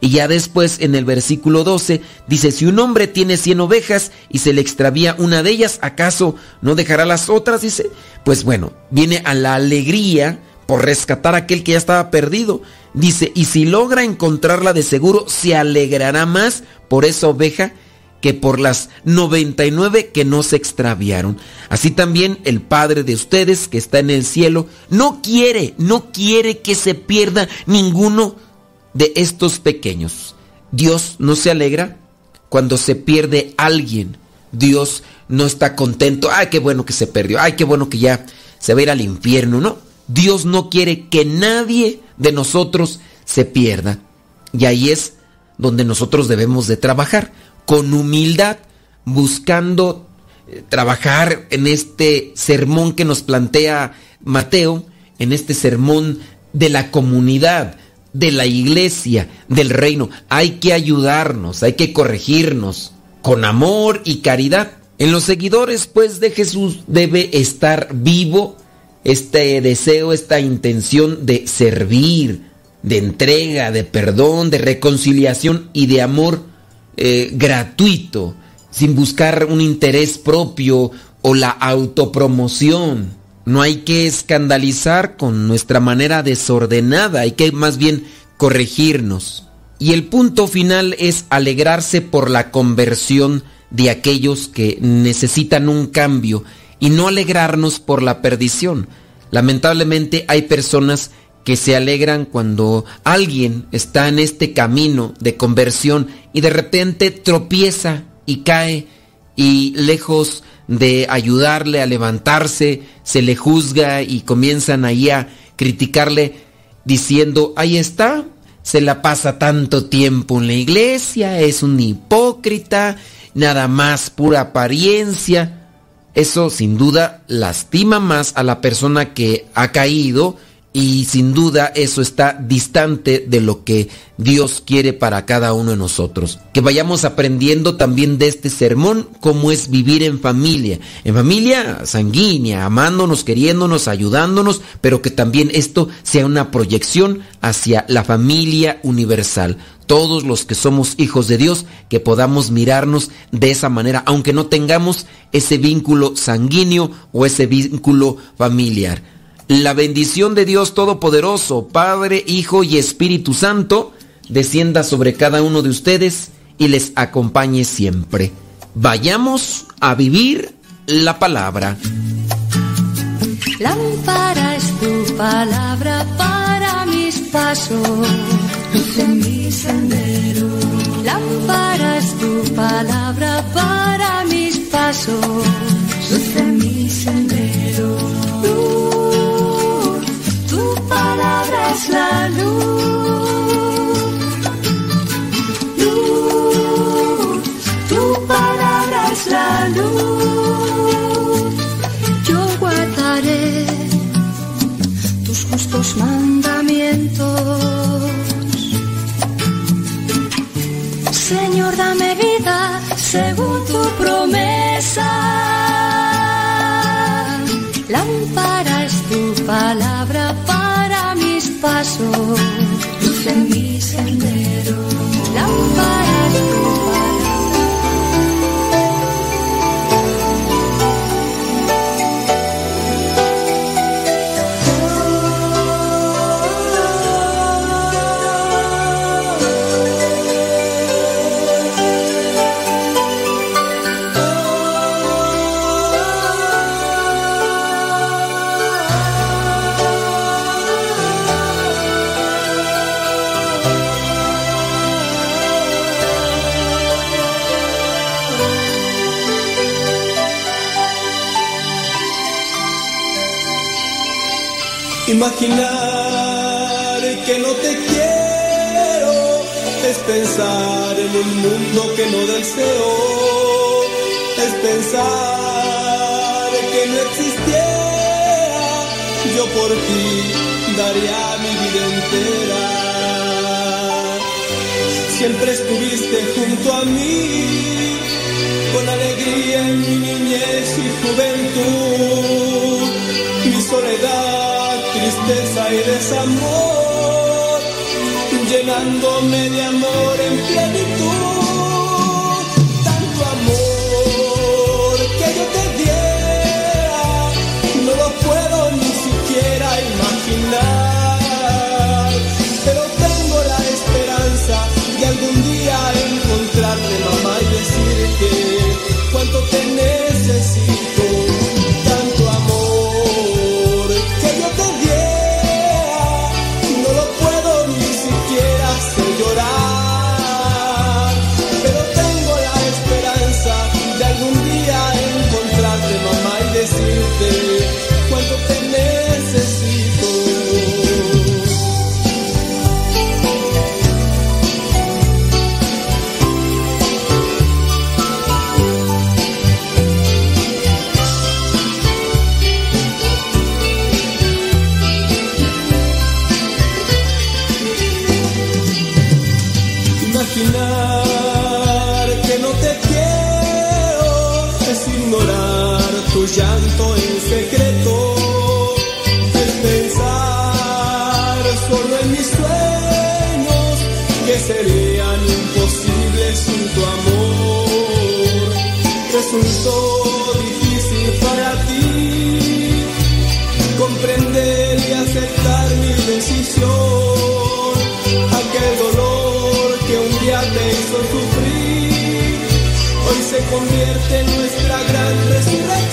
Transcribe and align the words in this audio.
Y 0.00 0.10
ya 0.10 0.28
después 0.28 0.78
en 0.80 0.94
el 0.94 1.04
versículo 1.04 1.64
12 1.64 2.00
dice, 2.28 2.52
si 2.52 2.66
un 2.66 2.78
hombre 2.78 3.08
tiene 3.08 3.36
100 3.36 3.60
ovejas 3.60 4.12
y 4.28 4.38
se 4.38 4.52
le 4.52 4.60
extravía 4.60 5.16
una 5.18 5.42
de 5.42 5.50
ellas, 5.50 5.78
¿acaso 5.82 6.36
no 6.62 6.76
dejará 6.76 7.04
las 7.04 7.28
otras? 7.28 7.62
Dice, 7.62 7.90
pues 8.24 8.44
bueno, 8.44 8.72
viene 8.90 9.22
a 9.24 9.34
la 9.34 9.56
alegría 9.56 10.40
por 10.68 10.84
rescatar 10.84 11.34
a 11.34 11.38
aquel 11.38 11.64
que 11.64 11.72
ya 11.72 11.78
estaba 11.78 12.10
perdido. 12.10 12.60
Dice, 12.92 13.32
y 13.34 13.46
si 13.46 13.64
logra 13.64 14.04
encontrarla 14.04 14.74
de 14.74 14.82
seguro, 14.82 15.24
se 15.26 15.56
alegrará 15.56 16.26
más 16.26 16.62
por 16.88 17.06
esa 17.06 17.28
oveja 17.28 17.72
que 18.20 18.34
por 18.34 18.60
las 18.60 18.90
99 19.04 20.10
que 20.10 20.26
no 20.26 20.42
se 20.42 20.56
extraviaron. 20.56 21.38
Así 21.70 21.90
también 21.90 22.38
el 22.44 22.60
Padre 22.60 23.02
de 23.02 23.14
ustedes 23.14 23.66
que 23.66 23.78
está 23.78 23.98
en 24.00 24.10
el 24.10 24.26
cielo 24.26 24.66
no 24.90 25.22
quiere, 25.22 25.72
no 25.78 26.12
quiere 26.12 26.58
que 26.58 26.74
se 26.74 26.94
pierda 26.94 27.48
ninguno 27.64 28.36
de 28.92 29.14
estos 29.16 29.60
pequeños. 29.60 30.34
Dios 30.70 31.16
no 31.18 31.34
se 31.34 31.50
alegra 31.50 31.96
cuando 32.50 32.76
se 32.76 32.94
pierde 32.94 33.54
alguien. 33.56 34.18
Dios 34.52 35.02
no 35.28 35.46
está 35.46 35.74
contento. 35.74 36.28
Ay, 36.30 36.48
qué 36.50 36.58
bueno 36.58 36.84
que 36.84 36.92
se 36.92 37.06
perdió. 37.06 37.40
Ay, 37.40 37.52
qué 37.52 37.64
bueno 37.64 37.88
que 37.88 37.96
ya 37.96 38.26
se 38.58 38.74
va 38.74 38.80
a 38.80 38.82
ir 38.82 38.90
al 38.90 39.00
infierno. 39.00 39.62
No, 39.62 39.87
Dios 40.08 40.44
no 40.44 40.70
quiere 40.70 41.08
que 41.08 41.24
nadie 41.24 42.00
de 42.16 42.32
nosotros 42.32 43.00
se 43.24 43.44
pierda. 43.44 43.98
Y 44.52 44.64
ahí 44.64 44.90
es 44.90 45.14
donde 45.58 45.84
nosotros 45.84 46.28
debemos 46.28 46.66
de 46.66 46.76
trabajar 46.76 47.32
con 47.66 47.92
humildad, 47.92 48.56
buscando 49.04 50.06
eh, 50.48 50.62
trabajar 50.68 51.46
en 51.50 51.66
este 51.66 52.32
sermón 52.34 52.94
que 52.94 53.04
nos 53.04 53.22
plantea 53.22 53.92
Mateo, 54.24 54.86
en 55.18 55.32
este 55.32 55.52
sermón 55.52 56.20
de 56.52 56.70
la 56.70 56.90
comunidad, 56.90 57.76
de 58.14 58.32
la 58.32 58.46
iglesia, 58.46 59.28
del 59.48 59.70
reino. 59.70 60.08
Hay 60.30 60.52
que 60.52 60.72
ayudarnos, 60.72 61.62
hay 61.62 61.74
que 61.74 61.92
corregirnos 61.92 62.92
con 63.20 63.44
amor 63.44 64.00
y 64.04 64.20
caridad. 64.20 64.72
En 64.96 65.12
los 65.12 65.24
seguidores, 65.24 65.86
pues, 65.86 66.18
de 66.20 66.30
Jesús 66.30 66.80
debe 66.86 67.30
estar 67.38 67.88
vivo 67.92 68.56
este 69.12 69.60
deseo, 69.60 70.12
esta 70.12 70.40
intención 70.40 71.24
de 71.24 71.46
servir, 71.46 72.42
de 72.82 72.98
entrega, 72.98 73.70
de 73.70 73.84
perdón, 73.84 74.50
de 74.50 74.58
reconciliación 74.58 75.70
y 75.72 75.86
de 75.86 76.02
amor 76.02 76.42
eh, 76.96 77.30
gratuito, 77.32 78.34
sin 78.70 78.94
buscar 78.94 79.46
un 79.46 79.60
interés 79.60 80.18
propio 80.18 80.90
o 81.22 81.34
la 81.34 81.50
autopromoción. 81.50 83.16
No 83.44 83.62
hay 83.62 83.76
que 83.76 84.06
escandalizar 84.06 85.16
con 85.16 85.48
nuestra 85.48 85.80
manera 85.80 86.22
desordenada, 86.22 87.20
hay 87.20 87.32
que 87.32 87.50
más 87.50 87.78
bien 87.78 88.04
corregirnos. 88.36 89.44
Y 89.78 89.92
el 89.92 90.04
punto 90.04 90.48
final 90.48 90.94
es 90.98 91.24
alegrarse 91.30 92.02
por 92.02 92.30
la 92.30 92.50
conversión 92.50 93.42
de 93.70 93.90
aquellos 93.90 94.48
que 94.48 94.78
necesitan 94.80 95.68
un 95.68 95.86
cambio 95.86 96.44
y 96.80 96.90
no 96.90 97.08
alegrarnos 97.08 97.80
por 97.80 98.02
la 98.02 98.22
perdición. 98.22 98.88
Lamentablemente 99.30 100.24
hay 100.28 100.42
personas 100.42 101.10
que 101.44 101.56
se 101.56 101.76
alegran 101.76 102.26
cuando 102.26 102.84
alguien 103.04 103.66
está 103.72 104.08
en 104.08 104.18
este 104.18 104.52
camino 104.52 105.14
de 105.20 105.36
conversión 105.36 106.08
y 106.32 106.40
de 106.40 106.50
repente 106.50 107.10
tropieza 107.10 108.04
y 108.26 108.38
cae 108.38 108.86
y 109.34 109.72
lejos 109.76 110.42
de 110.66 111.06
ayudarle 111.08 111.80
a 111.80 111.86
levantarse, 111.86 112.82
se 113.02 113.22
le 113.22 113.34
juzga 113.34 114.02
y 114.02 114.20
comienzan 114.20 114.84
ahí 114.84 115.08
a 115.08 115.28
criticarle 115.56 116.34
diciendo, 116.84 117.54
ahí 117.56 117.78
está, 117.78 118.26
se 118.62 118.82
la 118.82 119.00
pasa 119.00 119.38
tanto 119.38 119.86
tiempo 119.86 120.38
en 120.38 120.46
la 120.46 120.52
iglesia, 120.52 121.40
es 121.40 121.62
un 121.62 121.80
hipócrita, 121.80 122.96
nada 123.34 123.68
más 123.68 124.10
pura 124.10 124.40
apariencia. 124.42 125.57
Eso 126.14 126.50
sin 126.50 126.76
duda 126.76 127.22
lastima 127.28 128.00
más 128.00 128.32
a 128.36 128.42
la 128.42 128.60
persona 128.60 129.14
que 129.14 129.46
ha 129.54 129.72
caído 129.72 130.36
y 130.72 131.06
sin 131.06 131.32
duda 131.32 131.72
eso 131.74 132.02
está 132.02 132.38
distante 132.40 133.24
de 133.26 133.40
lo 133.40 133.64
que 133.64 133.88
Dios 134.18 134.62
quiere 134.64 134.92
para 134.92 135.24
cada 135.24 135.52
uno 135.52 135.70
de 135.72 135.76
nosotros. 135.76 136.38
Que 136.52 136.60
vayamos 136.60 137.04
aprendiendo 137.04 137.76
también 137.76 138.18
de 138.18 138.28
este 138.28 138.50
sermón 138.50 139.08
cómo 139.20 139.50
es 139.50 139.70
vivir 139.70 140.02
en 140.02 140.20
familia. 140.20 140.78
En 141.04 141.14
familia 141.14 141.86
sanguínea, 141.86 142.64
amándonos, 142.64 143.24
queriéndonos, 143.24 143.88
ayudándonos, 143.88 144.60
pero 144.80 145.00
que 145.00 145.10
también 145.10 145.50
esto 145.52 145.88
sea 146.02 146.26
una 146.26 146.50
proyección 146.50 147.22
hacia 147.40 147.84
la 147.88 148.04
familia 148.04 148.78
universal. 148.82 149.56
Todos 149.88 150.22
los 150.22 150.44
que 150.44 150.54
somos 150.54 150.94
hijos 150.98 151.26
de 151.26 151.38
Dios, 151.38 151.64
que 151.88 151.98
podamos 151.98 152.52
mirarnos 152.52 153.10
de 153.32 153.50
esa 153.50 153.68
manera, 153.68 154.04
aunque 154.06 154.32
no 154.32 154.46
tengamos 154.46 155.06
ese 155.32 155.58
vínculo 155.58 156.14
sanguíneo 156.14 156.92
o 157.12 157.26
ese 157.26 157.46
vínculo 157.46 158.18
familiar 158.36 159.02
La 159.48 159.72
bendición 159.72 160.36
de 160.36 160.44
Dios 160.44 160.74
Todopoderoso, 160.74 161.68
Padre, 161.68 162.22
Hijo 162.26 162.62
y 162.62 162.76
Espíritu 162.76 163.34
Santo, 163.34 163.92
descienda 164.28 164.84
sobre 164.84 165.14
cada 165.14 165.42
uno 165.42 165.62
de 165.62 165.70
ustedes 165.70 166.30
y 166.58 166.68
les 166.68 166.92
acompañe 166.94 167.64
siempre. 167.64 168.30
Vayamos 168.74 169.66
a 169.80 169.94
vivir 169.94 170.54
la 170.86 171.18
palabra. 171.18 171.76
Mis 177.08 177.20
pasos, 177.32 178.06
luz 178.74 178.98
en 178.98 179.18
mi 179.18 179.50
sendero. 179.50 180.48
Lámpara 181.04 181.96
es 181.96 182.08
tu 182.22 182.32
palabra 182.54 183.32
para 183.54 184.24
mis 184.26 184.58
pasos, 184.74 185.44
Imaginar 265.40 267.00
que 267.24 267.38
no 267.38 267.52
te 267.52 267.76
quiero 267.86 269.12
es 269.88 269.98
pensar 269.98 270.98
en 270.98 271.16
un 271.16 271.36
mundo 271.42 271.94
que 271.94 272.06
no 272.06 272.26
deseo, 272.26 273.84
es 274.36 274.52
pensar 274.68 276.50
que 276.72 276.86
no 276.88 276.98
existiera, 277.08 278.84
yo 279.36 279.44
por 279.46 279.70
ti 279.70 280.06
daría 280.76 281.36
mi 281.44 281.52
vida 281.62 281.82
entera. 281.94 282.64
Siempre 285.18 285.52
estuviste 285.52 286.16
junto 286.34 286.72
a 286.74 286.84
mí, 286.84 287.96
con 288.74 288.88
alegría 288.88 289.58
en 289.68 289.80
mi 289.82 289.96
niñez 289.98 290.78
y 290.78 290.88
juventud, 291.06 292.97
tristeza 295.28 295.62
y 295.74 295.78
desamor, 295.78 297.60
llenándome 298.48 299.50
de 299.50 299.62
amor 299.62 300.16
en 300.20 300.36
plenitud. 300.46 302.44
Tanto 302.84 303.24
amor 303.36 304.96
que 305.18 305.28
yo 305.36 305.44
te 305.54 305.64
diera, 305.82 307.04
no 307.84 307.92
lo 308.02 308.08
puedo 308.26 308.58
ni 308.72 308.90
siquiera 309.04 309.68
imaginar. 309.92 311.18
Pero 312.64 312.82
tengo 313.04 313.38
la 313.52 313.60
esperanza 313.74 314.56
de 314.98 315.06
algún 315.06 315.36
día 315.44 315.78
encontrarte, 316.08 316.94
mamá, 317.04 317.34
y 317.42 317.44
decirte 317.58 318.30
cuánto 319.12 319.38
te 319.50 319.60
necesito. 319.66 320.97
Resultó 379.40 380.34
difícil 380.40 381.12
para 381.20 381.52
ti 381.66 382.84
comprender 383.78 384.78
y 384.80 384.92
aceptar 384.92 385.76
mi 385.76 385.92
decisión, 385.92 386.68
aquel 388.40 388.78
dolor 388.78 389.78
que 389.86 389.96
un 389.96 390.18
día 390.20 390.40
te 390.40 390.70
hizo 390.70 390.98
sufrir, 391.12 392.38
hoy 393.06 393.22
se 393.30 393.38
convierte 393.48 394.18
en 394.18 394.26
nuestra 394.26 394.82
gran 394.88 395.28
resurrección. 395.28 395.87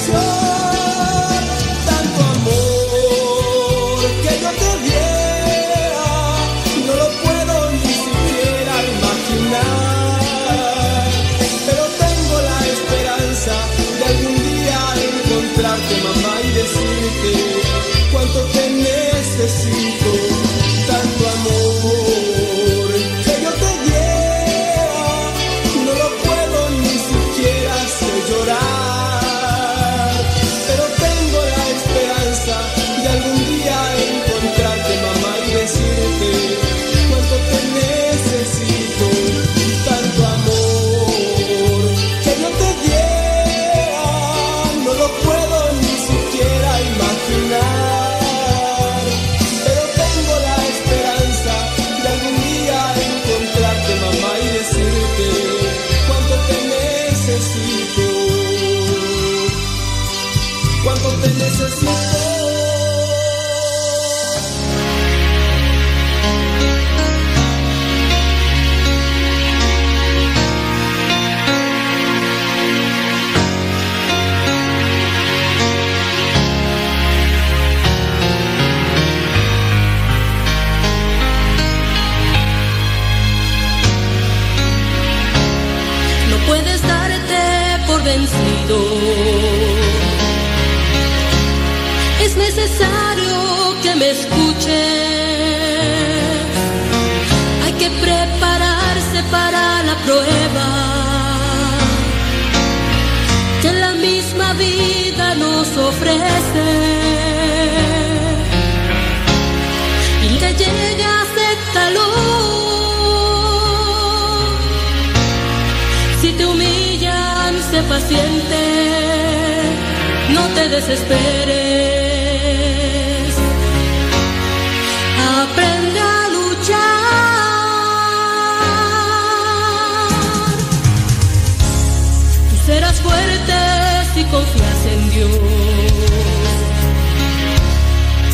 confías 134.32 134.86
en 134.94 135.10
Dios. 135.12 135.30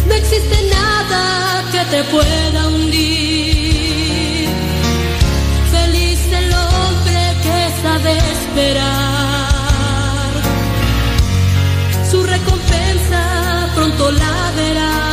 No 0.08 0.14
existe 0.14 0.58
nada 0.70 1.64
que 1.72 1.86
te 1.94 2.04
pueda 2.06 2.68
hundir. 2.68 4.50
Feliz 5.72 6.20
el 6.42 6.54
hombre 6.54 7.38
que 7.46 7.58
sabe 7.84 8.18
esperar. 8.36 9.52
Su 12.10 12.24
recompensa 12.24 13.70
pronto 13.76 14.12
la 14.12 14.52
verás. 14.56 15.11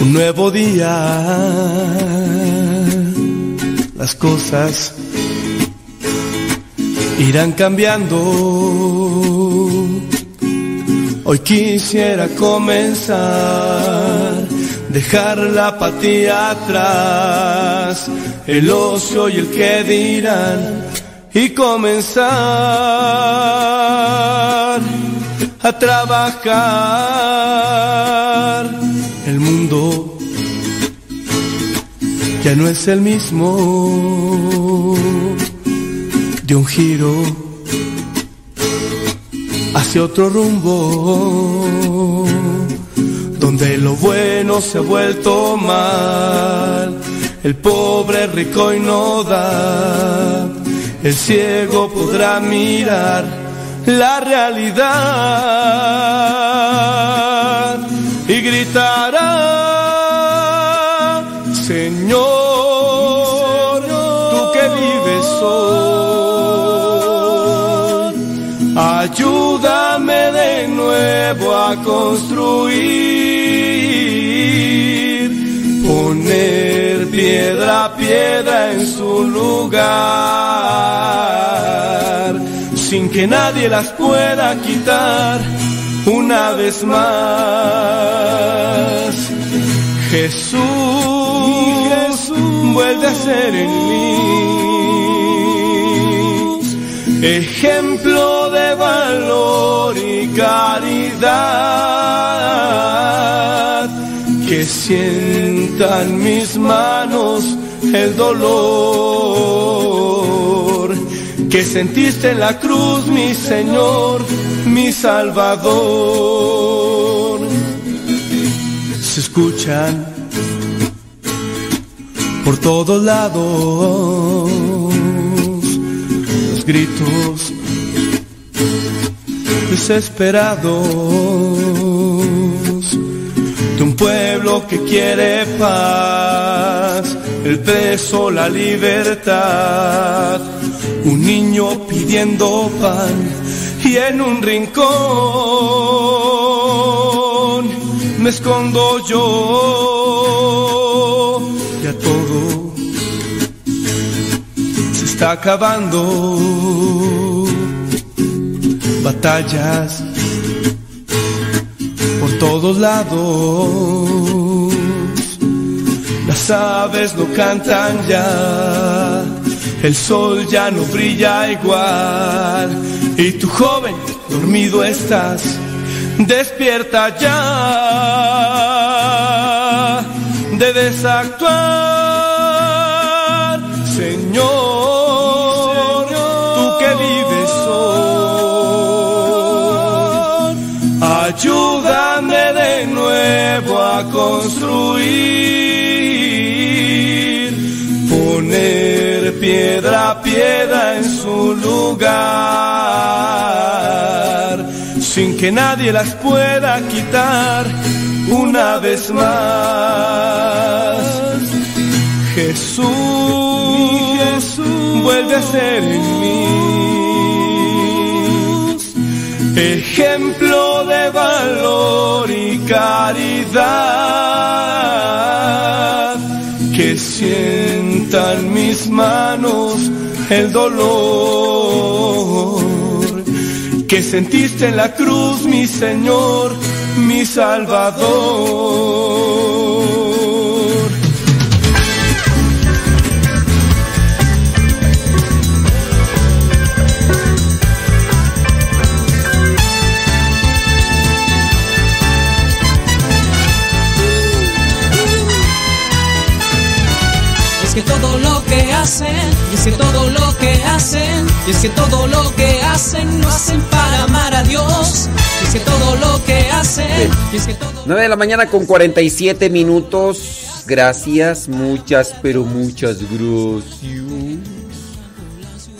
un 0.00 0.12
nuevo 0.12 0.50
día. 0.50 0.90
Las 3.96 4.14
cosas 4.16 4.94
irán 7.18 7.52
cambiando. 7.52 8.18
Hoy 11.24 11.38
quisiera 11.38 12.26
comenzar, 12.28 13.14
dejar 14.88 15.38
la 15.38 15.68
apatía 15.68 16.50
atrás, 16.50 18.10
el 18.46 18.68
ocio 18.68 19.28
y 19.28 19.36
el 19.36 19.48
que 19.50 19.84
dirán, 19.84 20.86
y 21.32 21.50
comenzar 21.50 22.32
a 25.62 25.72
trabajar. 25.78 26.42
El 29.26 29.38
mundo 29.38 30.18
ya 32.44 32.54
no 32.56 32.68
es 32.68 32.88
el 32.88 33.00
mismo. 33.00 34.96
De 36.42 36.56
un 36.56 36.66
giro 36.66 37.22
hacia 39.74 40.04
otro 40.04 40.28
rumbo, 40.28 42.26
donde 43.38 43.78
lo 43.78 43.94
bueno 43.94 44.60
se 44.60 44.78
ha 44.78 44.82
vuelto 44.82 45.56
mal. 45.56 47.00
El 47.42 47.54
pobre 47.56 48.26
rico 48.26 48.72
y 48.74 48.80
no 48.80 49.24
da, 49.24 50.48
el 51.02 51.14
ciego 51.14 51.90
podrá 51.92 52.38
mirar 52.38 53.41
la 53.86 54.20
realidad 54.20 54.82
y 58.28 58.40
gritará, 58.40 59.28
Señor, 61.66 62.22
tú 64.30 64.52
que 64.52 64.68
vives 64.80 65.26
hoy, 65.42 65.74
ayúdame 68.76 70.20
de 70.32 70.68
nuevo 70.68 71.54
a 71.54 71.76
construir, 71.82 72.62
poner 75.86 77.10
piedra 77.10 77.92
piedra 77.96 78.72
en 78.72 78.86
su 78.86 79.24
lugar 79.24 80.71
sin 82.92 83.08
que 83.08 83.26
nadie 83.26 83.66
las 83.70 83.88
pueda 83.92 84.54
quitar. 84.60 85.40
Una 86.04 86.52
vez 86.52 86.84
más. 86.84 87.02
Jesús, 90.10 90.60
vuelve 92.74 93.06
a 93.06 93.14
ser 93.14 93.54
en 93.64 93.70
mí. 93.88 94.16
Ejemplo 97.22 98.50
de 98.50 98.74
valor 98.74 99.96
y 99.96 100.28
caridad. 100.44 101.22
Que 104.46 104.66
sientan 104.66 106.22
mis 106.22 106.58
manos 106.58 107.56
el 107.94 108.14
dolor 108.16 109.62
sentiste 111.64 112.30
en 112.30 112.40
la 112.40 112.58
cruz, 112.58 113.06
mi 113.06 113.34
Señor, 113.34 114.24
mi 114.66 114.90
Salvador. 114.92 115.62
Se 119.00 119.20
escuchan 119.20 120.06
por 122.44 122.58
todos 122.58 123.02
lados 123.02 124.50
los 126.52 126.64
gritos 126.64 127.52
desesperados 129.70 130.88
de 133.76 133.82
un 133.82 133.94
pueblo 133.96 134.66
que 134.66 134.82
quiere 134.84 135.46
paz, 135.58 137.16
el 137.44 137.58
preso, 137.60 138.30
la 138.30 138.48
libertad 138.48 140.40
un 141.04 141.20
niño 141.20 141.86
pidiendo 141.88 142.70
pan 142.80 143.28
y 143.84 143.96
en 143.96 144.20
un 144.20 144.40
rincón 144.42 144.82
me 148.18 148.30
escondo 148.30 149.04
yo. 149.06 149.20
Ya 151.82 151.92
todo 151.94 152.72
se 154.92 155.04
está 155.04 155.32
acabando. 155.32 156.00
Batallas 159.02 160.04
por 162.20 162.30
todos 162.38 162.78
lados. 162.78 164.22
Las 166.28 166.50
aves 166.50 167.14
no 167.16 167.26
cantan 167.34 168.06
ya 168.08 169.21
el 169.82 169.94
sol 169.94 170.46
ya 170.48 170.70
no 170.70 170.82
brilla 170.84 171.50
igual. 171.50 172.70
Y 173.16 173.32
tu 173.32 173.48
joven 173.48 173.94
dormido 174.28 174.84
estás, 174.84 175.58
despierta 176.18 177.16
ya 177.18 178.42
de 180.52 180.72
desactuar, 180.72 181.50
Señor, 183.96 184.46
tú 186.56 186.64
que 186.78 186.90
vives 187.04 187.50
hoy, 187.68 188.92
ayúdame 191.00 192.44
de 192.60 192.86
nuevo 192.86 193.74
a 193.82 194.04
construir, 194.10 195.61
piedra 199.62 200.20
piedra 200.22 200.96
en 200.96 201.04
su 201.04 201.54
lugar, 201.54 202.08
sin 205.00 205.36
que 205.36 205.52
nadie 205.52 205.92
las 205.92 206.14
pueda 206.16 206.80
quitar 206.88 207.66
una 208.28 208.78
vez 208.78 209.10
más. 209.10 210.98
Jesús, 212.34 212.86
vuelve 215.06 215.36
a 215.36 215.42
ser 215.42 215.84
en 215.84 216.20
mí 216.20 216.72
ejemplo 219.54 220.84
de 220.86 221.10
valor 221.10 222.30
y 222.30 222.58
caridad 222.66 223.52
que 226.74 226.96
sientan 228.12 228.52
mis 228.52 228.90
manos 228.90 229.90
el 230.28 230.52
dolor 230.52 231.72
que 233.88 234.02
sentiste 234.02 234.68
en 234.68 234.76
la 234.76 234.94
cruz, 234.94 235.44
mi 235.44 235.66
Señor, 235.66 236.54
mi 236.98 237.24
Salvador. 237.24 238.02
Es 259.62 259.76
que 259.76 259.78
todo 259.78 260.10
lo 260.10 260.36
que 260.38 260.54
hacen, 260.64 261.26
y 261.46 261.50
es 261.52 261.58
que 261.58 261.68
todo 261.68 262.08
lo 262.08 262.34
que 262.34 262.60
hacen, 262.62 263.20
lo 263.20 263.28
hacen 263.28 263.60
para 263.70 264.02
amar 264.02 264.34
a 264.34 264.42
Dios. 264.42 265.08
Y 265.40 265.46
es 265.46 265.52
que 265.52 265.60
todo 265.60 265.96
lo 265.96 266.24
que 266.24 266.50
hacen, 266.50 267.10
y 267.32 267.36
es 267.36 267.46
que 267.46 267.54
todo 267.54 267.84
9 267.86 268.02
de 268.02 268.08
la 268.08 268.16
mañana 268.16 268.46
con 268.46 268.66
47 268.66 269.50
minutos. 269.50 270.64
Gracias, 270.66 271.48
muchas, 271.48 272.12
pero 272.22 272.42
muchas 272.44 272.98
gracias. 273.08 273.78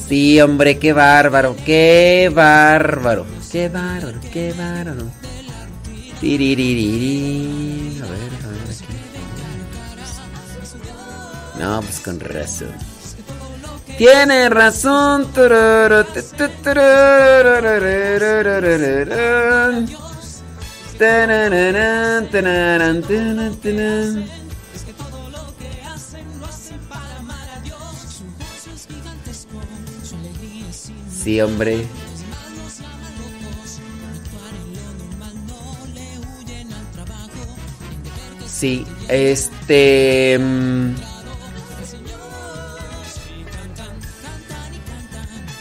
Sí, 0.09 0.41
hombre, 0.41 0.79
qué 0.79 0.93
bárbaro, 0.93 1.57
qué 1.67 2.31
bárbaro, 2.33 3.27
qué 3.51 3.69
bárbaro, 3.69 4.21
qué 4.33 4.53
bárbaro. 4.53 5.11
A 6.21 6.25
ver, 6.25 6.41
a 8.01 8.49
ver 8.49 8.63
aquí. 8.71 8.85
No, 11.59 11.81
pues 11.81 11.99
con 11.99 12.21
razón. 12.21 12.91
Tiene 13.98 14.48
razón. 14.48 15.28
Sí, 31.23 31.40
hombre. 31.40 31.86
Sí, 38.47 38.85
este... 39.09 40.39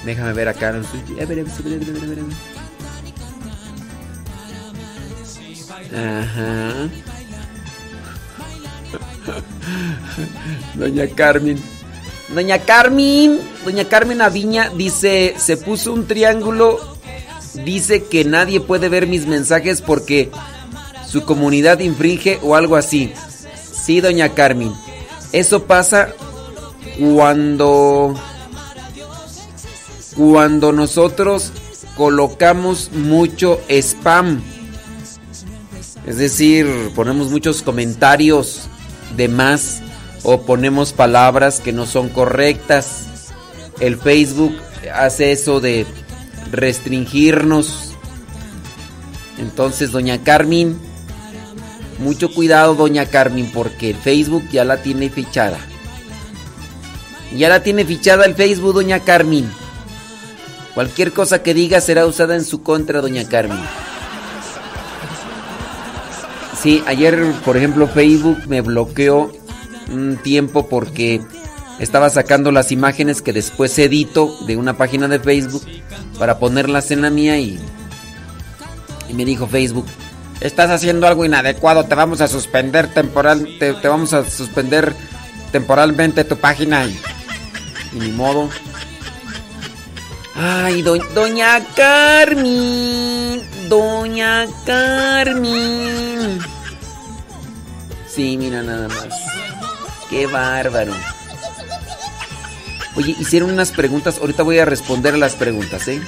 Déjame 0.05 0.33
ver 0.33 0.47
acá. 0.47 0.73
Ajá. 5.93 6.89
Doña 10.75 11.07
Carmen. 11.07 11.57
Doña 12.33 12.59
Carmen, 12.59 13.41
doña 13.65 13.89
Carmen 13.89 14.21
Aviña 14.21 14.71
dice, 14.77 15.35
se 15.37 15.57
puso 15.57 15.91
un 15.91 16.07
triángulo, 16.07 16.79
dice 17.65 18.05
que 18.05 18.23
nadie 18.23 18.61
puede 18.61 18.87
ver 18.87 19.05
mis 19.05 19.27
mensajes 19.27 19.81
porque 19.81 20.31
su 21.05 21.23
comunidad 21.23 21.79
infringe 21.79 22.39
o 22.41 22.55
algo 22.55 22.77
así. 22.77 23.11
Sí, 23.55 23.99
doña 23.99 24.29
Carmen. 24.29 24.73
Eso 25.33 25.65
pasa 25.65 26.13
cuando 26.97 28.15
cuando 30.15 30.71
nosotros 30.71 31.51
colocamos 31.95 32.91
mucho 32.91 33.61
spam. 33.69 34.41
Es 36.05 36.17
decir, 36.17 36.67
ponemos 36.95 37.29
muchos 37.29 37.61
comentarios 37.61 38.67
de 39.15 39.27
más 39.27 39.81
o 40.23 40.41
ponemos 40.41 40.93
palabras 40.93 41.59
que 41.59 41.73
no 41.73 41.85
son 41.85 42.09
correctas. 42.09 43.05
El 43.79 43.97
Facebook 43.97 44.55
hace 44.93 45.31
eso 45.31 45.59
de 45.59 45.85
restringirnos. 46.51 47.93
Entonces, 49.37 49.91
doña 49.91 50.23
Carmen, 50.23 50.77
mucho 51.99 52.33
cuidado, 52.33 52.75
doña 52.75 53.05
Carmen, 53.05 53.51
porque 53.53 53.91
el 53.91 53.95
Facebook 53.95 54.47
ya 54.51 54.65
la 54.65 54.81
tiene 54.81 55.09
fichada. 55.09 55.59
Ya 57.35 57.49
la 57.49 57.63
tiene 57.63 57.85
fichada 57.85 58.25
el 58.25 58.35
Facebook, 58.35 58.73
doña 58.73 58.99
Carmen. 58.99 59.60
Cualquier 60.73 61.11
cosa 61.11 61.43
que 61.43 61.53
diga 61.53 61.81
será 61.81 62.05
usada 62.05 62.35
en 62.35 62.45
su 62.45 62.63
contra, 62.63 63.01
doña 63.01 63.27
Carmen. 63.27 63.59
Sí, 66.61 66.83
ayer, 66.85 67.31
por 67.43 67.57
ejemplo, 67.57 67.87
Facebook 67.87 68.43
me 68.47 68.61
bloqueó 68.61 69.31
un 69.91 70.17
tiempo 70.17 70.67
porque 70.69 71.21
estaba 71.79 72.09
sacando 72.09 72.51
las 72.51 72.71
imágenes 72.71 73.21
que 73.21 73.33
después 73.33 73.77
edito 73.79 74.37
de 74.45 74.55
una 74.55 74.77
página 74.77 75.07
de 75.07 75.19
Facebook 75.19 75.65
para 76.19 76.37
ponerlas 76.37 76.91
en 76.91 77.01
la 77.01 77.09
mía 77.09 77.39
y, 77.39 77.59
y 79.09 79.13
me 79.13 79.25
dijo 79.25 79.47
Facebook, 79.47 79.87
estás 80.41 80.69
haciendo 80.69 81.07
algo 81.07 81.25
inadecuado, 81.25 81.85
te 81.85 81.95
vamos 81.95 82.21
a 82.21 82.27
suspender 82.27 82.87
temporal, 82.87 83.47
te, 83.59 83.73
vamos 83.87 84.13
a 84.13 84.29
suspender 84.29 84.93
temporalmente 85.51 86.23
tu 86.23 86.37
página 86.37 86.85
y 86.85 86.99
ni 87.93 88.11
modo. 88.11 88.49
Ay, 90.43 90.81
do- 90.81 90.97
doña 91.13 91.61
Carmen, 91.75 93.41
doña 93.69 94.47
Carmen. 94.65 96.39
Sí, 98.07 98.37
mira 98.37 98.63
nada 98.63 98.87
más. 98.87 99.05
Qué 100.09 100.25
bárbaro. 100.25 100.93
Oye, 102.95 103.15
hicieron 103.19 103.51
unas 103.51 103.69
preguntas, 103.71 104.17
ahorita 104.19 104.41
voy 104.41 104.57
a 104.57 104.65
responder 104.65 105.13
a 105.13 105.17
las 105.17 105.35
preguntas, 105.35 105.87
¿eh? 105.87 106.01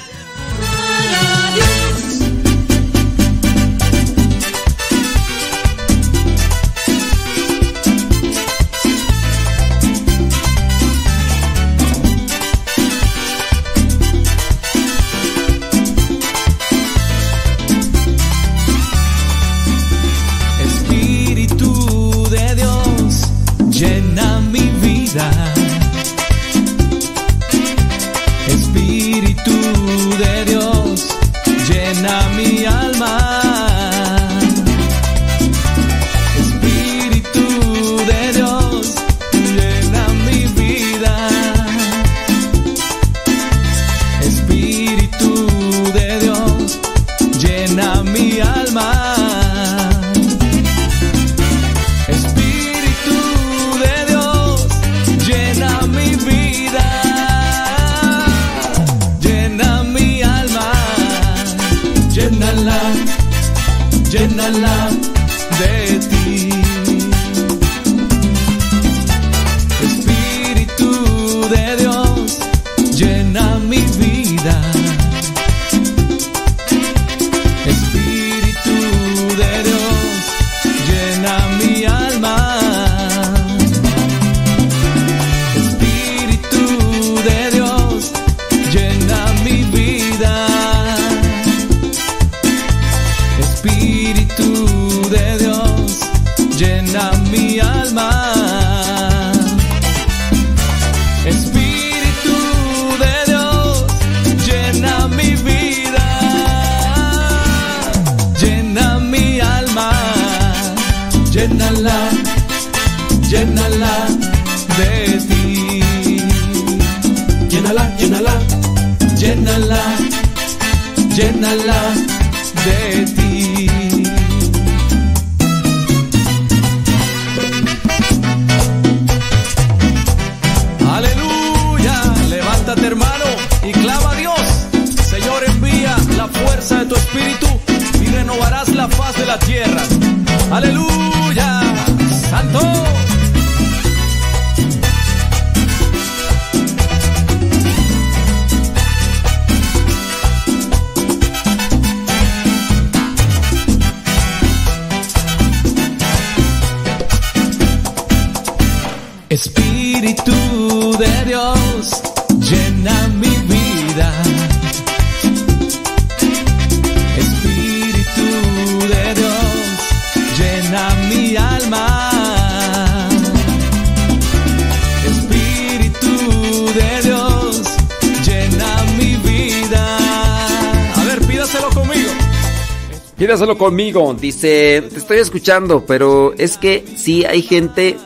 Pídaselo 183.43 183.57
conmigo. 183.57 184.13
Dice, 184.13 184.83
te 184.89 184.97
estoy 184.97 185.17
escuchando, 185.17 185.85
pero 185.85 186.33
es 186.37 186.57
que 186.57 186.85
sí 186.95 187.25
hay 187.25 187.41
gente, 187.41 187.97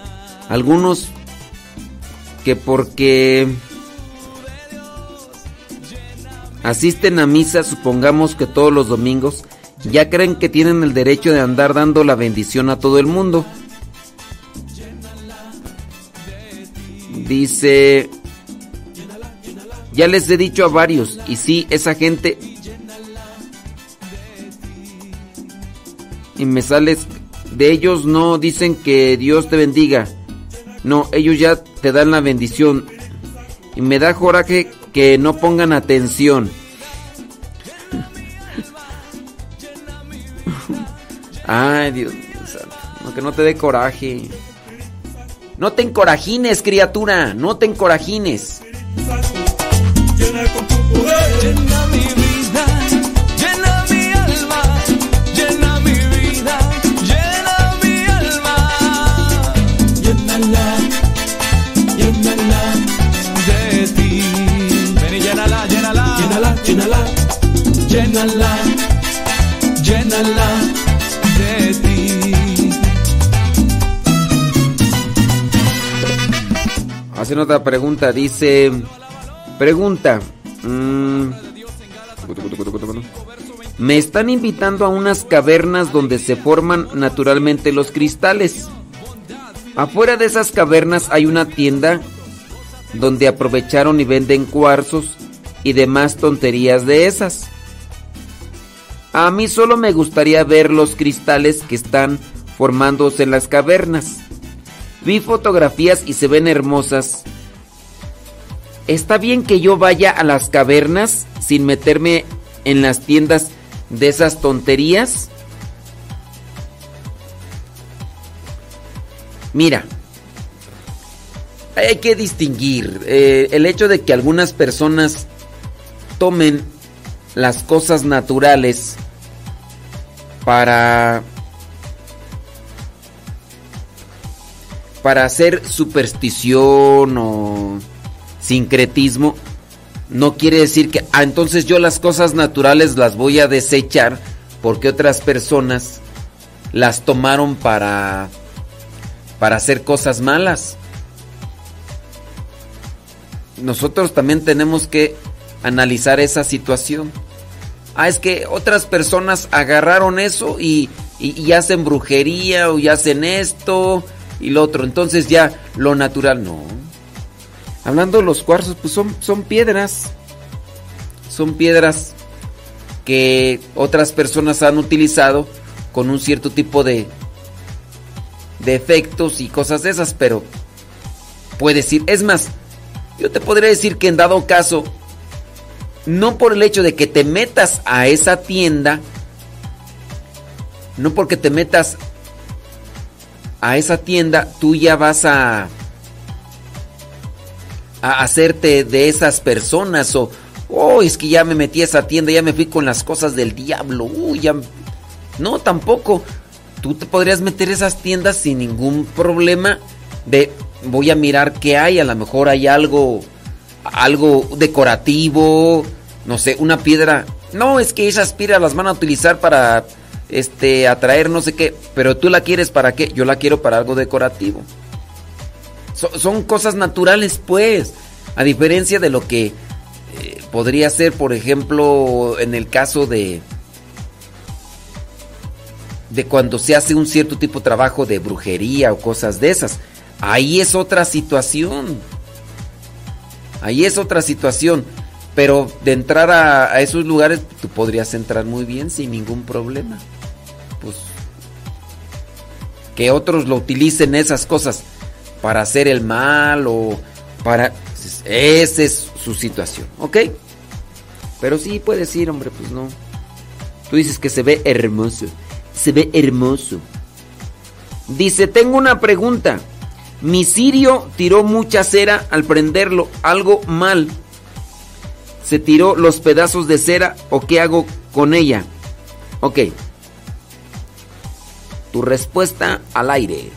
algunos 0.49 1.09
que 2.43 2.55
porque 2.55 3.47
asisten 6.63 7.19
a 7.19 7.27
misa, 7.27 7.63
supongamos 7.63 8.33
que 8.33 8.47
todos 8.47 8.73
los 8.73 8.87
domingos, 8.87 9.43
ya 9.83 10.09
creen 10.09 10.37
que 10.37 10.49
tienen 10.49 10.81
el 10.81 10.95
derecho 10.95 11.31
de 11.31 11.39
andar 11.39 11.75
dando 11.75 12.03
la 12.03 12.15
bendición 12.15 12.71
a 12.71 12.79
todo 12.79 12.97
el 12.97 13.05
mundo. 13.05 13.45
Dice, 17.27 18.09
ya 19.93 20.07
les 20.07 20.27
he 20.31 20.37
dicho 20.37 20.65
a 20.65 20.69
varios, 20.69 21.19
y 21.27 21.35
sí, 21.35 21.67
esa 21.69 21.93
gente... 21.93 22.39
Y 26.37 26.45
me 26.45 26.61
sales, 26.61 27.07
de 27.51 27.71
ellos 27.71 28.05
no 28.05 28.37
dicen 28.37 28.75
que 28.75 29.17
Dios 29.17 29.49
te 29.49 29.57
bendiga. 29.57 30.07
No, 30.83 31.09
ellos 31.11 31.39
ya 31.39 31.55
te 31.55 31.91
dan 31.91 32.11
la 32.11 32.21
bendición. 32.21 32.85
Y 33.75 33.81
me 33.81 33.99
da 33.99 34.13
coraje 34.13 34.71
que 34.93 35.17
no 35.17 35.37
pongan 35.37 35.73
atención. 35.73 36.49
Ay, 41.45 41.91
Dios 41.91 42.13
mío, 42.13 42.27
que 43.17 43.21
no 43.23 43.31
te 43.31 43.41
dé 43.41 43.55
coraje. 43.55 44.29
No 45.57 45.73
te 45.73 45.81
encorajines, 45.81 46.61
criatura. 46.61 47.33
No 47.33 47.57
te 47.57 47.65
encorajines. 47.65 48.61
Llénala. 66.67 67.05
Llénala, 67.87 68.57
llénala, 69.81 70.49
de 71.37 71.73
ti. 71.73 72.69
Hacen 77.15 77.39
otra 77.39 77.63
pregunta, 77.63 78.11
dice... 78.11 78.71
Pregunta. 79.57 80.19
mm, 80.61 81.29
me 83.79 83.97
están 83.97 84.29
invitando 84.29 84.85
a 84.85 84.89
unas 84.89 85.23
cavernas 85.23 85.91
donde 85.91 86.19
se 86.19 86.35
forman 86.35 86.89
naturalmente 86.93 87.71
los 87.71 87.91
cristales. 87.91 88.67
Afuera 89.75 90.17
de 90.17 90.25
esas 90.25 90.51
cavernas 90.51 91.07
hay 91.11 91.25
una 91.25 91.45
tienda 91.45 92.01
donde 92.93 93.27
aprovecharon 93.27 93.99
y 93.99 94.05
venden 94.05 94.45
cuarzos 94.45 95.17
y 95.63 95.73
demás 95.73 96.17
tonterías 96.17 96.85
de 96.85 97.07
esas. 97.07 97.47
A 99.13 99.31
mí 99.31 99.47
solo 99.47 99.77
me 99.77 99.93
gustaría 99.93 100.43
ver 100.43 100.69
los 100.69 100.95
cristales 100.95 101.63
que 101.63 101.75
están 101.75 102.19
formándose 102.57 103.23
en 103.23 103.31
las 103.31 103.47
cavernas. 103.47 104.17
Vi 105.05 105.19
fotografías 105.19 106.03
y 106.05 106.13
se 106.13 106.27
ven 106.27 106.47
hermosas. 106.47 107.23
¿Está 108.87 109.17
bien 109.17 109.43
que 109.43 109.59
yo 109.59 109.77
vaya 109.77 110.11
a 110.11 110.23
las 110.23 110.49
cavernas 110.49 111.25
sin 111.39 111.65
meterme 111.65 112.25
en 112.65 112.81
las 112.81 113.01
tiendas 113.01 113.49
de 113.89 114.07
esas 114.07 114.41
tonterías? 114.41 115.29
Mira, 119.53 119.85
hay 121.75 121.97
que 121.97 122.15
distinguir 122.15 123.01
eh, 123.05 123.47
el 123.51 123.65
hecho 123.65 123.87
de 123.87 124.01
que 124.01 124.13
algunas 124.13 124.53
personas 124.53 125.27
tomen 126.17 126.63
las 127.35 127.63
cosas 127.63 128.03
naturales 128.03 128.95
para 130.45 131.23
para 135.03 135.25
hacer 135.25 135.67
superstición 135.67 137.17
o 137.17 137.79
sincretismo 138.41 139.35
no 140.09 140.37
quiere 140.37 140.59
decir 140.59 140.89
que 140.89 141.05
ah, 141.11 141.23
entonces 141.23 141.65
yo 141.65 141.79
las 141.79 141.99
cosas 141.99 142.33
naturales 142.33 142.95
las 142.95 143.15
voy 143.15 143.39
a 143.39 143.47
desechar 143.47 144.19
porque 144.61 144.89
otras 144.89 145.21
personas 145.21 146.01
las 146.71 147.01
tomaron 147.01 147.55
para 147.55 148.29
para 149.39 149.57
hacer 149.57 149.83
cosas 149.83 150.21
malas. 150.21 150.77
Nosotros 153.61 154.13
también 154.13 154.43
tenemos 154.43 154.87
que 154.87 155.15
analizar 155.63 156.19
esa 156.19 156.43
situación. 156.43 157.11
Ah, 157.95 158.07
es 158.07 158.19
que 158.19 158.45
otras 158.49 158.85
personas 158.85 159.47
agarraron 159.51 160.19
eso 160.19 160.57
y, 160.59 160.89
y- 161.19 161.51
hacen 161.51 161.83
brujería 161.83 162.71
o 162.71 162.77
hacen 162.91 163.23
esto 163.23 164.03
y 164.39 164.51
lo 164.51 164.61
otro. 164.63 164.83
Entonces 164.83 165.27
ya 165.27 165.51
lo 165.75 165.95
natural 165.95 166.43
no. 166.43 166.61
Hablando 167.83 168.19
de 168.19 168.23
los 168.23 168.43
cuarzos, 168.43 168.75
pues 168.79 168.93
son, 168.93 169.15
son 169.19 169.43
piedras. 169.43 170.11
Son 171.29 171.55
piedras 171.55 172.13
que 173.05 173.59
otras 173.75 174.11
personas 174.11 174.61
han 174.61 174.77
utilizado 174.77 175.47
con 175.91 176.09
un 176.09 176.19
cierto 176.19 176.49
tipo 176.51 176.83
de, 176.83 177.07
de 178.59 178.75
efectos 178.75 179.39
y 179.41 179.47
cosas 179.47 179.81
de 179.83 179.89
esas, 179.89 180.13
pero 180.13 180.43
puedes 181.57 181.91
ir. 181.93 182.03
Es 182.07 182.21
más, 182.23 182.49
yo 183.17 183.31
te 183.31 183.39
podría 183.39 183.69
decir 183.69 183.97
que 183.97 184.07
en 184.07 184.17
dado 184.17 184.45
caso, 184.45 184.83
no 186.07 186.37
por 186.39 186.53
el 186.53 186.63
hecho 186.63 186.81
de 186.81 186.95
que 186.95 187.05
te 187.05 187.23
metas 187.23 187.81
a 187.85 188.07
esa 188.07 188.37
tienda, 188.37 188.99
no 190.97 191.13
porque 191.13 191.37
te 191.37 191.51
metas 191.51 191.97
a 193.61 193.77
esa 193.77 193.97
tienda, 193.97 194.47
tú 194.59 194.73
ya 194.73 194.95
vas 194.95 195.25
a 195.25 195.67
a 198.01 198.21
hacerte 198.21 198.83
de 198.83 199.09
esas 199.09 199.41
personas 199.41 200.15
o 200.15 200.29
oh, 200.69 201.01
es 201.01 201.17
que 201.17 201.27
ya 201.27 201.43
me 201.43 201.55
metí 201.55 201.81
a 201.81 201.85
esa 201.85 202.07
tienda, 202.07 202.31
ya 202.31 202.41
me 202.41 202.53
fui 202.53 202.67
con 202.67 202.85
las 202.85 203.03
cosas 203.03 203.35
del 203.35 203.55
diablo. 203.55 204.05
Uy, 204.05 204.39
ya 204.39 204.55
no, 205.39 205.59
tampoco. 205.59 206.23
Tú 206.81 206.93
te 206.93 207.05
podrías 207.05 207.41
meter 207.41 207.69
a 207.69 207.73
esas 207.73 208.01
tiendas 208.01 208.37
sin 208.37 208.59
ningún 208.59 209.05
problema 209.05 209.79
de 210.25 210.51
voy 210.83 211.09
a 211.09 211.15
mirar 211.15 211.53
qué 211.53 211.77
hay, 211.77 211.99
a 211.99 212.03
lo 212.03 212.15
mejor 212.15 212.49
hay 212.49 212.67
algo 212.67 213.21
algo 213.83 214.47
decorativo, 214.57 215.85
no 216.27 216.37
sé, 216.37 216.55
una 216.59 216.77
piedra. 216.77 217.25
No, 217.53 217.79
es 217.79 217.93
que 217.93 218.07
esas 218.07 218.33
piedras 218.33 218.61
las 218.61 218.75
van 218.75 218.85
a 218.87 218.91
utilizar 218.91 219.39
para 219.39 219.85
este 220.29 220.87
atraer 220.89 221.29
no 221.29 221.41
sé 221.41 221.53
qué, 221.53 221.73
pero 221.95 222.17
tú 222.17 222.29
la 222.29 222.41
quieres 222.41 222.69
para 222.69 222.91
qué? 222.91 223.07
Yo 223.07 223.23
la 223.25 223.37
quiero 223.37 223.61
para 223.61 223.77
algo 223.77 223.95
decorativo. 223.95 224.61
So- 225.95 226.19
son 226.19 226.43
cosas 226.43 226.75
naturales, 226.75 227.39
pues. 227.43 227.93
A 228.35 228.43
diferencia 228.43 228.99
de 228.99 229.09
lo 229.09 229.25
que 229.27 229.47
eh, 229.47 230.41
podría 230.51 230.89
ser, 230.91 231.13
por 231.13 231.33
ejemplo, 231.33 232.35
en 232.39 232.53
el 232.53 232.67
caso 232.67 233.07
de. 233.07 233.41
de 236.09 236.25
cuando 236.25 236.59
se 236.59 236.75
hace 236.75 236.93
un 236.93 237.07
cierto 237.07 237.37
tipo 237.37 237.59
de 237.59 237.63
trabajo 237.63 238.05
de 238.05 238.19
brujería 238.19 238.93
o 238.93 238.97
cosas 238.99 239.39
de 239.39 239.49
esas. 239.49 239.79
Ahí 240.19 240.61
es 240.61 240.75
otra 240.75 241.03
situación. 241.05 241.97
Ahí 243.61 243.85
es 243.85 243.97
otra 243.97 244.21
situación. 244.21 244.85
Pero 245.37 245.71
de 245.85 245.91
entrar 245.91 246.31
a, 246.31 246.81
esos 246.81 247.05
lugares, 247.05 247.41
tú 247.61 247.67
podrías 247.67 248.15
entrar 248.15 248.43
muy 248.43 248.65
bien 248.65 248.89
sin 248.89 249.11
ningún 249.11 249.43
problema. 249.43 249.99
Pues. 250.81 250.95
Que 252.95 253.11
otros 253.11 253.47
lo 253.47 253.57
utilicen 253.57 254.15
esas 254.15 254.47
cosas 254.47 254.81
para 255.43 255.61
hacer 255.61 255.87
el 255.87 256.01
mal 256.01 256.65
o 256.65 256.99
para... 257.43 257.71
Esa 258.25 258.81
es 258.81 259.11
su 259.23 259.35
situación, 259.35 259.85
¿ok? 259.99 260.17
Pero 261.39 261.59
sí 261.59 261.77
puedes 261.85 262.15
ir, 262.15 262.31
hombre, 262.31 262.49
pues 262.49 262.71
no. 262.71 262.87
Tú 263.91 263.97
dices 263.97 264.17
que 264.17 264.31
se 264.31 264.41
ve 264.41 264.63
hermoso. 264.65 265.27
Se 265.71 265.91
ve 265.91 266.09
hermoso. 266.13 266.79
Dice, 268.07 268.47
tengo 268.47 268.75
una 268.75 268.99
pregunta. 268.99 269.59
Mi 270.19 270.45
sirio 270.45 271.11
tiró 271.15 271.43
mucha 271.43 271.83
cera 271.83 272.25
al 272.31 272.43
prenderlo. 272.43 273.07
Algo 273.21 273.61
mal. 273.67 274.09
¿Se 275.47 275.59
tiró 275.59 275.95
los 275.95 276.19
pedazos 276.19 276.67
de 276.67 276.77
cera 276.77 277.15
o 277.29 277.39
qué 277.39 277.61
hago 277.61 277.85
con 278.11 278.33
ella? 278.33 278.65
Ok. 279.39 279.59
Tu 281.93 282.01
respuesta 282.01 282.81
al 282.93 283.09
aire. 283.11 283.49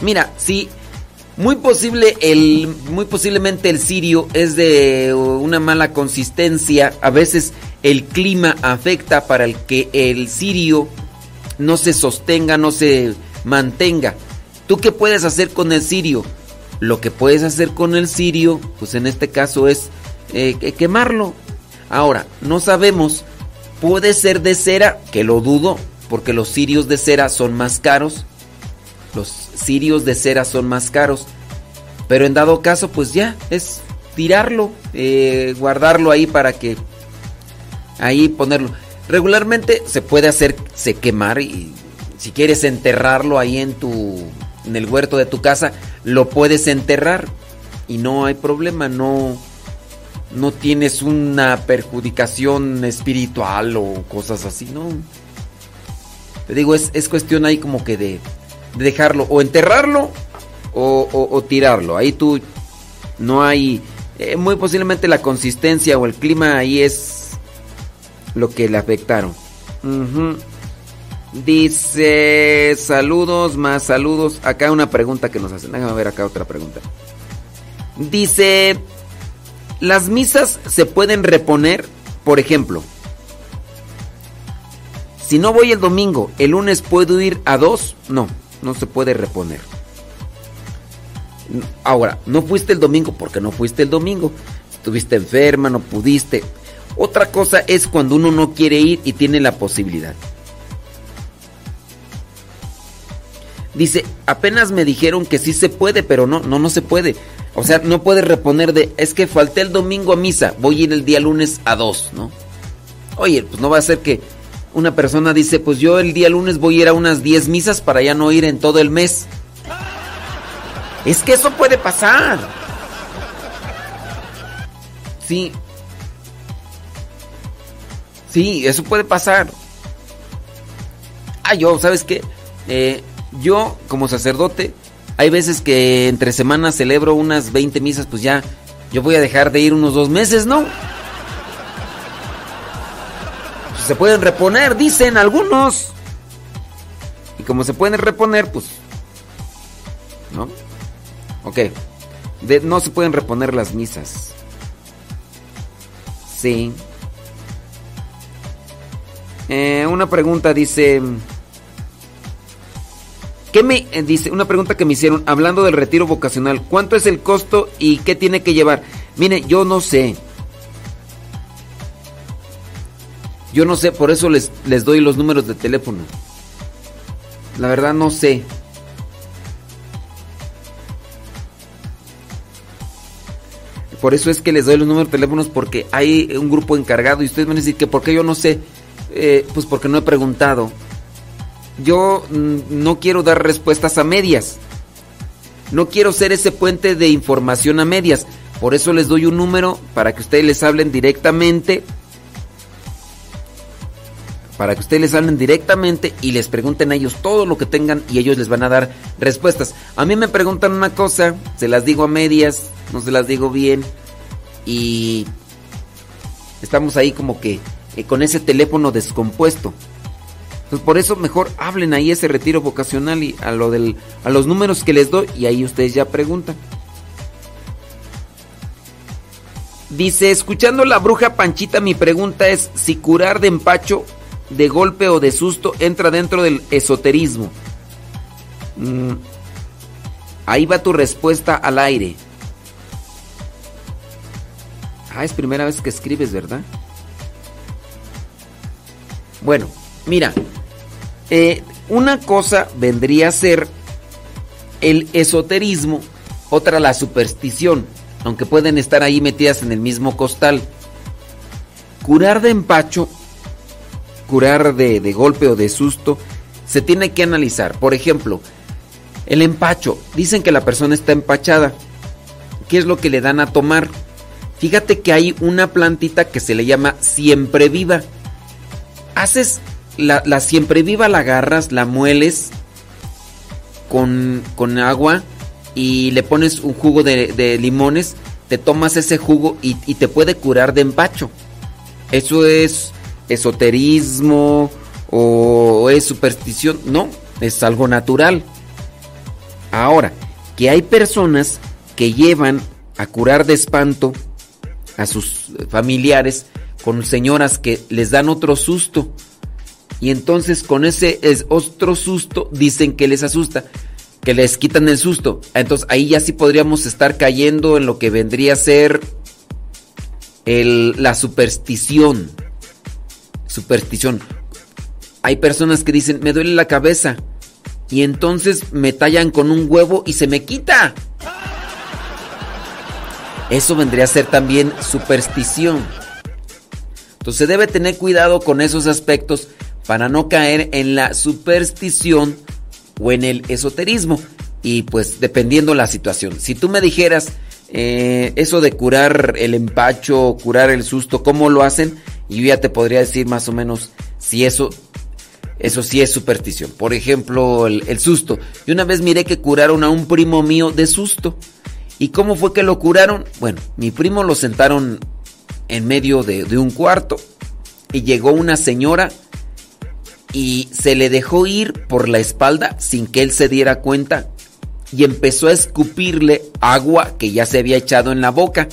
Mira, 0.00 0.32
sí, 0.36 0.68
muy 1.36 1.56
posible 1.56 2.16
el, 2.20 2.74
muy 2.90 3.04
posiblemente 3.04 3.70
el 3.70 3.78
sirio 3.78 4.26
es 4.34 4.56
de 4.56 5.14
una 5.14 5.60
mala 5.60 5.92
consistencia. 5.92 6.92
A 7.00 7.10
veces 7.10 7.52
el 7.84 8.02
clima 8.02 8.56
afecta 8.62 9.28
para 9.28 9.44
el 9.44 9.54
que 9.54 9.90
el 9.92 10.28
sirio 10.28 10.88
no 11.58 11.76
se 11.76 11.92
sostenga, 11.92 12.58
no 12.58 12.72
se 12.72 13.14
mantenga. 13.44 14.16
¿Tú 14.66 14.78
qué 14.78 14.90
puedes 14.90 15.22
hacer 15.22 15.50
con 15.50 15.70
el 15.70 15.82
sirio? 15.82 16.24
Lo 16.80 17.00
que 17.00 17.10
puedes 17.10 17.42
hacer 17.42 17.70
con 17.70 17.94
el 17.96 18.08
sirio, 18.08 18.60
pues 18.78 18.94
en 18.94 19.06
este 19.06 19.28
caso 19.28 19.68
es 19.68 19.88
eh, 20.32 20.56
que- 20.58 20.72
quemarlo. 20.72 21.34
Ahora, 21.90 22.26
no 22.40 22.60
sabemos 22.60 23.24
Puede 23.80 24.14
ser 24.14 24.40
de 24.40 24.54
cera, 24.54 24.98
que 25.12 25.24
lo 25.24 25.42
dudo, 25.42 25.76
porque 26.08 26.32
los 26.32 26.48
cirios 26.50 26.88
de 26.88 26.96
cera 26.96 27.28
son 27.28 27.52
más 27.52 27.80
caros. 27.80 28.24
Los 29.14 29.28
cirios 29.28 30.06
de 30.06 30.14
cera 30.14 30.46
son 30.46 30.66
más 30.66 30.90
caros. 30.90 31.26
Pero 32.08 32.24
en 32.24 32.32
dado 32.32 32.62
caso, 32.62 32.88
pues 32.88 33.12
ya, 33.12 33.36
es 33.50 33.80
tirarlo, 34.14 34.70
eh, 34.94 35.54
guardarlo 35.58 36.10
ahí 36.10 36.26
para 36.26 36.54
que... 36.54 36.78
Ahí 37.98 38.28
ponerlo. 38.28 38.70
Regularmente 39.06 39.82
se 39.86 40.00
puede 40.00 40.28
hacer, 40.28 40.56
se 40.74 40.94
quemar 40.94 41.42
y 41.42 41.70
si 42.16 42.30
quieres 42.30 42.64
enterrarlo 42.64 43.38
ahí 43.38 43.58
en 43.58 43.74
tu... 43.74 44.22
En 44.66 44.76
el 44.76 44.86
huerto 44.86 45.16
de 45.16 45.26
tu 45.26 45.40
casa, 45.40 45.72
lo 46.04 46.28
puedes 46.28 46.66
enterrar 46.66 47.26
y 47.86 47.98
no 47.98 48.24
hay 48.24 48.34
problema, 48.34 48.88
no 48.88 49.36
no 50.34 50.52
tienes 50.52 51.02
una 51.02 51.60
perjudicación 51.66 52.84
espiritual 52.84 53.76
o 53.76 54.04
cosas 54.08 54.44
así, 54.44 54.66
¿no? 54.66 54.88
Te 56.46 56.54
digo, 56.54 56.74
es, 56.74 56.90
es 56.92 57.08
cuestión 57.08 57.46
ahí 57.46 57.58
como 57.58 57.84
que 57.84 57.96
de, 57.96 58.18
de 58.76 58.84
dejarlo 58.84 59.26
o 59.30 59.40
enterrarlo 59.40 60.10
o, 60.72 61.28
o, 61.30 61.42
tirarlo. 61.42 61.96
Ahí 61.96 62.12
tú 62.12 62.40
no 63.18 63.44
hay... 63.44 63.80
Eh, 64.18 64.36
muy 64.36 64.56
posiblemente 64.56 65.08
la 65.08 65.22
consistencia 65.22 65.98
o 65.98 66.06
el 66.06 66.14
clima 66.14 66.56
ahí 66.56 66.82
es 66.82 67.30
lo 68.34 68.50
que 68.50 68.68
le 68.68 68.78
afectaron. 68.78 69.34
Dice, 71.34 72.76
saludos, 72.78 73.56
más 73.56 73.82
saludos. 73.82 74.40
Acá 74.44 74.70
una 74.70 74.88
pregunta 74.88 75.30
que 75.30 75.40
nos 75.40 75.50
hacen. 75.52 75.72
Déjame 75.72 75.92
ver 75.92 76.06
acá 76.06 76.24
otra 76.24 76.44
pregunta. 76.44 76.80
Dice, 77.96 78.78
las 79.80 80.08
misas 80.08 80.60
se 80.68 80.86
pueden 80.86 81.24
reponer, 81.24 81.84
por 82.22 82.38
ejemplo, 82.38 82.82
si 85.26 85.38
no 85.38 85.52
voy 85.52 85.72
el 85.72 85.80
domingo, 85.80 86.30
el 86.38 86.52
lunes 86.52 86.82
puedo 86.82 87.20
ir 87.20 87.40
a 87.44 87.58
dos, 87.58 87.96
no, 88.08 88.28
no 88.62 88.74
se 88.74 88.86
puede 88.86 89.14
reponer. 89.14 89.60
Ahora, 91.82 92.18
no 92.26 92.42
fuiste 92.42 92.72
el 92.72 92.80
domingo 92.80 93.12
porque 93.12 93.40
no 93.40 93.50
fuiste 93.50 93.82
el 93.82 93.90
domingo, 93.90 94.30
estuviste 94.72 95.16
enferma, 95.16 95.68
no 95.68 95.80
pudiste. 95.80 96.44
Otra 96.96 97.32
cosa 97.32 97.60
es 97.66 97.88
cuando 97.88 98.14
uno 98.14 98.30
no 98.30 98.54
quiere 98.54 98.78
ir 98.78 99.00
y 99.04 99.14
tiene 99.14 99.40
la 99.40 99.52
posibilidad. 99.52 100.14
Dice, 103.74 104.04
apenas 104.26 104.70
me 104.70 104.84
dijeron 104.84 105.26
que 105.26 105.38
sí 105.38 105.52
se 105.52 105.68
puede, 105.68 106.02
pero 106.02 106.26
no, 106.26 106.40
no, 106.40 106.58
no 106.58 106.70
se 106.70 106.82
puede. 106.82 107.16
O 107.54 107.64
sea, 107.64 107.80
no 107.82 108.02
puedes 108.02 108.24
reponer 108.24 108.72
de, 108.72 108.92
es 108.96 109.14
que 109.14 109.26
falté 109.26 109.60
el 109.60 109.72
domingo 109.72 110.12
a 110.12 110.16
misa, 110.16 110.54
voy 110.58 110.80
a 110.80 110.84
ir 110.84 110.92
el 110.92 111.04
día 111.04 111.20
lunes 111.20 111.60
a 111.64 111.76
dos, 111.76 112.10
¿no? 112.12 112.30
Oye, 113.16 113.42
pues 113.42 113.60
no 113.60 113.70
va 113.70 113.78
a 113.78 113.82
ser 113.82 113.98
que 113.98 114.20
una 114.74 114.94
persona 114.94 115.32
dice, 115.32 115.60
pues 115.60 115.78
yo 115.78 116.00
el 116.00 116.12
día 116.12 116.28
lunes 116.28 116.58
voy 116.58 116.78
a 116.78 116.82
ir 116.82 116.88
a 116.88 116.92
unas 116.92 117.22
10 117.22 117.48
misas 117.48 117.80
para 117.80 118.02
ya 118.02 118.14
no 118.14 118.30
ir 118.32 118.44
en 118.44 118.58
todo 118.58 118.80
el 118.80 118.90
mes. 118.90 119.26
Es 121.04 121.22
que 121.22 121.34
eso 121.34 121.50
puede 121.52 121.78
pasar. 121.78 122.38
Sí. 125.26 125.52
Sí, 128.30 128.66
eso 128.66 128.82
puede 128.82 129.04
pasar. 129.04 129.48
Ah, 131.44 131.54
yo, 131.54 131.78
¿sabes 131.78 132.02
qué? 132.02 132.20
Eh, 132.66 133.02
yo, 133.40 133.76
como 133.88 134.08
sacerdote, 134.08 134.74
hay 135.16 135.30
veces 135.30 135.60
que 135.60 136.08
entre 136.08 136.32
semanas 136.32 136.76
celebro 136.76 137.14
unas 137.14 137.52
20 137.52 137.80
misas, 137.80 138.06
pues 138.06 138.22
ya 138.22 138.42
yo 138.92 139.02
voy 139.02 139.14
a 139.16 139.20
dejar 139.20 139.52
de 139.52 139.60
ir 139.60 139.74
unos 139.74 139.94
dos 139.94 140.08
meses, 140.08 140.46
¿no? 140.46 140.64
Pues 143.70 143.84
se 143.86 143.96
pueden 143.96 144.20
reponer, 144.22 144.76
dicen 144.76 145.16
algunos. 145.16 145.88
Y 147.38 147.42
como 147.42 147.64
se 147.64 147.74
pueden 147.74 147.98
reponer, 147.98 148.50
pues... 148.50 148.66
¿No? 150.32 150.48
Ok. 151.44 151.58
no 152.62 152.80
se 152.80 152.90
pueden 152.90 153.12
reponer 153.12 153.54
las 153.54 153.74
misas. 153.74 154.32
Sí. 156.36 156.72
Eh, 159.48 159.86
una 159.88 160.08
pregunta 160.08 160.54
dice... 160.54 161.02
¿Qué 163.54 163.62
me 163.62 163.86
eh, 163.92 164.02
dice? 164.02 164.32
Una 164.32 164.46
pregunta 164.46 164.76
que 164.76 164.84
me 164.84 164.94
hicieron 164.94 165.22
hablando 165.26 165.62
del 165.62 165.74
retiro 165.74 166.08
vocacional. 166.08 166.60
¿Cuánto 166.60 166.96
es 166.96 167.06
el 167.06 167.20
costo 167.20 167.68
y 167.78 167.98
qué 167.98 168.16
tiene 168.16 168.42
que 168.42 168.52
llevar? 168.52 168.82
Mire, 169.14 169.42
yo 169.42 169.64
no 169.64 169.80
sé. 169.80 170.16
Yo 173.52 173.64
no 173.64 173.76
sé, 173.76 173.92
por 173.92 174.10
eso 174.10 174.28
les, 174.28 174.50
les 174.66 174.84
doy 174.84 174.98
los 174.98 175.16
números 175.16 175.46
de 175.46 175.54
teléfono. 175.54 175.98
La 177.60 177.68
verdad 177.68 177.94
no 177.94 178.10
sé. 178.10 178.42
Por 184.00 184.14
eso 184.14 184.32
es 184.32 184.40
que 184.40 184.50
les 184.50 184.66
doy 184.66 184.78
los 184.78 184.88
números 184.88 185.06
de 185.06 185.12
teléfonos 185.12 185.46
porque 185.46 185.86
hay 185.92 186.28
un 186.36 186.50
grupo 186.50 186.76
encargado 186.76 187.22
y 187.22 187.26
ustedes 187.26 187.46
van 187.46 187.58
a 187.58 187.60
decir 187.60 187.76
que 187.76 187.86
por 187.86 188.02
qué 188.02 188.14
yo 188.14 188.24
no 188.24 188.34
sé. 188.34 188.58
Eh, 189.12 189.46
pues 189.54 189.64
porque 189.64 189.88
no 189.88 189.98
he 189.98 190.02
preguntado 190.02 190.72
yo 191.82 192.24
mm, 192.30 192.58
no 192.70 193.00
quiero 193.00 193.22
dar 193.22 193.42
respuestas 193.42 193.98
a 193.98 194.04
medias. 194.04 194.58
No 195.72 195.88
quiero 195.88 196.12
ser 196.12 196.32
ese 196.32 196.52
puente 196.52 196.94
de 196.94 197.08
información 197.08 197.80
a 197.80 197.84
medias. 197.84 198.26
Por 198.60 198.74
eso 198.74 198.92
les 198.92 199.08
doy 199.08 199.26
un 199.26 199.36
número 199.36 199.78
para 199.94 200.14
que 200.14 200.20
ustedes 200.20 200.44
les 200.44 200.62
hablen 200.62 200.92
directamente. 200.92 201.82
Para 204.56 204.74
que 204.74 204.80
ustedes 204.80 205.00
les 205.00 205.14
hablen 205.14 205.36
directamente 205.36 206.14
y 206.22 206.30
les 206.30 206.46
pregunten 206.46 206.92
a 206.92 206.94
ellos 206.94 207.16
todo 207.20 207.44
lo 207.44 207.58
que 207.58 207.66
tengan 207.66 208.04
y 208.08 208.18
ellos 208.18 208.38
les 208.38 208.48
van 208.48 208.62
a 208.62 208.68
dar 208.68 208.92
respuestas. 209.18 209.74
A 209.96 210.04
mí 210.04 210.14
me 210.14 210.28
preguntan 210.28 210.72
una 210.72 210.94
cosa, 210.94 211.34
se 211.56 211.66
las 211.66 211.84
digo 211.84 212.04
a 212.04 212.08
medias, 212.08 212.70
no 212.92 213.00
se 213.00 213.10
las 213.10 213.26
digo 213.26 213.50
bien. 213.50 213.84
Y 214.64 215.26
estamos 216.62 216.96
ahí 216.96 217.10
como 217.10 217.40
que 217.40 217.58
eh, 217.96 218.04
con 218.04 218.22
ese 218.22 218.38
teléfono 218.38 218.92
descompuesto. 218.92 219.74
Pues 220.74 220.82
por 220.82 220.98
eso 220.98 221.14
mejor 221.14 221.52
hablen 221.56 221.94
ahí 221.94 222.10
ese 222.10 222.26
retiro 222.26 222.60
vocacional 222.60 223.22
y 223.22 223.36
a 223.42 223.52
lo 223.52 223.70
del 223.70 223.94
a 224.24 224.30
los 224.30 224.48
números 224.48 224.82
que 224.82 224.92
les 224.92 225.08
doy 225.08 225.30
y 225.38 225.46
ahí 225.46 225.64
ustedes 225.64 225.94
ya 225.94 226.06
preguntan. 226.06 226.56
Dice, 229.88 230.32
escuchando 230.32 230.84
la 230.84 230.98
bruja 230.98 231.36
Panchita, 231.36 231.78
mi 231.78 231.94
pregunta 231.94 232.48
es 232.48 232.72
si 232.74 232.96
curar 232.96 233.38
de 233.38 233.46
empacho, 233.46 234.04
de 234.50 234.66
golpe 234.66 235.08
o 235.08 235.20
de 235.20 235.30
susto 235.30 235.74
entra 235.78 236.10
dentro 236.10 236.42
del 236.42 236.60
esoterismo. 236.72 237.52
Mm, 238.74 239.12
ahí 240.44 240.66
va 240.66 240.82
tu 240.82 240.92
respuesta 240.92 241.54
al 241.54 241.78
aire. 241.78 242.16
Ah, 245.14 245.22
es 245.22 245.32
primera 245.32 245.66
vez 245.66 245.80
que 245.80 245.90
escribes, 245.90 246.32
¿verdad? 246.32 246.62
Bueno, 249.40 249.68
mira, 250.06 250.34
eh, 251.30 251.62
una 251.88 252.20
cosa 252.20 252.68
vendría 252.76 253.28
a 253.28 253.32
ser 253.32 253.66
el 254.80 255.08
esoterismo, 255.12 256.00
otra 256.50 256.80
la 256.80 256.94
superstición, 256.94 257.86
aunque 258.24 258.46
pueden 258.46 258.78
estar 258.78 259.02
ahí 259.02 259.20
metidas 259.20 259.62
en 259.62 259.72
el 259.72 259.80
mismo 259.80 260.16
costal. 260.16 260.60
Curar 262.02 262.42
de 262.42 262.50
empacho, 262.50 263.08
curar 264.28 264.74
de, 264.74 265.00
de 265.00 265.12
golpe 265.12 265.48
o 265.48 265.56
de 265.56 265.68
susto, 265.68 266.18
se 266.66 266.82
tiene 266.82 267.12
que 267.12 267.22
analizar. 267.22 267.78
Por 267.78 267.94
ejemplo, 267.94 268.40
el 269.26 269.42
empacho, 269.42 269.98
dicen 270.14 270.42
que 270.42 270.52
la 270.52 270.64
persona 270.64 270.94
está 270.94 271.12
empachada. 271.12 271.72
¿Qué 272.68 272.78
es 272.78 272.84
lo 272.84 272.96
que 272.98 273.10
le 273.10 273.20
dan 273.20 273.40
a 273.40 273.52
tomar? 273.52 273.88
Fíjate 274.58 275.00
que 275.00 275.12
hay 275.12 275.34
una 275.40 275.72
plantita 275.72 276.26
que 276.26 276.40
se 276.40 276.54
le 276.54 276.64
llama 276.64 276.94
siempre 277.00 277.68
viva. 277.68 278.02
Haces 279.14 279.60
la, 279.96 280.40
siempre 280.40 280.82
viva 280.82 281.08
la 281.08 281.18
agarras, 281.18 281.72
la 281.72 281.84
mueles 281.84 282.50
con, 283.88 284.42
agua 284.78 285.22
y 285.74 286.10
le 286.10 286.22
pones 286.22 286.60
un 286.60 286.74
jugo 286.74 287.02
de, 287.02 287.58
limones, 287.60 288.16
te 288.48 288.58
tomas 288.58 288.96
ese 288.96 289.18
jugo 289.18 289.56
y, 289.62 289.74
te 289.94 290.08
puede 290.08 290.34
curar 290.34 290.74
de 290.74 290.82
empacho. 290.82 291.30
Eso 292.12 292.46
es 292.46 292.92
esoterismo 293.28 294.70
o 295.10 295.90
es 295.90 296.04
superstición. 296.04 296.78
No, 296.84 297.08
es 297.40 297.62
algo 297.62 297.88
natural. 297.88 298.44
Ahora, 299.70 300.12
que 300.56 300.70
hay 300.70 300.82
personas 300.82 301.58
que 301.96 302.12
llevan 302.12 302.60
a 302.96 303.06
curar 303.06 303.46
de 303.46 303.54
espanto 303.54 304.12
a 304.96 305.06
sus 305.06 305.52
familiares 305.68 306.46
con 306.84 307.04
señoras 307.04 307.58
que 307.58 307.80
les 307.88 308.10
dan 308.10 308.28
otro 308.28 308.56
susto 308.56 309.10
y 310.00 310.10
entonces 310.10 310.62
con 310.62 310.84
ese 310.84 311.18
es 311.22 311.46
otro 311.48 311.96
susto 311.96 312.48
dicen 312.52 312.92
que 312.94 313.08
les 313.08 313.22
asusta, 313.22 313.64
que 314.20 314.34
les 314.34 314.58
quitan 314.58 314.88
el 314.88 314.98
susto. 314.98 315.40
Entonces 315.54 315.86
ahí 315.90 316.08
ya 316.08 316.20
sí 316.20 316.32
podríamos 316.32 316.86
estar 316.86 317.16
cayendo 317.16 317.76
en 317.76 317.86
lo 317.86 317.98
que 317.98 318.10
vendría 318.10 318.54
a 318.54 318.56
ser 318.56 319.00
el, 320.44 321.02
la 321.02 321.14
superstición. 321.14 322.30
superstición. 323.46 324.20
Hay 325.22 325.36
personas 325.36 325.84
que 325.84 325.92
dicen, 325.92 326.20
me 326.22 326.32
duele 326.32 326.54
la 326.54 326.66
cabeza. 326.66 327.16
Y 327.88 328.02
entonces 328.02 328.72
me 328.72 328.92
tallan 328.92 329.30
con 329.30 329.50
un 329.50 329.66
huevo 329.68 330.02
y 330.06 330.14
se 330.14 330.26
me 330.26 330.44
quita. 330.44 330.94
Eso 333.50 333.76
vendría 333.76 334.04
a 334.04 334.08
ser 334.08 334.26
también 334.26 334.72
superstición. 334.82 335.86
Entonces 337.12 337.38
se 337.38 337.46
debe 337.46 337.66
tener 337.66 337.96
cuidado 337.96 338.40
con 338.40 338.60
esos 338.60 338.86
aspectos 338.86 339.48
para 339.86 340.08
no 340.08 340.28
caer 340.28 340.70
en 340.72 340.94
la 340.94 341.14
superstición 341.14 342.36
o 343.00 343.12
en 343.12 343.24
el 343.24 343.42
esoterismo. 343.48 344.20
Y 344.62 344.82
pues 344.82 345.20
dependiendo 345.20 345.74
la 345.74 345.86
situación. 345.86 346.40
Si 346.40 346.54
tú 346.54 346.68
me 346.68 346.80
dijeras 346.80 347.32
eh, 347.68 348.32
eso 348.36 348.60
de 348.60 348.72
curar 348.72 349.34
el 349.36 349.54
empacho, 349.54 350.36
curar 350.42 350.70
el 350.70 350.84
susto, 350.84 351.22
¿cómo 351.22 351.50
lo 351.50 351.62
hacen? 351.62 351.96
Y 352.28 352.36
yo 352.36 352.42
ya 352.44 352.60
te 352.60 352.70
podría 352.70 353.00
decir 353.00 353.26
más 353.26 353.48
o 353.48 353.52
menos 353.52 353.90
si 354.18 354.46
eso, 354.46 354.70
eso 355.58 355.82
sí 355.82 356.00
es 356.00 356.12
superstición. 356.12 356.70
Por 356.70 356.94
ejemplo, 356.94 357.66
el, 357.66 357.98
susto. 357.98 358.38
Yo 358.66 358.72
una 358.72 358.84
vez 358.84 359.02
miré 359.02 359.24
que 359.24 359.38
curaron 359.38 359.84
a 359.84 359.90
un 359.90 360.06
primo 360.06 360.42
mío 360.42 360.70
de 360.70 360.86
susto. 360.86 361.36
¿Y 361.98 362.08
cómo 362.08 362.34
fue 362.34 362.52
que 362.52 362.62
lo 362.62 362.78
curaron? 362.78 363.24
Bueno, 363.40 363.60
mi 363.76 363.90
primo 363.90 364.24
lo 364.24 364.34
sentaron 364.34 364.98
en 365.68 365.86
medio 365.86 366.22
de, 366.22 366.44
de 366.44 366.58
un 366.58 366.70
cuarto 366.70 367.16
y 367.92 368.02
llegó 368.02 368.32
una 368.32 368.56
señora 368.56 369.10
y 370.34 370.68
se 370.72 370.96
le 370.96 371.08
dejó 371.08 371.46
ir 371.46 371.86
por 371.86 372.08
la 372.08 372.18
espalda 372.18 372.76
sin 372.78 373.06
que 373.06 373.22
él 373.22 373.30
se 373.30 373.48
diera 373.48 373.80
cuenta 373.80 374.28
y 374.92 375.04
empezó 375.04 375.46
a 375.46 375.52
escupirle 375.52 376.42
agua 376.60 377.16
que 377.16 377.30
ya 377.30 377.46
se 377.46 377.60
había 377.60 377.76
echado 377.76 378.12
en 378.12 378.20
la 378.20 378.30
boca. 378.30 378.68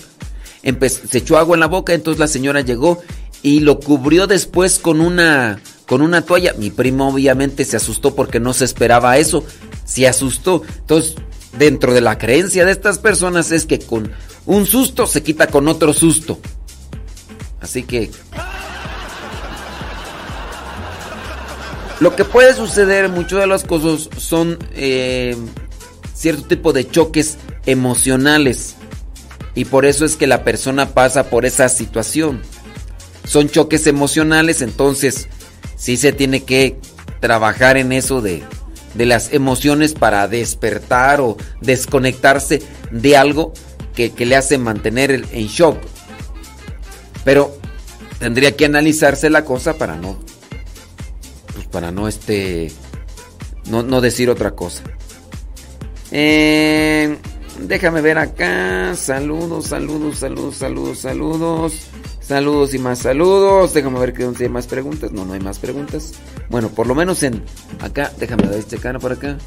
se 0.63 1.17
echó 1.17 1.37
agua 1.37 1.55
en 1.55 1.61
la 1.61 1.67
boca, 1.67 1.93
entonces 1.93 2.19
la 2.19 2.27
señora 2.27 2.61
llegó 2.61 3.01
y 3.43 3.61
lo 3.61 3.79
cubrió 3.79 4.27
después 4.27 4.79
con 4.79 5.01
una 5.01 5.61
con 5.87 6.01
una 6.01 6.21
toalla. 6.21 6.53
Mi 6.57 6.71
primo 6.71 7.09
obviamente 7.09 7.63
se 7.63 7.77
asustó 7.77 8.15
porque 8.15 8.39
no 8.39 8.53
se 8.53 8.65
esperaba 8.65 9.17
eso. 9.17 9.43
Se 9.83 10.07
asustó. 10.07 10.63
Entonces, 10.79 11.15
dentro 11.57 11.93
de 11.93 12.01
la 12.01 12.17
creencia 12.17 12.65
de 12.65 12.71
estas 12.71 12.97
personas 12.97 13.51
es 13.51 13.65
que 13.65 13.79
con 13.79 14.11
un 14.45 14.65
susto 14.65 15.05
se 15.05 15.21
quita 15.21 15.47
con 15.47 15.67
otro 15.67 15.93
susto. 15.93 16.39
Así 17.59 17.83
que 17.83 18.09
lo 22.01 22.15
que 22.15 22.25
puede 22.25 22.55
suceder, 22.55 23.09
muchas 23.09 23.41
de 23.41 23.47
las 23.47 23.63
cosas 23.63 24.09
son 24.17 24.57
eh, 24.73 25.37
cierto 26.15 26.45
tipo 26.45 26.73
de 26.73 26.89
choques 26.89 27.37
emocionales. 27.67 28.75
Y 29.53 29.65
por 29.65 29.85
eso 29.85 30.03
es 30.03 30.15
que 30.15 30.25
la 30.25 30.43
persona 30.43 30.95
pasa 30.95 31.29
por 31.29 31.45
esa 31.45 31.69
situación. 31.69 32.41
Son 33.23 33.49
choques 33.49 33.85
emocionales, 33.85 34.63
entonces 34.63 35.27
sí 35.75 35.95
se 35.95 36.11
tiene 36.11 36.43
que 36.43 36.79
trabajar 37.19 37.77
en 37.77 37.91
eso 37.91 38.19
de, 38.19 38.41
de 38.95 39.05
las 39.05 39.31
emociones 39.31 39.93
para 39.93 40.27
despertar 40.27 41.21
o 41.21 41.37
desconectarse 41.61 42.63
de 42.89 43.15
algo 43.15 43.53
que, 43.95 44.11
le 44.25 44.35
hace 44.35 44.57
mantener 44.57 45.23
en 45.31 45.45
shock. 45.45 45.77
Pero 47.23 47.55
tendría 48.17 48.55
que 48.55 48.65
analizarse 48.65 49.29
la 49.29 49.45
cosa 49.45 49.77
para 49.77 49.97
no, 49.97 50.17
pues 51.53 51.67
para 51.67 51.91
no 51.91 52.07
este, 52.07 52.71
no, 53.69 53.83
no 53.83 54.01
decir 54.01 54.29
otra 54.29 54.51
cosa. 54.51 54.83
Eh, 56.11 57.17
déjame 57.59 58.01
ver 58.01 58.17
acá. 58.17 58.95
Saludos, 58.95 59.67
saludos, 59.67 60.17
saludos, 60.17 60.55
saludos, 60.55 60.99
saludos. 60.99 61.73
Saludos 62.21 62.73
y 62.73 62.79
más 62.79 62.99
saludos. 62.99 63.73
Déjame 63.73 63.99
ver 63.99 64.13
que 64.13 64.23
hay 64.23 64.49
más 64.49 64.67
preguntas. 64.67 65.11
No, 65.11 65.25
no 65.25 65.33
hay 65.33 65.39
más 65.39 65.59
preguntas. 65.59 66.13
Bueno, 66.49 66.69
por 66.69 66.87
lo 66.87 66.95
menos 66.95 67.23
en 67.23 67.43
acá. 67.79 68.11
Déjame 68.17 68.47
ver 68.47 68.59
este 68.59 68.77
cara 68.77 68.99
por 68.99 69.11
acá. 69.11 69.37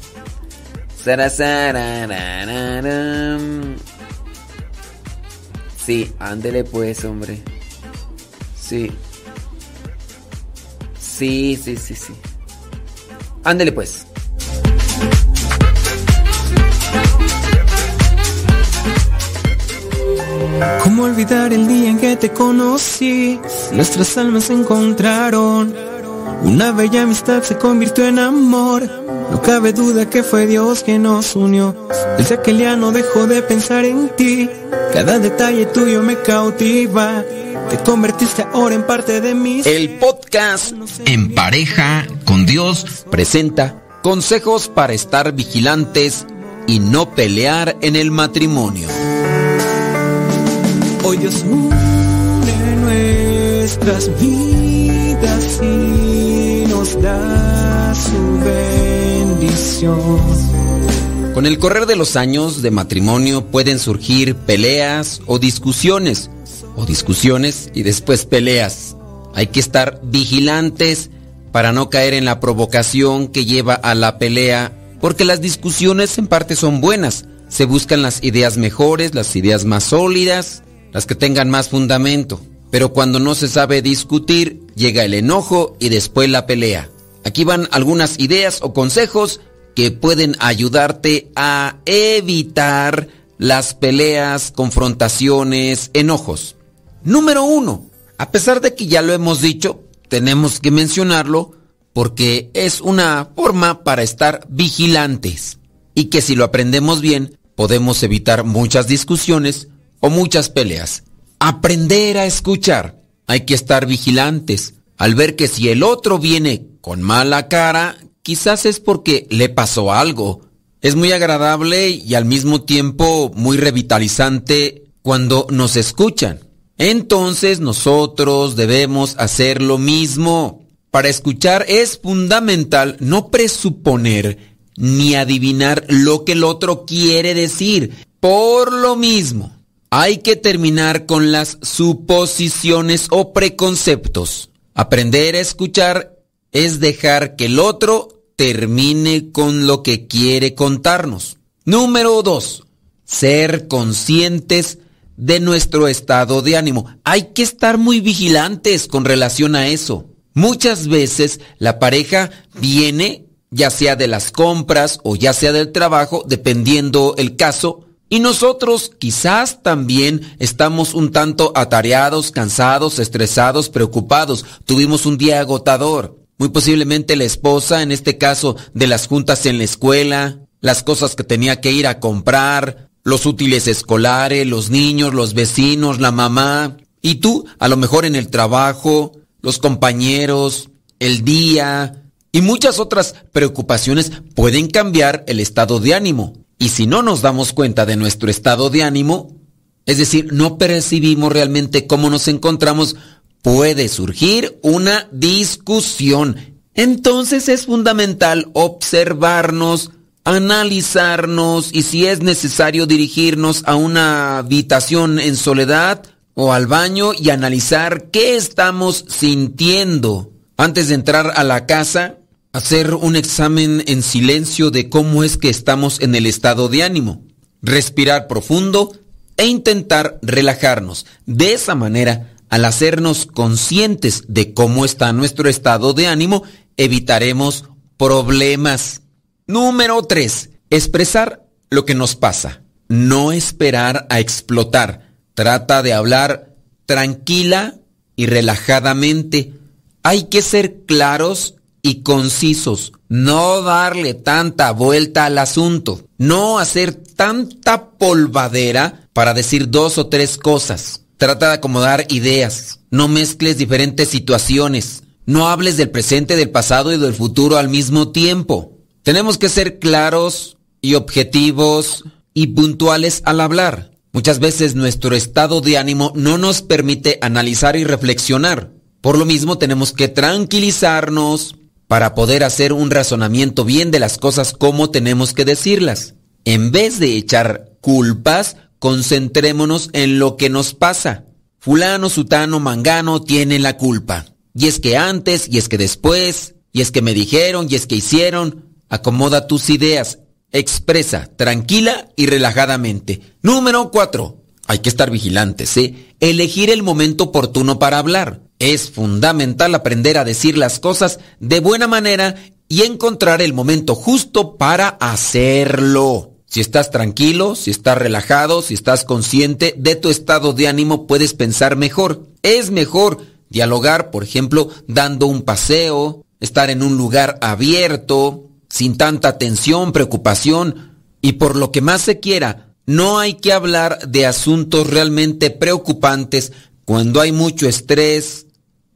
Sí, 5.85 6.11
ándele 6.19 6.63
pues, 6.63 7.05
hombre. 7.05 7.41
Sí. 8.59 8.91
Sí, 11.17 11.57
sí, 11.63 11.77
sí, 11.77 11.95
sí. 11.95 12.13
Ándele 13.45 13.71
pues. 13.71 14.05
¿Cómo 20.83 21.03
olvidar 21.03 21.53
el 21.53 21.67
día 21.69 21.89
en 21.91 21.99
que 21.99 22.17
te 22.17 22.31
conocí? 22.31 23.39
Nuestras 23.71 24.17
almas 24.17 24.45
se 24.45 24.53
encontraron. 24.53 25.73
Una 26.43 26.73
bella 26.73 27.03
amistad 27.03 27.43
se 27.43 27.57
convirtió 27.57 28.05
en 28.07 28.19
amor. 28.19 28.83
No 29.31 29.41
cabe 29.41 29.71
duda 29.71 30.09
que 30.09 30.21
fue 30.21 30.47
Dios 30.47 30.83
quien 30.83 31.03
nos 31.03 31.33
unió. 31.37 31.73
Desde 32.17 32.35
aquel 32.35 32.57
día 32.57 32.75
no 32.75 32.91
dejo 32.91 33.25
de 33.25 33.41
pensar 33.41 33.85
en 33.85 34.09
ti. 34.17 34.49
Cada 34.91 35.17
detalle 35.19 35.65
tuyo 35.67 36.01
me 36.03 36.17
cautiva. 36.17 37.23
Te 37.69 37.77
convertiste 37.79 38.45
ahora 38.53 38.75
en 38.75 38.85
parte 38.85 39.21
de 39.21 39.33
mí. 39.33 39.61
El 39.65 39.97
podcast 39.97 40.73
En 41.05 41.33
pareja 41.33 42.05
con 42.25 42.45
Dios 42.45 43.05
presenta 43.09 43.83
consejos 44.03 44.67
para 44.67 44.93
estar 44.93 45.33
vigilantes 45.33 46.27
y 46.67 46.79
no 46.79 47.15
pelear 47.15 47.75
en 47.81 47.95
el 47.95 48.11
matrimonio. 48.11 48.87
Hoy 51.03 51.17
Dios 51.17 51.43
une 51.47 52.75
nuestras 52.81 54.09
vidas 54.19 55.59
y 55.61 56.65
nos 56.67 57.01
da 57.01 57.95
su 57.95 58.39
bendición. 58.43 59.99
Con 61.33 61.45
el 61.45 61.59
correr 61.59 61.85
de 61.85 61.97
los 61.97 62.15
años 62.15 62.61
de 62.61 62.71
matrimonio 62.71 63.45
pueden 63.47 63.77
surgir 63.77 64.35
peleas 64.35 65.21
o 65.25 65.37
discusiones, 65.37 66.29
o 66.75 66.85
discusiones 66.85 67.69
y 67.73 67.83
después 67.83 68.25
peleas. 68.25 68.95
Hay 69.33 69.47
que 69.47 69.59
estar 69.59 69.99
vigilantes 70.03 71.09
para 71.51 71.71
no 71.71 71.89
caer 71.89 72.13
en 72.13 72.25
la 72.25 72.39
provocación 72.39 73.27
que 73.27 73.45
lleva 73.45 73.75
a 73.75 73.95
la 73.95 74.17
pelea, 74.17 74.71
porque 74.99 75.25
las 75.25 75.41
discusiones 75.41 76.17
en 76.17 76.27
parte 76.27 76.55
son 76.55 76.81
buenas. 76.81 77.25
Se 77.47 77.65
buscan 77.65 78.01
las 78.01 78.23
ideas 78.23 78.57
mejores, 78.57 79.15
las 79.15 79.35
ideas 79.35 79.65
más 79.65 79.85
sólidas, 79.85 80.63
las 80.91 81.05
que 81.05 81.15
tengan 81.15 81.49
más 81.49 81.69
fundamento. 81.69 82.41
Pero 82.71 82.91
cuando 82.91 83.19
no 83.19 83.35
se 83.35 83.47
sabe 83.47 83.81
discutir, 83.81 84.61
llega 84.75 85.05
el 85.05 85.13
enojo 85.13 85.77
y 85.79 85.89
después 85.89 86.29
la 86.29 86.45
pelea. 86.45 86.89
Aquí 87.23 87.43
van 87.43 87.67
algunas 87.71 88.19
ideas 88.19 88.59
o 88.61 88.73
consejos 88.73 89.39
que 89.75 89.91
pueden 89.91 90.35
ayudarte 90.39 91.31
a 91.35 91.77
evitar 91.85 93.07
las 93.37 93.73
peleas, 93.73 94.51
confrontaciones, 94.51 95.89
enojos. 95.93 96.55
Número 97.05 97.43
uno, 97.43 97.85
a 98.17 98.31
pesar 98.31 98.61
de 98.61 98.73
que 98.73 98.87
ya 98.87 99.03
lo 99.03 99.13
hemos 99.13 99.39
dicho, 99.39 99.83
tenemos 100.09 100.59
que 100.59 100.71
mencionarlo 100.71 101.51
porque 101.93 102.49
es 102.55 102.81
una 102.81 103.29
forma 103.35 103.83
para 103.83 104.01
estar 104.01 104.45
vigilantes 104.49 105.59
y 105.93 106.05
que 106.05 106.21
si 106.21 106.35
lo 106.35 106.43
aprendemos 106.43 107.01
bien 107.01 107.37
podemos 107.55 108.01
evitar 108.01 108.43
muchas 108.43 108.87
discusiones 108.87 109.67
o 109.99 110.09
muchas 110.09 110.49
peleas. 110.49 111.03
Aprender 111.39 112.17
a 112.17 112.25
escuchar. 112.25 112.99
Hay 113.27 113.41
que 113.41 113.53
estar 113.53 113.85
vigilantes 113.85 114.73
al 114.97 115.13
ver 115.13 115.35
que 115.35 115.47
si 115.47 115.69
el 115.69 115.83
otro 115.83 116.17
viene 116.17 116.65
con 116.81 117.03
mala 117.03 117.47
cara, 117.47 117.97
quizás 118.23 118.65
es 118.65 118.79
porque 118.79 119.27
le 119.29 119.49
pasó 119.49 119.93
algo. 119.93 120.41
Es 120.81 120.95
muy 120.95 121.11
agradable 121.11 121.89
y 121.89 122.15
al 122.15 122.25
mismo 122.25 122.63
tiempo 122.63 123.31
muy 123.35 123.57
revitalizante 123.57 124.85
cuando 125.03 125.45
nos 125.51 125.75
escuchan. 125.75 126.44
Entonces 126.77 127.59
nosotros 127.59 128.55
debemos 128.55 129.15
hacer 129.17 129.61
lo 129.61 129.77
mismo. 129.77 130.65
Para 130.91 131.09
escuchar 131.09 131.65
es 131.67 131.97
fundamental 131.97 132.97
no 132.99 133.29
presuponer 133.29 134.55
ni 134.77 135.15
adivinar 135.15 135.85
lo 135.87 136.25
que 136.25 136.33
el 136.33 136.43
otro 136.43 136.85
quiere 136.85 137.33
decir. 137.33 138.05
Por 138.19 138.73
lo 138.73 138.95
mismo, 138.95 139.55
hay 139.89 140.17
que 140.17 140.35
terminar 140.35 141.05
con 141.05 141.31
las 141.31 141.57
suposiciones 141.61 143.07
o 143.11 143.33
preconceptos. 143.33 144.49
Aprender 144.73 145.35
a 145.35 145.39
escuchar 145.39 146.17
es 146.51 146.79
dejar 146.79 147.35
que 147.35 147.45
el 147.45 147.59
otro 147.59 148.23
termine 148.35 149.31
con 149.31 149.67
lo 149.67 149.83
que 149.83 150.07
quiere 150.07 150.55
contarnos. 150.55 151.37
Número 151.63 152.21
dos, 152.23 152.65
ser 153.05 153.67
conscientes 153.67 154.79
de 155.17 155.39
nuestro 155.39 155.87
estado 155.87 156.41
de 156.41 156.57
ánimo. 156.57 156.87
Hay 157.03 157.33
que 157.33 157.43
estar 157.43 157.77
muy 157.77 158.01
vigilantes 158.01 158.87
con 158.87 159.05
relación 159.05 159.55
a 159.55 159.67
eso. 159.67 160.09
Muchas 160.33 160.87
veces 160.87 161.39
la 161.59 161.79
pareja 161.79 162.29
viene, 162.59 163.27
ya 163.51 163.69
sea 163.69 163.95
de 163.95 164.07
las 164.07 164.31
compras 164.31 164.99
o 165.03 165.15
ya 165.15 165.33
sea 165.33 165.53
del 165.53 165.71
trabajo, 165.71 166.25
dependiendo 166.27 167.15
el 167.17 167.35
caso, 167.35 167.81
Y 168.07 168.19
nosotros 168.19 168.91
quizás 168.99 169.63
también 169.63 170.35
estamos 170.37 170.93
un 170.93 171.11
tanto 171.11 171.51
atareados, 171.55 172.29
cansados, 172.29 172.99
estresados, 172.99 173.69
preocupados. 173.69 174.45
Tuvimos 174.63 175.07
un 175.07 175.17
día 175.17 175.39
agotador. 175.39 176.19
Muy 176.37 176.49
posiblemente 176.49 177.15
la 177.15 177.23
esposa, 177.23 177.81
en 177.81 177.91
este 177.91 178.19
caso 178.19 178.57
de 178.73 178.87
las 178.87 179.07
juntas 179.07 179.47
en 179.47 179.57
la 179.57 179.63
escuela, 179.63 180.39
las 180.61 180.83
cosas 180.83 181.15
que 181.15 181.23
tenía 181.23 181.61
que 181.61 181.71
ir 181.71 181.87
a 181.87 181.99
comprar, 181.99 182.84
los 183.05 183.25
útiles 183.25 183.67
escolares, 183.67 184.45
los 184.45 184.69
niños, 184.69 185.13
los 185.13 185.33
vecinos, 185.33 186.01
la 186.01 186.11
mamá. 186.11 186.75
Y 187.01 187.15
tú, 187.15 187.45
a 187.59 187.69
lo 187.69 187.77
mejor 187.77 188.03
en 188.03 188.15
el 188.15 188.27
trabajo, 188.27 189.13
los 189.41 189.59
compañeros, 189.59 190.69
el 190.99 191.23
día 191.23 192.01
y 192.31 192.41
muchas 192.41 192.79
otras 192.79 193.15
preocupaciones 193.31 194.11
pueden 194.33 194.67
cambiar 194.67 195.23
el 195.27 195.39
estado 195.39 195.79
de 195.79 195.93
ánimo. 195.93 196.33
Y 196.57 196.69
si 196.69 196.87
no 196.87 197.01
nos 197.01 197.21
damos 197.21 197.53
cuenta 197.53 197.85
de 197.85 197.95
nuestro 197.95 198.29
estado 198.29 198.69
de 198.69 198.83
ánimo, 198.83 199.35
es 199.85 199.99
decir, 199.99 200.33
no 200.33 200.57
percibimos 200.57 201.31
realmente 201.31 201.85
cómo 201.87 202.09
nos 202.09 202.27
encontramos, 202.27 202.95
puede 203.41 203.87
surgir 203.87 204.59
una 204.63 205.07
discusión. 205.11 206.37
Entonces 206.73 207.47
es 207.49 207.67
fundamental 207.67 208.49
observarnos, 208.53 209.91
analizarnos 210.25 211.69
y 211.71 211.83
si 211.83 212.07
es 212.07 212.21
necesario 212.21 212.87
dirigirnos 212.87 213.63
a 213.65 213.75
una 213.75 214.39
habitación 214.39 215.19
en 215.19 215.37
soledad 215.37 216.03
o 216.33 216.51
al 216.51 216.67
baño 216.67 217.11
y 217.17 217.29
analizar 217.29 218.09
qué 218.11 218.35
estamos 218.35 219.05
sintiendo. 219.07 220.31
Antes 220.57 220.89
de 220.89 220.95
entrar 220.95 221.33
a 221.35 221.43
la 221.43 221.65
casa, 221.65 222.17
hacer 222.53 222.95
un 222.95 223.15
examen 223.15 223.83
en 223.87 224.01
silencio 224.01 224.71
de 224.71 224.89
cómo 224.89 225.23
es 225.23 225.37
que 225.37 225.49
estamos 225.49 226.01
en 226.01 226.15
el 226.15 226.25
estado 226.25 226.69
de 226.69 226.83
ánimo. 226.83 227.23
Respirar 227.61 228.27
profundo 228.27 228.97
e 229.37 229.45
intentar 229.45 230.17
relajarnos. 230.21 231.05
De 231.25 231.53
esa 231.53 231.75
manera, 231.75 232.33
al 232.49 232.65
hacernos 232.65 233.27
conscientes 233.27 234.23
de 234.27 234.53
cómo 234.53 234.85
está 234.85 235.13
nuestro 235.13 235.49
estado 235.49 235.93
de 235.93 236.07
ánimo, 236.07 236.43
evitaremos 236.77 237.65
problemas. 237.97 239.01
Número 239.47 240.01
3. 240.01 240.49
Expresar 240.71 241.45
lo 241.69 241.85
que 241.85 241.93
nos 241.93 242.15
pasa. 242.15 242.63
No 242.87 243.31
esperar 243.31 244.07
a 244.09 244.19
explotar. 244.19 245.13
Trata 245.35 245.83
de 245.83 245.93
hablar 245.93 246.55
tranquila 246.87 247.75
y 248.15 248.25
relajadamente. 248.25 249.53
Hay 250.01 250.23
que 250.25 250.41
ser 250.41 250.85
claros 250.87 251.55
y 251.83 252.01
concisos. 252.01 252.93
No 253.07 253.61
darle 253.61 254.15
tanta 254.15 254.71
vuelta 254.71 255.25
al 255.25 255.37
asunto. 255.37 256.07
No 256.17 256.57
hacer 256.57 256.95
tanta 256.95 257.91
polvadera 257.91 259.09
para 259.13 259.35
decir 259.35 259.69
dos 259.69 259.99
o 259.99 260.07
tres 260.07 260.37
cosas. 260.37 261.01
Trata 261.17 261.49
de 261.49 261.53
acomodar 261.53 262.07
ideas. 262.09 262.79
No 262.89 263.07
mezcles 263.07 263.59
diferentes 263.59 264.09
situaciones. 264.09 265.03
No 265.27 265.49
hables 265.49 265.77
del 265.77 265.91
presente, 265.91 266.35
del 266.35 266.49
pasado 266.49 266.91
y 266.91 266.97
del 266.97 267.13
futuro 267.13 267.57
al 267.57 267.69
mismo 267.69 268.11
tiempo. 268.11 268.74
Tenemos 269.05 269.37
que 269.37 269.49
ser 269.49 269.77
claros 269.77 270.57
y 270.81 270.95
objetivos 270.95 272.05
y 272.33 272.47
puntuales 272.47 273.21
al 273.25 273.39
hablar. 273.39 273.91
Muchas 274.11 274.39
veces 274.39 274.73
nuestro 274.73 275.15
estado 275.15 275.61
de 275.61 275.77
ánimo 275.77 276.11
no 276.15 276.39
nos 276.39 276.63
permite 276.63 277.19
analizar 277.21 277.75
y 277.75 277.83
reflexionar. 277.83 278.71
Por 279.01 279.19
lo 279.19 279.25
mismo 279.25 279.59
tenemos 279.59 279.93
que 279.93 280.07
tranquilizarnos 280.07 281.55
para 281.87 282.15
poder 282.15 282.43
hacer 282.43 282.73
un 282.73 282.89
razonamiento 282.89 283.63
bien 283.63 283.91
de 283.91 283.99
las 283.99 284.17
cosas 284.17 284.53
como 284.53 284.89
tenemos 284.89 285.33
que 285.33 285.45
decirlas. 285.45 286.15
En 286.43 286.71
vez 286.71 286.97
de 286.97 287.15
echar 287.15 287.73
culpas, 287.81 288.57
concentrémonos 288.79 289.91
en 289.93 290.17
lo 290.17 290.35
que 290.35 290.49
nos 290.49 290.73
pasa. 290.73 291.25
Fulano, 291.59 292.09
sutano, 292.09 292.59
mangano 292.59 293.21
tienen 293.21 293.61
la 293.61 293.77
culpa. 293.77 294.25
Y 294.55 294.65
es 294.65 294.79
que 294.79 294.97
antes, 294.97 295.47
y 295.47 295.59
es 295.59 295.69
que 295.69 295.77
después, 295.77 296.55
y 296.71 296.81
es 296.81 296.89
que 296.89 297.03
me 297.03 297.13
dijeron, 297.13 297.67
y 297.69 297.75
es 297.75 297.85
que 297.85 297.97
hicieron. 297.97 298.64
Acomoda 298.89 299.47
tus 299.47 299.69
ideas, 299.69 300.19
expresa 300.51 301.29
tranquila 301.35 302.09
y 302.15 302.27
relajadamente. 302.27 303.21
Número 303.41 303.91
4. 303.91 304.37
Hay 304.67 304.79
que 304.79 304.89
estar 304.89 305.11
vigilantes, 305.11 305.75
¿eh? 305.77 306.15
Elegir 306.19 306.69
el 306.69 306.81
momento 306.81 307.25
oportuno 307.25 307.77
para 307.77 307.99
hablar. 307.99 308.41
Es 308.57 308.89
fundamental 308.89 309.75
aprender 309.75 310.17
a 310.17 310.23
decir 310.23 310.57
las 310.57 310.79
cosas 310.79 311.19
de 311.39 311.59
buena 311.59 311.87
manera 311.87 312.35
y 312.67 312.83
encontrar 312.83 313.41
el 313.41 313.53
momento 313.53 313.95
justo 313.95 314.57
para 314.57 314.89
hacerlo. 314.89 316.31
Si 316.47 316.61
estás 316.61 316.89
tranquilo, 316.89 317.55
si 317.55 317.71
estás 317.71 317.97
relajado, 317.97 318.61
si 318.61 318.75
estás 318.75 319.03
consciente 319.03 319.75
de 319.77 319.95
tu 319.95 320.09
estado 320.09 320.53
de 320.53 320.67
ánimo, 320.67 321.05
puedes 321.05 321.33
pensar 321.33 321.75
mejor. 321.75 322.27
Es 322.43 322.71
mejor 322.71 323.21
dialogar, 323.49 324.09
por 324.09 324.23
ejemplo, 324.23 324.69
dando 324.87 325.27
un 325.27 325.41
paseo, 325.41 326.23
estar 326.39 326.69
en 326.69 326.81
un 326.81 326.97
lugar 326.97 327.37
abierto, 327.41 328.49
sin 328.75 328.97
tanta 328.97 329.37
tensión, 329.37 329.93
preocupación, 329.93 330.97
y 331.21 331.33
por 331.33 331.55
lo 331.55 331.71
que 331.71 331.79
más 331.79 332.01
se 332.01 332.19
quiera, 332.19 332.75
no 332.85 333.19
hay 333.19 333.35
que 333.35 333.53
hablar 333.53 334.09
de 334.09 334.25
asuntos 334.25 334.89
realmente 334.89 335.49
preocupantes 335.49 336.51
cuando 336.83 337.21
hay 337.21 337.31
mucho 337.31 337.69
estrés, 337.69 338.47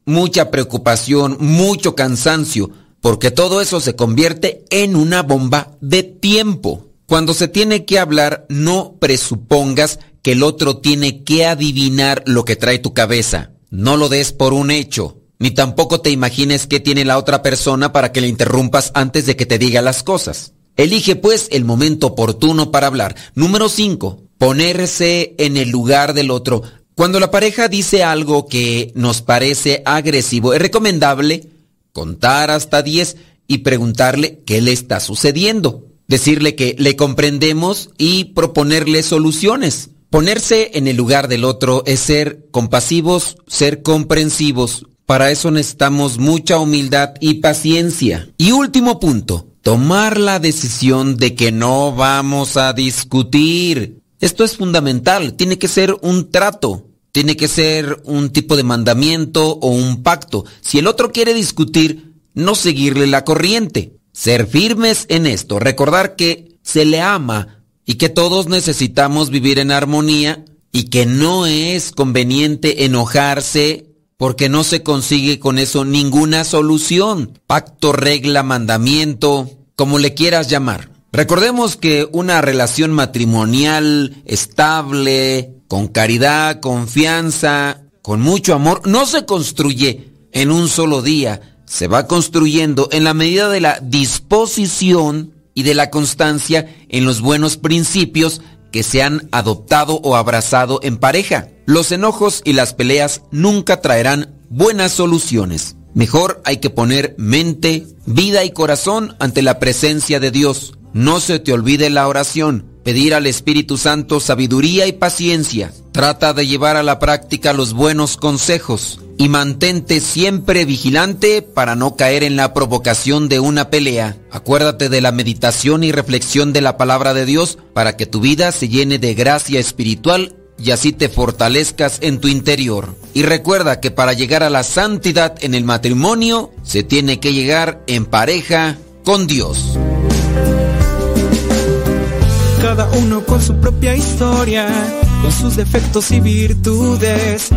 mucha 0.03 0.51
preocupación, 0.51 1.37
mucho 1.39 1.95
cansancio, 1.95 2.71
porque 2.99 3.31
todo 3.31 3.61
eso 3.61 3.79
se 3.79 3.95
convierte 3.95 4.65
en 4.69 4.97
una 4.97 5.23
bomba 5.23 5.77
de 5.79 6.03
tiempo. 6.03 6.89
Cuando 7.05 7.33
se 7.33 7.47
tiene 7.47 7.85
que 7.85 7.99
hablar, 7.99 8.47
no 8.49 8.97
presupongas 8.99 9.99
que 10.21 10.33
el 10.33 10.43
otro 10.43 10.79
tiene 10.79 11.23
que 11.23 11.45
adivinar 11.45 12.21
lo 12.25 12.43
que 12.43 12.57
trae 12.57 12.79
tu 12.79 12.93
cabeza. 12.93 13.51
No 13.69 13.95
lo 13.95 14.09
des 14.09 14.33
por 14.33 14.51
un 14.51 14.71
hecho, 14.71 15.18
ni 15.39 15.51
tampoco 15.51 16.01
te 16.01 16.11
imagines 16.11 16.67
qué 16.67 16.79
tiene 16.79 17.05
la 17.05 17.17
otra 17.17 17.41
persona 17.41 17.91
para 17.91 18.11
que 18.11 18.21
le 18.21 18.27
interrumpas 18.27 18.91
antes 18.93 19.25
de 19.25 19.35
que 19.35 19.45
te 19.45 19.57
diga 19.57 19.81
las 19.81 20.03
cosas. 20.03 20.53
Elige 20.75 21.15
pues 21.15 21.47
el 21.51 21.65
momento 21.65 22.07
oportuno 22.07 22.71
para 22.71 22.87
hablar. 22.87 23.15
Número 23.35 23.67
5. 23.67 24.21
Ponerse 24.37 25.35
en 25.37 25.57
el 25.57 25.69
lugar 25.69 26.13
del 26.13 26.31
otro. 26.31 26.61
Cuando 26.95 27.19
la 27.19 27.31
pareja 27.31 27.67
dice 27.67 28.03
algo 28.03 28.47
que 28.47 28.91
nos 28.93 29.21
parece 29.21 29.81
agresivo, 29.85 30.53
es 30.53 30.61
recomendable 30.61 31.49
contar 31.91 32.51
hasta 32.51 32.81
10 32.81 33.17
y 33.47 33.59
preguntarle 33.59 34.43
qué 34.45 34.61
le 34.61 34.73
está 34.73 34.99
sucediendo 34.99 35.89
decirle 36.09 36.55
que 36.55 36.75
le 36.77 36.97
comprendemos 36.97 37.91
y 37.97 38.25
proponerle 38.33 39.03
soluciones. 39.03 39.91
Ponerse 40.09 40.71
en 40.73 40.87
el 40.87 40.97
lugar 40.97 41.27
del 41.29 41.45
otro 41.45 41.83
es 41.85 41.99
ser 41.99 42.47
compasivos, 42.51 43.37
ser 43.47 43.83
comprensivos. 43.83 44.87
Para 45.09 45.31
eso 45.31 45.49
necesitamos 45.49 46.19
mucha 46.19 46.59
humildad 46.59 47.15
y 47.19 47.41
paciencia. 47.41 48.29
Y 48.37 48.51
último 48.51 48.99
punto, 48.99 49.47
tomar 49.63 50.19
la 50.19 50.37
decisión 50.37 51.17
de 51.17 51.33
que 51.33 51.51
no 51.51 51.95
vamos 51.95 52.57
a 52.57 52.73
discutir. 52.73 54.03
Esto 54.19 54.43
es 54.43 54.55
fundamental, 54.55 55.33
tiene 55.33 55.57
que 55.57 55.67
ser 55.67 55.97
un 56.03 56.29
trato, 56.29 56.85
tiene 57.11 57.35
que 57.35 57.47
ser 57.47 58.03
un 58.03 58.29
tipo 58.29 58.55
de 58.55 58.61
mandamiento 58.61 59.53
o 59.53 59.69
un 59.69 60.03
pacto. 60.03 60.45
Si 60.61 60.77
el 60.77 60.85
otro 60.85 61.11
quiere 61.11 61.33
discutir, 61.33 62.13
no 62.35 62.53
seguirle 62.53 63.07
la 63.07 63.25
corriente. 63.25 63.97
Ser 64.13 64.45
firmes 64.45 65.07
en 65.09 65.25
esto, 65.25 65.57
recordar 65.57 66.15
que 66.17 66.59
se 66.61 66.85
le 66.85 67.01
ama 67.01 67.63
y 67.83 67.95
que 67.95 68.09
todos 68.09 68.47
necesitamos 68.47 69.31
vivir 69.31 69.57
en 69.57 69.71
armonía 69.71 70.45
y 70.71 70.83
que 70.83 71.07
no 71.07 71.47
es 71.47 71.93
conveniente 71.93 72.85
enojarse 72.85 73.88
porque 74.19 74.49
no 74.49 74.65
se 74.65 74.83
consigue 74.83 75.39
con 75.39 75.57
eso 75.57 75.85
ninguna 75.85 76.43
solución. 76.43 77.39
Pacto, 77.47 77.93
regla, 77.93 78.43
mandamiento, 78.43 79.49
como 79.77 79.97
le 79.97 80.13
quieras 80.13 80.49
llamar. 80.49 80.91
Recordemos 81.13 81.77
que 81.77 82.05
una 82.11 82.41
relación 82.41 82.91
matrimonial 82.91 84.21
estable, 84.25 85.53
con 85.69 85.87
caridad, 85.87 86.59
confianza, 86.59 87.83
con 88.01 88.19
mucho 88.19 88.53
amor, 88.53 88.81
no 88.85 89.05
se 89.05 89.25
construye 89.25 90.11
en 90.33 90.51
un 90.51 90.67
solo 90.67 91.01
día, 91.01 91.57
se 91.65 91.87
va 91.87 92.05
construyendo 92.05 92.89
en 92.91 93.05
la 93.05 93.13
medida 93.13 93.47
de 93.47 93.61
la 93.61 93.79
disposición 93.81 95.33
y 95.53 95.63
de 95.63 95.75
la 95.75 95.89
constancia 95.89 96.67
en 96.89 97.05
los 97.05 97.21
buenos 97.21 97.55
principios 97.55 98.41
que 98.73 98.83
se 98.83 99.01
han 99.01 99.29
adoptado 99.31 100.01
o 100.03 100.17
abrazado 100.17 100.81
en 100.83 100.97
pareja. 100.97 101.47
Los 101.69 101.91
enojos 101.91 102.41
y 102.45 102.53
las 102.53 102.73
peleas 102.73 103.21
nunca 103.29 103.79
traerán 103.79 104.33
buenas 104.49 104.91
soluciones. 104.91 105.75
Mejor 105.93 106.41
hay 106.43 106.57
que 106.57 106.71
poner 106.71 107.13
mente, 107.19 107.85
vida 108.07 108.43
y 108.43 108.49
corazón 108.49 109.15
ante 109.19 109.43
la 109.43 109.59
presencia 109.59 110.19
de 110.19 110.31
Dios. 110.31 110.73
No 110.93 111.19
se 111.19 111.37
te 111.37 111.53
olvide 111.53 111.91
la 111.91 112.07
oración, 112.07 112.65
pedir 112.83 113.13
al 113.13 113.27
Espíritu 113.27 113.77
Santo 113.77 114.19
sabiduría 114.19 114.87
y 114.87 114.93
paciencia. 114.93 115.71
Trata 115.91 116.33
de 116.33 116.47
llevar 116.47 116.75
a 116.75 116.81
la 116.81 116.97
práctica 116.97 117.53
los 117.53 117.73
buenos 117.73 118.17
consejos 118.17 118.99
y 119.19 119.29
mantente 119.29 119.99
siempre 119.99 120.65
vigilante 120.65 121.43
para 121.43 121.75
no 121.75 121.95
caer 121.95 122.23
en 122.23 122.35
la 122.35 122.51
provocación 122.51 123.29
de 123.29 123.39
una 123.39 123.69
pelea. 123.69 124.17
Acuérdate 124.31 124.89
de 124.89 125.01
la 125.01 125.11
meditación 125.11 125.83
y 125.83 125.91
reflexión 125.91 126.51
de 126.51 126.61
la 126.61 126.77
palabra 126.77 127.13
de 127.13 127.27
Dios 127.27 127.59
para 127.75 127.95
que 127.95 128.07
tu 128.07 128.21
vida 128.21 128.51
se 128.51 128.69
llene 128.69 128.97
de 128.97 129.13
gracia 129.13 129.59
espiritual 129.59 130.35
y 130.61 130.71
así 130.71 130.91
te 130.91 131.09
fortalezcas 131.09 131.99
en 132.01 132.19
tu 132.19 132.27
interior. 132.27 132.95
Y 133.13 133.23
recuerda 133.23 133.79
que 133.79 133.91
para 133.91 134.13
llegar 134.13 134.43
a 134.43 134.49
la 134.49 134.63
santidad 134.63 135.35
en 135.41 135.53
el 135.53 135.63
matrimonio 135.63 136.51
se 136.63 136.83
tiene 136.83 137.19
que 137.19 137.33
llegar 137.33 137.81
en 137.87 138.05
pareja 138.05 138.77
con 139.03 139.27
Dios. 139.27 139.77
Cada 142.61 142.89
uno 142.89 143.25
con 143.25 143.41
su 143.41 143.55
propia 143.55 143.95
historia, 143.95 144.67
con 145.21 145.31
sus 145.31 145.55
defectos 145.55 146.11
y 146.11 146.19
virtudes 146.19 147.49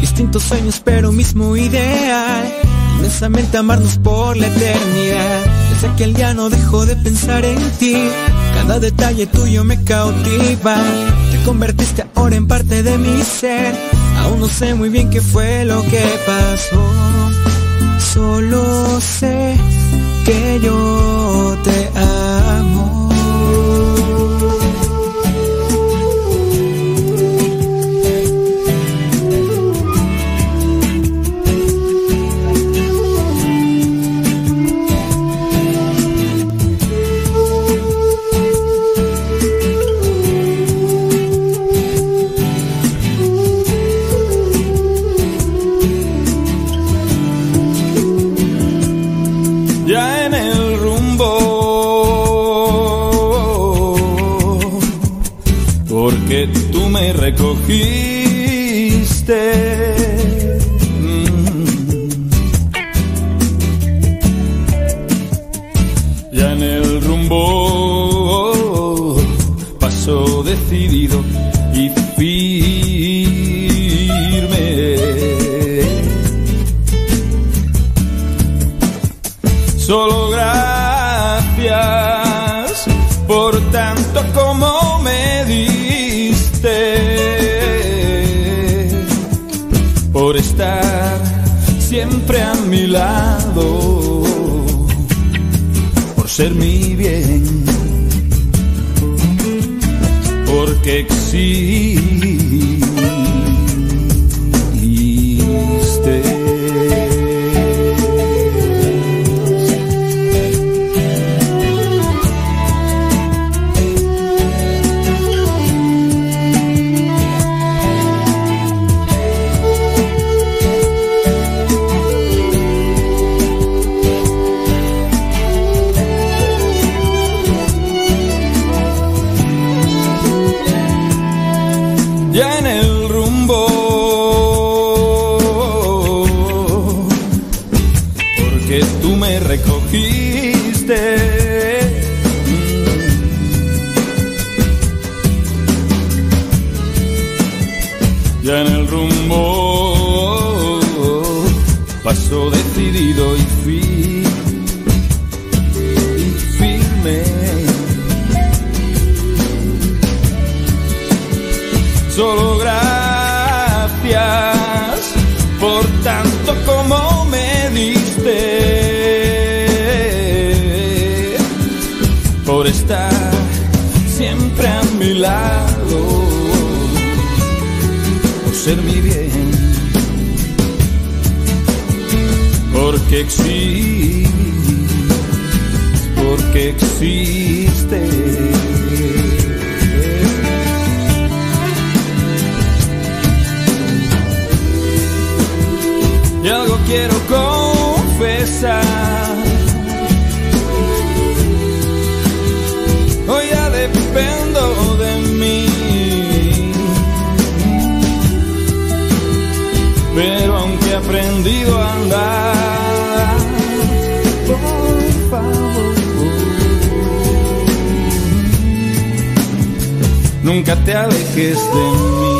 Distintos 0.00 0.42
sueños 0.42 0.80
pero 0.84 1.12
mismo 1.12 1.56
ideal 1.56 2.52
Inmensamente 2.98 3.58
amarnos 3.58 3.98
por 3.98 4.36
la 4.36 4.46
eternidad 4.46 5.44
Desde 5.72 5.88
aquel 5.88 6.14
día 6.14 6.34
no 6.34 6.50
dejo 6.50 6.86
de 6.86 6.96
pensar 6.96 7.44
en 7.44 7.58
ti 7.78 7.96
Cada 8.66 8.80
detalle 8.80 9.26
tuyo 9.26 9.62
me 9.62 9.76
cautiva. 9.84 10.76
Te 11.30 11.38
convertiste 11.44 12.06
ahora 12.14 12.36
en 12.36 12.46
parte 12.46 12.82
de 12.82 12.96
mi 12.96 13.22
ser. 13.22 13.74
Aún 14.20 14.40
no 14.40 14.48
sé 14.48 14.72
muy 14.74 14.88
bien 14.88 15.10
qué 15.10 15.20
fue 15.20 15.66
lo 15.66 15.82
que 15.82 16.02
pasó. 16.24 16.82
Solo 18.14 18.98
sé 19.02 19.54
que 20.24 20.60
yo 20.62 21.58
te 21.62 21.90
amo 21.94 22.73
recogiste. 57.24 58.34
Mm. 61.00 62.28
Ya 66.32 66.52
en 66.52 66.62
el 66.62 67.00
rumbo 67.00 67.40
paso 69.80 70.42
decidido 70.42 71.24
y 71.72 71.88
firme. 72.16 73.14
Solo 79.78 80.30
gracias 80.30 81.64
por 83.26 83.58
tanto 83.70 84.20
como 84.34 84.73
siempre 91.94 92.42
a 92.42 92.54
mi 92.54 92.88
lado, 92.88 94.24
por 96.16 96.28
ser 96.28 96.52
mi 96.52 96.96
bien, 96.96 97.44
porque 100.44 101.00
existe. 101.00 102.43
Ser 178.64 178.78
mi 178.78 178.98
bien. 178.98 179.50
Porque 182.72 183.20
existe. 183.20 184.30
Porque 186.16 186.70
existe. 186.70 188.00
y 196.42 196.48
algo 196.48 196.78
quiero 196.86 197.14
confesar. 197.28 197.43
Aprendido 211.44 211.78
a 211.78 211.92
andar, 211.92 213.36
nunca 220.42 220.74
te 220.84 220.94
alejes 220.94 221.58
de 221.74 221.84
mí. 222.00 222.34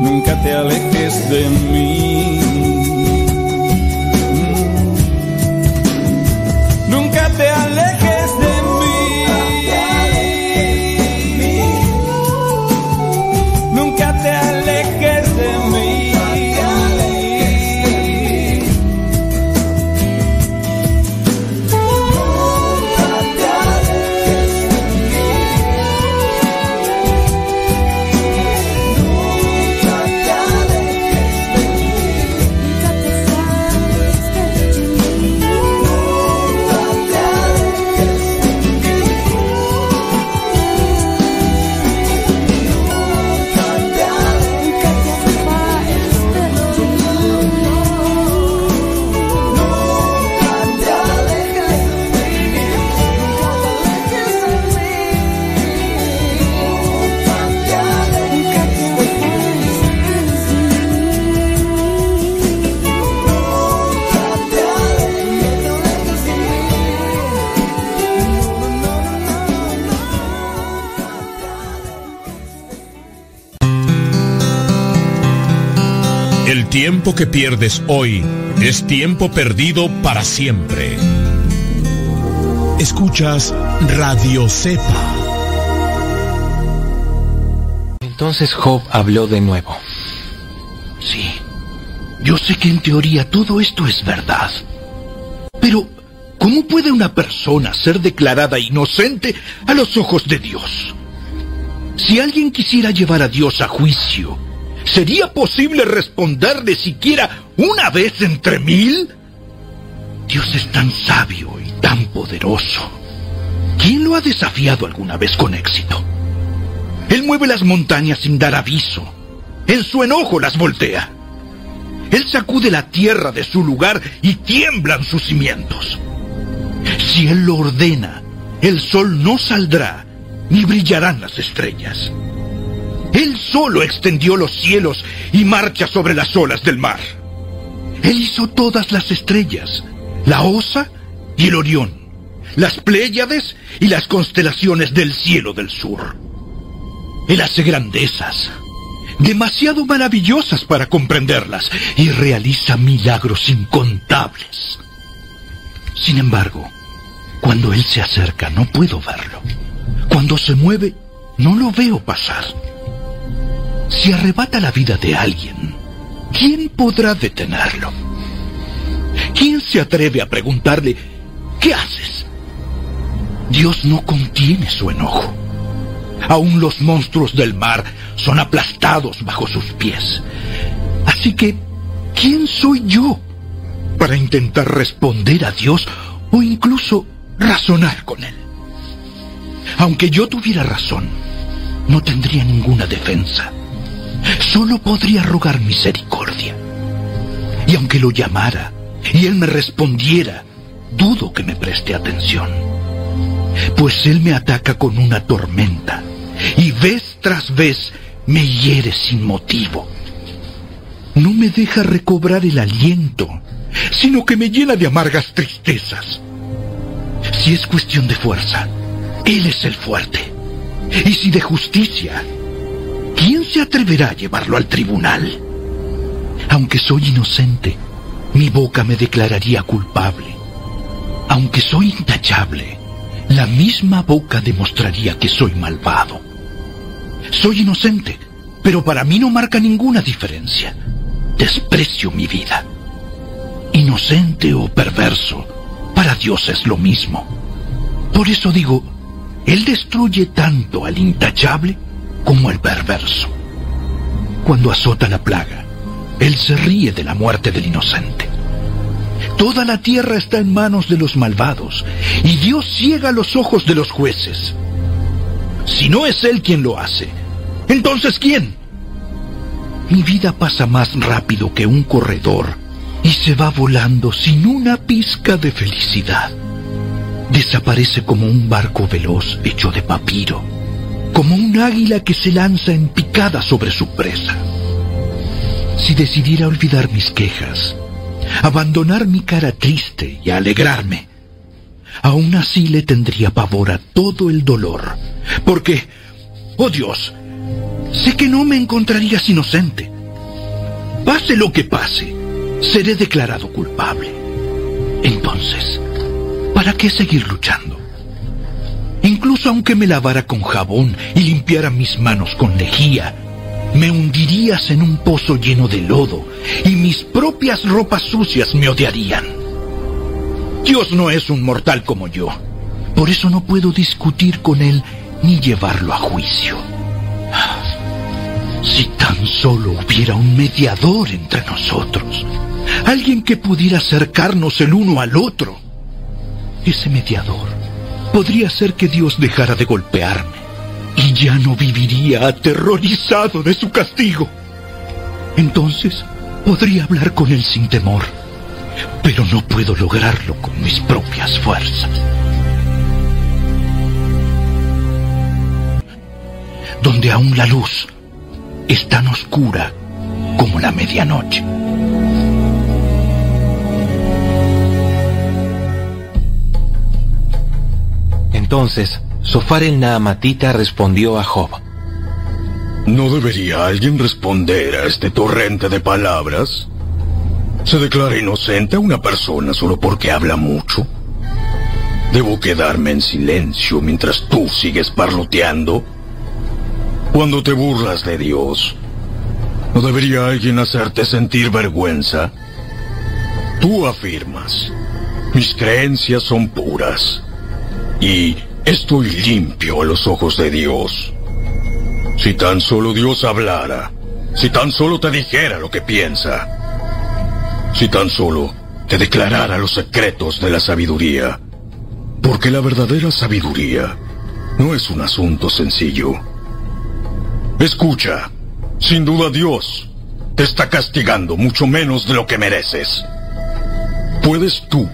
nunca 0.00 0.42
te 0.42 0.52
alejes 0.52 1.30
de 1.30 1.48
mí. 1.72 2.07
Tiempo 76.88 77.14
que 77.14 77.26
pierdes 77.26 77.82
hoy 77.86 78.24
es 78.62 78.86
tiempo 78.86 79.30
perdido 79.30 79.90
para 80.02 80.24
siempre. 80.24 80.96
Escuchas 82.80 83.54
Radio 83.98 84.48
Cepa. 84.48 85.14
Entonces 88.00 88.54
Job 88.54 88.80
habló 88.90 89.26
de 89.26 89.38
nuevo. 89.42 89.76
Sí, 90.98 91.30
yo 92.22 92.38
sé 92.38 92.54
que 92.54 92.70
en 92.70 92.80
teoría 92.80 93.28
todo 93.28 93.60
esto 93.60 93.86
es 93.86 94.02
verdad. 94.02 94.50
Pero, 95.60 95.86
¿cómo 96.38 96.66
puede 96.66 96.90
una 96.90 97.14
persona 97.14 97.74
ser 97.74 98.00
declarada 98.00 98.58
inocente 98.58 99.34
a 99.66 99.74
los 99.74 99.94
ojos 99.98 100.26
de 100.26 100.38
Dios? 100.38 100.94
Si 101.96 102.18
alguien 102.18 102.50
quisiera 102.50 102.92
llevar 102.92 103.20
a 103.20 103.28
Dios 103.28 103.60
a 103.60 103.68
juicio, 103.68 104.47
¿sería 104.98 105.32
posible 105.32 105.84
responderle 105.84 106.74
siquiera 106.74 107.44
una 107.56 107.88
vez 107.88 108.20
entre 108.20 108.58
mil? 108.58 109.08
Dios 110.26 110.52
es 110.56 110.66
tan 110.72 110.90
sabio 110.90 111.54
y 111.64 111.70
tan 111.80 112.06
poderoso. 112.06 112.90
¿Quién 113.78 114.02
lo 114.02 114.16
ha 114.16 114.20
desafiado 114.20 114.86
alguna 114.86 115.16
vez 115.16 115.36
con 115.36 115.54
éxito? 115.54 116.02
Él 117.10 117.22
mueve 117.22 117.46
las 117.46 117.62
montañas 117.62 118.18
sin 118.18 118.40
dar 118.40 118.56
aviso. 118.56 119.08
En 119.68 119.84
su 119.84 120.02
enojo 120.02 120.40
las 120.40 120.58
voltea. 120.58 121.08
Él 122.10 122.28
sacude 122.28 122.68
la 122.68 122.90
tierra 122.90 123.30
de 123.30 123.44
su 123.44 123.62
lugar 123.62 124.02
y 124.20 124.34
tiemblan 124.34 125.04
sus 125.04 125.22
cimientos. 125.26 125.96
Si 126.98 127.28
Él 127.28 127.44
lo 127.44 127.54
ordena, 127.54 128.20
el 128.62 128.80
sol 128.80 129.22
no 129.22 129.38
saldrá, 129.38 130.04
ni 130.50 130.64
brillarán 130.64 131.20
las 131.20 131.38
estrellas. 131.38 132.10
Él 133.18 133.36
solo 133.36 133.82
extendió 133.82 134.36
los 134.36 134.52
cielos 134.52 135.04
y 135.32 135.44
marcha 135.44 135.88
sobre 135.88 136.14
las 136.14 136.36
olas 136.36 136.62
del 136.62 136.78
mar. 136.78 137.00
Él 138.04 138.16
hizo 138.16 138.46
todas 138.48 138.92
las 138.92 139.10
estrellas, 139.10 139.82
la 140.24 140.42
Osa 140.42 140.88
y 141.36 141.48
el 141.48 141.56
Orión, 141.56 141.92
las 142.54 142.78
Pléyades 142.78 143.56
y 143.80 143.88
las 143.88 144.06
constelaciones 144.06 144.94
del 144.94 145.12
cielo 145.12 145.52
del 145.52 145.68
sur. 145.68 146.16
Él 147.28 147.40
hace 147.40 147.64
grandezas, 147.64 148.52
demasiado 149.18 149.84
maravillosas 149.84 150.64
para 150.64 150.86
comprenderlas, 150.86 151.72
y 151.96 152.10
realiza 152.10 152.76
milagros 152.76 153.48
incontables. 153.48 154.78
Sin 156.00 156.18
embargo, 156.18 156.70
cuando 157.40 157.72
Él 157.72 157.82
se 157.82 158.00
acerca 158.00 158.48
no 158.48 158.64
puedo 158.66 159.00
verlo. 159.00 159.42
Cuando 160.08 160.38
se 160.38 160.54
mueve, 160.54 160.94
no 161.36 161.56
lo 161.56 161.72
veo 161.72 161.98
pasar. 161.98 162.44
Si 163.88 164.12
arrebata 164.12 164.60
la 164.60 164.70
vida 164.70 164.96
de 164.96 165.16
alguien, 165.16 165.74
¿quién 166.32 166.68
podrá 166.68 167.14
detenerlo? 167.14 167.90
¿Quién 169.34 169.60
se 169.60 169.80
atreve 169.80 170.20
a 170.20 170.28
preguntarle, 170.28 170.96
¿qué 171.60 171.74
haces? 171.74 172.26
Dios 173.50 173.84
no 173.84 174.02
contiene 174.02 174.68
su 174.68 174.90
enojo. 174.90 175.34
Aún 176.28 176.60
los 176.60 176.80
monstruos 176.80 177.34
del 177.34 177.54
mar 177.54 177.84
son 178.16 178.38
aplastados 178.38 179.24
bajo 179.24 179.46
sus 179.46 179.64
pies. 179.72 180.22
Así 181.06 181.32
que, 181.32 181.56
¿quién 182.14 182.46
soy 182.46 182.82
yo 182.86 183.18
para 183.98 184.16
intentar 184.16 184.68
responder 184.68 185.44
a 185.44 185.52
Dios 185.52 185.88
o 186.30 186.42
incluso 186.42 187.06
razonar 187.38 188.04
con 188.04 188.22
Él? 188.22 188.34
Aunque 189.78 190.10
yo 190.10 190.28
tuviera 190.28 190.62
razón, 190.62 191.08
no 191.88 192.02
tendría 192.02 192.44
ninguna 192.44 192.86
defensa. 192.86 193.52
Solo 194.40 194.78
podría 194.78 195.22
rogar 195.22 195.60
misericordia. 195.60 196.54
Y 197.66 197.76
aunque 197.76 197.98
lo 197.98 198.10
llamara 198.10 198.72
y 199.12 199.26
Él 199.26 199.34
me 199.34 199.46
respondiera, 199.46 200.44
dudo 200.96 201.32
que 201.32 201.42
me 201.42 201.56
preste 201.56 201.94
atención. 201.94 202.48
Pues 203.76 204.06
Él 204.06 204.20
me 204.20 204.32
ataca 204.32 204.74
con 204.74 204.98
una 204.98 205.20
tormenta 205.20 206.02
y 206.56 206.70
vez 206.72 207.18
tras 207.20 207.54
vez 207.54 207.92
me 208.26 208.46
hiere 208.46 208.92
sin 208.92 209.24
motivo. 209.24 209.88
No 211.14 211.32
me 211.32 211.48
deja 211.48 211.82
recobrar 211.82 212.44
el 212.44 212.58
aliento, 212.58 213.28
sino 213.90 214.24
que 214.24 214.36
me 214.36 214.50
llena 214.50 214.76
de 214.76 214.86
amargas 214.86 215.32
tristezas. 215.34 216.20
Si 217.32 217.54
es 217.54 217.66
cuestión 217.66 218.06
de 218.06 218.14
fuerza, 218.14 218.68
Él 219.24 219.46
es 219.46 219.64
el 219.64 219.74
fuerte. 219.74 220.20
Y 221.04 221.12
si 221.12 221.30
de 221.30 221.40
justicia, 221.40 222.22
¿quién 222.22 222.37
atreverá 223.60 224.08
a 224.10 224.16
llevarlo 224.16 224.56
al 224.56 224.66
tribunal? 224.66 225.40
Aunque 226.50 226.78
soy 226.78 227.08
inocente, 227.08 227.76
mi 228.34 228.50
boca 228.50 228.84
me 228.84 228.96
declararía 228.96 229.62
culpable. 229.62 230.34
Aunque 231.28 231.60
soy 231.60 231.90
intachable, 231.90 232.78
la 233.28 233.46
misma 233.46 234.02
boca 234.02 234.40
demostraría 234.40 235.18
que 235.18 235.28
soy 235.28 235.54
malvado. 235.54 236.20
Soy 237.30 237.60
inocente, 237.60 238.18
pero 238.62 238.84
para 238.84 239.04
mí 239.04 239.18
no 239.18 239.30
marca 239.30 239.60
ninguna 239.60 240.00
diferencia. 240.00 240.74
Desprecio 241.36 242.10
mi 242.10 242.26
vida. 242.26 242.64
Inocente 243.72 244.54
o 244.54 244.68
perverso, 244.68 245.46
para 245.94 246.14
Dios 246.14 246.48
es 246.48 246.66
lo 246.66 246.76
mismo. 246.76 247.26
Por 248.12 248.28
eso 248.28 248.50
digo, 248.50 248.82
Él 249.46 249.64
destruye 249.64 250.26
tanto 250.26 250.84
al 250.84 250.98
intachable 250.98 251.76
como 252.24 252.48
al 252.48 252.60
perverso. 252.60 253.37
Cuando 254.48 254.70
azota 254.70 255.10
la 255.10 255.22
plaga, 255.22 255.66
Él 256.18 256.34
se 256.34 256.56
ríe 256.56 256.90
de 256.90 257.04
la 257.04 257.14
muerte 257.14 257.52
del 257.52 257.66
inocente. 257.66 258.26
Toda 259.36 259.66
la 259.66 259.82
tierra 259.82 260.16
está 260.16 260.38
en 260.38 260.54
manos 260.54 260.88
de 260.88 260.96
los 260.96 261.18
malvados 261.18 261.84
y 262.24 262.34
Dios 262.36 262.64
ciega 262.64 263.12
los 263.12 263.36
ojos 263.36 263.66
de 263.66 263.74
los 263.74 263.90
jueces. 263.90 264.54
Si 265.66 265.90
no 265.90 266.06
es 266.06 266.24
Él 266.24 266.40
quien 266.40 266.62
lo 266.62 266.78
hace, 266.78 267.10
entonces 267.68 268.18
¿quién? 268.18 268.54
Mi 269.90 270.02
vida 270.02 270.32
pasa 270.32 270.64
más 270.64 270.98
rápido 270.98 271.52
que 271.52 271.66
un 271.66 271.82
corredor 271.82 272.56
y 273.02 273.10
se 273.10 273.34
va 273.34 273.50
volando 273.50 274.12
sin 274.12 274.46
una 274.46 274.78
pizca 274.78 275.36
de 275.36 275.52
felicidad. 275.52 276.30
Desaparece 277.30 278.02
como 278.02 278.24
un 278.24 278.48
barco 278.48 278.88
veloz 278.90 279.40
hecho 279.44 279.70
de 279.70 279.82
papiro, 279.82 280.42
como 281.18 281.34
un 281.34 281.58
águila 281.58 282.04
que 282.04 282.14
se 282.14 282.30
lanza 282.30 282.70
en 282.70 282.90
picada 282.90 283.42
sobre 283.42 283.72
su 283.72 283.88
presa. 283.88 284.36
Si 285.76 285.92
decidiera 285.96 286.46
olvidar 286.46 286.92
mis 286.92 287.10
quejas, 287.10 287.74
abandonar 288.40 289.04
mi 289.08 289.22
cara 289.22 289.50
triste 289.50 290.20
y 290.24 290.30
alegrarme, 290.30 291.08
aún 292.02 292.36
así 292.36 292.68
le 292.68 292.82
tendría 292.82 293.30
pavor 293.30 293.72
a 293.72 293.78
todo 293.78 294.30
el 294.30 294.44
dolor, 294.44 294.96
porque, 295.44 295.88
oh 296.56 296.70
Dios, 296.70 297.12
sé 297.90 298.14
que 298.14 298.28
no 298.28 298.44
me 298.44 298.56
encontrarías 298.56 299.28
inocente. 299.28 299.90
Pase 301.04 301.36
lo 301.36 301.50
que 301.50 301.64
pase, 301.64 302.14
seré 302.60 302.94
declarado 302.94 303.52
culpable. 303.52 304.08
Entonces, 305.02 305.80
¿para 306.54 306.74
qué 306.74 306.88
seguir 306.88 307.26
luchando? 307.26 307.87
Incluso 309.28 309.50
aunque 309.50 309.74
me 309.74 309.86
lavara 309.86 310.26
con 310.26 310.40
jabón 310.40 310.96
y 311.14 311.20
limpiara 311.20 311.68
mis 311.68 311.98
manos 311.98 312.34
con 312.36 312.56
lejía, 312.56 313.14
me 313.74 313.90
hundirías 313.90 314.70
en 314.70 314.80
un 314.80 314.96
pozo 314.96 315.36
lleno 315.36 315.68
de 315.68 315.82
lodo 315.82 316.26
y 316.64 316.70
mis 316.70 317.04
propias 317.04 317.62
ropas 317.68 318.00
sucias 318.00 318.54
me 318.54 318.70
odiarían. 318.70 319.26
Dios 320.64 320.92
no 320.92 321.10
es 321.10 321.28
un 321.28 321.42
mortal 321.42 321.84
como 321.84 322.08
yo. 322.08 322.30
Por 322.94 323.10
eso 323.10 323.28
no 323.28 323.44
puedo 323.44 323.70
discutir 323.70 324.40
con 324.40 324.62
Él 324.62 324.82
ni 325.22 325.38
llevarlo 325.40 325.92
a 325.92 325.98
juicio. 325.98 326.56
Si 328.62 328.86
tan 328.96 329.26
solo 329.26 329.72
hubiera 329.72 330.14
un 330.14 330.38
mediador 330.38 331.06
entre 331.10 331.44
nosotros, 331.44 332.24
alguien 332.86 333.22
que 333.22 333.36
pudiera 333.36 333.76
acercarnos 333.76 334.58
el 334.62 334.72
uno 334.72 335.02
al 335.02 335.14
otro, 335.18 335.58
ese 336.64 336.88
mediador 336.88 337.67
podría 338.12 338.48
hacer 338.48 338.74
que 338.74 338.88
Dios 338.88 339.18
dejara 339.18 339.54
de 339.54 339.64
golpearme 339.64 340.38
y 340.96 341.12
ya 341.12 341.34
no 341.38 341.54
viviría 341.54 342.26
aterrorizado 342.26 343.42
de 343.42 343.54
su 343.54 343.70
castigo. 343.70 344.28
Entonces 345.36 346.04
podría 346.44 346.84
hablar 346.84 347.14
con 347.14 347.30
él 347.30 347.42
sin 347.42 347.68
temor, 347.68 348.02
pero 349.02 349.24
no 349.26 349.40
puedo 349.42 349.76
lograrlo 349.76 350.34
con 350.42 350.60
mis 350.60 350.80
propias 350.80 351.38
fuerzas. 351.38 351.90
Donde 356.82 357.10
aún 357.12 357.36
la 357.36 357.46
luz 357.46 357.86
es 358.66 358.88
tan 358.88 359.06
oscura 359.08 359.72
como 360.36 360.60
la 360.60 360.72
medianoche. 360.72 361.44
Entonces, 368.48 368.98
Sofar 369.20 369.62
el 369.62 369.78
Naamatita 369.78 370.54
respondió 370.54 371.18
a 371.18 371.22
Job. 371.22 371.50
¿No 372.86 373.12
debería 373.12 373.66
alguien 373.66 373.98
responder 373.98 374.74
a 374.74 374.84
este 374.84 375.10
torrente 375.10 375.68
de 375.68 375.80
palabras? 375.80 376.66
¿Se 377.64 377.78
declara 377.78 378.16
inocente 378.16 378.76
a 378.76 378.78
una 378.78 379.02
persona 379.02 379.52
solo 379.52 379.78
porque 379.78 380.10
habla 380.10 380.36
mucho? 380.36 380.86
¿Debo 382.14 382.40
quedarme 382.40 382.92
en 382.92 383.02
silencio 383.02 383.82
mientras 383.82 384.26
tú 384.30 384.48
sigues 384.48 384.90
parloteando? 384.90 385.84
Cuando 387.12 387.42
te 387.42 387.52
burlas 387.52 388.02
de 388.02 388.16
Dios, 388.16 388.74
¿no 389.74 389.82
debería 389.82 390.26
alguien 390.26 390.58
hacerte 390.58 391.04
sentir 391.04 391.50
vergüenza? 391.50 392.32
Tú 393.60 393.86
afirmas, 393.86 394.72
mis 395.34 395.54
creencias 395.54 396.22
son 396.22 396.48
puras 396.48 397.24
y 398.00 398.36
estoy 398.64 399.10
limpio 399.10 399.82
a 399.82 399.84
los 399.84 400.06
ojos 400.06 400.36
de 400.36 400.50
Dios. 400.50 401.12
Si 402.16 402.34
tan 402.34 402.60
solo 402.60 402.92
Dios 402.92 403.24
hablara, 403.24 403.90
si 404.34 404.50
tan 404.50 404.72
solo 404.72 405.00
te 405.00 405.10
dijera 405.10 405.58
lo 405.58 405.70
que 405.70 405.80
piensa, 405.80 407.70
si 407.74 407.88
tan 407.88 408.08
solo 408.08 408.52
te 408.88 408.98
declarara 408.98 409.58
los 409.58 409.72
secretos 409.72 410.40
de 410.40 410.50
la 410.50 410.60
sabiduría, 410.60 411.40
porque 412.22 412.50
la 412.50 412.60
verdadera 412.60 413.10
sabiduría 413.10 413.96
no 414.58 414.74
es 414.74 414.90
un 414.90 415.00
asunto 415.00 415.48
sencillo. 415.48 416.12
Escucha, 417.58 418.30
sin 418.78 419.04
duda 419.04 419.30
Dios 419.30 419.88
te 420.36 420.44
está 420.44 420.68
castigando 420.68 421.36
mucho 421.36 421.66
menos 421.66 422.06
de 422.06 422.14
lo 422.14 422.26
que 422.26 422.38
mereces. 422.38 423.04
¿Puedes 424.22 424.68
tú 424.68 424.88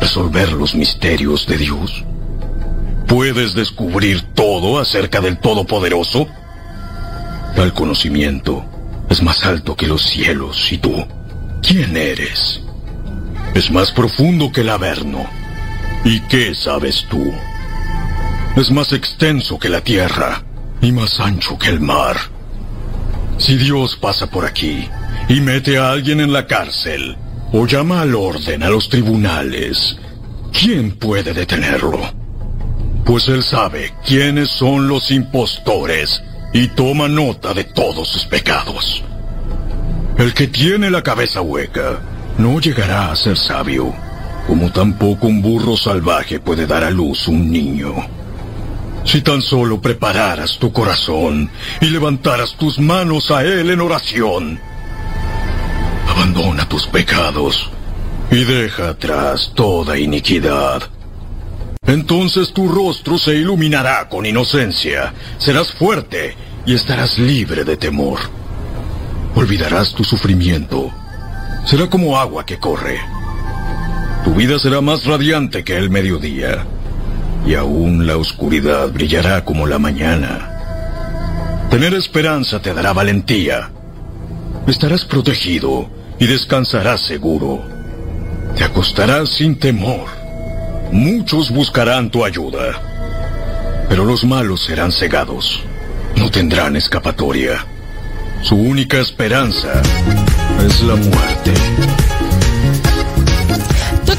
resolver 0.00 0.52
los 0.52 0.74
misterios 0.74 1.46
de 1.46 1.56
Dios? 1.56 2.04
¿Puedes 3.10 3.54
descubrir 3.54 4.22
todo 4.34 4.78
acerca 4.78 5.20
del 5.20 5.38
Todopoderoso? 5.38 6.28
Tal 7.56 7.74
conocimiento 7.74 8.64
es 9.08 9.20
más 9.20 9.44
alto 9.44 9.74
que 9.74 9.88
los 9.88 10.00
cielos 10.00 10.70
y 10.70 10.78
tú. 10.78 10.94
¿Quién 11.60 11.96
eres? 11.96 12.60
Es 13.52 13.68
más 13.72 13.90
profundo 13.90 14.52
que 14.52 14.60
el 14.60 14.68
Averno. 14.68 15.28
¿Y 16.04 16.20
qué 16.20 16.54
sabes 16.54 17.04
tú? 17.10 17.32
Es 18.54 18.70
más 18.70 18.92
extenso 18.92 19.58
que 19.58 19.68
la 19.68 19.80
tierra 19.80 20.44
y 20.80 20.92
más 20.92 21.18
ancho 21.18 21.58
que 21.58 21.70
el 21.70 21.80
mar. 21.80 22.16
Si 23.38 23.56
Dios 23.56 23.96
pasa 23.96 24.30
por 24.30 24.44
aquí 24.46 24.88
y 25.28 25.40
mete 25.40 25.78
a 25.78 25.90
alguien 25.90 26.20
en 26.20 26.32
la 26.32 26.46
cárcel 26.46 27.16
o 27.52 27.66
llama 27.66 28.02
al 28.02 28.14
orden 28.14 28.62
a 28.62 28.70
los 28.70 28.88
tribunales, 28.88 29.98
¿quién 30.52 30.92
puede 30.92 31.34
detenerlo? 31.34 32.19
Pues 33.10 33.26
él 33.26 33.42
sabe 33.42 33.92
quiénes 34.06 34.50
son 34.50 34.86
los 34.86 35.10
impostores 35.10 36.22
y 36.52 36.68
toma 36.68 37.08
nota 37.08 37.52
de 37.52 37.64
todos 37.64 38.06
sus 38.06 38.24
pecados. 38.24 39.02
El 40.16 40.32
que 40.32 40.46
tiene 40.46 40.92
la 40.92 41.02
cabeza 41.02 41.40
hueca 41.40 41.98
no 42.38 42.60
llegará 42.60 43.10
a 43.10 43.16
ser 43.16 43.36
sabio, 43.36 43.92
como 44.46 44.70
tampoco 44.70 45.26
un 45.26 45.42
burro 45.42 45.76
salvaje 45.76 46.38
puede 46.38 46.68
dar 46.68 46.84
a 46.84 46.90
luz 46.92 47.26
un 47.26 47.50
niño. 47.50 47.96
Si 49.04 49.22
tan 49.22 49.42
solo 49.42 49.80
prepararas 49.82 50.56
tu 50.60 50.72
corazón 50.72 51.50
y 51.80 51.86
levantaras 51.86 52.54
tus 52.54 52.78
manos 52.78 53.32
a 53.32 53.42
Él 53.42 53.70
en 53.70 53.80
oración, 53.80 54.60
abandona 56.08 56.68
tus 56.68 56.86
pecados 56.86 57.70
y 58.30 58.44
deja 58.44 58.90
atrás 58.90 59.50
toda 59.56 59.98
iniquidad. 59.98 60.99
Entonces 61.90 62.52
tu 62.52 62.68
rostro 62.68 63.18
se 63.18 63.34
iluminará 63.34 64.08
con 64.08 64.24
inocencia, 64.24 65.12
serás 65.38 65.72
fuerte 65.72 66.36
y 66.64 66.74
estarás 66.74 67.18
libre 67.18 67.64
de 67.64 67.76
temor. 67.76 68.20
Olvidarás 69.34 69.92
tu 69.92 70.04
sufrimiento. 70.04 70.88
Será 71.66 71.90
como 71.90 72.16
agua 72.16 72.46
que 72.46 72.58
corre. 72.58 73.00
Tu 74.22 74.32
vida 74.34 74.60
será 74.60 74.80
más 74.80 75.04
radiante 75.04 75.64
que 75.64 75.76
el 75.76 75.90
mediodía 75.90 76.64
y 77.44 77.54
aún 77.54 78.06
la 78.06 78.18
oscuridad 78.18 78.92
brillará 78.92 79.44
como 79.44 79.66
la 79.66 79.80
mañana. 79.80 81.66
Tener 81.70 81.94
esperanza 81.94 82.62
te 82.62 82.72
dará 82.72 82.92
valentía. 82.92 83.70
Estarás 84.68 85.04
protegido 85.04 85.90
y 86.20 86.26
descansarás 86.28 87.00
seguro. 87.00 87.64
Te 88.56 88.62
acostarás 88.62 89.30
sin 89.30 89.58
temor. 89.58 90.19
Muchos 90.92 91.50
buscarán 91.52 92.10
tu 92.10 92.24
ayuda, 92.24 92.80
pero 93.88 94.04
los 94.04 94.24
malos 94.24 94.64
serán 94.64 94.90
cegados. 94.90 95.62
No 96.16 96.30
tendrán 96.30 96.74
escapatoria. 96.74 97.64
Su 98.42 98.56
única 98.56 98.98
esperanza 98.98 99.80
es 100.66 100.82
la 100.82 100.96
muerte. 100.96 101.99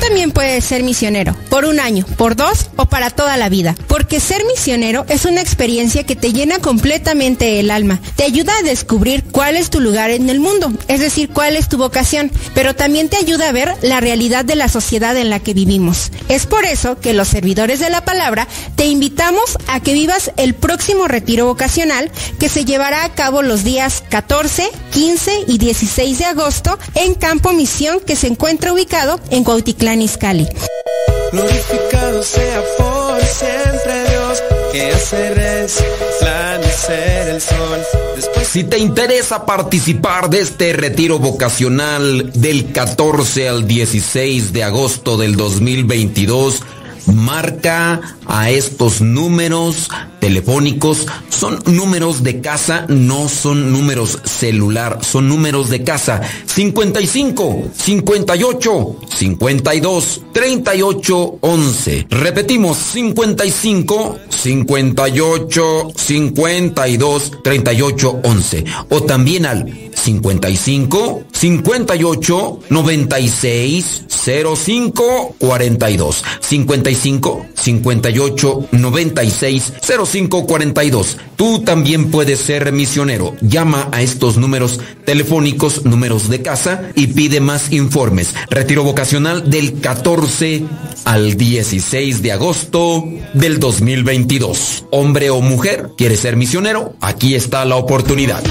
También 0.02 0.32
puedes 0.32 0.66
ser 0.66 0.82
misionero, 0.82 1.36
por 1.50 1.64
un 1.64 1.80
año, 1.80 2.06
por 2.18 2.36
dos 2.36 2.72
o 2.76 2.88
para 2.88 3.12
toda 3.12 3.38
la 3.38 3.50
vida. 3.50 3.76
Porque 3.88 4.20
ser 4.20 4.44
misionero 4.46 5.06
es 5.10 5.26
una 5.26 5.42
experiencia 5.42 6.04
que 6.04 6.16
te 6.16 6.34
llena 6.34 6.58
completamente 6.58 7.60
el 7.60 7.70
alma. 7.70 8.02
Te 8.16 8.24
ayuda 8.24 8.52
a 8.58 8.64
descubrir 8.64 9.24
cuál 9.32 9.56
es 9.56 9.70
tu 9.70 9.80
lugar 9.80 10.10
en 10.10 10.28
el 10.32 10.40
mundo, 10.40 10.74
es 10.88 11.00
decir, 11.02 11.30
cuál 11.30 11.56
es 11.56 11.70
tu 11.70 11.78
vocación, 11.78 12.32
pero 12.56 12.76
también 12.76 13.10
te 13.10 13.18
ayuda 13.18 13.50
a 13.50 13.52
ver 13.52 13.76
la 13.84 14.00
realidad 14.00 14.44
de 14.44 14.56
la 14.56 14.70
sociedad 14.70 15.16
en 15.16 15.30
la 15.30 15.40
que 15.40 15.54
vivimos. 15.54 16.12
Es 16.30 16.48
por 16.48 16.66
eso 16.66 17.00
que 17.00 17.14
los 17.14 17.28
servidores 17.28 17.80
de 17.80 17.92
la 17.92 18.04
palabra 18.04 18.48
te 18.76 18.88
invitamos 18.88 19.58
a 19.68 19.82
que 19.82 19.94
vivas 19.94 20.32
el 20.38 20.56
próximo 20.56 21.08
retiro 21.08 21.46
vocacional 21.46 22.12
que 22.40 22.50
se 22.50 22.66
llevará 22.66 23.04
a 23.04 23.14
cabo 23.14 23.44
los 23.44 23.64
días 23.64 24.04
14, 24.10 24.68
15 24.94 25.44
y 25.48 25.60
16 25.60 26.18
de 26.18 26.26
agosto 26.26 26.80
en 26.96 27.14
Campo 27.14 27.54
Misión 27.54 28.00
que 28.00 28.16
se 28.16 28.26
encuentra 28.26 28.74
ubicado 28.74 29.20
en 29.30 29.44
Cuautitlán 29.44 29.91
Izcalli. 30.00 30.48
Glorificado 31.32 32.24
sea 32.24 32.64
por 32.78 33.22
siempre 33.22 34.10
Dios, 34.10 34.44
que 34.72 34.92
hace 34.92 35.34
resplandecer 35.34 37.30
el 37.30 37.42
sol. 37.42 37.80
Después 38.16 38.48
Si 38.48 38.64
te 38.64 38.78
interesa 38.78 39.45
participar 39.45 40.30
de 40.30 40.42
este 40.42 40.74
retiro 40.74 41.20
vocacional 41.20 42.32
del 42.34 42.72
14 42.72 43.50
al 43.50 43.68
16 43.68 44.53
de 44.53 44.64
agosto 44.64 45.18
del 45.18 45.36
2022, 45.36 46.61
marca 47.08 48.02
a 48.26 48.50
estos 48.50 49.02
números 49.02 49.90
telefónicos. 50.22 51.08
Son 51.27 51.59
números 51.66 52.24
de 52.24 52.40
casa, 52.40 52.85
no 52.88 53.27
son 53.27 53.74
números 53.74 54.19
celular, 54.24 55.00
son 55.03 55.27
números 55.27 55.69
de 55.69 55.83
casa. 55.83 56.22
55 56.45 57.72
58 57.75 58.95
52 59.14 60.22
38 60.32 61.38
11. 61.41 62.08
Repetimos, 62.09 62.77
55 62.77 64.19
58 64.30 65.88
52 65.95 67.32
38 67.43 68.22
11. 68.24 68.66
O 68.90 69.03
también 69.03 69.45
al 69.45 69.66
55 69.95 71.24
58 71.32 72.59
96 72.69 74.06
05 74.09 75.35
42. 75.40 76.24
55 76.40 77.45
58 77.56 78.67
96 78.72 79.74
05 79.82 80.11
42. 80.20 81.18
Tú 81.36 81.62
también 81.64 82.12
puedes 82.12 82.40
ser 82.40 82.72
misionero. 82.72 83.34
Llama 83.42 83.88
a 83.92 84.02
estos 84.02 84.38
números 84.38 84.80
telefónicos, 85.06 85.86
números 85.86 86.30
de 86.30 86.42
casa 86.42 86.90
y 86.96 87.08
pide 87.08 87.40
más 87.40 87.72
informes. 87.72 88.34
Retiro 88.50 88.84
vocacional 88.84 89.50
del 89.50 89.80
14 89.80 90.64
al 91.06 91.38
16 91.38 92.22
de 92.22 92.32
agosto 92.34 93.06
del 93.34 93.60
2022. 93.60 94.86
Hombre 94.92 95.30
o 95.30 95.42
mujer, 95.42 95.92
¿quieres 95.98 96.20
ser 96.20 96.36
misionero? 96.36 96.94
Aquí 97.02 97.36
está 97.36 97.64
la 97.66 97.78
oportunidad. 97.78 98.44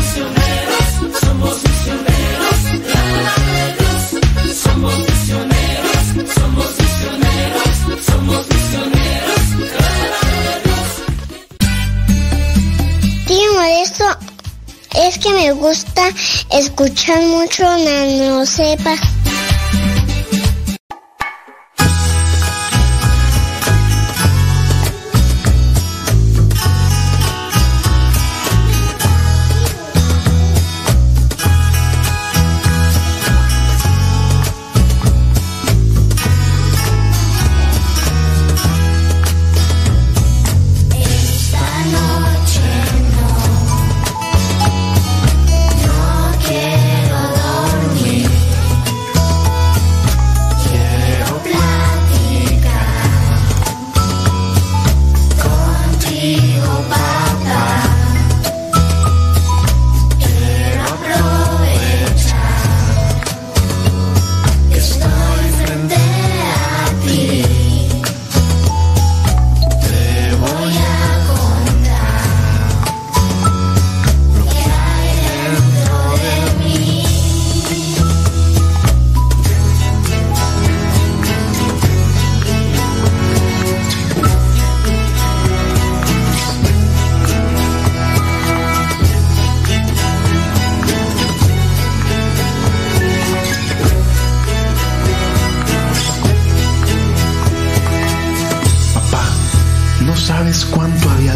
Es 14.95 15.19
que 15.19 15.33
me 15.33 15.51
gusta 15.53 16.03
escuchar 16.53 17.23
mucho 17.23 17.65
Nano 17.65 18.47
Sepa. 18.47 18.95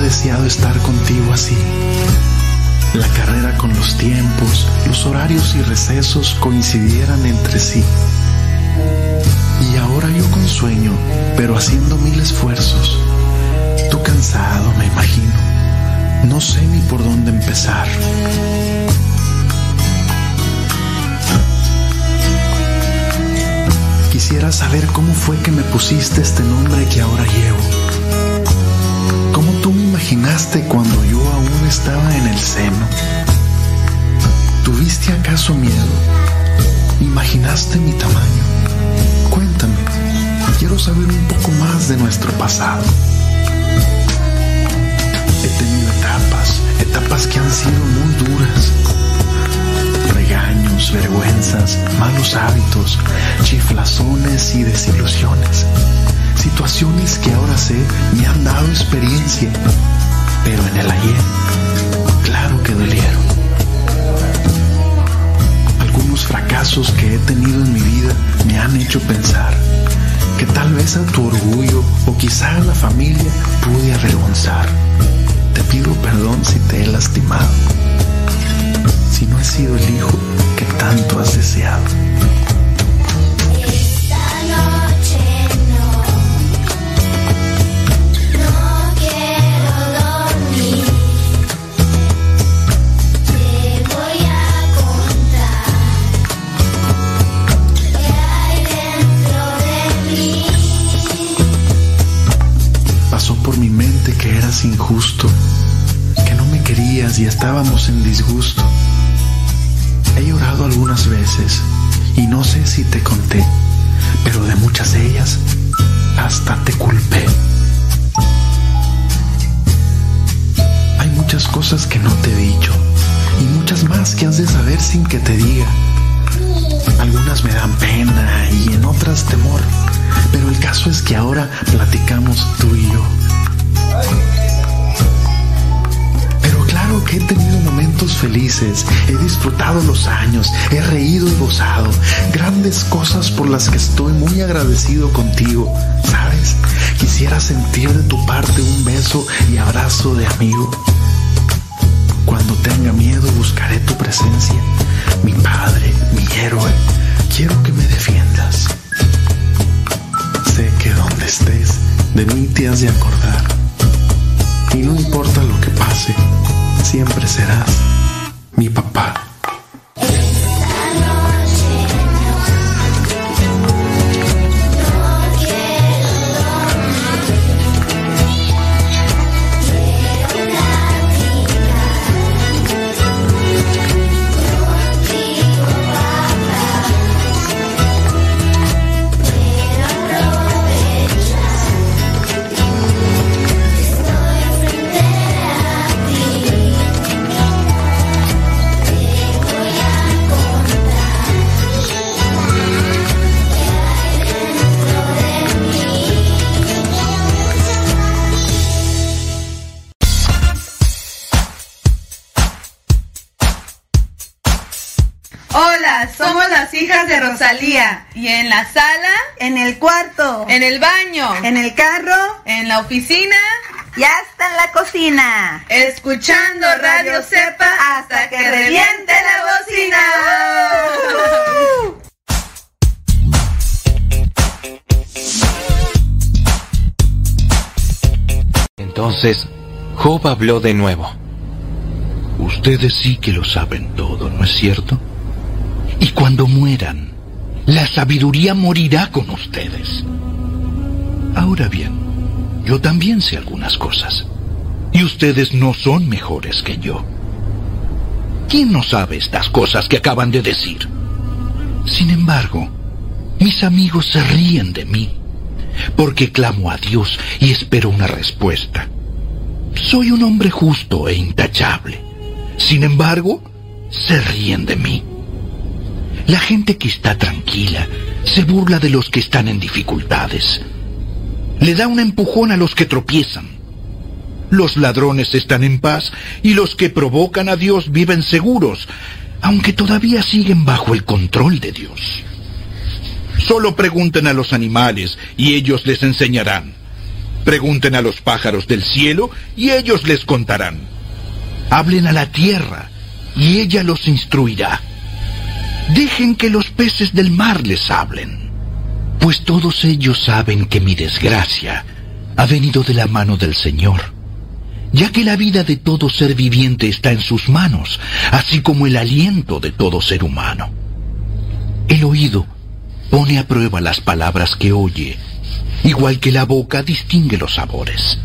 Deseado 0.05 0.44
estar 0.44 0.77
contigo 0.81 1.33
así. 1.33 1.57
La 2.93 3.09
carrera 3.09 3.57
con 3.57 3.75
los 3.75 3.97
tiempos, 3.97 4.67
los 4.86 5.07
horarios 5.07 5.55
y 5.57 5.62
recesos 5.62 6.35
coincidieran 6.41 7.25
entre 7.25 7.59
sí. 7.59 7.83
Y 9.73 9.77
ahora 9.77 10.09
yo 10.11 10.31
con 10.31 10.47
sueño, 10.47 10.93
pero 11.36 11.57
haciendo 11.57 11.97
mil 11.97 12.20
esfuerzos. 12.20 12.99
Tú 13.91 14.03
cansado, 14.03 14.73
me 14.78 14.86
imagino. 14.86 15.33
No 16.28 16.41
sé 16.41 16.61
ni 16.67 16.81
por 16.81 17.03
dónde 17.03 17.31
empezar. 17.31 17.89
Quisiera 24.12 24.53
saber 24.53 24.86
cómo 24.89 25.12
fue 25.15 25.36
que 25.39 25.51
me 25.51 25.62
pusiste 25.62 26.20
este 26.20 26.43
nombre 26.43 26.85
que 26.86 27.01
ahora 27.01 27.25
llevo. 27.25 27.74
¿Cómo 29.94 30.02
tú 30.02 30.08
me 30.08 30.12
imaginaste 30.12 30.60
cuando 30.62 31.05
yo 31.05 31.20
aún 31.20 31.68
estaba 31.68 32.16
en 32.16 32.26
el 32.26 32.39
seno? 32.39 32.89
¿Tuviste 34.64 35.12
acaso 35.12 35.55
miedo? 35.55 35.94
¿Imaginaste 37.00 37.78
mi 37.78 37.92
tamaño? 37.92 38.42
Cuéntame, 39.31 39.76
quiero 40.58 40.76
saber 40.81 41.06
un 41.06 41.28
poco 41.28 41.52
más 41.60 41.89
de 41.89 41.97
nuestro 41.97 42.32
pasado. 42.32 42.82
He 45.44 45.48
tenido 45.58 45.92
etapas, 45.92 46.60
etapas 46.81 47.26
que 47.28 47.39
han 47.39 47.52
sido 47.52 47.78
muy 47.78 48.14
duras. 48.14 48.73
Regaños, 50.12 50.92
vergüenzas, 50.92 51.78
malos 52.00 52.34
hábitos, 52.34 52.98
chiflazones 53.44 54.56
y 54.56 54.64
desilusiones. 54.64 55.64
Situaciones 56.44 57.18
que 57.20 57.32
ahora 57.32 57.56
sé 57.56 57.74
me 58.18 58.26
han 58.26 58.44
dado 58.44 58.66
experiencia, 58.68 59.50
pero 60.44 60.62
en 60.68 60.76
el 60.76 60.90
ayer, 60.90 61.16
claro 62.23 62.62
que 62.62 62.74
dolieron. 62.74 63.23
Algunos 65.81 66.26
fracasos 66.26 66.90
que 66.90 67.14
he 67.14 67.18
tenido 67.20 67.64
en 67.64 67.73
mi 67.73 67.81
vida 67.81 68.12
me 68.47 68.58
han 68.58 68.76
hecho 68.76 69.00
pensar 69.00 69.55
que 70.39 70.44
tal 70.44 70.74
vez 70.74 70.98
a 70.98 71.06
tu 71.06 71.28
orgullo 71.28 71.82
o 72.05 72.16
quizá 72.18 72.55
a 72.56 72.60
la 72.60 72.74
familia 72.74 73.32
pude 73.62 73.94
avergonzar. 73.94 74.68
Te 75.55 75.62
pido 75.64 75.94
perdón 76.02 76.44
si 76.44 76.58
te 76.68 76.82
he 76.82 76.86
lastimado, 76.89 77.48
si 79.10 79.24
no 79.24 79.40
he 79.40 79.44
sido 79.44 79.78
el 79.78 79.97
hijo 79.97 80.18
que 80.58 80.66
tanto 80.78 81.20
has 81.20 81.34
deseado. 81.39 81.84
Injusto, 104.65 105.28
que 106.26 106.34
no 106.34 106.44
me 106.47 106.62
querías 106.62 107.18
y 107.18 107.26
estábamos 107.26 107.89
en 107.89 108.02
disgusto. 108.02 108.62
He 110.17 110.26
llorado 110.26 110.65
algunas 110.65 111.07
veces 111.07 111.60
y 112.17 112.26
no 112.26 112.43
sé 112.44 112.67
si 112.67 112.84
te 112.84 113.02
conté, 113.02 113.44
pero 114.25 114.44
de 114.44 114.55
muchas 114.57 114.93
de 114.93 115.07
ellas 115.07 115.39
hasta 116.18 116.57
te 116.65 116.73
culpé. 116.73 117.26
Hay 120.99 121.10
muchas 121.10 121.47
cosas 121.49 121.86
que 121.86 121.99
no 121.99 122.10
te 122.15 122.33
he 122.33 122.36
dicho 122.36 122.73
y 123.41 123.44
muchas 123.59 123.84
más 123.84 124.15
que 124.15 124.26
has 124.26 124.39
de 124.39 124.47
saber 124.47 124.81
sin 124.81 125.05
que 125.05 125.18
te 125.18 125.36
diga. 125.36 125.67
Algunas 127.01 127.44
me 127.44 127.52
dan 127.52 127.73
pena 127.73 128.49
y 128.51 128.73
en 128.73 128.84
otras 128.84 129.25
temor, 129.25 129.60
pero 130.33 130.49
el 130.49 130.59
caso 130.59 130.91
es 130.91 131.02
que 131.02 131.17
ahora 131.17 131.51
platicamos 131.70 132.47
tú 132.59 132.75
y 132.75 132.91
yo. 132.91 134.43
He 137.10 137.20
tenido 137.20 137.60
momentos 137.60 138.16
felices, 138.16 138.84
he 139.07 139.16
disfrutado 139.23 139.81
los 139.83 140.08
años, 140.08 140.52
he 140.73 140.81
reído 140.81 141.28
y 141.28 141.34
gozado, 141.36 141.89
grandes 142.33 142.83
cosas 142.84 143.31
por 143.31 143.49
las 143.49 143.68
que 143.68 143.76
estoy 143.76 144.12
muy 144.12 144.41
agradecido 144.41 145.12
contigo, 145.12 145.73
¿sabes? 146.05 146.57
Quisiera 146.99 147.39
sentir 147.39 147.92
de 147.92 148.02
tu 148.08 148.26
parte 148.26 148.60
un 148.60 148.84
beso 148.84 149.24
y 149.52 149.58
abrazo 149.58 150.15
de 150.16 150.26
amigo. 150.26 150.70
Cuando 152.24 152.55
tenga 152.55 152.92
miedo 152.92 153.31
buscaré 153.33 153.78
tu 153.81 153.97
presencia, 153.97 154.57
mi 155.23 155.33
padre, 155.34 155.92
mi 156.16 156.26
héroe. 156.41 156.70
Quiero 157.34 157.62
que 157.62 157.73
me 157.73 157.86
defiendas. 157.86 158.66
Sé 160.55 160.70
que 160.78 160.91
donde 160.94 161.26
estés, 161.26 161.78
de 162.15 162.26
mí 162.26 162.47
te 162.49 162.68
has 162.68 162.81
de 162.81 162.89
acordar. 162.89 163.44
Y 164.73 164.78
no 164.78 164.94
importa 164.97 165.42
lo 165.42 165.60
que 165.60 165.68
pase, 165.70 166.15
siempre 166.84 167.26
serás 167.26 167.80
mi 168.56 168.68
papá. 168.68 169.33
La 218.55 218.73
sala? 218.73 219.15
En 219.39 219.58
el 219.58 219.78
cuarto. 219.81 220.47
¿En 220.49 220.62
el 220.62 220.78
baño? 220.78 221.34
¿En 221.42 221.57
el 221.57 221.74
carro? 221.74 222.41
¿En 222.44 222.68
la 222.68 222.78
oficina? 222.78 223.34
Y 223.97 224.05
hasta 224.05 224.49
en 224.49 224.57
la 224.57 224.70
cocina. 224.70 225.65
Escuchando 225.68 226.65
Radio 226.81 227.20
Cepa 227.23 227.68
hasta 227.97 228.28
que 228.28 228.39
reviente 228.39 229.12
la 229.28 229.36
bocina. 229.50 230.02
Entonces, 238.76 239.49
Job 239.97 240.28
habló 240.28 240.60
de 240.60 240.74
nuevo. 240.74 241.12
Ustedes 242.39 242.94
sí 242.94 243.16
que 243.16 243.33
lo 243.33 243.44
saben 243.44 243.97
todo, 243.97 244.31
¿no 244.31 244.44
es 244.44 244.52
cierto? 244.52 245.00
Y 245.99 246.10
cuando 246.10 246.47
mueran, 246.47 247.14
la 247.67 247.86
sabiduría 247.86 248.55
morirá 248.55 249.10
con 249.10 249.31
ustedes. 249.31 250.05
Ahora 251.34 251.68
bien, 251.68 251.93
yo 252.65 252.81
también 252.81 253.20
sé 253.20 253.36
algunas 253.36 253.78
cosas. 253.78 254.26
Y 254.93 255.02
ustedes 255.02 255.55
no 255.55 255.75
son 255.75 256.09
mejores 256.09 256.62
que 256.62 256.78
yo. 256.78 257.05
¿Quién 258.49 258.70
no 258.70 258.83
sabe 258.83 259.17
estas 259.17 259.49
cosas 259.49 259.89
que 259.89 259.97
acaban 259.97 260.31
de 260.31 260.43
decir? 260.43 260.89
Sin 261.86 262.10
embargo, 262.10 262.68
mis 263.41 263.65
amigos 263.65 264.07
se 264.07 264.23
ríen 264.23 264.73
de 264.73 264.84
mí, 264.84 265.10
porque 265.97 266.31
clamo 266.31 266.70
a 266.70 266.76
Dios 266.76 267.18
y 267.41 267.51
espero 267.51 267.89
una 267.89 268.07
respuesta. 268.07 268.89
Soy 269.75 270.10
un 270.10 270.23
hombre 270.23 270.51
justo 270.51 271.09
e 271.09 271.15
intachable. 271.15 272.01
Sin 272.57 272.84
embargo, 272.84 273.43
se 273.91 274.20
ríen 274.20 274.67
de 274.67 274.76
mí. 274.76 275.02
La 276.27 276.39
gente 276.39 276.78
que 276.78 276.89
está 276.89 277.19
tranquila 277.19 277.86
se 278.25 278.44
burla 278.44 278.78
de 278.78 278.89
los 278.89 279.11
que 279.11 279.20
están 279.20 279.47
en 279.47 279.61
dificultades. 279.61 280.62
Le 281.61 281.75
da 281.75 281.86
un 281.86 282.01
empujón 282.01 282.51
a 282.51 282.57
los 282.57 282.75
que 282.75 282.86
tropiezan. 282.86 283.49
Los 284.51 284.77
ladrones 284.77 285.35
están 285.35 285.65
en 285.65 285.81
paz 285.81 286.12
y 286.43 286.55
los 286.55 286.77
que 286.77 286.89
provocan 286.89 287.49
a 287.49 287.57
Dios 287.57 287.93
viven 287.93 288.23
seguros, 288.23 288.89
aunque 289.43 289.75
todavía 289.75 290.23
siguen 290.23 290.65
bajo 290.65 290.94
el 290.94 291.05
control 291.05 291.61
de 291.61 291.73
Dios. 291.73 292.01
Solo 293.39 293.77
pregunten 293.77 294.27
a 294.27 294.33
los 294.33 294.55
animales 294.55 295.19
y 295.36 295.55
ellos 295.55 295.86
les 295.86 296.03
enseñarán. 296.03 296.73
Pregunten 297.44 297.94
a 297.94 298.01
los 298.01 298.23
pájaros 298.23 298.67
del 298.67 298.83
cielo 298.83 299.31
y 299.57 299.70
ellos 299.70 300.07
les 300.07 300.25
contarán. 300.25 300.78
Hablen 301.69 302.07
a 302.07 302.12
la 302.12 302.33
tierra 302.33 302.89
y 303.36 303.59
ella 303.59 303.83
los 303.83 304.09
instruirá. 304.09 304.81
Dejen 305.92 306.34
que 306.34 306.50
los 306.50 306.70
peces 306.70 307.12
del 307.12 307.30
mar 307.30 307.66
les 307.66 307.90
hablen, 307.90 308.50
pues 309.20 309.42
todos 309.42 309.84
ellos 309.84 310.22
saben 310.22 310.66
que 310.66 310.80
mi 310.80 310.94
desgracia 310.94 311.84
ha 312.36 312.46
venido 312.46 312.82
de 312.82 312.94
la 312.94 313.06
mano 313.06 313.36
del 313.36 313.54
Señor, 313.54 314.00
ya 314.92 315.12
que 315.12 315.24
la 315.24 315.36
vida 315.36 315.62
de 315.62 315.76
todo 315.76 316.08
ser 316.08 316.34
viviente 316.34 316.88
está 316.88 317.12
en 317.12 317.20
sus 317.20 317.48
manos, 317.48 318.00
así 318.32 318.60
como 318.60 318.86
el 318.86 318.96
aliento 318.96 319.60
de 319.60 319.72
todo 319.72 320.00
ser 320.00 320.24
humano. 320.24 320.70
El 321.88 322.04
oído 322.04 322.46
pone 323.10 323.38
a 323.38 323.46
prueba 323.46 323.80
las 323.80 324.00
palabras 324.00 324.56
que 324.56 324.72
oye, 324.72 325.18
igual 325.84 326.18
que 326.18 326.32
la 326.32 326.44
boca 326.44 326.82
distingue 326.82 327.36
los 327.36 327.54
sabores. 327.54 328.18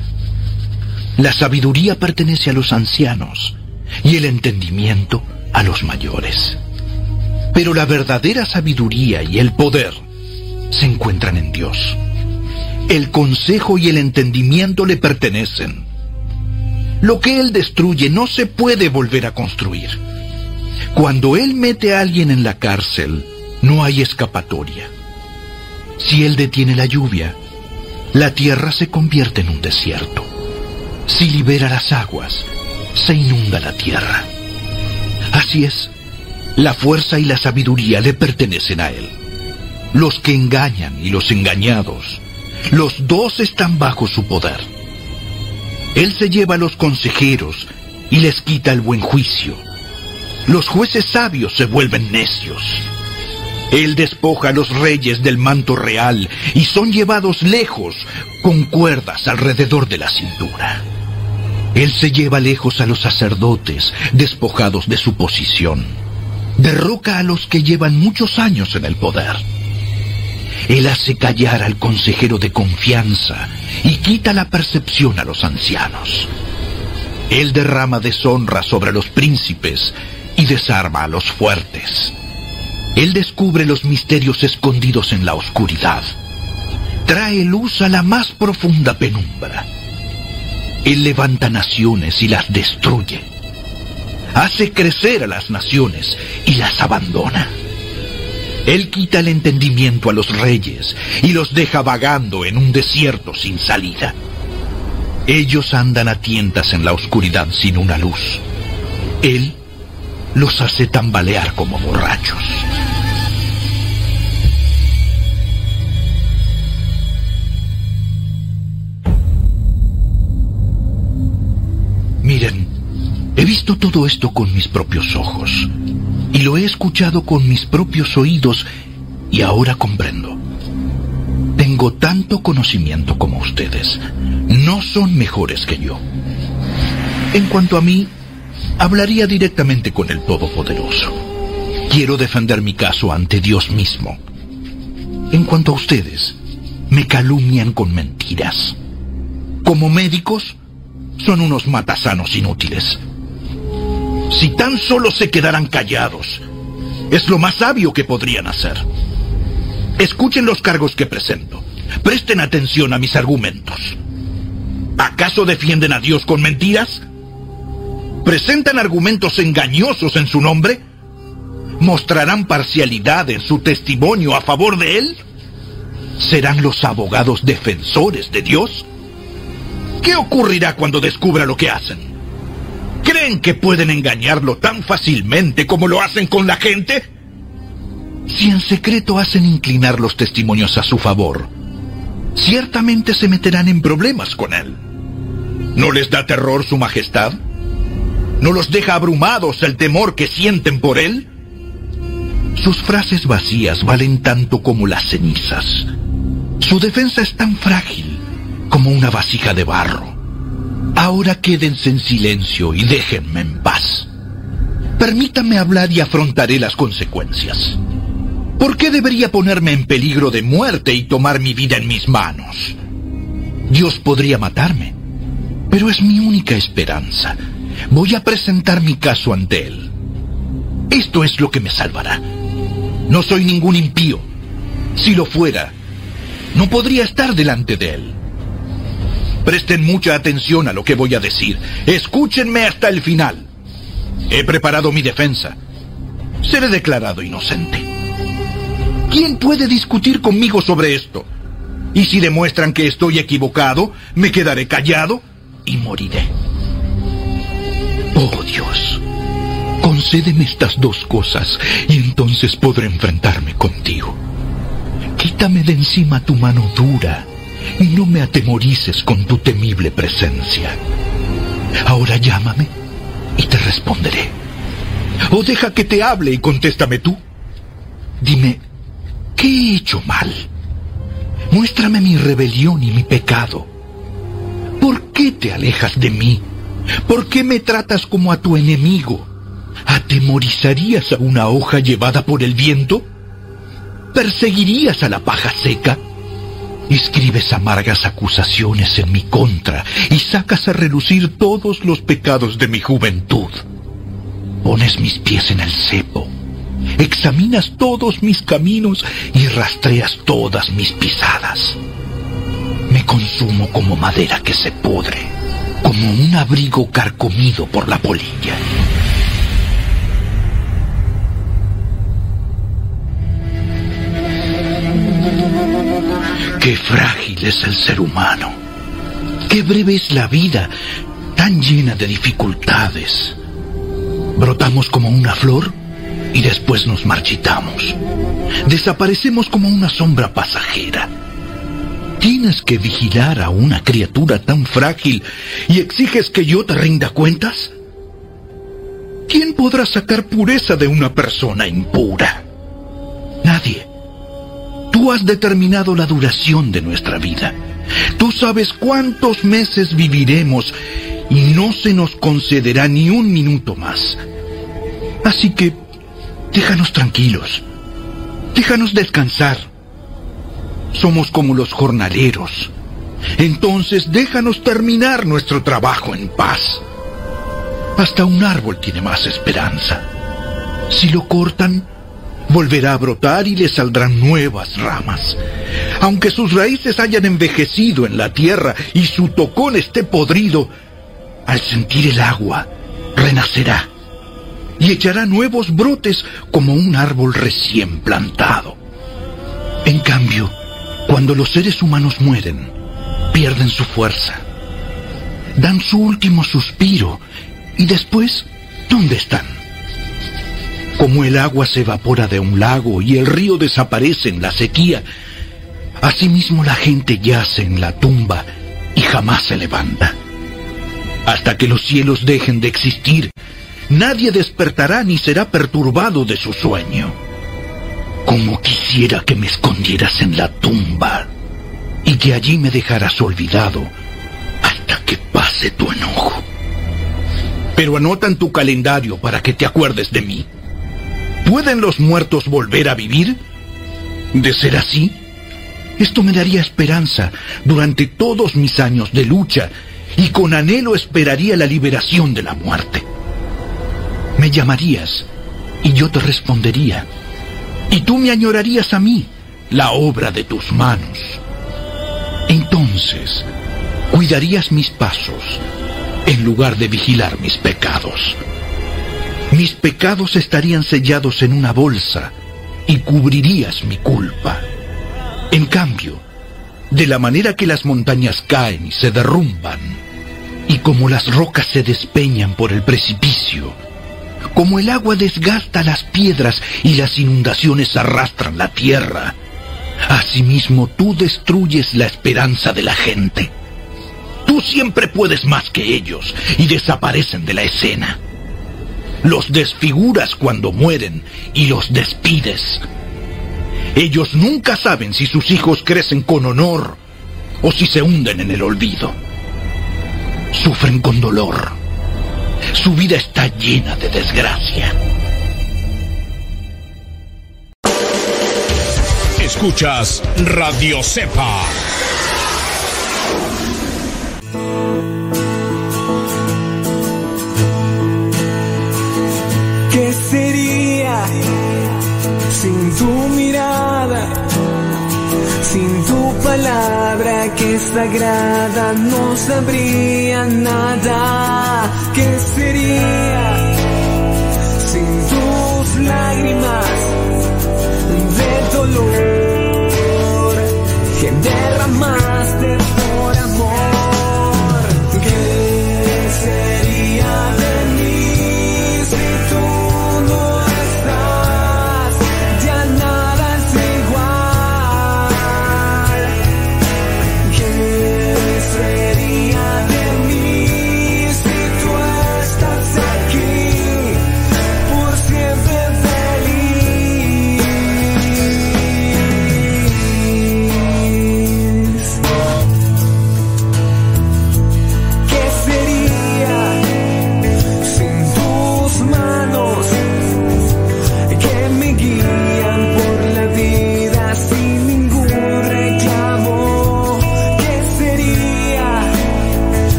La 1.17 1.33
sabiduría 1.33 1.99
pertenece 1.99 2.49
a 2.49 2.53
los 2.53 2.71
ancianos 2.71 3.55
y 4.03 4.15
el 4.15 4.25
entendimiento 4.25 5.21
a 5.53 5.63
los 5.63 5.83
mayores. 5.83 6.57
Pero 7.59 7.73
la 7.73 7.85
verdadera 7.85 8.45
sabiduría 8.45 9.21
y 9.21 9.37
el 9.37 9.51
poder 9.51 9.93
se 10.69 10.85
encuentran 10.85 11.35
en 11.35 11.51
Dios. 11.51 11.97
El 12.87 13.11
consejo 13.11 13.77
y 13.77 13.89
el 13.89 13.97
entendimiento 13.97 14.85
le 14.85 14.95
pertenecen. 14.95 15.83
Lo 17.01 17.19
que 17.19 17.37
Él 17.37 17.51
destruye 17.51 18.09
no 18.09 18.27
se 18.27 18.45
puede 18.45 18.87
volver 18.87 19.25
a 19.25 19.33
construir. 19.33 19.89
Cuando 20.93 21.35
Él 21.35 21.53
mete 21.53 21.93
a 21.93 21.99
alguien 21.99 22.31
en 22.31 22.43
la 22.43 22.53
cárcel, 22.53 23.25
no 23.61 23.83
hay 23.83 24.03
escapatoria. 24.03 24.89
Si 25.97 26.23
Él 26.23 26.37
detiene 26.37 26.77
la 26.77 26.85
lluvia, 26.85 27.35
la 28.13 28.33
tierra 28.33 28.71
se 28.71 28.87
convierte 28.87 29.41
en 29.41 29.49
un 29.49 29.61
desierto. 29.61 30.23
Si 31.07 31.29
libera 31.29 31.67
las 31.67 31.91
aguas, 31.91 32.45
se 32.93 33.15
inunda 33.15 33.59
la 33.59 33.73
tierra. 33.73 34.23
Así 35.33 35.65
es, 35.65 35.89
la 36.59 36.73
fuerza 36.73 37.17
y 37.17 37.23
la 37.23 37.37
sabiduría 37.37 38.01
le 38.01 38.13
pertenecen 38.13 38.81
a 38.81 38.89
Él. 38.89 39.09
Los 39.93 40.19
que 40.19 40.33
engañan 40.33 40.99
y 41.01 41.09
los 41.09 41.31
engañados, 41.31 42.19
los 42.71 43.07
dos 43.07 43.39
están 43.39 43.79
bajo 43.79 44.07
su 44.07 44.25
poder. 44.25 44.59
Él 45.95 46.13
se 46.13 46.29
lleva 46.29 46.55
a 46.55 46.57
los 46.57 46.75
consejeros 46.75 47.67
y 48.09 48.17
les 48.17 48.41
quita 48.41 48.73
el 48.73 48.81
buen 48.81 48.99
juicio. 48.99 49.55
Los 50.47 50.67
jueces 50.67 51.05
sabios 51.05 51.55
se 51.55 51.65
vuelven 51.65 52.11
necios. 52.11 52.61
Él 53.71 53.95
despoja 53.95 54.49
a 54.49 54.53
los 54.53 54.69
reyes 54.69 55.23
del 55.23 55.37
manto 55.37 55.77
real 55.77 56.27
y 56.55 56.65
son 56.65 56.91
llevados 56.91 57.41
lejos 57.41 57.95
con 58.41 58.65
cuerdas 58.65 59.29
alrededor 59.29 59.87
de 59.87 59.97
la 59.97 60.09
cintura. 60.09 60.81
Él 61.73 61.93
se 61.93 62.11
lleva 62.11 62.41
lejos 62.41 62.81
a 62.81 62.85
los 62.85 62.99
sacerdotes 62.99 63.93
despojados 64.11 64.89
de 64.89 64.97
su 64.97 65.13
posición. 65.13 66.08
Derroca 66.59 67.19
a 67.19 67.23
los 67.23 67.47
que 67.47 67.63
llevan 67.63 67.97
muchos 67.97 68.37
años 68.37 68.75
en 68.75 68.83
el 68.83 68.95
poder. 68.95 69.37
Él 70.67 70.87
hace 70.87 71.15
callar 71.15 71.63
al 71.63 71.77
consejero 71.77 72.37
de 72.37 72.51
confianza 72.51 73.47
y 73.85 73.95
quita 73.95 74.33
la 74.33 74.49
percepción 74.49 75.17
a 75.19 75.23
los 75.23 75.45
ancianos. 75.45 76.27
Él 77.29 77.53
derrama 77.53 78.01
deshonra 78.01 78.61
sobre 78.61 78.91
los 78.91 79.07
príncipes 79.07 79.93
y 80.35 80.45
desarma 80.45 81.03
a 81.03 81.07
los 81.07 81.23
fuertes. 81.31 82.11
Él 82.97 83.13
descubre 83.13 83.65
los 83.65 83.85
misterios 83.85 84.43
escondidos 84.43 85.13
en 85.13 85.25
la 85.25 85.35
oscuridad. 85.35 86.03
Trae 87.05 87.45
luz 87.45 87.81
a 87.81 87.87
la 87.87 88.03
más 88.03 88.31
profunda 88.31 88.97
penumbra. 88.97 89.65
Él 90.83 91.05
levanta 91.05 91.49
naciones 91.49 92.21
y 92.21 92.27
las 92.27 92.51
destruye. 92.51 93.38
Hace 94.33 94.71
crecer 94.71 95.23
a 95.23 95.27
las 95.27 95.49
naciones 95.49 96.17
y 96.45 96.55
las 96.55 96.81
abandona. 96.81 97.47
Él 98.65 98.89
quita 98.89 99.19
el 99.19 99.27
entendimiento 99.27 100.09
a 100.09 100.13
los 100.13 100.29
reyes 100.37 100.95
y 101.23 101.31
los 101.31 101.53
deja 101.53 101.81
vagando 101.81 102.45
en 102.45 102.57
un 102.57 102.71
desierto 102.71 103.33
sin 103.33 103.57
salida. 103.57 104.13
Ellos 105.27 105.73
andan 105.73 106.07
a 106.07 106.15
tientas 106.21 106.73
en 106.73 106.85
la 106.85 106.93
oscuridad 106.93 107.47
sin 107.51 107.77
una 107.77 107.97
luz. 107.97 108.39
Él 109.21 109.53
los 110.35 110.61
hace 110.61 110.87
tambalear 110.87 111.53
como 111.53 111.79
borrachos. 111.79 112.43
He 123.39 123.45
visto 123.45 123.77
todo 123.77 124.05
esto 124.05 124.31
con 124.31 124.53
mis 124.53 124.67
propios 124.67 125.15
ojos 125.15 125.69
y 126.33 126.39
lo 126.39 126.57
he 126.57 126.65
escuchado 126.65 127.23
con 127.23 127.47
mis 127.47 127.65
propios 127.65 128.17
oídos 128.17 128.65
y 129.31 129.43
ahora 129.43 129.75
comprendo. 129.75 130.37
Tengo 131.55 131.93
tanto 131.93 132.43
conocimiento 132.43 133.17
como 133.17 133.39
ustedes. 133.39 133.97
No 134.49 134.81
son 134.81 135.17
mejores 135.17 135.65
que 135.65 135.77
yo. 135.77 135.97
En 137.33 137.45
cuanto 137.45 137.77
a 137.77 137.81
mí, 137.81 138.09
hablaría 138.77 139.25
directamente 139.25 139.93
con 139.93 140.09
el 140.09 140.19
Todopoderoso. 140.19 141.13
Quiero 141.89 142.17
defender 142.17 142.61
mi 142.61 142.73
caso 142.73 143.13
ante 143.13 143.39
Dios 143.39 143.71
mismo. 143.71 144.17
En 145.31 145.45
cuanto 145.45 145.71
a 145.71 145.75
ustedes, 145.75 146.35
me 146.89 147.07
calumnian 147.07 147.71
con 147.71 147.95
mentiras. 147.95 148.75
Como 149.63 149.87
médicos, 149.87 150.57
son 151.25 151.39
unos 151.39 151.67
matasanos 151.67 152.35
inútiles. 152.35 152.99
Si 154.31 154.49
tan 154.49 154.77
solo 154.77 155.11
se 155.11 155.29
quedaran 155.29 155.67
callados, 155.67 156.41
es 157.11 157.27
lo 157.29 157.39
más 157.39 157.55
sabio 157.55 157.93
que 157.93 158.03
podrían 158.03 158.47
hacer. 158.47 158.77
Escuchen 159.97 160.45
los 160.45 160.61
cargos 160.61 160.95
que 160.95 161.05
presento. 161.05 161.63
Presten 162.03 162.39
atención 162.39 162.93
a 162.93 162.99
mis 162.99 163.15
argumentos. 163.15 163.97
¿Acaso 164.97 165.45
defienden 165.45 165.93
a 165.93 165.99
Dios 165.99 166.25
con 166.25 166.41
mentiras? 166.41 167.01
¿Presentan 168.23 168.77
argumentos 168.77 169.39
engañosos 169.39 170.15
en 170.15 170.27
su 170.27 170.41
nombre? 170.41 170.81
¿Mostrarán 171.79 172.45
parcialidad 172.45 173.29
en 173.29 173.41
su 173.41 173.59
testimonio 173.59 174.35
a 174.35 174.41
favor 174.41 174.77
de 174.77 174.99
Él? 174.99 175.17
¿Serán 176.19 176.61
los 176.61 176.83
abogados 176.83 177.45
defensores 177.45 178.31
de 178.31 178.41
Dios? 178.41 178.85
¿Qué 180.03 180.15
ocurrirá 180.15 180.75
cuando 180.75 180.99
descubra 180.99 181.45
lo 181.45 181.57
que 181.57 181.69
hacen? 181.69 182.18
¿Creen 183.09 183.39
que 183.39 183.55
pueden 183.55 183.89
engañarlo 183.89 184.57
tan 184.57 184.83
fácilmente 184.83 185.65
como 185.65 185.87
lo 185.87 185.99
hacen 185.99 186.27
con 186.27 186.45
la 186.45 186.57
gente? 186.57 187.03
Si 188.27 188.51
en 188.51 188.61
secreto 188.61 189.17
hacen 189.17 189.45
inclinar 189.45 189.99
los 189.99 190.15
testimonios 190.15 190.77
a 190.77 190.83
su 190.83 190.99
favor, 190.99 191.49
ciertamente 192.35 193.15
se 193.15 193.27
meterán 193.27 193.67
en 193.67 193.81
problemas 193.81 194.35
con 194.35 194.53
él. 194.53 194.75
¿No 195.75 195.91
les 195.91 196.11
da 196.11 196.27
terror 196.27 196.63
su 196.63 196.77
majestad? 196.77 197.33
¿No 198.41 198.51
los 198.51 198.69
deja 198.69 198.93
abrumados 198.93 199.63
el 199.63 199.75
temor 199.75 200.13
que 200.13 200.27
sienten 200.27 200.79
por 200.79 200.99
él? 200.99 201.27
Sus 202.63 202.77
frases 202.77 203.25
vacías 203.25 203.83
valen 203.83 204.21
tanto 204.21 204.61
como 204.61 204.85
las 204.85 205.09
cenizas. 205.09 205.87
Su 206.59 206.79
defensa 206.79 207.23
es 207.23 207.35
tan 207.35 207.57
frágil 207.57 208.19
como 208.69 208.91
una 208.91 209.09
vasija 209.09 209.55
de 209.55 209.63
barro. 209.63 210.18
Ahora 210.99 211.39
quédense 211.39 211.89
en 211.89 211.99
silencio 212.01 212.73
y 212.73 212.83
déjenme 212.83 213.39
en 213.39 213.63
paz. 213.63 214.05
Permítanme 214.97 215.57
hablar 215.57 215.89
y 215.93 216.01
afrontaré 216.01 216.59
las 216.59 216.75
consecuencias. 216.75 217.79
¿Por 218.59 218.75
qué 218.75 218.91
debería 218.91 219.31
ponerme 219.31 219.71
en 219.71 219.85
peligro 219.85 220.29
de 220.29 220.41
muerte 220.41 220.93
y 220.93 221.03
tomar 221.03 221.39
mi 221.39 221.53
vida 221.53 221.77
en 221.77 221.87
mis 221.87 222.09
manos? 222.09 222.75
Dios 223.69 223.97
podría 223.99 224.37
matarme, 224.37 224.93
pero 225.69 225.89
es 225.89 226.01
mi 226.01 226.19
única 226.19 226.57
esperanza. 226.57 227.37
Voy 227.91 228.13
a 228.13 228.21
presentar 228.21 228.81
mi 228.81 228.95
caso 228.95 229.31
ante 229.31 229.67
Él. 229.67 229.89
Esto 230.91 231.23
es 231.23 231.39
lo 231.39 231.49
que 231.49 231.61
me 231.61 231.69
salvará. 231.69 232.19
No 233.07 233.23
soy 233.23 233.45
ningún 233.45 233.77
impío. 233.77 234.19
Si 234.95 235.15
lo 235.15 235.25
fuera, 235.25 235.71
no 236.55 236.69
podría 236.69 237.05
estar 237.05 237.35
delante 237.35 237.77
de 237.77 237.93
Él. 237.93 238.13
Presten 239.45 239.83
mucha 239.83 240.15
atención 240.15 240.67
a 240.67 240.73
lo 240.73 240.83
que 240.83 240.95
voy 240.95 241.15
a 241.15 241.19
decir. 241.19 241.57
Escúchenme 241.85 242.65
hasta 242.65 242.89
el 242.89 243.01
final. 243.01 243.45
He 244.29 244.43
preparado 244.43 244.91
mi 244.91 245.01
defensa. 245.01 245.55
Seré 246.41 246.67
declarado 246.69 247.21
inocente. 247.21 247.83
¿Quién 249.09 249.37
puede 249.37 249.67
discutir 249.67 250.21
conmigo 250.21 250.61
sobre 250.61 250.93
esto? 250.93 251.25
Y 251.93 252.05
si 252.05 252.19
demuestran 252.19 252.73
que 252.73 252.87
estoy 252.87 253.17
equivocado, 253.17 253.91
me 254.13 254.31
quedaré 254.31 254.67
callado 254.67 255.21
y 255.65 255.77
moriré. 255.77 256.27
Oh 258.15 258.43
Dios, 258.43 259.01
concédeme 259.81 260.43
estas 260.43 260.79
dos 260.79 261.05
cosas 261.07 261.59
y 261.87 261.97
entonces 261.97 262.55
podré 262.55 262.85
enfrentarme 262.85 263.55
contigo. 263.55 264.15
Quítame 265.17 265.63
de 265.63 265.73
encima 265.73 266.23
tu 266.23 266.35
mano 266.35 266.69
dura 266.75 267.25
y 267.79 267.85
no 267.85 268.05
me 268.05 268.21
atemorices 268.21 269.03
con 269.03 269.25
tu 269.25 269.37
temible 269.37 269.91
presencia. 269.91 270.69
Ahora 271.85 272.17
llámame 272.17 272.67
y 273.37 273.43
te 273.43 273.57
responderé. 273.57 274.29
O 275.31 275.43
deja 275.43 275.73
que 275.73 275.83
te 275.83 276.01
hable 276.01 276.31
y 276.31 276.37
contéstame 276.39 276.99
tú. 276.99 277.17
Dime, 278.21 278.59
¿qué 279.35 279.47
he 279.47 279.75
hecho 279.75 280.01
mal? 280.05 280.33
Muéstrame 281.51 282.01
mi 282.01 282.17
rebelión 282.17 282.83
y 282.83 282.91
mi 282.91 283.03
pecado. 283.03 283.65
¿Por 284.81 285.11
qué 285.11 285.31
te 285.31 285.53
alejas 285.53 285.99
de 285.99 286.09
mí? 286.09 286.41
¿Por 287.07 287.27
qué 287.27 287.43
me 287.43 287.59
tratas 287.59 288.05
como 288.05 288.31
a 288.31 288.41
tu 288.41 288.57
enemigo? 288.57 289.25
¿Atemorizarías 289.85 291.11
a 291.13 291.17
una 291.17 291.47
hoja 291.47 291.79
llevada 291.79 292.25
por 292.25 292.43
el 292.43 292.53
viento? 292.53 293.03
¿Perseguirías 294.13 295.03
a 295.03 295.09
la 295.09 295.19
paja 295.19 295.51
seca? 295.51 295.97
Escribes 296.89 297.53
amargas 297.53 298.05
acusaciones 298.05 298.97
en 298.97 299.11
mi 299.11 299.21
contra 299.21 299.85
y 300.09 300.17
sacas 300.17 300.67
a 300.67 300.73
relucir 300.73 301.37
todos 301.37 301.85
los 301.85 302.01
pecados 302.01 302.57
de 302.57 302.67
mi 302.67 302.79
juventud. 302.79 303.49
Pones 304.63 304.99
mis 304.99 305.19
pies 305.19 305.51
en 305.51 305.59
el 305.59 305.71
cepo, 305.71 306.27
examinas 306.97 307.73
todos 307.77 308.23
mis 308.23 308.41
caminos 308.41 309.05
y 309.33 309.47
rastreas 309.47 310.17
todas 310.25 310.71
mis 310.71 310.91
pisadas. 310.93 311.77
Me 312.91 313.05
consumo 313.05 313.69
como 313.69 313.95
madera 313.95 314.39
que 314.39 314.55
se 314.55 314.71
pudre, 314.71 315.27
como 315.83 316.11
un 316.11 316.35
abrigo 316.35 316.89
carcomido 316.89 317.67
por 317.67 317.87
la 317.87 317.99
polilla. 317.99 318.55
Qué 326.59 326.75
frágil 326.75 327.45
es 327.45 327.63
el 327.63 327.73
ser 327.73 328.01
humano. 328.01 328.51
Qué 329.47 329.63
breve 329.63 329.95
es 329.95 330.11
la 330.11 330.27
vida, 330.27 330.69
tan 331.35 331.61
llena 331.61 331.95
de 331.95 332.05
dificultades. 332.05 333.35
Brotamos 334.37 334.89
como 334.89 335.09
una 335.09 335.33
flor 335.35 335.73
y 336.33 336.41
después 336.41 336.85
nos 336.85 337.05
marchitamos. 337.05 337.95
Desaparecemos 338.67 339.49
como 339.49 339.69
una 339.69 339.89
sombra 339.89 340.33
pasajera. 340.33 341.07
¿Tienes 342.19 342.61
que 342.61 342.77
vigilar 342.77 343.41
a 343.41 343.49
una 343.49 343.81
criatura 343.81 344.39
tan 344.39 344.65
frágil 344.65 345.23
y 345.69 345.79
exiges 345.79 346.29
que 346.29 346.45
yo 346.45 346.65
te 346.65 346.73
rinda 346.73 347.09
cuentas? 347.09 347.71
¿Quién 349.29 349.53
podrá 349.53 349.85
sacar 349.85 350.25
pureza 350.25 350.75
de 350.75 350.87
una 350.87 351.13
persona 351.13 351.67
impura? 351.67 352.43
Nadie. 353.45 353.88
Tú 354.91 355.11
has 355.11 355.25
determinado 355.25 355.95
la 355.95 356.05
duración 356.05 356.71
de 356.71 356.81
nuestra 356.81 357.17
vida. 357.17 357.53
Tú 358.17 358.31
sabes 358.31 358.73
cuántos 358.73 359.43
meses 359.43 359.95
viviremos 359.95 360.73
y 361.29 361.53
no 361.53 361.71
se 361.73 361.93
nos 361.93 362.15
concederá 362.15 362.87
ni 362.87 363.09
un 363.09 363.31
minuto 363.31 363.75
más. 363.75 364.17
Así 365.23 365.51
que 365.51 365.73
déjanos 366.51 366.91
tranquilos. 366.91 367.61
Déjanos 368.55 368.93
descansar. 368.93 369.57
Somos 370.93 371.31
como 371.31 371.53
los 371.53 371.71
jornaleros. 371.71 372.71
Entonces 373.37 374.11
déjanos 374.11 374.63
terminar 374.63 375.25
nuestro 375.25 375.61
trabajo 375.61 376.15
en 376.15 376.29
paz. 376.29 376.81
Hasta 377.97 378.25
un 378.25 378.43
árbol 378.43 378.79
tiene 378.79 379.01
más 379.01 379.25
esperanza. 379.27 380.01
Si 380.89 381.09
lo 381.09 381.27
cortan, 381.27 381.85
volverá 382.49 382.93
a 382.93 382.97
brotar 382.97 383.47
y 383.47 383.55
le 383.55 383.69
saldrán 383.69 384.19
nuevas 384.19 384.77
ramas. 384.77 385.37
Aunque 386.01 386.31
sus 386.31 386.53
raíces 386.53 386.99
hayan 386.99 387.25
envejecido 387.25 388.05
en 388.05 388.17
la 388.17 388.33
tierra 388.33 388.75
y 388.93 389.05
su 389.05 389.29
tocón 389.29 389.75
esté 389.75 390.03
podrido, 390.03 390.69
al 391.45 391.59
sentir 391.59 392.07
el 392.07 392.19
agua, 392.19 392.67
renacerá 393.15 393.87
y 394.79 394.91
echará 394.91 395.25
nuevos 395.25 395.75
brotes 395.75 396.23
como 396.51 396.73
un 396.73 396.95
árbol 396.95 397.33
recién 397.33 397.99
plantado. 397.99 398.77
En 399.85 399.99
cambio, 399.99 400.49
cuando 401.07 401.35
los 401.35 401.49
seres 401.49 401.81
humanos 401.81 402.21
mueren, 402.21 402.71
pierden 403.33 403.69
su 403.69 403.83
fuerza, 403.83 404.35
dan 405.57 405.81
su 405.81 405.99
último 405.99 406.43
suspiro 406.43 407.19
y 407.77 407.85
después, 407.85 408.45
¿dónde 408.89 409.15
están? 409.15 409.58
Como 410.99 411.23
el 411.23 411.37
agua 411.37 411.65
se 411.65 411.79
evapora 411.79 412.27
de 412.27 412.41
un 412.41 412.59
lago 412.59 413.01
y 413.01 413.17
el 413.17 413.25
río 413.25 413.57
desaparece 413.57 414.27
en 414.27 414.41
la 414.41 414.51
sequía, 414.51 415.01
asimismo 416.01 416.61
la 416.61 416.75
gente 416.75 417.19
yace 417.19 417.61
en 417.61 417.79
la 417.79 417.93
tumba 417.93 418.45
y 418.95 419.01
jamás 419.01 419.43
se 419.43 419.55
levanta. 419.55 420.13
Hasta 421.25 421.55
que 421.55 421.69
los 421.69 421.85
cielos 421.85 422.25
dejen 422.25 422.59
de 422.59 422.67
existir, 422.67 423.31
nadie 423.87 424.31
despertará 424.31 425.05
ni 425.05 425.17
será 425.17 425.49
perturbado 425.49 426.25
de 426.25 426.35
su 426.35 426.51
sueño. 426.51 427.13
Como 428.25 428.59
quisiera 428.61 429.21
que 429.21 429.35
me 429.35 429.47
escondieras 429.47 430.19
en 430.19 430.35
la 430.35 430.49
tumba 430.49 431.27
y 432.03 432.17
que 432.17 432.33
allí 432.33 432.57
me 432.57 432.71
dejaras 432.71 433.21
olvidado 433.21 433.87
hasta 434.61 434.99
que 435.05 435.15
pase 435.15 435.71
tu 435.71 435.89
enojo. 435.89 436.43
Pero 437.77 437.95
anota 437.95 438.27
en 438.27 438.35
tu 438.35 438.51
calendario 438.51 439.15
para 439.15 439.41
que 439.41 439.53
te 439.53 439.65
acuerdes 439.65 440.11
de 440.11 440.21
mí. 440.21 440.45
¿Pueden 441.49 441.81
los 441.81 441.99
muertos 441.99 442.45
volver 442.45 442.89
a 442.89 442.93
vivir? 442.93 443.35
De 444.35 444.53
ser 444.53 444.77
así, 444.77 445.11
esto 445.97 446.21
me 446.21 446.31
daría 446.31 446.61
esperanza 446.61 447.31
durante 447.65 448.05
todos 448.05 448.55
mis 448.55 448.79
años 448.79 449.11
de 449.13 449.25
lucha 449.25 449.67
y 450.15 450.27
con 450.27 450.53
anhelo 450.53 450.93
esperaría 450.93 451.57
la 451.57 451.65
liberación 451.65 452.35
de 452.35 452.43
la 452.43 452.53
muerte. 452.53 453.03
Me 454.37 454.51
llamarías 454.51 455.25
y 455.81 455.93
yo 455.93 456.11
te 456.11 456.19
respondería. 456.19 457.07
Y 457.89 458.01
tú 458.01 458.19
me 458.19 458.29
añorarías 458.29 458.93
a 458.93 458.99
mí, 458.99 459.25
la 459.71 459.89
obra 459.93 460.29
de 460.29 460.43
tus 460.43 460.71
manos. 460.71 461.17
Entonces, 462.47 463.43
cuidarías 464.11 464.71
mis 464.71 464.91
pasos 464.91 465.59
en 466.27 466.43
lugar 466.43 466.77
de 466.77 466.87
vigilar 466.89 467.39
mis 467.39 467.57
pecados 467.57 468.35
mis 469.51 469.73
pecados 469.73 470.35
estarían 470.35 470.83
sellados 470.83 471.41
en 471.41 471.53
una 471.53 471.73
bolsa 471.73 472.31
y 472.87 472.97
cubrirías 472.97 473.83
mi 473.83 473.97
culpa. 473.97 474.59
En 475.51 475.65
cambio, 475.65 476.19
de 476.91 477.07
la 477.07 477.17
manera 477.17 477.55
que 477.55 477.65
las 477.65 477.83
montañas 477.83 478.43
caen 478.45 478.87
y 478.87 478.91
se 478.91 479.11
derrumban, 479.11 479.79
y 480.67 480.77
como 480.79 481.09
las 481.09 481.33
rocas 481.33 481.65
se 481.65 481.81
despeñan 481.81 482.53
por 482.53 482.71
el 482.71 482.83
precipicio, 482.83 483.73
como 484.53 484.77
el 484.79 484.89
agua 484.89 485.15
desgasta 485.15 485.83
las 485.83 486.03
piedras 486.03 486.61
y 486.83 486.95
las 486.95 487.17
inundaciones 487.17 487.97
arrastran 487.97 488.57
la 488.57 488.67
tierra, 488.67 489.33
asimismo 490.09 490.87
tú 490.87 491.15
destruyes 491.15 491.95
la 491.95 492.05
esperanza 492.05 492.71
de 492.71 492.83
la 492.83 492.93
gente. 492.93 493.49
Tú 494.45 494.61
siempre 494.61 495.07
puedes 495.07 495.43
más 495.43 495.71
que 495.71 495.83
ellos 495.83 496.35
y 496.57 496.67
desaparecen 496.67 497.45
de 497.45 497.53
la 497.55 497.63
escena 497.63 498.19
los 499.23 499.51
desfiguras 499.51 500.35
cuando 500.35 500.71
mueren 500.71 501.23
y 501.53 501.67
los 501.67 501.91
despides. 501.93 502.79
Ellos 503.95 504.33
nunca 504.33 504.75
saben 504.75 505.13
si 505.13 505.25
sus 505.25 505.51
hijos 505.51 505.83
crecen 505.83 506.21
con 506.21 506.45
honor 506.45 506.95
o 507.61 507.71
si 507.71 507.85
se 507.85 508.01
hunden 508.01 508.39
en 508.39 508.51
el 508.51 508.61
olvido. 508.61 509.11
Sufren 510.51 510.99
con 511.01 511.19
dolor. 511.19 511.71
Su 512.73 512.93
vida 512.93 513.17
está 513.17 513.47
llena 513.57 513.95
de 513.95 514.09
desgracia. 514.09 514.93
Escuchas 519.41 520.21
Radio 520.37 521.01
Cepa. 521.03 521.63
Sin 532.61 532.95
tu 532.97 533.11
mirada, 533.37 534.21
sin 535.71 536.05
tu 536.05 536.33
palabra 536.43 537.55
que 537.55 537.75
es 537.75 537.81
sagrada, 537.81 538.93
no 538.93 539.37
sabría 539.37 540.45
nada. 540.45 541.89
¿Qué 542.15 542.27
sería 542.55 543.45
sin 544.91 545.09
tus 545.31 545.87
lágrimas 546.07 546.95
de 548.39 548.77
dolor 548.77 549.38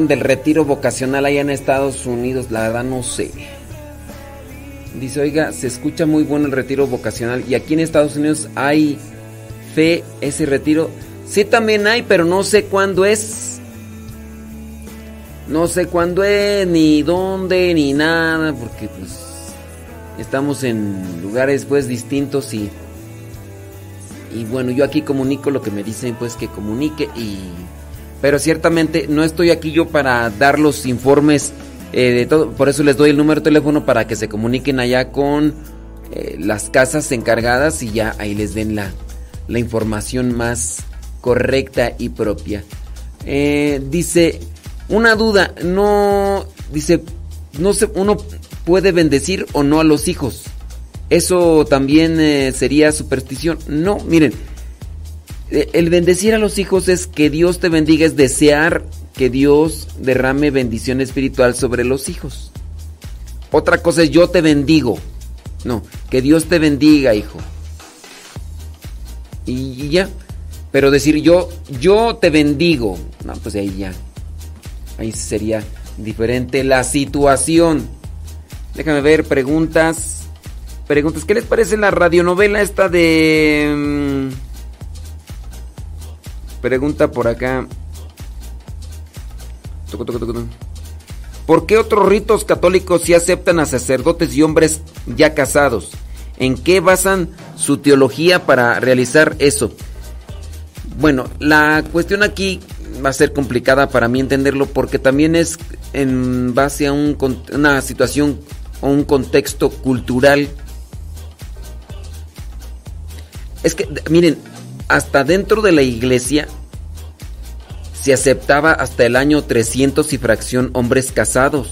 del 0.00 0.20
retiro 0.20 0.64
vocacional 0.64 1.26
allá 1.26 1.42
en 1.42 1.50
Estados 1.50 2.06
Unidos. 2.06 2.50
La 2.50 2.62
verdad 2.62 2.84
no 2.84 3.02
sé. 3.02 3.30
Dice, 4.98 5.20
oiga, 5.20 5.52
se 5.52 5.66
escucha 5.66 6.06
muy 6.06 6.22
bueno 6.22 6.46
el 6.46 6.52
retiro 6.52 6.86
vocacional. 6.86 7.44
Y 7.48 7.54
aquí 7.54 7.74
en 7.74 7.80
Estados 7.80 8.16
Unidos 8.16 8.48
hay 8.54 8.98
fe 9.74 10.02
ese 10.20 10.46
retiro. 10.46 10.90
Sí, 11.26 11.44
también 11.44 11.86
hay, 11.86 12.02
pero 12.02 12.24
no 12.24 12.42
sé 12.42 12.64
cuándo 12.64 13.04
es. 13.04 13.60
No 15.48 15.66
sé 15.68 15.86
cuándo 15.86 16.24
es, 16.24 16.66
ni 16.66 17.02
dónde, 17.02 17.74
ni 17.74 17.92
nada, 17.92 18.54
porque 18.54 18.88
pues 18.88 19.18
estamos 20.18 20.64
en 20.64 21.20
lugares 21.22 21.64
pues 21.66 21.88
distintos 21.88 22.54
y 22.54 22.70
y 24.34 24.44
bueno, 24.44 24.70
yo 24.70 24.84
aquí 24.84 25.02
comunico 25.02 25.50
lo 25.50 25.60
que 25.60 25.70
me 25.70 25.82
dicen 25.82 26.14
pues 26.14 26.36
que 26.36 26.48
comunique 26.48 27.04
y 27.14 27.38
pero 28.22 28.38
ciertamente 28.38 29.06
no 29.08 29.24
estoy 29.24 29.50
aquí 29.50 29.72
yo 29.72 29.88
para 29.88 30.30
dar 30.30 30.58
los 30.58 30.86
informes 30.86 31.52
eh, 31.92 32.12
de 32.12 32.24
todo, 32.24 32.52
por 32.52 32.68
eso 32.70 32.84
les 32.84 32.96
doy 32.96 33.10
el 33.10 33.16
número 33.18 33.40
de 33.40 33.44
teléfono 33.44 33.84
para 33.84 34.06
que 34.06 34.16
se 34.16 34.28
comuniquen 34.28 34.78
allá 34.80 35.10
con 35.10 35.52
eh, 36.12 36.36
las 36.38 36.70
casas 36.70 37.10
encargadas 37.10 37.82
y 37.82 37.90
ya 37.90 38.14
ahí 38.18 38.34
les 38.34 38.54
den 38.54 38.76
la, 38.76 38.92
información 39.48 40.34
más 40.34 40.78
correcta 41.20 41.92
y 41.98 42.08
propia. 42.08 42.64
Eh, 43.26 43.82
dice, 43.90 44.40
una 44.88 45.14
duda, 45.14 45.52
no, 45.62 46.46
dice, 46.72 47.02
no 47.58 47.74
sé, 47.74 47.90
uno 47.94 48.16
puede 48.64 48.92
bendecir 48.92 49.46
o 49.52 49.62
no 49.62 49.80
a 49.80 49.84
los 49.84 50.08
hijos. 50.08 50.44
Eso 51.10 51.66
también 51.66 52.16
sería 52.54 52.92
superstición. 52.92 53.58
No, 53.68 53.98
miren, 53.98 54.32
el 55.52 55.90
bendecir 55.90 56.34
a 56.34 56.38
los 56.38 56.58
hijos 56.58 56.88
es 56.88 57.06
que 57.06 57.28
Dios 57.28 57.60
te 57.60 57.68
bendiga, 57.68 58.06
es 58.06 58.16
desear 58.16 58.84
que 59.14 59.28
Dios 59.28 59.88
derrame 59.98 60.50
bendición 60.50 61.00
espiritual 61.00 61.54
sobre 61.54 61.84
los 61.84 62.08
hijos. 62.08 62.50
Otra 63.50 63.82
cosa 63.82 64.02
es 64.02 64.10
yo 64.10 64.30
te 64.30 64.40
bendigo. 64.40 64.98
No, 65.64 65.82
que 66.10 66.22
Dios 66.22 66.46
te 66.46 66.58
bendiga, 66.58 67.14
hijo. 67.14 67.38
Y 69.44 69.90
ya. 69.90 70.08
Pero 70.70 70.90
decir 70.90 71.16
yo, 71.16 71.50
yo 71.80 72.16
te 72.16 72.30
bendigo. 72.30 72.98
No, 73.24 73.34
pues 73.34 73.54
ahí 73.54 73.74
ya. 73.76 73.92
Ahí 74.98 75.12
sería 75.12 75.62
diferente 75.98 76.64
la 76.64 76.82
situación. 76.82 77.86
Déjame 78.74 79.02
ver, 79.02 79.24
preguntas. 79.24 80.22
Preguntas. 80.86 81.26
¿Qué 81.26 81.34
les 81.34 81.44
parece 81.44 81.76
la 81.76 81.90
radionovela 81.90 82.62
esta 82.62 82.88
de... 82.88 84.30
Pregunta 86.62 87.10
por 87.10 87.26
acá. 87.26 87.66
¿Por 91.44 91.66
qué 91.66 91.76
otros 91.76 92.08
ritos 92.08 92.44
católicos 92.44 93.02
sí 93.02 93.14
aceptan 93.14 93.58
a 93.58 93.66
sacerdotes 93.66 94.32
y 94.34 94.42
hombres 94.42 94.80
ya 95.06 95.34
casados? 95.34 95.90
¿En 96.38 96.56
qué 96.56 96.80
basan 96.80 97.30
su 97.56 97.78
teología 97.78 98.46
para 98.46 98.78
realizar 98.78 99.34
eso? 99.40 99.72
Bueno, 100.98 101.28
la 101.40 101.84
cuestión 101.90 102.22
aquí 102.22 102.60
va 103.04 103.10
a 103.10 103.12
ser 103.12 103.32
complicada 103.32 103.88
para 103.88 104.06
mí 104.08 104.20
entenderlo 104.20 104.66
porque 104.66 105.00
también 105.00 105.34
es 105.34 105.58
en 105.92 106.54
base 106.54 106.86
a 106.86 106.92
una 106.92 107.80
situación 107.82 108.38
o 108.80 108.88
un 108.88 109.02
contexto 109.02 109.68
cultural. 109.68 110.48
Es 113.64 113.74
que, 113.74 113.88
miren, 114.10 114.38
hasta 114.92 115.24
dentro 115.24 115.62
de 115.62 115.72
la 115.72 115.80
iglesia 115.80 116.46
se 117.94 118.12
aceptaba 118.12 118.72
hasta 118.72 119.06
el 119.06 119.16
año 119.16 119.42
300 119.42 120.12
y 120.12 120.18
fracción 120.18 120.68
hombres 120.74 121.12
casados. 121.12 121.70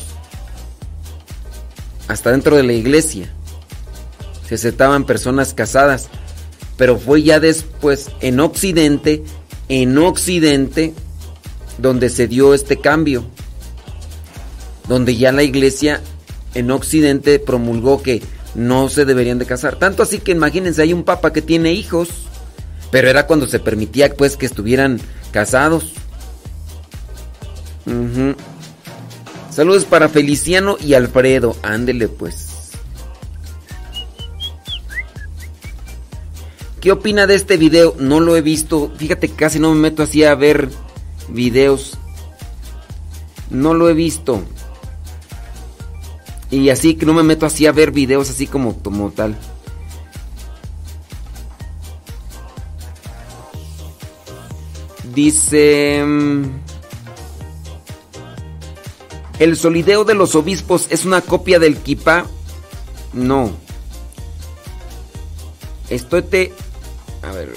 Hasta 2.09 2.31
dentro 2.31 2.57
de 2.57 2.63
la 2.63 2.73
iglesia 2.73 3.31
se 4.49 4.55
aceptaban 4.55 5.05
personas 5.05 5.53
casadas. 5.53 6.09
Pero 6.79 6.99
fue 6.99 7.23
ya 7.23 7.41
después 7.41 8.11
en 8.23 8.41
Occidente, 8.41 9.23
en 9.69 9.99
Occidente, 9.99 10.95
donde 11.77 12.09
se 12.09 12.27
dio 12.27 12.55
este 12.55 12.81
cambio. 12.81 13.25
Donde 14.89 15.17
ya 15.17 15.31
la 15.31 15.43
iglesia 15.43 16.01
en 16.55 16.71
Occidente 16.71 17.39
promulgó 17.39 18.03
que 18.03 18.23
no 18.55 18.89
se 18.89 19.05
deberían 19.05 19.39
de 19.39 19.45
casar. 19.45 19.77
Tanto 19.77 20.03
así 20.03 20.21
que 20.21 20.33
imagínense, 20.33 20.81
hay 20.81 20.95
un 20.95 21.05
papa 21.05 21.35
que 21.35 21.43
tiene 21.43 21.75
hijos 21.75 22.30
pero 22.91 23.09
era 23.09 23.27
cuando 23.27 23.47
se 23.47 23.59
permitía 23.59 24.15
pues 24.15 24.37
que 24.37 24.47
estuvieran 24.47 25.01
casados. 25.33 25.93
Saludos 29.51 29.85
para 29.85 30.09
Feliciano 30.09 30.77
y 30.81 30.95
Alfredo. 30.95 31.57
Ándele 31.63 32.09
pues. 32.09 32.49
¿Qué 36.81 36.93
opina 36.93 37.27
de 37.27 37.35
este 37.35 37.57
video? 37.57 37.95
No 37.99 38.21
lo 38.21 38.37
he 38.37 38.43
visto. 38.43 38.91
Fíjate 38.97 39.29
que 39.29 39.35
casi 39.35 39.59
no 39.59 39.75
me 39.75 39.81
meto 39.81 40.03
así 40.03 40.25
a 40.25 40.35
ver 40.35 40.71
videos. 41.29 41.99
No 43.51 43.75
lo 43.75 43.91
he 43.91 43.95
visto. 43.95 44.43
Y 46.51 46.71
así 46.71 46.95
que 46.95 47.07
no 47.07 47.13
me 47.13 47.23
meto 47.23 47.45
así 47.45 47.67
a 47.67 47.73
ver 47.73 47.91
videos 47.91 48.31
así 48.31 48.47
como, 48.47 48.83
como 48.83 49.11
tal. 49.11 49.37
Dice... 55.21 56.03
Mm, 56.03 56.45
¿El 59.39 59.55
solideo 59.55 60.05
de 60.05 60.15
los 60.15 60.35
obispos 60.35 60.87
es 60.89 61.05
una 61.05 61.21
copia 61.21 61.59
del 61.59 61.77
kipá? 61.77 62.25
No. 63.13 63.51
Estoy 65.91 66.23
te... 66.23 66.53
A 67.21 67.33
ver... 67.33 67.53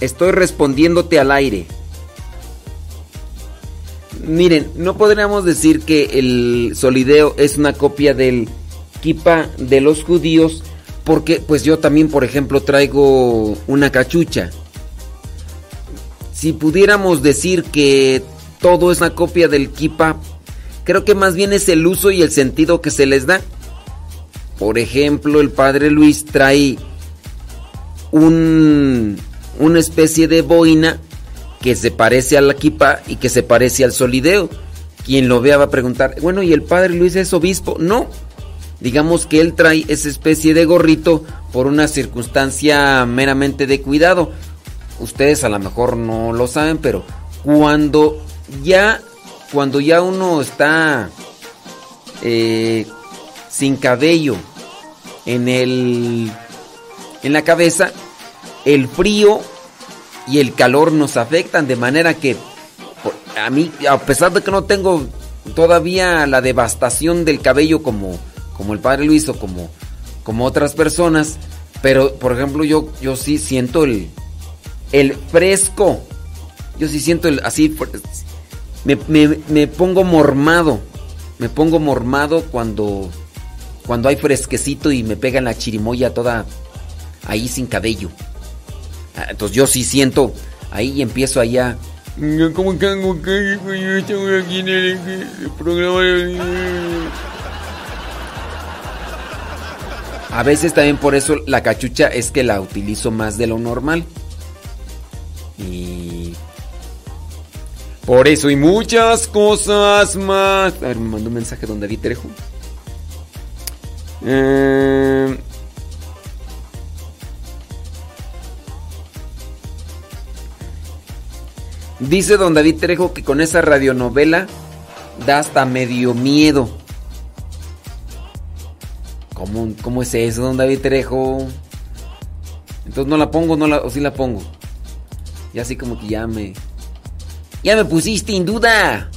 Estoy 0.00 0.32
respondiéndote 0.32 1.20
al 1.20 1.30
aire. 1.30 1.66
Miren, 4.24 4.68
no 4.74 4.96
podríamos 4.96 5.44
decir 5.44 5.82
que 5.82 6.18
el 6.18 6.72
solideo 6.74 7.36
es 7.38 7.56
una 7.56 7.72
copia 7.72 8.14
del 8.14 8.48
kipá 9.00 9.48
de 9.58 9.80
los 9.80 10.02
judíos 10.02 10.64
porque 11.04 11.40
pues 11.40 11.62
yo 11.62 11.78
también, 11.78 12.10
por 12.10 12.24
ejemplo, 12.24 12.64
traigo 12.64 13.56
una 13.68 13.92
cachucha. 13.92 14.50
Si 16.38 16.52
pudiéramos 16.52 17.20
decir 17.20 17.64
que 17.64 18.22
todo 18.60 18.92
es 18.92 18.98
una 18.98 19.12
copia 19.12 19.48
del 19.48 19.70
kipa, 19.70 20.20
creo 20.84 21.04
que 21.04 21.16
más 21.16 21.34
bien 21.34 21.52
es 21.52 21.68
el 21.68 21.84
uso 21.84 22.12
y 22.12 22.22
el 22.22 22.30
sentido 22.30 22.80
que 22.80 22.92
se 22.92 23.06
les 23.06 23.26
da. 23.26 23.40
Por 24.56 24.78
ejemplo, 24.78 25.40
el 25.40 25.50
padre 25.50 25.90
Luis 25.90 26.24
trae 26.24 26.78
un, 28.12 29.16
una 29.58 29.80
especie 29.80 30.28
de 30.28 30.42
boina 30.42 31.00
que 31.60 31.74
se 31.74 31.90
parece 31.90 32.38
a 32.38 32.40
la 32.40 32.54
kipa 32.54 33.00
y 33.08 33.16
que 33.16 33.30
se 33.30 33.42
parece 33.42 33.82
al 33.82 33.90
solideo. 33.90 34.48
Quien 35.04 35.28
lo 35.28 35.40
vea 35.40 35.56
va 35.56 35.64
a 35.64 35.70
preguntar, 35.70 36.20
bueno, 36.20 36.44
¿y 36.44 36.52
el 36.52 36.62
padre 36.62 36.94
Luis 36.94 37.16
es 37.16 37.32
obispo? 37.32 37.78
No. 37.80 38.06
Digamos 38.78 39.26
que 39.26 39.40
él 39.40 39.54
trae 39.54 39.84
esa 39.88 40.08
especie 40.08 40.54
de 40.54 40.66
gorrito 40.66 41.24
por 41.52 41.66
una 41.66 41.88
circunstancia 41.88 43.04
meramente 43.06 43.66
de 43.66 43.80
cuidado 43.80 44.30
ustedes 45.00 45.44
a 45.44 45.48
lo 45.48 45.58
mejor 45.58 45.96
no 45.96 46.32
lo 46.32 46.46
saben, 46.46 46.78
pero 46.78 47.04
cuando 47.44 48.22
ya, 48.62 49.00
cuando 49.52 49.80
ya 49.80 50.02
uno 50.02 50.40
está 50.40 51.10
eh, 52.22 52.86
sin 53.50 53.76
cabello 53.76 54.36
en 55.26 55.48
el, 55.48 56.30
en 57.22 57.32
la 57.32 57.42
cabeza, 57.42 57.92
el 58.64 58.88
frío 58.88 59.40
y 60.26 60.40
el 60.40 60.54
calor 60.54 60.92
nos 60.92 61.16
afectan 61.16 61.66
de 61.66 61.76
manera 61.76 62.14
que 62.14 62.36
a 63.36 63.50
mí, 63.50 63.70
a 63.88 63.98
pesar 63.98 64.32
de 64.32 64.42
que 64.42 64.50
no 64.50 64.64
tengo 64.64 65.06
todavía 65.54 66.26
la 66.26 66.40
devastación 66.40 67.24
del 67.24 67.40
cabello 67.40 67.82
como, 67.82 68.18
como 68.56 68.74
el 68.74 68.80
padre 68.80 69.04
Luis 69.04 69.28
o 69.28 69.38
como, 69.38 69.70
como 70.24 70.44
otras 70.44 70.74
personas, 70.74 71.36
pero 71.80 72.14
por 72.14 72.32
ejemplo 72.32 72.64
yo, 72.64 72.88
yo 73.00 73.16
sí 73.16 73.38
siento 73.38 73.84
el, 73.84 74.10
el 74.92 75.14
fresco. 75.14 76.00
Yo 76.78 76.88
sí 76.88 77.00
siento 77.00 77.28
el, 77.28 77.40
así, 77.44 77.74
me, 78.84 79.66
pongo 79.66 80.04
mormado. 80.04 80.80
Me 81.38 81.48
pongo 81.48 81.78
mormado 81.78 82.42
cuando, 82.42 83.08
cuando 83.86 84.08
hay 84.08 84.16
fresquecito 84.16 84.90
y 84.90 85.02
me 85.02 85.16
pegan 85.16 85.44
la 85.44 85.56
chirimoya 85.56 86.12
toda 86.12 86.46
ahí 87.26 87.48
sin 87.48 87.66
cabello. 87.66 88.10
Ah, 89.16 89.26
entonces 89.30 89.56
yo 89.56 89.66
sí 89.66 89.84
siento 89.84 90.32
ahí 90.70 90.92
y 90.92 91.02
empiezo 91.02 91.40
allá. 91.40 91.76
¿Cómo 92.54 92.76
que 92.76 92.86
Yo 94.08 94.38
aquí 94.38 94.58
en 94.58 94.68
el 94.68 95.50
programa. 95.56 96.44
A 100.30 100.42
veces 100.42 100.74
también 100.74 100.96
por 100.96 101.14
eso 101.14 101.36
la 101.46 101.62
cachucha 101.62 102.08
es 102.08 102.30
que 102.30 102.42
la 102.42 102.60
utilizo 102.60 103.10
más 103.10 103.38
de 103.38 103.46
lo 103.46 103.58
normal. 103.58 104.04
Y, 105.58 106.34
Por 108.06 108.28
eso 108.28 108.48
y 108.48 108.56
muchas 108.56 109.26
cosas 109.26 110.16
más. 110.16 110.74
A 110.74 110.88
ver, 110.88 110.96
me 110.96 111.10
mandó 111.10 111.28
un 111.28 111.34
mensaje 111.34 111.66
don 111.66 111.80
David 111.80 111.98
Trejo. 112.00 112.28
Eh, 114.24 115.38
dice 122.00 122.36
don 122.36 122.54
David 122.54 122.76
Trejo 122.80 123.12
que 123.12 123.22
con 123.22 123.40
esa 123.40 123.60
radionovela 123.60 124.46
da 125.26 125.38
hasta 125.38 125.64
medio 125.64 126.14
miedo. 126.14 126.68
¿Cómo, 129.34 129.68
cómo 129.82 130.02
es 130.02 130.14
eso, 130.14 130.42
don 130.42 130.56
David 130.56 130.80
Trejo? 130.80 131.46
Entonces 132.86 133.06
no 133.06 133.16
la 133.16 133.30
pongo, 133.30 133.56
no 133.56 133.66
la, 133.66 133.78
o 133.78 133.90
sí 133.90 134.00
la 134.00 134.14
pongo. 134.14 134.42
Y 135.52 135.58
así 135.58 135.76
como 135.76 135.98
que 135.98 136.08
ya 136.08 136.26
me. 136.26 136.52
Ya 137.62 137.76
me 137.76 137.84
pusiste 137.84 138.36
en 138.36 138.44
duda. 138.44 139.10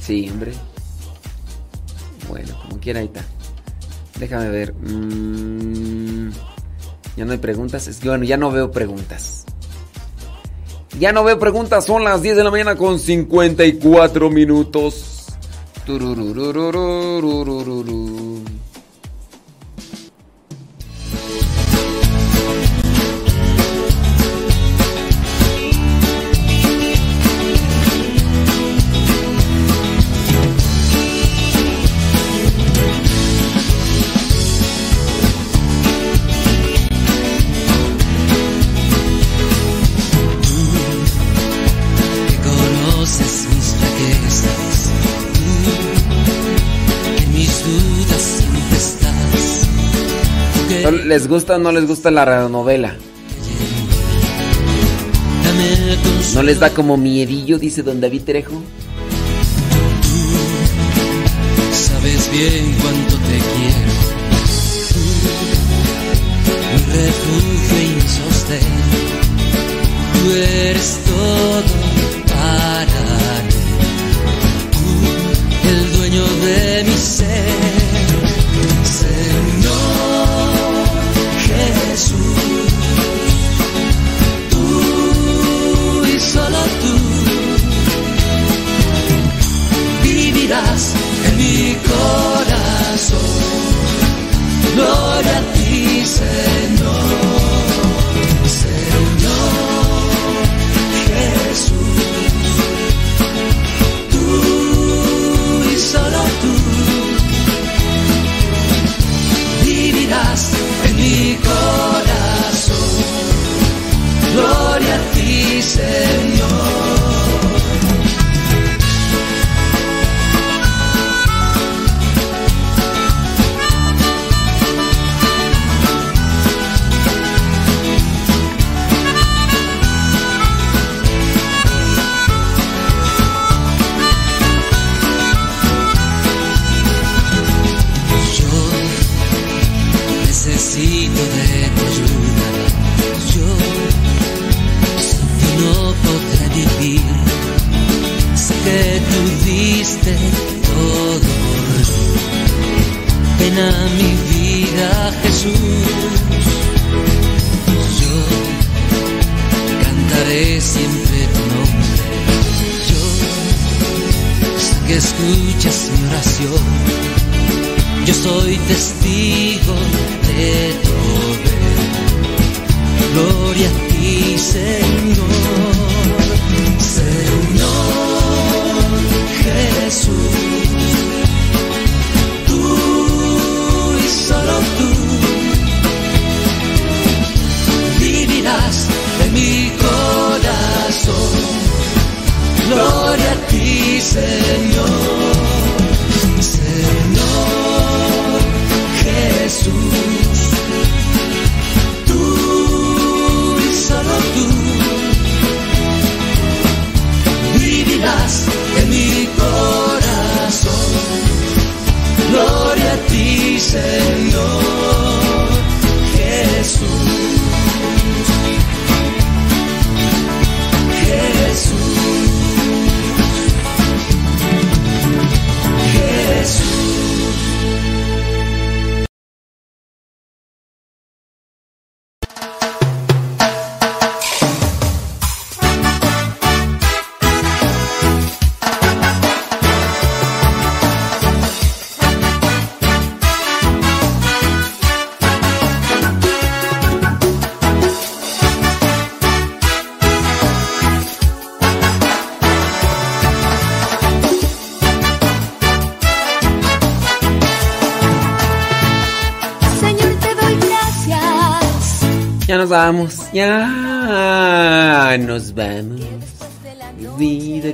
Sí, 0.00 0.28
hombre. 0.30 0.52
Bueno, 2.28 2.56
como 2.62 2.78
quiera, 2.78 3.00
ahí 3.00 3.06
está. 3.06 3.24
Déjame 4.18 4.48
ver. 4.50 4.74
Mm, 4.74 6.30
ya 7.16 7.24
no 7.24 7.32
hay 7.32 7.38
preguntas. 7.38 7.88
Es 7.88 7.98
que 7.98 8.08
bueno, 8.08 8.24
ya 8.24 8.36
no 8.36 8.50
veo 8.50 8.70
preguntas. 8.70 9.44
Ya 10.98 11.12
no 11.12 11.24
veo 11.24 11.38
preguntas. 11.38 11.84
Son 11.84 12.04
las 12.04 12.22
10 12.22 12.36
de 12.36 12.44
la 12.44 12.50
mañana 12.50 12.76
con 12.76 12.98
54 12.98 14.30
minutos. 14.30 15.16
¿Les 51.16 51.28
gusta 51.28 51.56
o 51.56 51.58
no 51.58 51.72
les 51.72 51.86
gusta 51.86 52.10
la 52.10 52.26
radionovela? 52.26 52.94
¿No 56.34 56.42
les 56.42 56.60
da 56.60 56.68
como 56.68 56.98
miedillo, 56.98 57.58
dice 57.58 57.82
don 57.82 58.02
David 58.02 58.24
Trejo? 58.24 58.60
Sabes 61.72 62.30
bien 62.30 62.76
cuánto 62.82 63.14
te 63.14 63.38
quiero. 63.54 63.92
Tú, 64.92 65.00
mi 66.72 66.80
refugio 66.92 67.76
y 67.80 67.94
mi 67.94 68.02
sostén. 68.02 68.74
Tú 70.12 70.32
eres 70.34 71.00
todo 71.06 71.85
Gloria 94.74 95.38
a 95.38 95.52
ti, 95.52 96.04
Señor. 96.04 97.36
Señor 98.62 99.56
Jesús. 101.06 101.76
Tú 104.10 104.26
y 105.72 105.76
solo 105.78 106.22
tú 106.42 106.54
vivirás 109.64 110.42
en 110.84 110.96
mi 110.96 111.36
corazón. 111.36 112.96
Gloria 114.34 114.94
a 114.94 114.98
ti, 115.14 115.62
Señor. 115.62 116.25
Ven 153.56 153.64
a 153.64 153.88
mi 153.98 154.12
vida, 154.30 154.88
Jesús. 155.22 155.54
Yo 158.00 158.16
cantaré 159.82 160.60
siempre 160.60 161.18
tu 161.34 161.42
nombre. 161.54 162.04
Yo 162.90 163.00
sé 164.58 164.74
que 164.86 164.96
escuchas 164.96 165.90
mi 165.92 166.00
oración. 166.08 166.64
Yo 168.06 168.14
soy 168.14 168.56
testigo 168.58 169.74
de 170.28 170.50
poder. 170.84 171.78
Gloria 173.14 173.68
a 173.68 173.88
ti. 173.88 174.38
Señor 174.38 175.35
Gloria 192.68 193.32
a 193.32 193.46
ti, 193.46 194.00
Señor. 194.00 195.36
Señor 196.40 197.66
Jesús, 199.02 199.72
tú 202.06 203.56
y 203.58 203.74
solo 203.74 204.16
tú 204.34 204.46
vivirás 207.58 208.34
en 208.80 208.86
mi 208.90 209.28
corazón. 209.38 210.92
Gloria 212.30 212.92
a 212.92 212.96
ti, 213.06 213.60
Señor 213.60 215.05
Nos 262.56 262.70
vamos. 262.70 263.30
Ya 263.34 265.16
nos 265.20 265.54
vamos. 265.54 266.00
vida 267.18 267.68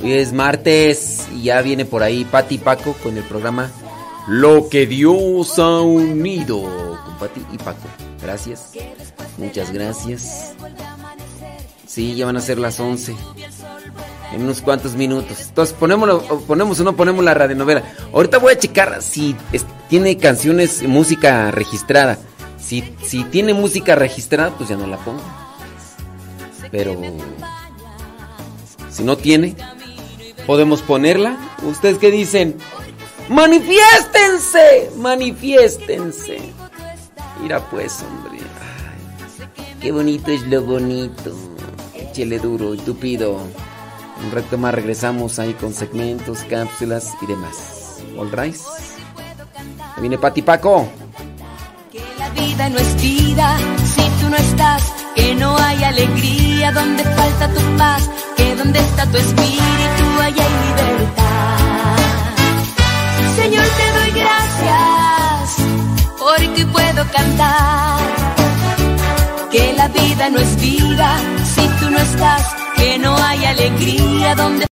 Hoy 0.00 0.12
es 0.12 0.32
martes 0.32 1.26
y 1.34 1.42
ya 1.42 1.62
viene 1.62 1.84
por 1.84 2.04
ahí 2.04 2.24
Pati 2.24 2.58
Paco 2.58 2.94
con 3.02 3.16
el 3.16 3.24
programa 3.24 3.72
Lo 4.28 4.68
que 4.68 4.86
Dios 4.86 5.58
ha 5.58 5.80
unido 5.80 6.62
con 7.04 7.18
Pati 7.18 7.40
y 7.52 7.58
Paco. 7.58 7.88
Gracias. 8.22 8.72
Muchas 9.36 9.72
gracias. 9.72 10.52
Sí, 11.88 12.14
ya 12.14 12.26
van 12.26 12.36
a 12.36 12.40
ser 12.40 12.58
las 12.58 12.78
11. 12.78 13.16
En 14.34 14.42
unos 14.42 14.60
cuantos 14.60 14.94
minutos. 14.94 15.40
Entonces, 15.40 15.74
ponemos, 15.78 16.22
ponemos 16.46 16.80
o 16.80 16.84
no 16.84 16.96
ponemos 16.96 17.24
la 17.24 17.34
radionovela. 17.34 17.84
Ahorita 18.12 18.38
voy 18.38 18.54
a 18.54 18.58
checar 18.58 19.00
si 19.00 19.36
tiene 19.88 20.16
canciones, 20.18 20.82
música 20.82 21.50
registrada. 21.52 22.18
Si, 22.58 22.82
si 23.04 23.22
tiene 23.24 23.54
música 23.54 23.94
registrada, 23.94 24.50
pues 24.56 24.70
ya 24.70 24.76
no 24.76 24.86
la 24.86 24.96
pongo. 24.96 25.22
Pero 26.72 27.00
si 28.90 29.04
no 29.04 29.16
tiene, 29.16 29.54
podemos 30.46 30.82
ponerla. 30.82 31.36
¿Ustedes 31.62 31.98
qué 31.98 32.10
dicen? 32.10 32.56
¡Manifiéstense! 33.28 34.90
¡Manifiéstense! 34.96 36.38
Mira 37.40 37.60
pues, 37.70 38.02
hombre. 38.02 38.42
qué 39.80 39.92
bonito 39.92 40.30
es 40.30 40.42
lo 40.48 40.62
bonito. 40.62 41.34
Échele 41.94 42.38
duro 42.38 42.74
y 42.74 42.78
tupido. 42.78 43.40
Un 44.24 44.30
rato 44.30 44.56
más 44.56 44.74
regresamos 44.74 45.38
ahí 45.38 45.52
con 45.52 45.74
segmentos, 45.74 46.38
cápsulas 46.48 47.12
y 47.20 47.26
demás. 47.26 48.00
All 48.18 48.30
right. 48.32 48.56
Viene 50.00 50.16
Pati 50.16 50.40
Paco. 50.40 50.88
Que 51.92 52.02
la 52.18 52.30
vida 52.30 52.70
no 52.70 52.78
es 52.78 53.02
vida 53.02 53.58
si 53.84 54.02
tú 54.20 54.30
no 54.30 54.36
estás. 54.36 54.92
Que 55.14 55.34
no 55.34 55.56
hay 55.58 55.84
alegría 55.84 56.72
donde 56.72 57.04
falta 57.04 57.48
tu 57.52 57.76
paz. 57.76 58.10
Que 58.36 58.56
donde 58.56 58.78
está 58.78 59.04
tu 59.06 59.18
espíritu 59.18 60.04
hay 60.22 60.32
libertad. 60.32 61.58
Señor, 63.36 63.64
te 63.64 63.98
doy 63.98 64.22
gracias 64.22 65.56
porque 66.18 66.66
puedo 66.66 67.04
cantar. 67.12 68.00
Que 69.52 69.74
la 69.74 69.88
vida 69.88 70.30
no 70.30 70.38
es 70.38 70.56
vida 70.56 71.18
si 71.54 71.60
tú 71.78 71.90
no 71.90 71.98
estás 71.98 72.63
que 72.84 72.98
no 72.98 73.16
hay 73.16 73.42
alegría 73.46 74.34
donde 74.34 74.54